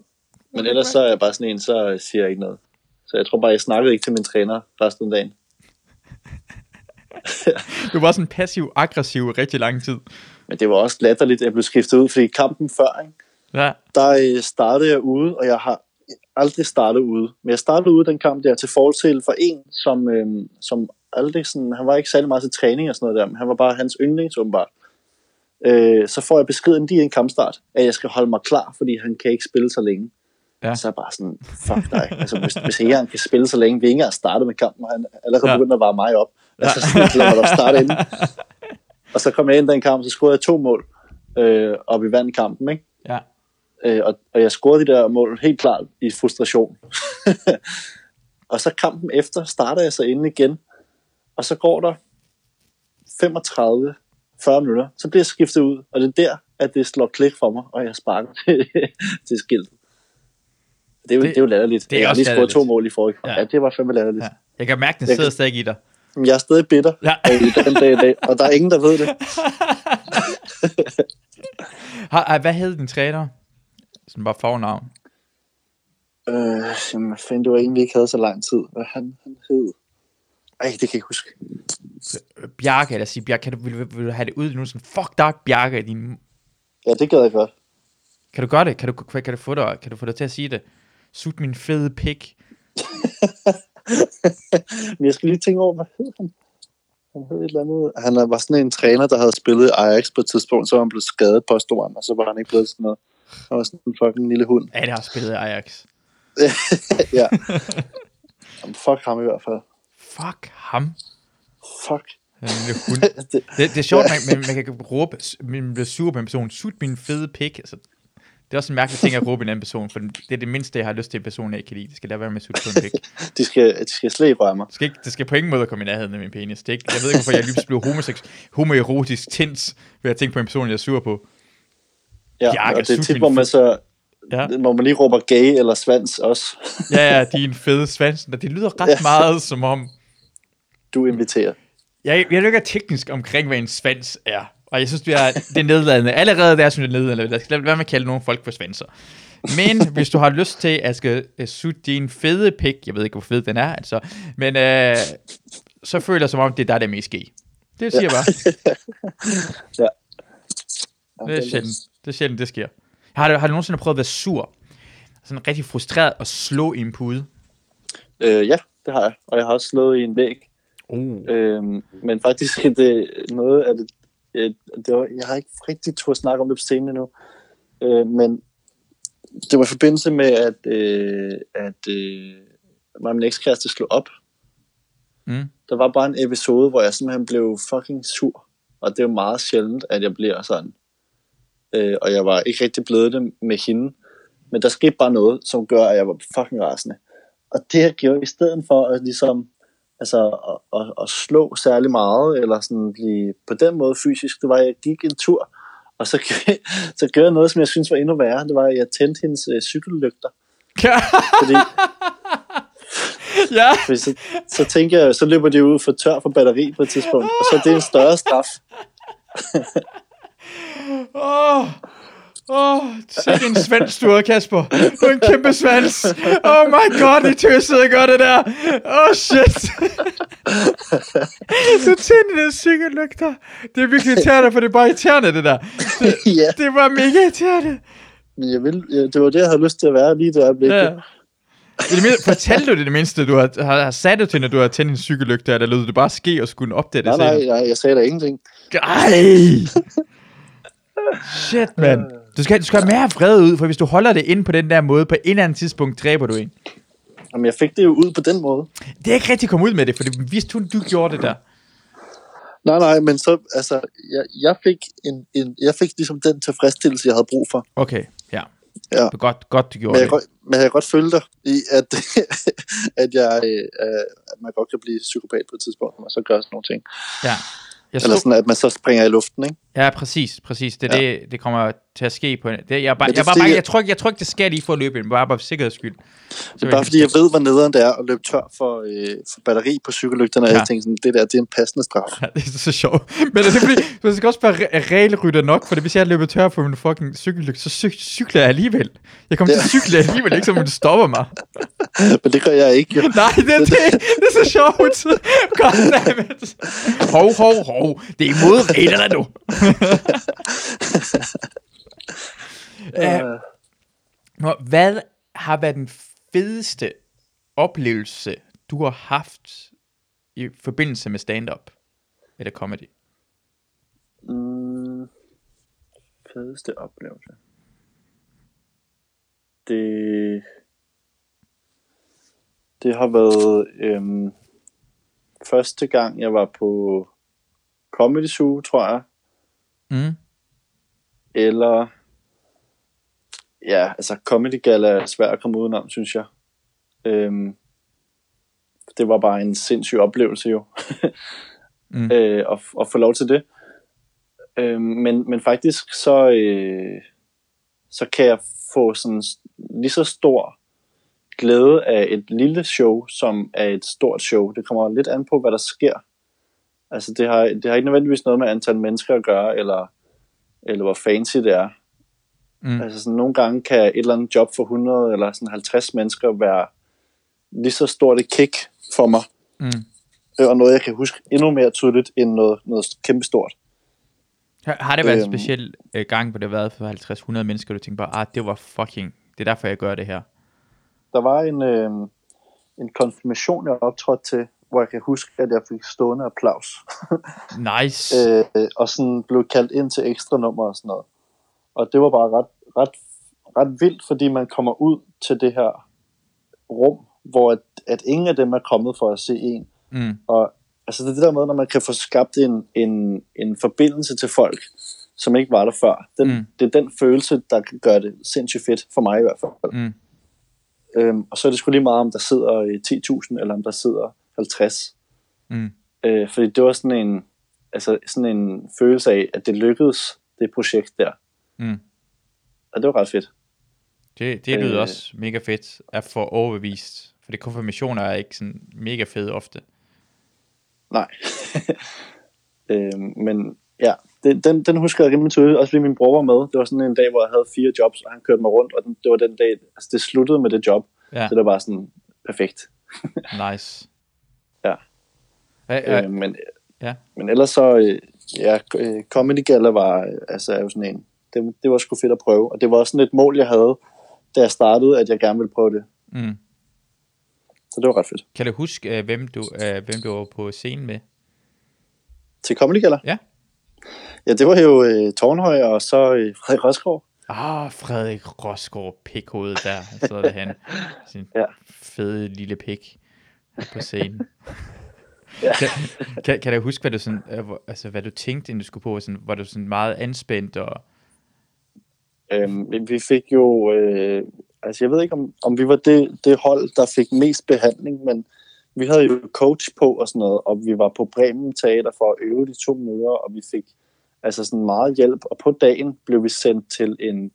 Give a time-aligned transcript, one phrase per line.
[0.53, 2.57] Men ellers så er jeg bare sådan en, så siger jeg ikke noget.
[3.05, 5.33] Så jeg tror bare, jeg snakkede ikke til min træner resten af dagen.
[7.93, 9.97] Du var sådan passiv-aggressiv i rigtig lang tid.
[10.47, 13.13] Men det var også latterligt, at jeg blev skiftet ud, fordi kampen før, ikke?
[13.53, 15.81] Ja, der øh, startede jeg ude, og jeg har
[16.35, 17.31] aldrig startet ude.
[17.43, 20.25] Men jeg startede ude den kamp der til fortil for en, som, øh,
[20.61, 23.35] som aldrig sådan, han var ikke særlig meget til træning og sådan noget der, men
[23.35, 24.69] han var bare hans yndlings åbenbart.
[25.65, 28.97] Øh, så får jeg beskeden lige en kampstart, at jeg skal holde mig klar, fordi
[28.97, 30.11] han kan ikke spille så længe.
[30.63, 30.75] Ja.
[30.75, 31.37] Så er bare sådan,
[31.67, 32.07] fuck dig.
[32.11, 34.91] Altså, hvis, hvis han kan spille så længe, vi ikke engang startet med kampen, og
[34.91, 35.51] han er allerede Ja.
[35.51, 35.57] ja.
[35.57, 36.27] begyndt at varme mig op.
[36.59, 37.97] Altså, så lad mig da starte inden.
[39.13, 40.85] Og så kom jeg ind i den kamp, så scorede jeg to mål,
[41.37, 42.85] øh, og vi vandt kampen, ikke?
[43.09, 43.19] Ja.
[43.85, 46.77] Øh, og, og jeg scorede de der mål helt klart i frustration.
[48.51, 50.59] og så kampen efter starter jeg så inden igen,
[51.35, 51.93] og så går der
[53.19, 53.93] 35
[54.43, 57.33] 40 minutter, så bliver jeg skiftet ud, og det er der, at det slår klik
[57.39, 58.69] for mig, og jeg sparker til,
[59.27, 59.73] til skiltet.
[61.03, 61.89] Det er jo, Det- det, er jo latterligt.
[61.89, 63.31] det er jeg har lige scoret to mål i forrige Ja.
[63.31, 63.39] ja.
[63.39, 64.23] ja, det var fandme latterligt.
[64.23, 64.29] ja.
[64.59, 65.75] Jeg kan mærke, den sidder stadig i dig.
[66.25, 67.15] Jeg er stadig bitter Ja.
[67.65, 69.09] den dag i dag, og der er ingen, der ved det.
[72.11, 73.27] Har, hvad hed din træner?
[74.07, 74.83] Sådan bare fornavn.
[76.29, 76.35] Øh,
[76.93, 78.59] jamen, hvad fanden, det var egentlig ikke havde så lang tid.
[78.73, 79.73] Hvad han, han hed?
[80.59, 81.29] Ej, det kan jeg ikke huske.
[82.57, 84.65] Bjarke, eller sige Bjarke, kan du, vil, vil, vil du have det ud nu?
[84.65, 86.17] Sådan, fuck dig, Bjarke, din...
[86.87, 87.51] Ja, det gad jeg godt.
[88.33, 88.77] Kan du gøre det?
[88.77, 90.61] Kan du, kan, du få dig, kan du få dig til at sige det?
[91.13, 92.35] Sut min fede pik.
[94.97, 96.33] Men jeg skal lige tænke over, hvad hed han?
[97.13, 97.91] Han hed et eller andet.
[98.05, 100.89] Han var sådan en træner, der havde spillet Ajax på et tidspunkt, så var han
[100.89, 102.97] blevet skadet, påstod han, og så var han ikke blevet sådan noget.
[103.49, 104.69] Han var sådan en fucking lille hund.
[104.73, 105.85] Ja, det har spillet Ajax.
[107.19, 107.27] ja.
[108.61, 109.59] Jamen, fuck ham i hvert fald.
[109.99, 110.83] Fuck ham.
[111.87, 112.07] Fuck.
[112.41, 113.01] Den lille hund.
[113.31, 116.25] det, Det, det er sjovt, man, man, man kan råbe, man bliver sur på en
[116.25, 117.59] person, sut min fede pik.
[117.59, 117.77] Altså,
[118.53, 120.47] det er også en mærkelig ting at råbe en anden person, for det er det
[120.47, 121.87] mindste, jeg har lyst til, en person ikke kan lide.
[121.87, 122.91] Det skal da være med at sutte på en pik.
[123.37, 124.67] de, skal, de skal slet ikke røre mig.
[124.67, 126.63] Det skal, ikke, det skal på ingen måde komme i nærheden af min penis.
[126.63, 128.21] Det er ikke, jeg ved ikke, hvorfor jeg lige blev homosex,
[128.51, 131.27] homoerotisk tins ved at tænke på en person, jeg er sur på.
[132.41, 133.77] Ja, Bjarke, og det er tit, hvor man så
[134.31, 136.45] Ja, hvor man lige råber gay eller svans også.
[136.91, 138.25] ja, ja din fede svans.
[138.25, 139.89] Det lyder ret meget som om,
[140.93, 141.53] Du inviterer.
[142.03, 144.52] Jeg, jeg er ikke teknisk omkring, hvad en svans er.
[144.73, 146.11] Og jeg synes, det er, det er nedladende.
[146.11, 147.39] Allerede der synes jeg, det er nedladende.
[147.49, 148.85] Lad være med at kalde nogle folk for svanser.
[149.57, 153.03] Men hvis du har lyst til at skal uh, sutte din fede pik, jeg ved
[153.03, 153.99] ikke, hvor fed den er, altså,
[154.37, 155.17] men uh,
[155.83, 157.33] så føler jeg som om, det er der, der er mest ske.
[157.79, 158.33] Det siger jeg bare.
[159.79, 159.87] Ja.
[161.27, 161.75] Det er sjældent.
[162.05, 162.67] Det er sjældent, det sker.
[163.13, 164.49] Har du, har du nogensinde prøvet at være sur?
[165.23, 167.25] Sådan rigtig frustreret og slå i en pude?
[168.19, 169.13] Øh, ja, det har jeg.
[169.27, 170.49] Og jeg har også slået i en væg.
[170.89, 171.21] Uh.
[171.27, 173.87] Øhm, men faktisk er det noget af det,
[174.35, 174.53] øh,
[174.85, 177.09] det var, jeg har ikke rigtig tur snakke om det på scenen endnu,
[177.83, 178.41] øh, men
[179.51, 182.35] det var i forbindelse med, at, øh, at øh,
[183.01, 184.09] mig og min ekskæreste slog op.
[185.27, 185.43] Mm.
[185.69, 188.47] Der var bare en episode, hvor jeg simpelthen blev fucking sur,
[188.81, 190.73] og det er jo meget sjældent, at jeg bliver sådan.
[191.75, 193.93] Øh, og jeg var ikke rigtig blevet det med hende,
[194.51, 196.95] men der skete bare noget, som gør, at jeg var fucking rasende.
[197.51, 199.49] Og det jeg gjorde, i stedet for at ligesom
[200.03, 200.21] altså
[200.51, 204.57] at, at, at slå særlig meget, eller sådan blive på den måde fysisk, det var,
[204.57, 205.49] at jeg gik en tur,
[205.99, 206.17] og så,
[206.99, 209.19] så gjorde jeg noget, som jeg synes var endnu værre, det var, at jeg tændte
[209.23, 210.29] hendes øh, cykellygter,
[211.41, 211.55] fordi,
[213.59, 213.71] ja.
[213.85, 214.15] fordi så,
[214.47, 217.43] så tænker jeg, så løber de ud for tør for batteri på et tidspunkt, og
[217.49, 218.49] så er det en større straf.
[221.15, 221.67] Oh,
[222.49, 224.63] åh, oh, sikke en svans, du Kasper.
[225.01, 226.05] Du er en kæmpe svans.
[226.43, 228.43] Oh my god, I tøsede godt det der.
[228.85, 229.71] Oh shit.
[231.85, 233.33] du tændte den cykellygter.
[233.75, 235.57] Det er virkelig irriterende, for det er bare irriterende, det der.
[235.99, 237.79] Det, ja, det var mega irriterende.
[238.37, 238.83] men jeg vil,
[239.13, 240.71] det var det, jeg havde lyst til at være lige det øjeblik.
[240.71, 240.89] Ja.
[241.91, 244.41] I det mindste, fortalte du det, det mindste, du har, har, har sat det til,
[244.41, 247.17] når du har tændt en cykellygte, eller lød det bare ske og skulle opdage det
[247.17, 248.39] Nej, nej, nej, jeg sagde da ingenting.
[248.73, 249.23] Ej!
[251.49, 252.22] Shit, mand.
[252.37, 254.51] Du skal, du skal have mere vred ud, for hvis du holder det ind på
[254.51, 256.51] den der måde, på en eller anden tidspunkt dræber du en.
[257.33, 258.67] Jamen, jeg fik det jo ud på den måde.
[259.05, 261.23] Det er ikke rigtig kommet ud med det, for det vidste hun, du gjorde det
[261.23, 261.33] der.
[262.65, 263.73] Nej, nej, men så, altså,
[264.11, 267.65] jeg, jeg, fik en, en, jeg fik ligesom den tilfredsstillelse, jeg havde brug for.
[267.75, 268.41] Okay, ja.
[268.93, 269.07] Ja.
[269.11, 270.09] Det godt, godt du gjorde Men jeg, det.
[270.11, 271.87] godt- men jeg kan godt følge dig i, at,
[273.03, 276.37] at, jeg, øh, at man godt kan blive psykopat på et tidspunkt, og så gør
[276.41, 276.81] sådan nogle ting.
[277.23, 277.35] Ja.
[277.93, 279.55] Jeg Eller så, sådan, at man så springer i luften, ikke?
[279.77, 280.77] Ja, præcis, præcis.
[280.77, 281.11] Det er Ja.
[281.11, 282.49] det, det kommer til at ske på.
[282.49, 284.09] Det, jeg, er bare, det jeg, er er bare, bare, jeg- tror ikke, jeg tror
[284.09, 285.95] ikke, det skal lige for at løbe ind, bare, bare for sikkerheds skyld.
[286.29, 288.81] Så Det er bare fordi, jeg ved, hvor nederen det er at løbe tør for,
[288.87, 290.57] øh, for batteri på cykellygterne, og Ja.
[290.57, 292.21] jeg tænker sådan, det der, det er en passende straf.
[292.21, 293.11] Ja, det er så sjovt.
[293.33, 296.25] Men er det fordi, du skal også være re- regelrytter nok, for hvis jeg løber
[296.25, 298.89] tør på min fucking cykellygt, så cy- cykler jeg alligevel.
[299.29, 299.79] Jeg kommer til at Ja.
[299.79, 301.25] cykle alligevel, ikke som det stopper mig.
[302.23, 303.01] Men det gør jeg ikke, jo.
[303.15, 305.05] Nej, det, det, det er så sjovt.
[305.59, 306.55] Goddammit.
[307.11, 308.01] Hov, hov, hov.
[308.19, 309.25] Det er imod reglerne nu.
[312.97, 313.39] Uh,
[314.37, 315.01] Nå, hvad
[315.35, 315.87] har været den
[316.33, 316.93] fedeste
[317.55, 318.35] oplevelse,
[318.69, 319.71] du har haft
[320.35, 321.71] i forbindelse med stand-up?
[322.39, 322.89] Eller comedy?
[324.23, 325.09] mm,
[326.33, 327.29] fedeste oplevelse.
[329.67, 330.43] Det,
[332.83, 334.31] det har været øhm,
[335.49, 337.09] første gang, jeg var på
[337.91, 339.01] Comedy Zoo, tror jeg.
[339.93, 340.15] Mm.
[341.35, 341.87] Eller,
[343.67, 346.25] ja, altså Comedy Gala er svært at komme udenom, synes jeg.
[347.05, 347.55] Øhm,
[348.97, 350.65] det var bare en sindssyg oplevelse jo.
[351.95, 352.11] Mm.
[352.11, 353.43] øh, at, at få lov til det.
[354.57, 357.01] Øh, men, men faktisk så, øh,
[357.89, 358.39] så kan jeg
[358.73, 359.23] få sådan
[359.81, 360.57] lige så stor
[361.37, 364.51] glæde af et lille show, som af et stort show.
[364.51, 365.93] Det kommer lidt an på, hvad der sker.
[366.93, 369.91] Altså det har, det har ikke nødvendigvis noget med antal mennesker at gøre, eller,
[370.63, 371.69] eller hvor fancy det er.
[372.61, 372.81] Mm.
[372.81, 376.31] Altså sådan, nogle gange kan et eller andet job for 100 eller sådan 50 mennesker
[376.39, 376.65] være
[377.51, 378.55] lige så stort et kick
[378.95, 379.21] for mig,
[379.59, 379.67] Mm.
[380.41, 383.53] øh, og noget jeg kan huske endnu mere tydeligt end noget, noget kæmpestort.
[384.65, 385.31] Har, har det været en Øhm.
[385.31, 388.45] speciel øh, gang, hvor det har været for 50-100 mennesker, du tænker bare, ah, det
[388.45, 390.21] var fucking, det er derfor, jeg gør det her.
[391.13, 391.89] Der var en, øh,
[392.77, 396.67] en konfirmation, jeg optrådte til, hvor jeg kan huske, at jeg fik stående applaus.
[397.71, 398.15] Nice.
[398.55, 401.05] øh, og sådan blev kaldt ind til ekstra nummer og sådan noget.
[401.75, 402.93] Og det var bare ret, ret,
[403.57, 405.87] ret vildt, fordi man kommer ud til det her
[406.69, 409.67] rum, hvor at, at ingen af dem er kommet for at se en.
[409.91, 410.19] Mm.
[410.27, 410.53] Og
[410.87, 414.15] altså det er det der med, når man kan få skabt en, en, en forbindelse
[414.15, 414.59] til folk,
[415.15, 416.07] som ikke var der før.
[416.17, 416.45] Den, Mm.
[416.59, 419.73] Det er den følelse, der gøre det sindssygt fedt, for mig i hvert fald.
[419.73, 419.93] Mm.
[420.97, 423.63] Øhm, og så er det sgu lige meget, om der sidder øh, 10.000, eller om
[423.63, 424.95] der sidder 50.
[425.49, 425.71] Mm.
[426.05, 427.25] Øh, fordi det var sådan en,
[427.73, 431.11] altså sådan en følelse af, at det lykkedes, det projekt der.
[431.59, 431.79] Mm.
[432.71, 433.31] Og det var ret fedt.
[434.19, 434.81] Det, det lyder Øh.
[434.81, 437.15] også mega fedt at få overbevist.
[437.23, 439.61] For det konfirmationer er ikke sådan mega fede ofte.
[440.91, 441.07] Nej.
[442.71, 443.93] øhm, men ja,
[444.23, 446.47] det, den, den husker jeg rimelig tydeligt, også fordi min bror var med.
[446.51, 448.73] Det var sådan en dag, hvor jeg havde fire jobs, og han kørte mig rundt,
[448.73, 450.87] og den, det var den dag, altså det sluttede med det job.
[451.13, 451.91] Ja, Så det var sådan
[452.25, 452.69] perfekt.
[453.51, 453.89] nice.
[455.69, 456.01] Ja.
[456.01, 456.35] Æ, Øh, men,
[456.81, 456.93] ja.
[457.17, 457.99] men ellers så, øh,
[458.39, 462.11] ja, øh, Comedy Gala var, altså er jo sådan en, det, det var sgu fedt
[462.11, 463.77] at prøve, og det var også sådan et mål, jeg havde,
[464.35, 465.83] da jeg startede, at jeg gerne ville prøve det.
[466.07, 466.37] Mm.
[467.71, 468.25] Så det var ret fedt.
[468.35, 470.99] Kan du huske, øh, hvem, du, hvem du var på scenen med?
[472.43, 472.97] Til Comedy Gala?
[473.03, 473.17] Ja.
[474.27, 477.03] Ja, det var jo øh, Tornhøj og så øh, Frederik Rosgaard.
[477.29, 479.81] Ah, Frederik Rosgaard, pikhoved der.
[479.81, 480.53] Så sidder der han.
[481.11, 481.45] Sin Ja.
[481.65, 482.99] fede lille pik
[483.73, 484.21] på scenen.
[485.59, 485.67] Kan,
[486.25, 488.81] kan, kan du huske, hvad du, sådan, øh, altså, hvad du tænkte, inden du skulle
[488.83, 488.99] på?
[488.99, 490.57] Sådan, var du sådan meget anspændt?
[490.57, 490.81] Og,
[492.31, 494.23] Øhm, vi- fik jo, øh,
[494.63, 498.03] altså jeg ved ikke, om, om vi var det, det hold, der fik mest behandling,
[498.03, 498.25] men
[498.75, 502.11] vi havde jo coach på og sådan noget, og vi var på Bremen Teater for
[502.11, 503.65] at øve de to møder, og vi fik
[504.23, 507.31] altså sådan meget hjælp, og på dagen blev vi sendt til en,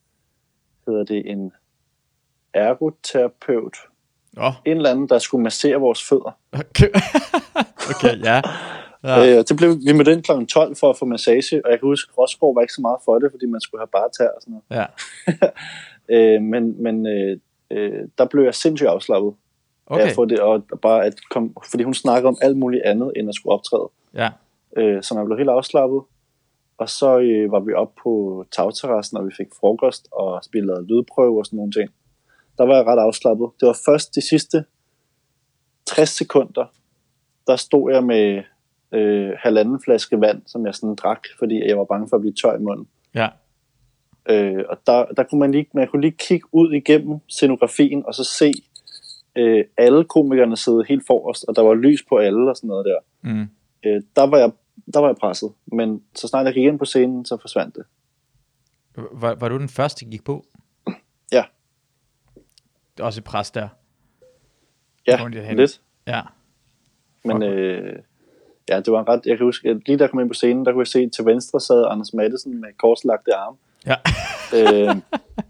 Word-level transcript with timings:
hedder 0.87 1.05
det, 1.05 1.31
en 1.31 1.53
ergoterapeut, 2.55 3.77
oh, 4.37 4.53
en 4.65 4.77
eller 4.77 4.91
anden, 4.91 5.09
der 5.09 5.19
skulle 5.19 5.43
massere 5.43 5.77
vores 5.77 6.09
fødder. 6.09 6.39
okay. 6.53 6.89
okay, 7.91 8.25
ja. 8.25 8.43
ja. 9.05 9.39
Øh, 9.39 9.45
det 9.49 9.57
blev 9.57 9.71
vi 9.87 9.93
mødte 9.93 10.13
ind 10.13 10.23
kl. 10.23 10.45
12 10.45 10.77
for 10.77 10.91
at 10.91 10.97
få 10.99 11.05
massage, 11.05 11.65
og 11.65 11.71
jeg 11.71 11.79
kan 11.79 11.89
huske, 11.89 12.11
at 12.13 12.19
Rosgaard 12.19 12.55
var 12.55 12.61
ikke 12.61 12.73
så 12.73 12.81
meget 12.81 12.99
for 13.05 13.19
det, 13.19 13.31
fordi 13.31 13.47
man 13.47 13.61
skulle 13.61 13.81
have 13.81 13.89
bare 13.93 14.09
tær 14.19 14.31
og 14.37 14.43
sådan 14.43 14.61
noget. 14.71 14.81
ja. 14.81 14.87
Øh, 16.11 16.43
men 16.43 16.83
men 16.83 17.07
øh, 17.07 17.39
øh, 17.71 18.09
der 18.19 18.25
blev 18.25 18.45
jeg 18.45 18.55
sindssygt 18.55 18.89
afslappet. 18.89 19.35
Okay. 19.87 20.01
Okay, 20.01 20.11
At 20.11 20.15
få 20.15 20.25
det, 20.25 20.41
og 20.41 20.63
bare 20.83 21.05
at 21.05 21.15
kom, 21.31 21.57
fordi 21.71 21.85
hun 21.85 21.95
snakkede 21.95 22.29
om 22.29 22.39
alt 22.43 22.57
muligt 22.57 22.83
andet, 22.83 23.13
end 23.17 23.29
at 23.29 23.35
skulle 23.35 23.55
optræde. 23.55 23.89
ja. 24.15 24.31
Øh, 24.77 25.03
så 25.03 25.15
man 25.15 25.27
blev 25.27 25.39
helt 25.39 25.51
afslappet. 25.51 26.03
Og 26.79 26.89
så 26.89 27.19
øh, 27.19 27.53
var 27.53 27.61
vi 27.61 27.73
oppe 27.73 28.01
på 28.03 28.45
tagterrassen, 28.53 29.17
og 29.19 29.27
vi 29.27 29.31
fik 29.37 29.47
frokost, 29.61 30.09
og 30.13 30.41
vi 30.53 30.61
lavede 30.61 30.87
lydprøve 30.87 31.39
og 31.39 31.47
sådan 31.47 31.57
nogle 31.57 31.73
ting. 31.73 31.91
Der 32.59 32.65
var 32.65 32.75
jeg 32.75 32.87
ret 32.87 32.99
afslappet. 32.99 33.51
Det 33.61 33.67
var 33.67 33.79
først 33.87 34.15
de 34.15 34.29
sidste 34.29 34.65
60 35.87 36.09
sekunder, 36.09 36.65
der 37.47 37.57
stod 37.57 37.93
jeg 37.93 38.05
med 38.05 38.43
øh, 38.93 39.31
halvanden 39.39 39.81
flaske 39.85 40.21
vand, 40.21 40.43
som 40.47 40.67
jeg 40.67 40.75
sådan 40.75 40.95
drak, 40.95 41.23
fordi 41.39 41.69
jeg 41.69 41.79
var 41.79 41.85
bange 41.85 42.09
for 42.09 42.17
at 42.17 42.21
blive 42.21 42.35
tør 42.35 42.55
i 42.57 42.63
munden. 42.63 42.89
Ja. 43.15 43.29
Øh, 44.29 44.65
og 44.69 44.79
der, 44.87 45.05
der 45.05 45.23
kunne 45.23 45.39
man 45.39 45.51
lige, 45.51 45.67
man 45.75 45.89
kunne 45.89 46.03
lige 46.03 46.17
kigge 46.19 46.47
ud 46.53 46.73
igennem 46.73 47.19
scenografien, 47.29 48.07
og 48.07 48.15
så 48.15 48.25
se 48.25 48.53
øh, 49.37 49.65
alle 49.77 50.05
komikerne 50.05 50.57
sidde 50.57 50.85
helt 50.89 51.07
forrest, 51.07 51.45
og 51.49 51.57
der 51.57 51.63
var 51.63 51.75
lys 51.75 52.03
på 52.09 52.17
alle 52.17 52.51
og 52.51 52.57
sådan 52.57 52.69
noget 52.69 52.87
der. 52.87 53.31
Mm. 53.31 53.49
Øh, 53.87 54.03
der, 54.17 54.27
var 54.27 54.39
jeg, 54.39 54.51
der 54.95 55.01
var 55.01 55.09
jeg 55.09 55.17
presset, 55.17 55.53
men 55.67 56.03
så 56.15 56.29
snart 56.29 56.47
jeg 56.47 56.55
gik 56.55 56.65
ind 56.65 56.79
på 56.79 56.85
scenen, 56.85 57.25
så 57.25 57.37
forsvandt 57.41 57.77
det. 57.77 57.85
Var, 59.13 59.35
var 59.35 59.49
du 59.49 59.59
den 59.59 59.69
første, 59.69 60.05
der 60.05 60.11
gik 60.11 60.25
på? 60.25 60.45
Ja. 61.33 61.45
Også 63.01 63.21
et 63.21 63.25
pres 63.25 63.51
der. 63.51 63.69
Ja, 65.07 65.17
henne? 65.17 65.55
lidt. 65.55 65.81
Ja. 66.07 66.21
Men 67.25 67.43
øh, 67.43 68.03
ja, 68.69 68.77
det 68.81 68.93
var 68.93 69.09
ret, 69.09 69.21
jeg 69.27 69.37
kan 69.37 69.47
huske, 69.47 69.69
at 69.69 69.77
lige 69.87 69.99
da 69.99 70.05
jeg 70.05 70.11
kom 70.11 70.21
ind 70.21 70.31
på 70.31 70.35
scenen, 70.35 70.67
der 70.67 70.73
kunne 70.73 70.83
jeg 70.83 70.87
se 70.87 71.09
til 71.09 71.25
venstre 71.25 71.61
sad 71.61 71.87
Anders 71.91 72.15
Madsen 72.15 72.61
med 72.61 72.69
korslagte 72.79 73.35
arme. 73.35 73.57
Ja. 73.87 73.95
Øh, 74.53 74.95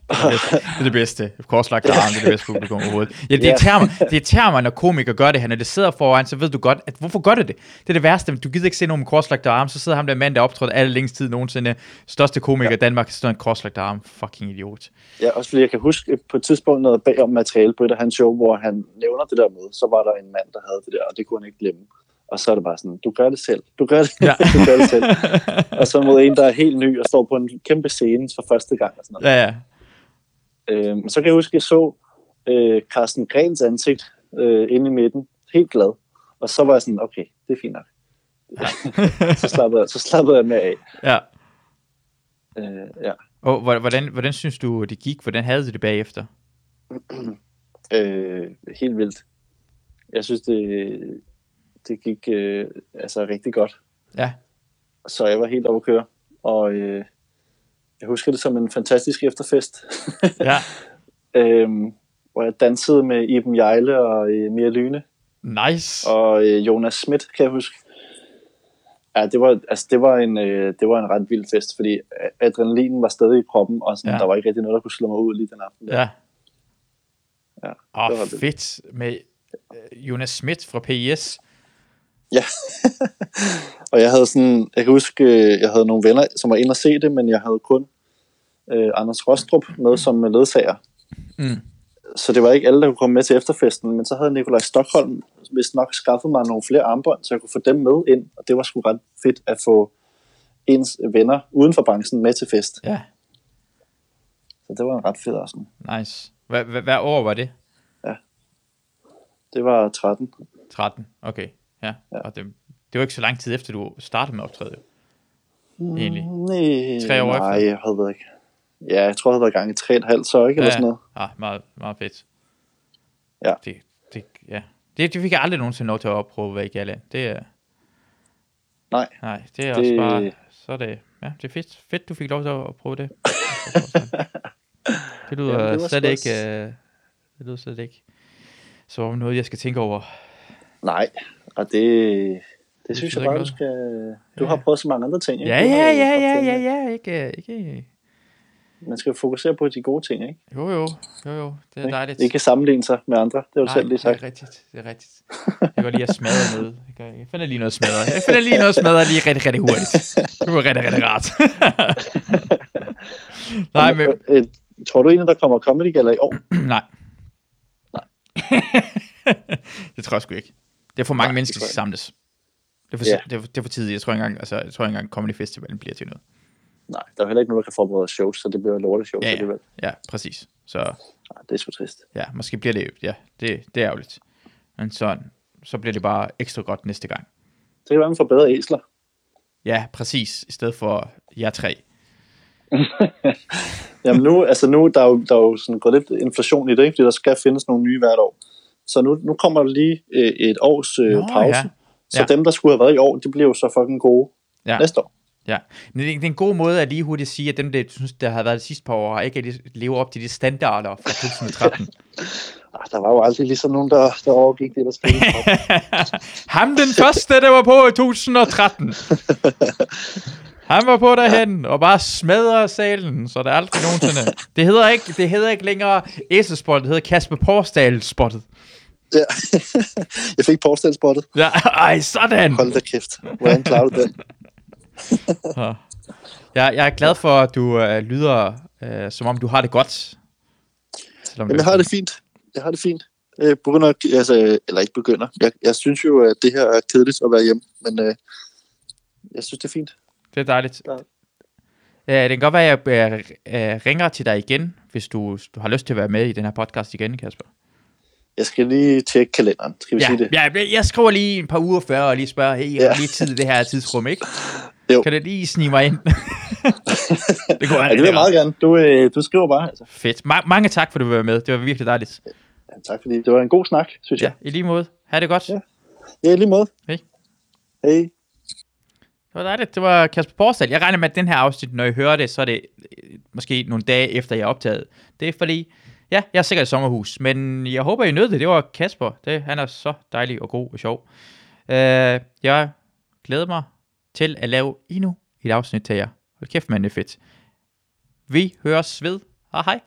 Det 0.09 0.79
er 0.79 0.83
det 0.83 0.93
bedste. 0.93 1.31
Korslagt 1.47 1.87
arm, 1.91 1.95
det 2.09 2.17
er 2.17 2.21
det 2.25 2.31
bedste 2.33 2.47
publikum 2.47 2.77
overhovedet. 2.83 3.27
Ja, 3.31 3.37
det 3.37 3.43
Ja. 3.45 3.49
irriterer 3.49 3.79
mig, 3.81 3.91
det 4.01 4.13
irriterer 4.13 4.51
mig, 4.51 4.63
når 4.63 4.71
komikere 4.71 5.15
gør 5.15 5.33
det 5.33 5.41
her. 5.41 5.49
Når 5.49 5.57
det 5.57 5.67
sidder 5.67 5.91
foran, 5.91 6.27
så 6.27 6.37
ved 6.37 6.49
du 6.49 6.59
godt, 6.59 6.79
at 6.87 6.95
hvorfor 6.99 7.19
gør 7.19 7.35
det 7.35 7.49
det? 7.49 7.57
Det 7.57 7.89
er 7.89 7.93
det 7.93 8.03
værste. 8.03 8.37
Du 8.37 8.49
gider 8.49 8.65
ikke 8.65 8.77
se 8.77 8.87
nogen 8.87 9.01
med 9.01 9.07
korslagt 9.07 9.47
arm, 9.47 9.69
så 9.69 9.79
sidder 9.79 9.97
ham 9.97 10.07
der 10.07 10.15
mand, 10.15 10.35
der 10.35 10.41
optrådte 10.41 10.75
alle 10.75 10.93
længst 10.93 11.17
tid 11.17 11.29
nogensinde. 11.29 11.75
Største 12.07 12.41
komiker 12.41 12.71
i 12.73 12.77
Danmark, 12.77 13.11
står 13.11 13.29
en 13.29 13.35
korslagt 13.35 13.79
arm. 13.79 14.03
Fucking 14.07 14.51
idiot. 14.51 14.89
ja, 15.23 15.31
også 15.31 15.51
fordi 15.51 15.61
jeg 15.63 15.71
kan 15.71 15.81
huske 15.81 16.19
på 16.31 16.37
et 16.37 16.43
tidspunkt 16.43 16.83
noget 16.83 17.03
bagom 17.03 17.31
materiale 17.31 17.73
på 17.79 17.85
et 17.85 17.91
af 17.91 17.97
hans 17.99 18.15
show, 18.15 18.37
hvor 18.37 18.57
han 18.57 18.75
nævner 19.01 19.25
det 19.31 19.39
der 19.39 19.49
med, 19.49 19.73
så 19.73 19.87
var 19.91 20.03
der 20.03 20.13
en 20.23 20.33
mand, 20.33 20.49
der 20.53 20.59
havde 20.69 20.81
det 20.87 20.93
der, 20.93 21.05
og 21.11 21.17
det 21.17 21.27
kunne 21.27 21.41
han 21.41 21.47
ikke 21.47 21.59
glemme. 21.59 21.81
Og 22.29 22.39
så 22.39 22.51
er 22.51 22.55
det 22.55 22.65
bare 22.65 22.79
sådan, 22.79 22.97
du 23.05 23.11
gør 23.11 23.31
det 23.31 23.39
selv, 23.39 23.63
du 23.79 23.87
gør 23.87 24.03
det, 24.03 24.11
Ja. 24.23 24.35
du 24.55 24.59
gør 24.67 24.77
det 24.77 24.91
selv. 24.91 25.05
Og 25.81 25.87
så 25.87 26.01
mod 26.03 26.21
en, 26.21 26.37
der 26.37 26.45
er 26.45 26.51
helt 26.53 26.79
ny 26.79 26.99
og 26.99 27.05
står 27.05 27.25
på 27.25 27.37
en 27.37 27.49
kæmpe 27.69 27.89
scene 27.89 28.29
for 28.35 28.45
første 28.49 28.77
gang. 28.77 28.95
Og 28.99 29.05
sådan 29.05 29.17
noget. 29.23 29.27
Ja, 29.37 29.43
ja. 29.45 29.55
Øhm, 30.91 31.09
så 31.09 31.21
kan 31.21 31.27
jeg 31.27 31.35
huske, 31.35 31.51
at 31.51 31.55
jeg 31.55 31.63
så 31.63 31.95
øh, 32.49 32.83
Carsten 32.95 33.27
Grens 33.27 33.63
ansigt 33.63 34.13
øh, 34.39 34.67
inde 34.71 34.87
i 34.91 34.93
midten, 34.95 35.29
helt 35.55 35.71
glad. 35.71 35.93
Og 36.41 36.49
så 36.49 36.65
var 36.65 36.73
jeg 36.75 36.83
sådan, 36.83 37.01
okay, 37.03 37.25
det 37.49 37.55
er 37.55 37.59
fint 37.63 37.73
nok. 37.73 37.87
så, 39.43 39.49
slappede 39.49 39.81
jeg, 39.81 39.89
så 39.89 39.99
slappede 39.99 40.37
jeg 40.37 40.47
med 40.47 40.57
af. 40.57 40.75
ja. 41.03 41.19
Øh, 42.59 42.89
ja. 43.03 43.13
Og 43.43 43.61
hvor- 43.61 43.79
hvordan, 43.79 44.09
hvordan 44.13 44.33
synes 44.33 44.59
du, 44.59 44.85
det 44.85 44.99
gik? 44.99 45.23
Hvordan 45.23 45.45
havde 45.45 45.67
du 45.67 45.71
det 45.71 45.81
bagefter? 45.81 46.25
Øh, 47.93 48.47
helt 48.81 48.97
vildt. 48.97 49.25
Jeg 50.13 50.25
synes, 50.25 50.41
det, 50.41 51.21
det 51.89 52.01
gik 52.01 52.29
øh, 52.29 52.67
altså 52.95 53.27
rigtig 53.27 53.53
godt. 53.53 53.81
Ja, 54.17 54.33
Så 55.07 55.27
jeg 55.27 55.41
var 55.41 55.47
helt 55.47 55.67
oppe 55.67 55.77
at 55.77 55.83
køre. 55.83 56.05
Og 56.43 56.73
øh, 56.73 57.05
jeg 58.01 58.09
husker 58.09 58.33
det 58.33 58.41
som 58.41 58.57
en 58.57 58.71
fantastisk 58.71 59.23
efterfest. 59.25 59.85
ja. 60.41 60.57
øhm, 61.35 61.93
hvor 62.33 62.43
jeg 62.43 62.61
dansede 62.61 63.03
med 63.03 63.29
Iben 63.29 63.57
Jejle 63.57 63.99
og 64.01 64.31
øh, 64.31 64.53
Mia 64.53 64.69
Lyne. 64.69 65.03
Nice. 65.43 66.09
Og 66.11 66.45
øh, 66.47 66.67
Jonas 66.67 66.95
Schmidt, 66.95 67.33
kan 67.37 67.45
jeg 67.45 67.51
huske. 67.53 67.75
Ja, 69.17 69.27
det 69.27 69.41
var, 69.41 69.61
altså, 69.69 69.87
det 69.91 70.01
var, 70.01 70.17
en, 70.19 70.39
øh, 70.39 70.75
det 70.81 70.89
var 70.89 70.99
en 71.05 71.11
ret 71.11 71.27
vild 71.31 71.45
fest, 71.55 71.77
fordi 71.77 72.01
adrenalinen 72.41 73.03
var 73.03 73.09
stadig 73.09 73.39
i 73.39 73.43
kroppen, 73.51 73.79
og 73.83 73.99
sådan, 73.99 74.13
Ja. 74.15 74.19
der 74.19 74.25
var 74.27 74.35
ikke 74.35 74.49
rigtig 74.49 74.63
noget, 74.63 74.75
der 74.75 74.81
kunne 74.81 74.91
slå 74.91 75.07
mig 75.09 75.17
ud 75.19 75.35
lige 75.35 75.49
den 75.53 75.61
aften. 75.61 75.89
der. 75.89 76.01
Ja. 76.01 76.09
Ja, 77.65 77.73
Åh, 78.13 78.19
det. 78.31 78.41
fedt 78.41 78.81
med 78.93 79.17
øh, 79.75 80.09
Jonas 80.09 80.31
Schmidt 80.31 80.67
fra 80.67 80.81
PIS. 80.81 81.39
Ja. 82.33 82.45
og 83.93 84.01
jeg 84.01 84.11
havde 84.11 84.27
sådan, 84.27 84.69
jeg 84.77 84.85
kan 84.85 84.93
huske, 84.93 85.25
øh, 85.25 85.61
jeg 85.61 85.71
havde 85.71 85.87
nogle 85.87 86.09
venner, 86.09 86.27
som 86.37 86.51
var 86.51 86.57
inde 86.57 86.71
og 86.71 86.77
se 86.77 86.99
det, 86.99 87.13
men 87.13 87.29
jeg 87.29 87.41
havde 87.41 87.59
kun 87.59 87.87
øh, 88.73 88.91
Anders 88.95 89.29
Rostrup 89.29 89.65
med 89.79 89.97
som 89.97 90.25
ledsager. 90.25 90.75
Mm. 91.39 91.57
Så 92.17 92.33
det 92.33 92.43
var 92.43 92.53
ikke 92.53 92.67
alle, 92.67 92.81
der 92.81 92.87
kunne 92.87 92.97
komme 92.97 93.15
med 93.15 93.23
til 93.23 93.37
efterfesten, 93.37 93.93
men 93.97 94.05
så 94.05 94.15
havde 94.17 94.31
Nikolaj 94.35 94.59
Stockholm 94.61 95.23
vist 95.53 95.75
nok 95.75 95.95
skaffet 95.95 96.31
mig 96.31 96.43
nogle 96.47 96.63
flere 96.69 96.83
armbånd, 96.83 97.25
så 97.25 97.35
jeg 97.35 97.41
kunne 97.41 97.51
få 97.53 97.59
dem 97.65 97.77
med 97.77 98.03
ind, 98.09 98.27
og 98.37 98.45
det 98.49 98.57
var 98.57 98.63
sgu 98.63 98.81
ret 98.81 99.01
fedt 99.23 99.43
at 99.47 99.57
få 99.65 99.93
ens 100.67 101.01
venner 101.13 101.41
uden 101.53 101.73
for 101.73 101.83
branchen 101.83 102.23
med 102.23 102.33
til 102.33 102.47
fest. 102.51 102.81
Ja, 102.85 103.01
Så 104.67 104.75
det 104.79 104.87
var 104.87 104.99
en 104.99 105.05
ret 105.05 105.17
fed 105.25 105.35
aften. 105.35 105.69
nice. 105.99 106.33
Hvad, 106.47 106.65
hvad, 106.65 106.83
hvad 106.83 106.97
år 107.01 107.23
var 107.23 107.35
det? 107.35 107.51
Det 109.55 109.65
var 109.65 109.89
13. 109.89 110.33
13, 110.71 111.07
okay. 111.23 111.49
Ja, 111.83 111.95
Ja. 112.13 112.19
og 112.21 112.37
det, 112.37 112.45
det 112.93 112.99
var 112.99 113.01
ikke 113.01 113.15
så 113.15 113.21
lang 113.21 113.39
tid 113.41 113.55
efter, 113.55 113.73
du 113.73 113.95
startede 113.99 114.37
med 114.37 114.45
at 114.45 114.49
optræde. 114.51 114.77
Egentlig. 115.81 116.23
Nej, 116.23 117.07
Tre 117.09 117.23
år 117.23 117.27
nej, 117.39 117.57
efter? 117.57 117.67
jeg 117.69 117.79
havde 117.85 117.99
været 117.99 118.09
ikke. 118.11 118.25
Ja, 118.91 119.05
jeg 119.05 119.17
tror, 119.17 119.31
jeg 119.31 119.35
havde 119.35 119.41
været 119.41 119.51
i 119.51 119.59
gang 119.59 119.71
i 119.71 119.75
tre 119.75 119.95
og 119.95 119.99
et 119.99 120.05
halvt, 120.05 120.27
så 120.27 120.47
ikke, 120.47 120.59
eller 120.59 120.71
sådan 120.71 120.83
noget. 120.83 120.99
Ja, 121.19 121.27
meget, 121.37 121.63
meget 121.75 121.97
fedt. 121.99 122.25
Ja. 123.45 123.55
Det, 123.65 123.77
det, 124.15 124.25
ja. 124.49 124.63
Det, 124.97 125.15
det 125.15 125.23
fik 125.23 125.33
jeg 125.33 125.41
aldrig 125.41 125.59
nogensinde 125.59 125.87
lov 125.89 125.99
til 125.99 126.09
at 126.09 126.15
opprøve 126.15 126.65
i 126.65 126.69
Gala. 126.69 127.01
Det 127.13 127.27
er, 127.29 127.41
Nej, 128.91 129.09
nej, 129.23 129.43
det 129.57 129.65
er 129.67 129.75
Det- 129.75 129.79
også 129.79 129.97
bare, 129.97 130.33
så 130.51 130.73
er 130.73 130.77
det, 130.77 130.99
ja, 131.23 131.33
det 131.43 131.49
er 131.49 131.53
fedt, 131.53 131.77
fedt, 131.91 132.09
du 132.09 132.15
fik 132.15 132.31
lov 132.31 132.43
til 132.43 132.49
at 132.49 132.77
prøve 132.77 132.97
det. 132.97 133.11
Det 135.31 135.39
lyder 135.39 135.53
Jamen, 135.53 135.67
ja, 135.67 135.73
det 135.73 135.83
var 135.83 135.89
slet 135.89 136.05
ikke, 136.05 136.49
øh, 136.49 136.67
det 137.39 137.47
lyder 137.47 137.57
slet 137.57 137.79
ikke, 137.79 138.03
som 138.87 139.05
om 139.05 139.19
noget, 139.19 139.37
jeg 139.37 139.45
skal 139.45 139.59
tænke 139.59 139.81
over. 139.81 140.01
nej, 140.83 141.11
og 141.57 141.73
det, 141.73 142.41
det 142.89 142.97
synes 142.97 143.17
jeg 143.17 143.25
bare, 143.25 143.39
du 143.39 143.45
skal... 143.47 143.67
Du 144.39 144.45
Ja. 144.45 144.49
har 144.49 144.57
prøvet 144.57 144.79
så 144.79 144.89
mange 144.89 145.05
andre 145.05 145.19
ting, 145.21 145.41
ikke? 145.41 145.53
Ja, 145.53 145.61
ja, 145.65 145.67
jo 145.67 145.99
ja, 145.99 146.29
ja, 146.29 146.35
ting, 146.35 146.47
ja, 146.47 146.89
ikke? 146.89 147.11
ja, 147.11 147.27
ikke, 147.29 147.37
ikke, 147.67 147.85
Man 148.81 148.99
skal 148.99 149.15
fokusere 149.15 149.55
på 149.55 149.69
de 149.69 149.83
gode 149.83 150.07
ting, 150.07 150.23
ikke? 150.23 150.41
jo, 150.55 150.71
jo, 150.71 150.89
jo, 151.27 151.31
jo, 151.31 151.55
det 151.75 151.81
er 151.81 151.87
Ikke? 151.87 151.97
dejligt. 151.97 152.21
Ikke 152.21 152.39
sammenligne 152.39 152.83
sig 152.83 152.99
med 153.07 153.19
andre, 153.19 153.39
det 153.39 153.47
har 153.57 153.61
du 153.61 153.65
Nej, 153.65 153.75
selv 153.75 153.85
lige 153.89 153.93
det 153.93 154.01
sagt. 154.01 154.23
er 154.23 154.27
rigtigt, 154.27 154.63
det 154.73 154.79
er 154.81 154.85
rigtigt. 154.91 155.13
Jeg 155.77 155.85
går 155.85 155.91
lige 155.91 156.03
at 156.03 156.15
smadre 156.15 156.61
noget. 156.63 156.77
Jeg, 156.99 157.27
finder 157.31 157.47
lige 157.47 157.59
noget 157.59 157.73
smadre. 157.73 157.99
Jeg 158.15 158.23
finder 158.27 158.41
lige 158.41 158.59
noget 158.59 158.75
smadre 158.75 159.05
lige 159.05 159.21
rigtig, 159.27 159.47
rigtig 159.47 159.61
hurtigt. 159.61 160.19
Det 160.45 160.53
var 160.55 160.65
rigtig, 160.65 160.85
rigtig 160.85 161.05
rart. 161.05 161.27
Nej, 163.75 163.95
men... 163.95 164.09
Øh, 164.29 164.45
tror 164.89 165.03
du 165.03 165.09
egentlig, 165.09 165.27
der 165.29 165.35
kommer 165.35 165.59
Comedy 165.59 165.93
Gala 165.93 166.11
i 166.11 166.17
år? 166.21 166.35
Nej. 166.75 166.83
det 169.97 170.05
tror 170.05 170.15
jeg 170.15 170.23
sgu 170.23 170.35
ikke. 170.35 170.53
Det 170.99 171.05
er 171.05 171.07
for 171.07 171.15
mange 171.15 171.29
Nej, 171.29 171.35
mennesker, 171.35 171.59
der 171.61 171.67
jeg 171.67 171.71
samles. 171.71 172.13
Det 172.87 172.95
er 172.95 172.99
for, 172.99 173.05
Ja. 173.07 173.21
det, 173.31 173.33
er, 173.33 173.41
det 173.41 173.59
er 173.59 173.63
for 173.63 173.69
tidligt. 173.69 173.93
Jeg 173.93 174.01
tror 174.03 174.13
ikke 174.13 174.25
engang, 174.25 174.39
altså, 174.39 174.57
jeg 174.61 174.73
tror 174.73 174.85
ikke 174.85 174.95
engang 174.97 175.11
Comedy 175.11 175.35
Festivalen 175.35 175.79
bliver 175.79 175.95
til 175.95 176.07
noget. 176.07 176.21
Nej, 176.89 177.03
der 177.17 177.23
er 177.23 177.27
heller 177.29 177.41
ikke 177.41 177.51
nogen, 177.51 177.63
der 177.63 177.71
kan 177.71 177.73
forberede 177.77 178.09
shows, 178.09 178.37
så 178.41 178.49
det 178.49 178.63
bliver 178.63 178.79
lorteshows 178.79 179.23
Ja, 179.23 179.29
ja. 179.29 179.33
alligevel. 179.33 179.59
Ja, 179.83 179.91
præcis. 180.09 180.49
Så 180.67 180.79
Nej, 180.79 181.43
det 181.49 181.53
er 181.55 181.57
sgu 181.59 181.71
trist. 181.71 182.03
ja, 182.15 182.25
måske 182.35 182.57
bliver 182.57 182.73
det, 182.73 182.91
ja, 183.03 183.15
det, 183.41 183.63
det 183.75 183.83
er 183.83 183.87
ærgerligt. 183.87 184.19
Men 184.79 184.91
sådan, 184.91 185.31
så 185.65 185.79
bliver 185.79 185.93
det 185.93 186.03
bare 186.03 186.29
ekstra 186.39 186.63
godt 186.63 186.87
næste 186.87 187.09
gang. 187.09 187.27
Det 187.83 187.89
kan 187.91 187.99
være, 188.01 188.09
man 188.09 188.17
får 188.17 188.25
bedre 188.25 188.53
æsler. 188.53 188.79
Ja, 189.65 189.87
præcis. 189.93 190.45
I 190.49 190.53
stedet 190.53 190.75
for 190.75 191.11
jer 191.37 191.51
tre. 191.51 191.83
Jamen 194.05 194.23
nu, 194.23 194.45
altså 194.45 194.71
nu, 194.71 194.91
der 194.95 195.01
er 195.01 195.07
jo, 195.07 195.25
der 195.29 195.35
er 195.35 195.41
jo 195.41 195.57
sådan 195.57 195.79
gået 195.81 195.95
lidt 195.95 196.23
inflation 196.23 196.71
i 196.71 196.75
det, 196.75 196.85
ikke? 196.85 196.95
fordi 196.95 197.05
der 197.05 197.11
skal 197.11 197.37
findes 197.43 197.69
nogle 197.69 197.83
nye 197.83 197.99
hvert 197.99 198.19
år. 198.19 198.37
Så 198.89 199.01
nu, 199.03 199.15
nu 199.27 199.35
kommer 199.35 199.63
der 199.63 199.71
lige 199.71 200.03
øh, 200.15 200.33
et 200.49 200.57
års 200.61 200.99
øh, 200.99 201.11
Nå, 201.11 201.27
pause. 201.33 201.59
ja. 201.59 201.65
Så 202.11 202.21
Ja. 202.29 202.35
dem, 202.35 202.45
der 202.45 202.51
skulle 202.51 202.73
have 202.73 202.81
været 202.85 202.95
i 202.95 202.99
år, 202.99 203.17
de 203.17 203.31
bliver 203.31 203.47
jo 203.49 203.55
så 203.55 203.71
fucking 203.79 204.01
gode 204.01 204.31
Ja. 204.67 204.79
næste 204.79 205.01
år. 205.01 205.13
Ja, 205.49 205.59
men 205.95 206.05
det 206.07 206.15
er 206.15 206.17
er 206.17 206.27
en 206.27 206.35
god 206.35 206.55
måde 206.55 206.81
at 206.83 206.89
lige 206.89 207.03
hurtigt 207.03 207.29
sige, 207.29 207.49
at 207.49 207.57
dem, 207.57 207.73
der 207.73 207.85
synes, 207.89 208.13
der 208.13 208.29
har 208.29 208.43
været 208.43 208.61
de 208.61 208.65
sidste 208.65 208.85
par 208.85 208.95
år, 208.95 209.15
har 209.15 209.21
ikke 209.21 209.55
lever 209.75 209.97
op 209.97 210.11
til 210.13 210.23
de 210.23 210.29
standarder 210.29 210.97
fra 210.97 211.29
2013. 211.29 211.89
Ah, 212.75 212.85
der 212.93 213.01
var 213.01 213.11
jo 213.11 213.21
aldrig 213.23 213.47
ligesom 213.47 213.71
nogen, 213.71 213.91
der, 213.91 214.11
der 214.25 214.31
overgik 214.33 214.75
det, 214.75 214.85
der 214.85 214.91
skete. 214.91 215.15
Ham 216.59 216.69
den 216.77 216.89
første, 216.99 217.35
der 217.41 217.49
var 217.51 217.63
på 217.63 217.87
i 217.87 217.93
2013. 217.93 218.95
Han 220.75 220.83
var 220.87 220.97
på 220.97 221.15
derhen 221.15 221.65
og 221.65 221.81
bare 221.81 221.99
smadrede 221.99 222.69
salen, 222.69 223.29
så 223.29 223.43
der 223.43 223.51
aldrig 223.51 223.83
nogensinde... 223.83 224.33
Det 224.57 224.65
hedder 224.65 224.89
ikke, 224.89 225.05
det 225.17 225.31
hedder 225.31 225.51
ikke 225.51 225.65
længere 225.65 226.03
Æselspottet, 226.31 226.83
det 226.83 226.89
hedder 226.89 227.09
Kasper 227.09 227.37
Porsdal 227.37 228.03
spottet. 228.03 228.43
Ja. 229.15 229.25
jeg 230.37 230.45
fik 230.47 230.61
påstalsspottet. 230.61 231.25
Ja, 231.37 231.49
ej, 231.65 232.01
sådan! 232.01 232.53
Hold 232.53 232.73
da 232.73 232.81
kæft. 232.81 233.11
Hvordan 233.39 233.63
klarer 233.63 233.89
du 233.89 234.03
den? 234.03 234.15
Ja. 235.57 235.73
Jeg, 236.55 236.75
jeg 236.75 236.87
er 236.87 236.91
glad 236.91 237.15
for, 237.15 237.41
at 237.41 237.55
du 237.55 237.81
øh, 237.81 237.99
lyder, 238.03 238.53
øh, 238.83 239.13
som 239.13 239.27
om 239.27 239.37
du 239.37 239.47
har 239.47 239.61
det 239.61 239.71
godt. 239.71 239.91
Selvom 241.25 241.49
Jamen, 241.49 241.57
jeg 241.57 241.65
har 241.65 241.77
det 241.77 241.87
fint. 241.91 242.11
Jeg 242.55 242.63
har 242.63 242.71
det 242.71 242.81
fint. 242.81 243.05
Jeg 243.39 243.57
begynder, 243.65 243.89
at- 243.89 243.97
altså, 244.15 244.59
eller 244.69 244.81
ikke 244.81 244.93
begynder. 244.93 245.27
Jeg, 245.41 245.53
jeg 245.63 245.75
synes 245.77 246.05
jo, 246.05 246.19
at 246.25 246.35
det 246.43 246.53
her 246.53 246.63
er 246.65 246.81
kedeligt 246.93 247.19
at 247.25 247.31
være 247.33 247.43
hjemme, 247.45 247.63
men 247.81 247.99
øh, 248.01 248.15
jeg 249.35 249.45
synes, 249.45 249.59
det 249.59 249.65
er 249.69 249.73
fint. 249.73 249.97
Det 250.35 250.41
er 250.41 250.45
dejligt. 250.45 250.83
Ja. 250.87 250.97
Ja, 252.15 252.23
det 252.23 252.31
kan 252.31 252.39
godt 252.41 252.55
være, 252.55 252.73
at 252.73 252.89
jeg 252.89 253.13
øh, 253.47 253.73
øh, 253.75 253.81
ringer 253.87 254.09
til 254.09 254.27
dig 254.27 254.39
igen, 254.39 254.75
hvis 254.93 255.09
du, 255.09 255.39
du 255.55 255.61
har 255.61 255.69
lyst 255.69 255.87
til 255.87 255.93
at 255.93 255.97
være 255.97 256.09
med 256.09 256.27
i 256.29 256.33
den 256.33 256.45
her 256.45 256.51
podcast 256.53 256.95
igen, 256.95 257.17
Kasper. 257.17 257.45
Jeg 258.39 258.47
skal 258.47 258.67
lige 258.67 259.01
tjekke 259.01 259.33
kalenderen. 259.33 259.75
Skal 259.81 259.99
vi 259.99 260.03
Ja, 260.03 260.07
sige 260.07 260.19
det? 260.19 260.29
ja, 260.33 260.49
jeg 260.73 260.85
skriver 260.85 261.11
lige 261.11 261.39
en 261.39 261.47
par 261.47 261.59
uger 261.59 261.81
før 261.81 262.01
og 262.01 262.17
lige 262.17 262.27
spørger, 262.27 262.57
hey, 262.57 262.75
jeg 262.75 262.83
har 262.83 262.89
Ja. 262.89 262.97
lige 262.97 263.09
tid 263.09 263.31
i 263.31 263.35
det 263.35 263.47
her 263.47 263.63
tidsrum, 263.63 264.07
ikke? 264.07 264.27
Jo. 264.93 265.03
Kan 265.03 265.13
du 265.13 265.19
lige 265.25 265.47
snige 265.47 265.71
mig 265.71 265.87
ind? 265.87 265.99
det 267.61 267.69
kunne 267.69 267.79
Ja, 267.79 267.89
det 267.89 267.97
vil 267.99 268.05
jeg 268.05 268.15
meget 268.15 268.33
gerne. 268.33 268.53
Du, 268.61 268.77
øh, 268.77 269.11
du 269.15 269.23
skriver 269.23 269.49
bare, 269.49 269.69
altså. 269.69 269.85
Fedt. 269.89 270.23
Ma- 270.27 270.47
mange 270.47 270.69
tak, 270.69 270.93
for 270.93 270.99
at 270.99 271.05
du 271.05 271.09
var 271.11 271.23
med. 271.23 271.41
Det 271.41 271.55
var 271.55 271.61
virkelig 271.61 271.87
dejligt. 271.87 272.21
Ja, 272.27 272.75
tak, 272.93 272.99
fordi 273.03 273.15
det 273.23 273.33
var 273.33 273.41
en 273.43 273.49
god 273.49 273.65
snak, 273.65 273.89
synes 274.03 274.23
Ja, 274.23 274.27
jeg. 274.27 274.33
i 274.43 274.51
lige 274.51 274.63
måde. 274.65 274.87
Ha' 275.07 275.21
det 275.21 275.29
godt. 275.29 275.49
Ja. 275.49 275.59
Ja, 276.25 276.33
i 276.33 276.37
lige 276.37 276.49
måde. 276.49 276.67
Hej. 276.89 276.99
Hej. 277.85 277.93
Det 277.93 279.35
var 279.35 279.43
dejligt. 279.43 279.75
Det 279.75 279.83
var 279.83 280.07
Kasper 280.07 280.35
Porsdal. 280.37 280.69
Jeg 280.71 280.83
regner 280.83 280.99
med, 280.99 281.09
at 281.11 281.15
den 281.17 281.29
her 281.29 281.35
afsnit, 281.35 281.75
når 281.75 281.85
I 281.85 281.93
hører 281.93 282.17
det, 282.17 282.31
så 282.31 282.41
er 282.41 282.45
det 282.45 282.61
øh, 283.03 283.11
måske 283.33 283.65
nogle 283.69 283.83
dage 283.83 284.11
efter, 284.11 284.37
jeg 284.37 284.43
er 284.43 284.47
optaget. 284.47 284.85
Det 285.21 285.29
er 285.29 285.33
fordi, 285.39 285.73
ja, 286.11 286.23
jeg 286.33 286.39
er 286.39 286.43
sikkert 286.43 286.63
et 286.63 286.69
sommerhus, 286.69 287.21
men 287.21 287.67
jeg 287.67 287.83
håber, 287.83 288.05
I 288.05 288.13
nød 288.13 288.29
det. 288.29 288.41
Det 288.41 288.49
var 288.49 288.71
Kasper. 288.75 289.11
Det, 289.25 289.43
han 289.43 289.59
er 289.59 289.67
så 289.67 289.93
dejlig 290.13 290.43
og 290.43 290.49
god 290.49 290.69
og 290.73 290.79
sjov. 290.79 291.09
Uh, 291.69 291.75
jeg 292.43 292.71
glæder 293.25 293.47
mig 293.47 293.63
til 294.15 294.37
at 294.39 294.49
lave 294.49 294.77
endnu 294.89 295.17
et 295.43 295.51
afsnit 295.51 295.83
til 295.83 295.97
jer. 295.97 296.09
Hold 296.39 296.49
kæft, 296.49 296.71
man, 296.71 296.85
det 296.85 296.91
er 296.91 296.95
fedt. 296.95 297.19
Vi 298.29 298.55
høres 298.63 299.03
ved. 299.03 299.21
Hej 299.53 299.63
hej. 299.63 299.81